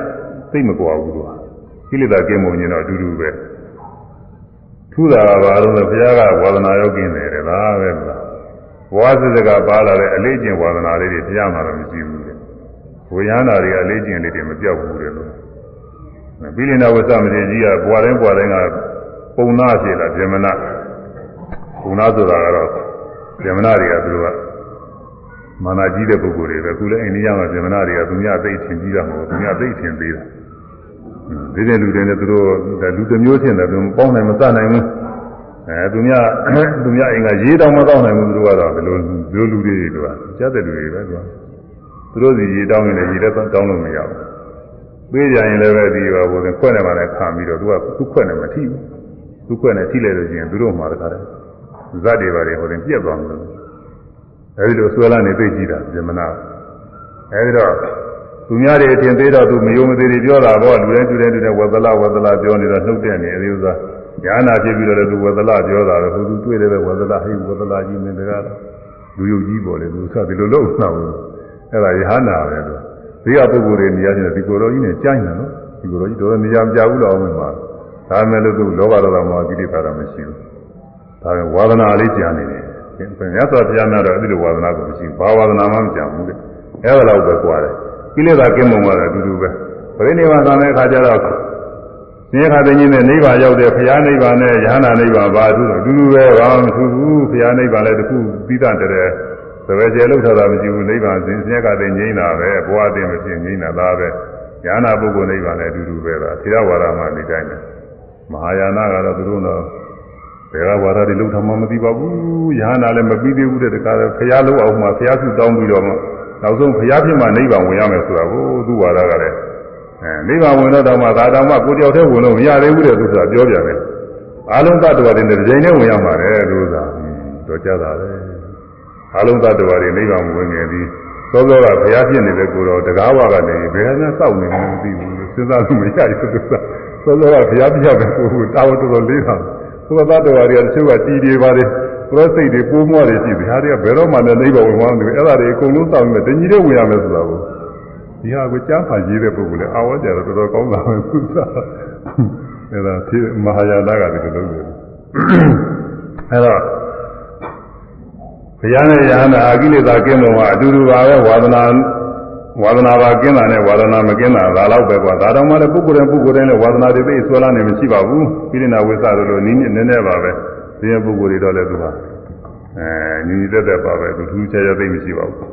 [0.52, 1.32] သိမကွာဘူးလို့
[1.90, 3.30] ကိလေသာကင်းမှုညင်တော့အတူတူပဲ
[4.92, 8.22] ထူတာကဘာလို့လဲဘုရားကဝါဒနာရောကင်းတယ်တဲ့လားပဲလား
[8.96, 12.27] ဘဝစစ်စကပါလာတဲ့အလေးကျင့်ဝါဒနာလေးတွေဘုရားမှာတော့မရှိဘူးတဲ့
[13.14, 15.30] ဝိညာဏတွေကလေးကျင့်လေးတွေမပြောက်ဘူးတဲ့လို့
[16.56, 18.56] ဘိလိနာဝသမတိကြီးကဘွာတိုင်းဘွာတိုင်းက
[19.36, 20.48] ပုံနာဖြစ်လာဗြဟ္မဏ
[21.82, 22.70] ပုံနာဆိုတာကတော့
[23.44, 24.48] ဗြဟ္မဏတွေကသူတို့က
[25.64, 30.24] မာနာကြီးတဲ့ပုဂ္ဂိုလ်တွေပဲအခုလည်းအိန္ဒိယမှာဗြဟ္မဏတွေကသူများသိထင်ကြီးတာမဟုတ်ဘူးသူများသိထင်သေးတာ
[31.56, 32.46] ဒီတဲ့လူတွေနဲ့သူတို့
[32.98, 34.84] လူတစ်မျိုးချင်းတယ်သူပေါင်းနိုင်မစနိုင်ဘူး
[35.70, 36.26] အဲသူများ
[36.84, 38.96] သူများအိမ်ကရေးတောင်မတော့နိုင်ဘူးသူတို့ကတော့ဘယ်လို
[39.34, 40.08] လူလူတွေတွေက
[40.38, 41.47] ကြားတဲ့လူတွေပဲသူက
[42.12, 44.20] သူတို့စီရေတောင်းရင်လည်းရေလည်းတောင်းလို့မရဘူး
[45.12, 48.82] ပေးကြရင်လည်းပဲဒီပါဘုရင်ခွက်နဲ့မှလည်းခံပြီးတော့သူကသူ့ခွက်နဲ့မထိဘူး
[49.48, 51.26] သူ့ခွက်နဲ့ထိလိုက်လို့ရှိရင်သူတို့မှာတခါတည်း
[52.04, 53.36] ဇတ်တွေပါတွေဟိုရင်ပြက်သွားမှာ
[54.60, 56.28] အဲဒီလိုဆွဲလာနေသိကြည့်တာဇမနာ
[57.34, 57.74] အဲဒီတော့
[58.48, 63.74] သူများတွေအထင်သေးတော့သူမယုံမသေးတွေပြောတာပေါ့လူတိုင်းလူတိုင်းလူတိုင်းဝသလဝသလပြောနေတော့နှုတ်တဲ့နေအဲဒီဥစ္စာ
[64.24, 68.44] ညာနာဖြစ်ပြီးတော့လည်းသူဝသလပြောတာတော့သူတွေ့တယ်ပဲဝသလဟိဝသလကြီးမင်းတကား
[69.18, 70.98] လူယုတ်ကြီးပေါ်လေသူစသည်လိုလုပ်နှောက်
[71.72, 72.82] အဲ့ဒါယဟနာပဲလို့
[73.24, 75.50] ဒီကပုဂ္ဂိုလ်တွေနေရာချင်းဒီကိုယ်တော်ကြီးနဲ့ကြိုင်းတယ်နော်
[75.82, 77.50] ဒီကိုယ်တော်ကြီးတော်တော်နေရာမပြဘူးတော့မှမှာ
[78.10, 80.38] ဒါမဲ့လို့သူလောဘဒေါသမောဟကိလေသာတော့မရှိဘူး
[81.24, 82.64] ဒါပေမဲ့ဝါဒနာလေးကြံနေတယ်
[82.98, 86.34] မြတ်စွာဘုရားများတော့အဲ့ဒီလိုဝါဒနာကိုမရှိဘူးဘာဝါဒနာမှမကြံဘူးလေ
[86.84, 87.74] အဲ့ဒါတော့ပဲကြွားတယ်
[88.16, 89.50] ကိလေသာကင်းမုံကတော့အတူတူပဲ
[89.98, 91.26] ပရိနိဗ္ဗာန်သံတဲ့အခါကျတော့သ
[92.40, 98.18] င်္ခါသိင်းနဲ့နိဗ္ဗာန်ရောက်တဲ့ဘုရားနိဗ္ဗာန်နဲ့ယဟနာနိဗ္ဗာန်ဘာအတူတူတူပဲဘာမှမထူးဘူးဘုရားနိဗ္ဗာန်လည်းတစ်ခု
[98.48, 99.08] ပြီးသားတဲ့
[99.68, 104.08] သဘယ်ကျေလောက်ထားတာမရှိဘူးနိဗ္ဗာန်စဉ်ဆင်းရဲကတည်းငြိမ်းတာပဲဘဝတည်းမဖြစ်ငြိမ်းတာဒါပဲ
[104.66, 107.58] ဉာဏပုဂ္ဂိုလ်နိဗ္ဗာန်လည်းအတူတူပဲလားထေရဝါဒမှာဒီတိုင်းပဲ
[108.32, 109.62] မဟာယာနကတော့သူတို့တော့
[110.52, 115.94] ဘယ်ကဝါဒတွေလောက်ထားမှမသိပါဘူးယဟနာလည်းမပြီးသေးဘူးတဲ့တခါတော့ဖရာလို့အောင်မှဖရာစုတောင်းပြီးတော့မှ
[116.42, 119.36] နောက်ဆုံးဖရာဖြစ်မှနိဗ္ဗာန်ဝင်ရမယ်ဆိုတာကိုသူ့ဝါဒကလည်း
[120.04, 123.80] အဲနိဗ္ဗာန်ဝင်တော့တော့မှဒါတောင်မှကိုတယောက်တည်းဝင်လို့မရသေးဘူးတဲ့သူဆိုတာပြောပြတယ်
[124.52, 126.84] အာလုံးသတ္တဝါတွေနဲ့တစ်ချိန်နဲ့ဝင်ရမှာတဲ့သူဆိုတာ
[127.48, 128.27] တော့ကြတာပဲ
[129.16, 130.88] အလုံးသတ္တဝါတွေနိဗ္ဗာန်ဝင်ငယ်ပြီး
[131.32, 139.36] သောသောကဘုရားဖြစ်နေတဲ့ကိုယ်တော်တကားဝါကနေဘယ်နဲ့စောက်နေမှမသိဘူးစဉ်းစားလို့မရဘူးသူကသောသောကဘုရားပြောတဲ့ကိုယ်ကိုတာဝန်တော်တော်လေးတာ
[139.86, 141.68] သောသတ္တဝါတွေကတချို့ကတီးတွေပါတယ်
[142.10, 147.40] ပရောစိတ်တွေပိုးမွားတွေရှိတယ်ဟာတွေကဘယ်တော့မှလည်းနိဗ္ဗာန်ဝင်မှမသိဘူးအဲ့ဒါတွေအကုန်လုံးစောက်နေတယ်တညီတဲ့ဝင်ရမယ်ဆိုတာကို
[148.22, 151.50] ဒီဟာကိုကြားဖန်ရေးတဲ့ပုဂ္ဂိုလ်လည်းအာဝါကြတော့တော်တော်ကောင်းတာပဲသူစား
[152.72, 154.64] အဲ့ဒါဒီမဟာယာနကဒီလိုလုပ်တယ်
[156.32, 156.62] အဲ့တော့
[158.62, 161.64] ဘုရားနဲ့ယဟန္တာအကိလေသာကင်းလို့ကအတူတူပါပဲဝါဒနာ
[162.62, 170.32] ဝါဒနာပါကင်းတာနဲ့ဝါဒနာမကင်းတာဒါတော့ပဲကွာဒါတော့မှလည်းပုဂ္ဂိုလ်တိုင်းပုဂ္ဂိုလ်တိုင်းလည်းဝါဒနာတွေသိဆွဲလာနေမရှိပါဘူးပိဋိနာဝိသတို့လိုနည်းနည်းနည်းနည်းပါပဲ
[170.80, 171.90] ဒီပုဂ္ဂိုလ်တွေတော့လည်းသူဟာ
[172.78, 172.90] အဲ
[173.28, 175.50] ညီတက်တက်ပါပဲသူထူးခြားခြားသိမရှိပါဘူး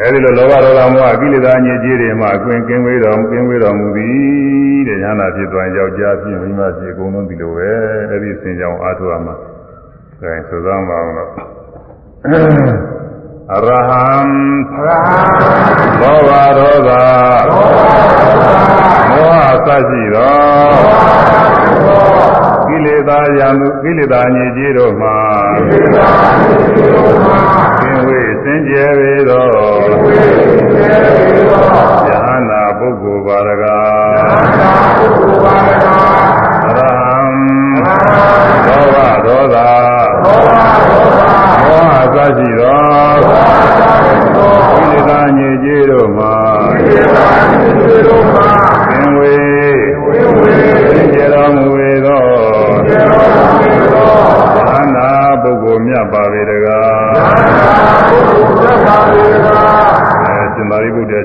[0.00, 7.70] အဲဒီလိုလောဘဒေါသမောဟကိလေသာညစ်ကြေးတွေမှာအကွင်ကင်းဝေးတော်ကင်းဝေးတော်မူသည်တဲ့ညာနာဖြစ်သွားယောက်ျားဖြစ်မိန်းမဖြစ်အကုန်လုံးဒီလိုပဲ
[8.10, 9.34] အဲဒီစင်ကြောင်အားထုတ်ရမှာ
[10.22, 11.65] အဲဆိုသမ်းပါအောင်တော့အ
[12.32, 12.34] ရ
[13.88, 14.16] ဟံ
[16.00, 16.90] လောဘဒေါသ
[19.10, 20.36] မောဟစရှိသော
[22.68, 23.48] ကိလေသာယံ
[23.82, 25.18] ကိလေသာညစ်ကြေးတို့မှာ
[27.80, 29.46] ကင်းဝေးစင်ကြယ်ပေသော
[32.08, 33.64] ယဟနာပုဂ္ဂိုလ်ပါရက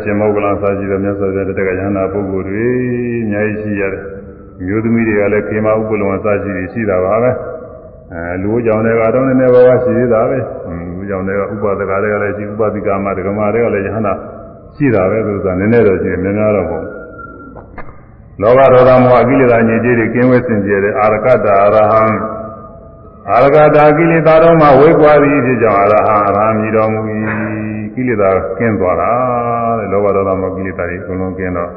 [0.06, 2.66] ရိပုတ္တရာရှင်မောဂလန်စာရှိတဲ့မြတ်စွာဘုရားတက္ကရာနာပုဂ္ဂိုလ်တွေ
[3.24, 4.04] အများကြီးရှိရတယ်
[4.66, 7.32] မျိုးသမီးတွေကလည်းခေမဥပ္ပလုံအစရှိတွေရှိတာပါပဲ
[8.14, 10.38] အဲလူကြောင့်လည်းကတော့နည်းနည်းပါးပါးရှိသေးတာပဲ
[10.98, 14.14] လူကြောင့်လည်းဥပဒကတွေကလည်းရှိဥပဒိကမဒကမာတွေကလည်းယဟနာ
[14.76, 16.88] ရှိတာပဲသူကနည်းနည်းတော့ရှိတယ်များများတော့မဟုတ်
[18.42, 22.04] လောဘဒေါသမောဟကိလေသာညစ်ကြေးတွေကင်းဝဲစင်ကြယ်တဲ့အာရကတအရဟံ
[23.30, 27.02] အာရကတာကိလေသာတော်မှာဝေကွာသည်ဖြစ်ကြောင်းအရဟံအရဟံမြည်တော်မူ၏
[27.94, 29.10] ကိလေသာကင်းသွားတာ
[29.80, 31.70] တဲ့လောဘဒေါသမောဟကိလေသာတွေအကုန်လုံးကင်းတော့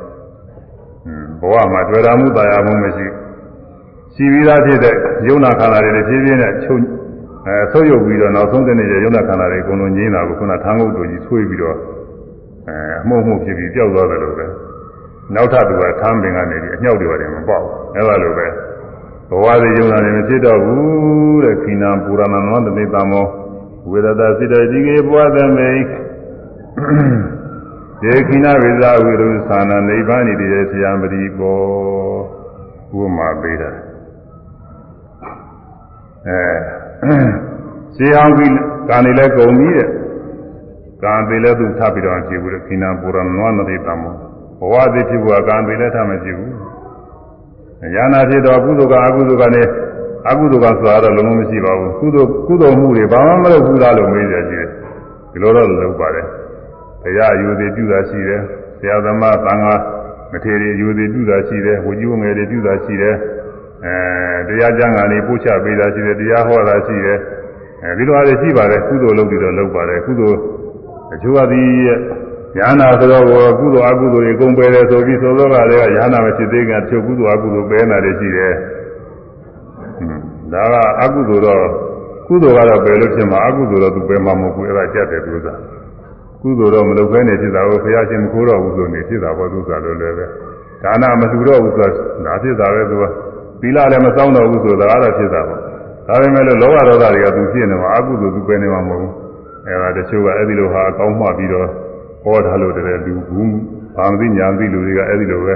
[1.41, 3.07] ဘဝမှာတွေ့တာမှုတာယာမှုမရှိ
[4.15, 4.95] ရှိပြီးသားဖြစ်တဲ့
[5.29, 6.81] ယုံနာခန္ဓာတွေလည်းဖြည်းဖြည်းနဲ့ချုပ်
[7.47, 11.77] အဲဆုပ်ယုပ်ပြီးတော့နောက်ဆုံးတဲ့နေ့ကျယုံနာခန္ဓာတွေအကုန်လုံးငြိမ်းတာကိုခုနထမ်းကုတ်တို့ကြီးဆွေးပြီးတော့
[12.69, 14.47] အဲအမှုမှုဖြစ်ပြီးပျောက်သွားတယ်လို့ပဲ
[15.35, 17.63] နောက်ထပ်သူကထမ်းပင်ကနေပြီးအညှောက်တွေပါတယ်မပေါ့
[17.97, 18.47] အဲလိုပဲ
[19.29, 23.27] ဘဝတွေယုံနာနေမဖြစ်တော့ဘူးတဲ့ခိနာပူရဏနောတနိတမော
[23.91, 25.71] ဝေဒတာစိတ္တတိကေဘဝသမေ
[28.03, 31.63] ဒေခိနာဝိဇာဝိရုသာနာနိဗ္ဗာန်ဤတည်းဆရာမတိဘော
[32.99, 33.71] ဥပမာပေးတာ
[36.27, 36.43] အဲ
[37.97, 38.53] ရှင်းအောင်ကြီး
[38.89, 39.89] ကာနေလဲကုန်ပြီတဲ့
[41.03, 44.15] ကာသေးလဲသူထပ်ပြီးတော့ကြည့်ဘူးတဲ့ခိနာပူရဏနောတနိတမော
[44.61, 46.55] ဘဝသည်ဖြစ်ဘူးကကာသေးလဲထပ်မကြည့်ဘူး
[47.95, 49.71] ဉာဏဖြစ်တော့ကုသိုလ်ကအကုသိုလ်ကလည်း
[50.29, 54.69] အကုသိုလ်ကဆိုတာတော့လုံးဝမရှိပါဘူးကုသိုလ်ကုသိုလ်မှုတွေဘာမှမလုပ်ဘူးလားလို့မေးကြရှိတယ်
[55.33, 56.27] ဒီလိုတော့လုပ်ပါတယ်
[57.05, 58.41] တရားအယူသေးပြုတာရှိတယ်
[58.81, 59.75] ဆရာသမားသံဃာ
[60.33, 63.15] မထေရအယူသေးပြုတာရှိတယ်ဝကြီးဝငယ်တွေပြုတာရှိတယ်
[63.85, 67.19] အဲတရားကျမ်းဂန်တွေပို့ချပေးတာရှိတယ်တရားဟောတာရှိတယ်
[67.83, 70.39] အဲဒီလိုအားဖြင့်ရှိပါတယ်ကုသိုလ်လုပ်ပြီးတော့လုပ်ပါတယ်ကုသိုလ်
[71.15, 71.69] အကျိုးအသည်
[72.57, 73.25] ညာနာဆိုတော့
[73.61, 78.53] ကုသိုလ်အကုသိုလ်တွေအကုန်ပယ်တယ်ဆိုပြီးသောသောကလည်းညာနာမဖြစ်သေးခင်ချုပ်ကုသိုလ်အကုသိုလ်ပယ်နေတာတွေရှိတယ်
[80.53, 81.63] ဒါကအကုသိုလ်တော့
[82.29, 85.49] ကုသိုလ်ကတော့ပယ်လို့ဖြစ်မှာအကုသိုလ်တော့သူပယ်မှာမဟုတ်ဘူးအဲ့ဒါကြက်တယ်သူက
[86.45, 90.27] ကုသိုလ်တော့မလုပ်ဘဲနေဖြစ်တာကိုဘုရားရှင်မခိုးတော့ဘူးဆိုနေဖြစ်တာပေါ့သူကလည်းလည်းပဲ
[90.83, 91.95] ဒါနမလှူတော့ဘူးဆိုတာ
[92.27, 93.05] ဒါဖြစ်တာပဲသူက
[93.61, 95.61] သီလလည်းမစောင့်တော့ဘူးဆိုတာကတော့ဖြစ်တာပေါ့
[96.09, 99.13] ဒါပေမဲ့လို့လောဘဒေါသတွေကသူဖြစ်နေမှာအကုသိုလ်သူပယ်နေမှာမဟုတ်ဘူး
[99.67, 101.69] အဲ့ဒါတချို့ကအဲ့ဒီလိုဟာအကောင်းမှပြီးတော့
[102.25, 103.53] ဟောထားလို့တည်းလူဘူး
[103.97, 105.55] ဘာမသိညာသိလူတွေကအဲ့ဒီလိုပဲ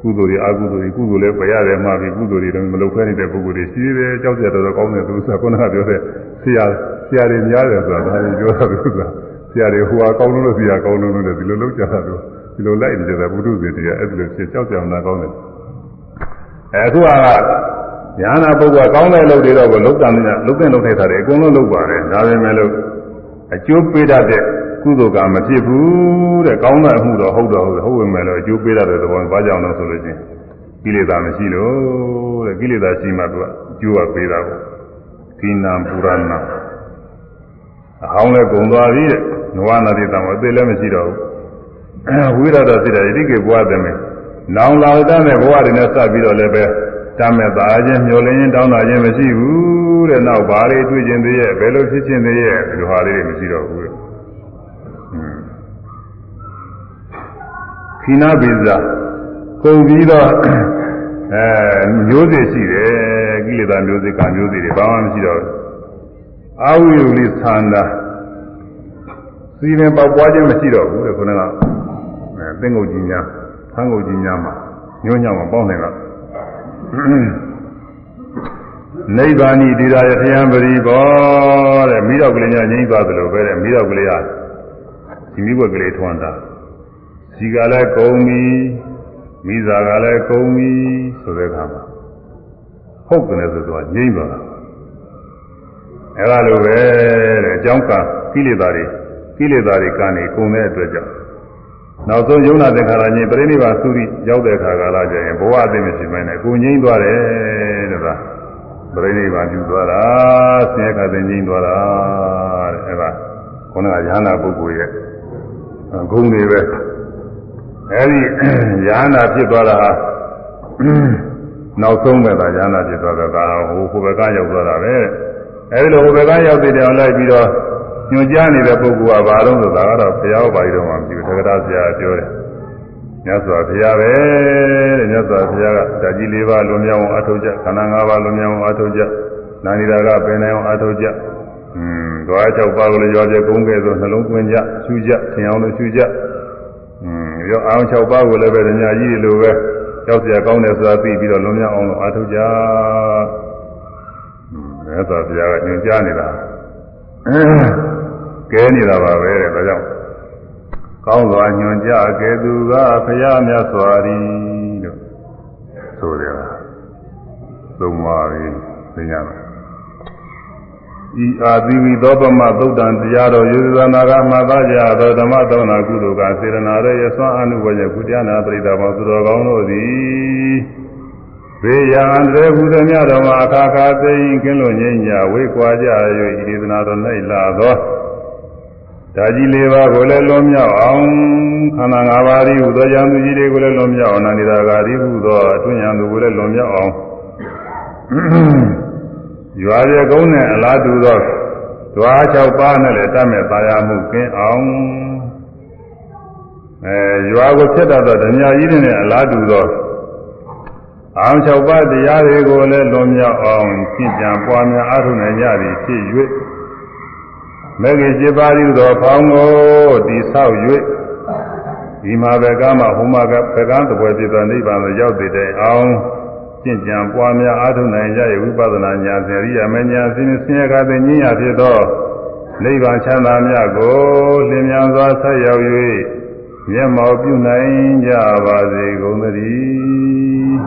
[0.00, 6.00] ကုသိုလ်တွေအကုသိုလ်တွေကုသိုလ်လည်းပယ်ရတယ်မှပြီးကုသိုလ်တွေတော့မလုပ်ခဲနေတဲ့ပုဂ္ဂိုလ်တွေရှိသေးတယ်ကြောက်ကြတော်တော်ကောင်းတယ်သူကခုနကပြောတဲ့
[6.42, 6.64] ဆရာ
[7.08, 9.00] ဆရာတွေများတယ်ဆိုတာဒါကြီးပြောတာသူက
[9.52, 12.14] ဆရာတွေဟိုဟာကောင်းလို့ဆရာကောင်းလို့လည်းဒီလိုလုပ်ကြတာသူ
[12.54, 15.32] ဒီလိုလိုက်နေကြတာဘုရုဇေတရားအဲ့ဒီလိုဖြစ်ကြောက်ကြအောင်နာကောင်းတယ်
[16.86, 17.08] အခုက
[18.20, 22.70] ညာနာပုဂ္ဂိုလ်ကောင်းတဲ့လုပ်တွေတော့ကိုလုတ်တန်နေလုတ်တဲ့လုပ်ထိုက်တာတွေအကုန်လုံးလုပ်ပါတယ်ဒါပေမဲ့လို့
[23.54, 24.42] အကျိုးပေးတတ်တဲ့
[24.82, 30.18] ကုသိုလ်ကမဖြစ်ဘူးတဲ့ကောင်းတဲ့အမှုတော့ဟုတ်တော့ဟုတ်ဟုတ်ဝင်မယ်လို့အကျိုးပေးတတ်တဲ့သဘောဘာကြောင့်လဲဆိုလို့ချင်း
[30.84, 34.60] ကိလေသာမရှိလို့တဲ့ကိလေသာရှိမှသူကအကျိုးကပေးတာပေါ့
[35.40, 36.22] ကိနာပူရဏ
[38.04, 39.22] အဟောင်းလည်းဂုံသွားပြီတဲ့
[39.56, 43.92] နဝနာတိတံအသေးလည်းမရှိတော့ဘူးဝိရဒစိတ္တဣတိကေဘဝတမေ
[44.56, 46.64] နောင်လာတဲ့ဘဝတွေနဲ့စပ်ပြီးတော့လည်းပဲ
[47.18, 53.92] တမ်းမဲ့သားခြင်းမျောလင်းခြင်းတောင်းတာခြင်းမရှိဘူးတဲ့နောက်ဘာတွေတွေ့ခြင်းသေးရဲ့ဘယ်လိုဖြစ်ခြင်းသေးရဲ့ဒီလိုဟာလေးတွေမရှိတော့ဘူးတဲ့
[58.02, 58.76] ခိနာပိဇာ
[59.62, 60.28] ကုန်ပြီးတော့
[61.34, 61.46] အဲ
[62.08, 65.42] မျိုးစေ့ရှိတယ်ကိလေသာမျိုးစေ့ကမျိုးစေ့တွေဘာမှမရှိတော့
[66.64, 67.82] အာဝိယုလိသန္တာ
[69.60, 73.24] စီရင်ပေါက်ပွားခြင်းမရှိတော့ဘူးတဲ့ခုနကအဲသင်္ကုတ်ကြီးများ
[73.74, 74.52] သံကုတ်ကြီးများမှာ
[75.04, 75.84] ညွှန်းညောင်းမှာပေါင်းတယ်က
[79.16, 81.04] နိဗ္ဗာန်ဤဒီရာယထယံပရိဘော
[81.90, 84.12] တဲ့မိတော့ကလေးများငြိမ့်သွားသလိုပဲတဲ့မိတော့ကလေးက
[85.32, 86.32] ဒီမိဘကလေးထွန်းတာ
[87.36, 88.42] စီကလည်းကုံပြီ
[89.46, 90.70] မိစားကလည်းကုံပြီ
[91.22, 91.82] ဆိုတဲ့အခါမှာ
[93.08, 94.38] ဟုတ်တယ်ဆိုတော့ငြိမ့်သွားတာ
[96.18, 96.76] အဲဒါလိုပဲ
[97.44, 97.92] တဲ့အကြောင်းက
[98.32, 98.99] ကိလေသာတွေ
[99.40, 101.10] ကိလေသာတွေကနေကုန်တဲ့အတွက်ကြောင့်
[102.08, 107.20] နောက်ဆုံးယုံနာသင်္ခါရချင်းပြိဋိဘာသုရိရောက်တဲ့အခါကာလကျရင်ဘဝအသိမရှိမနဲ့ကိုငိမ့်သွားတယ်
[107.92, 108.14] တဲ့ဒါ
[108.94, 110.02] ပြိဋိဘာပြုသွားတာ
[110.72, 111.76] ဆင်းရဲခါသိငိမ့်သွားတာ
[112.74, 113.08] တဲ့အဲဒါ
[113.72, 114.88] ခုနကယ ahanan ပုဂ္ဂိုလ်ရဲ့
[116.10, 116.60] ဂုဏ်တွေပဲ
[117.92, 118.20] အဲဒီ
[118.86, 119.76] ယ ahanan ဖြစ်သွားတာ
[121.82, 123.36] နောက်ဆုံးပဲဒါယ ahanan ဖြစ်သွားတာက
[123.68, 124.94] ဟိုဟိုဘက်ကရောက်သွားတာပဲ
[125.72, 127.48] အဲဒီလိုဟိုဘက်ကရောက်တဲ့တောင်လိုက်ပြီးတော့
[128.11, 132.29] ညွှန်ကြားနေတဲ့ပုဂ္ဂိုလ်ကဘာလို့ဆိုတာကတော့ဘုရားဟောပါဠိတော်မှာမရှိဘူးသက္ကရာဆရာပြောတယ်
[133.25, 134.09] မြတ်စွာဘုရားပဲ
[134.97, 139.01] တဲ့မြတ်စွာဘုရားကဓာကြီး၄ပါးလွန်မြောက်အောင်အထောက်ကြခန္ဓာ၅ပါးလွန်မြောက်အောင်အထောက်ကြ
[139.65, 141.05] နာနိဒာကပင်နိုင်အောင်အထောက်ကြ
[141.75, 146.01] อืมဓဝါ၆ပါးကိုလည်းရောပြကုန်းကဲဆိုနှလုံးသွင်းကြရှုကြသင်အောင်လို့ရှုကြ
[147.03, 149.51] อืมရောအောင်၆ပါးကိုလည်းပဲညာကြီးလိုပဲ
[150.05, 152.37] ကြောက်เสียကောင်းတယ်ဆိုတာသိပြီးတော့လွန်မြောက်အောင်လို့အထောက်ကြ
[154.51, 156.27] อืมမြတ်စွာဘုရားကညွှန်ကြားနေတာ
[158.52, 159.86] ကဲနေတာပါပဲတဲ့ဒါကြောင့်
[161.06, 162.72] ကောင်းစွာညွှန်ကြားကဲသူက
[163.04, 164.16] ဖရာမြတ်စွာရီ
[164.82, 164.98] လို့
[165.98, 166.58] ဆိုတယ်လား
[167.80, 168.48] သုံးပါပြီ
[168.94, 169.34] သိကြပါ
[171.24, 180.56] ဤအာသီဝီသောပမသုတ်တံတရားတော်ယေသနာကမှသာကြသောဓမ္မသောနာကုသိုလ်ကစေရနာရဲ့ယသွန်အနုဝေယကုတရားနာပရိသဘောသူတော်ကောင်းတို့သည်
[181.62, 185.88] ဘေးရန်တွေဘုဒ္ဓမြတ်တော်မှာအခါခါသိရင်ကင်းလို့ငြိမ်းကြဝေကွာကြ၍
[186.30, 187.74] ဤဒေသနာတော်၌လာသော
[189.16, 191.04] ဒါကြီးလေးပါးကိုလည်းလွန်မြောက်အောင်
[191.76, 196.92] ခန္ဓာ၅ပါးဤဟူသောယံသူကြီးတွေကိုလည်းလွန်မြောက်အောင်နာနေတာဂါရီဟူသောအတွင်းယံသူကိုလည်းလွန်မြောက်အောင်
[199.64, 201.18] ရွာပြေကုန်းနဲ့အလားတူသော
[201.96, 204.64] ဓွား၆ပါးနဲ့လည်းတတ်မဲ့ပါရမှုကင်းအောင်
[206.86, 206.96] အဲ
[207.32, 209.66] ရွာကိုဖြစ်တတ်သောဓမြကြီးတွေနဲ့အလားတူသော
[211.20, 216.02] အောင်၆ပါးတရားတွေကိုလည်းလွန်မြောက်အောင်ရှင်းကြံပွားများအားထုတ်နိုင်ကြသည်ဖြစ်၍
[217.82, 219.50] မေကြီး7ပါးဤသောဖောင်းကို
[220.08, 220.54] တိဆောက်၍
[222.02, 225.90] ဒီမှာပဲကမှဟိုမှာကပကံတပွဲဖြစ်သောနိဗ္ဗာန်ကိုရောက်တည်တဲ့အောင်
[226.62, 231.78] ကျင့်ကြံပွားများအားထုတ်နိုင်ကြ၏ဝိပဿနာဉာဏ်စေရိယမဉာဏ်စင်းစင်းရကတဲ့ဉာဏ်ဖြစ်သော
[232.64, 233.96] နိဗ္ဗာန်ချမ်းသာမြတ်ကို
[234.50, 235.62] လင်းမြန်စွာဆက်ရောက်၍
[236.70, 237.72] မျက်မှောက်ပြုနိုင်
[238.06, 238.12] ကြ
[238.46, 240.60] ပါစေကုန်သတည်း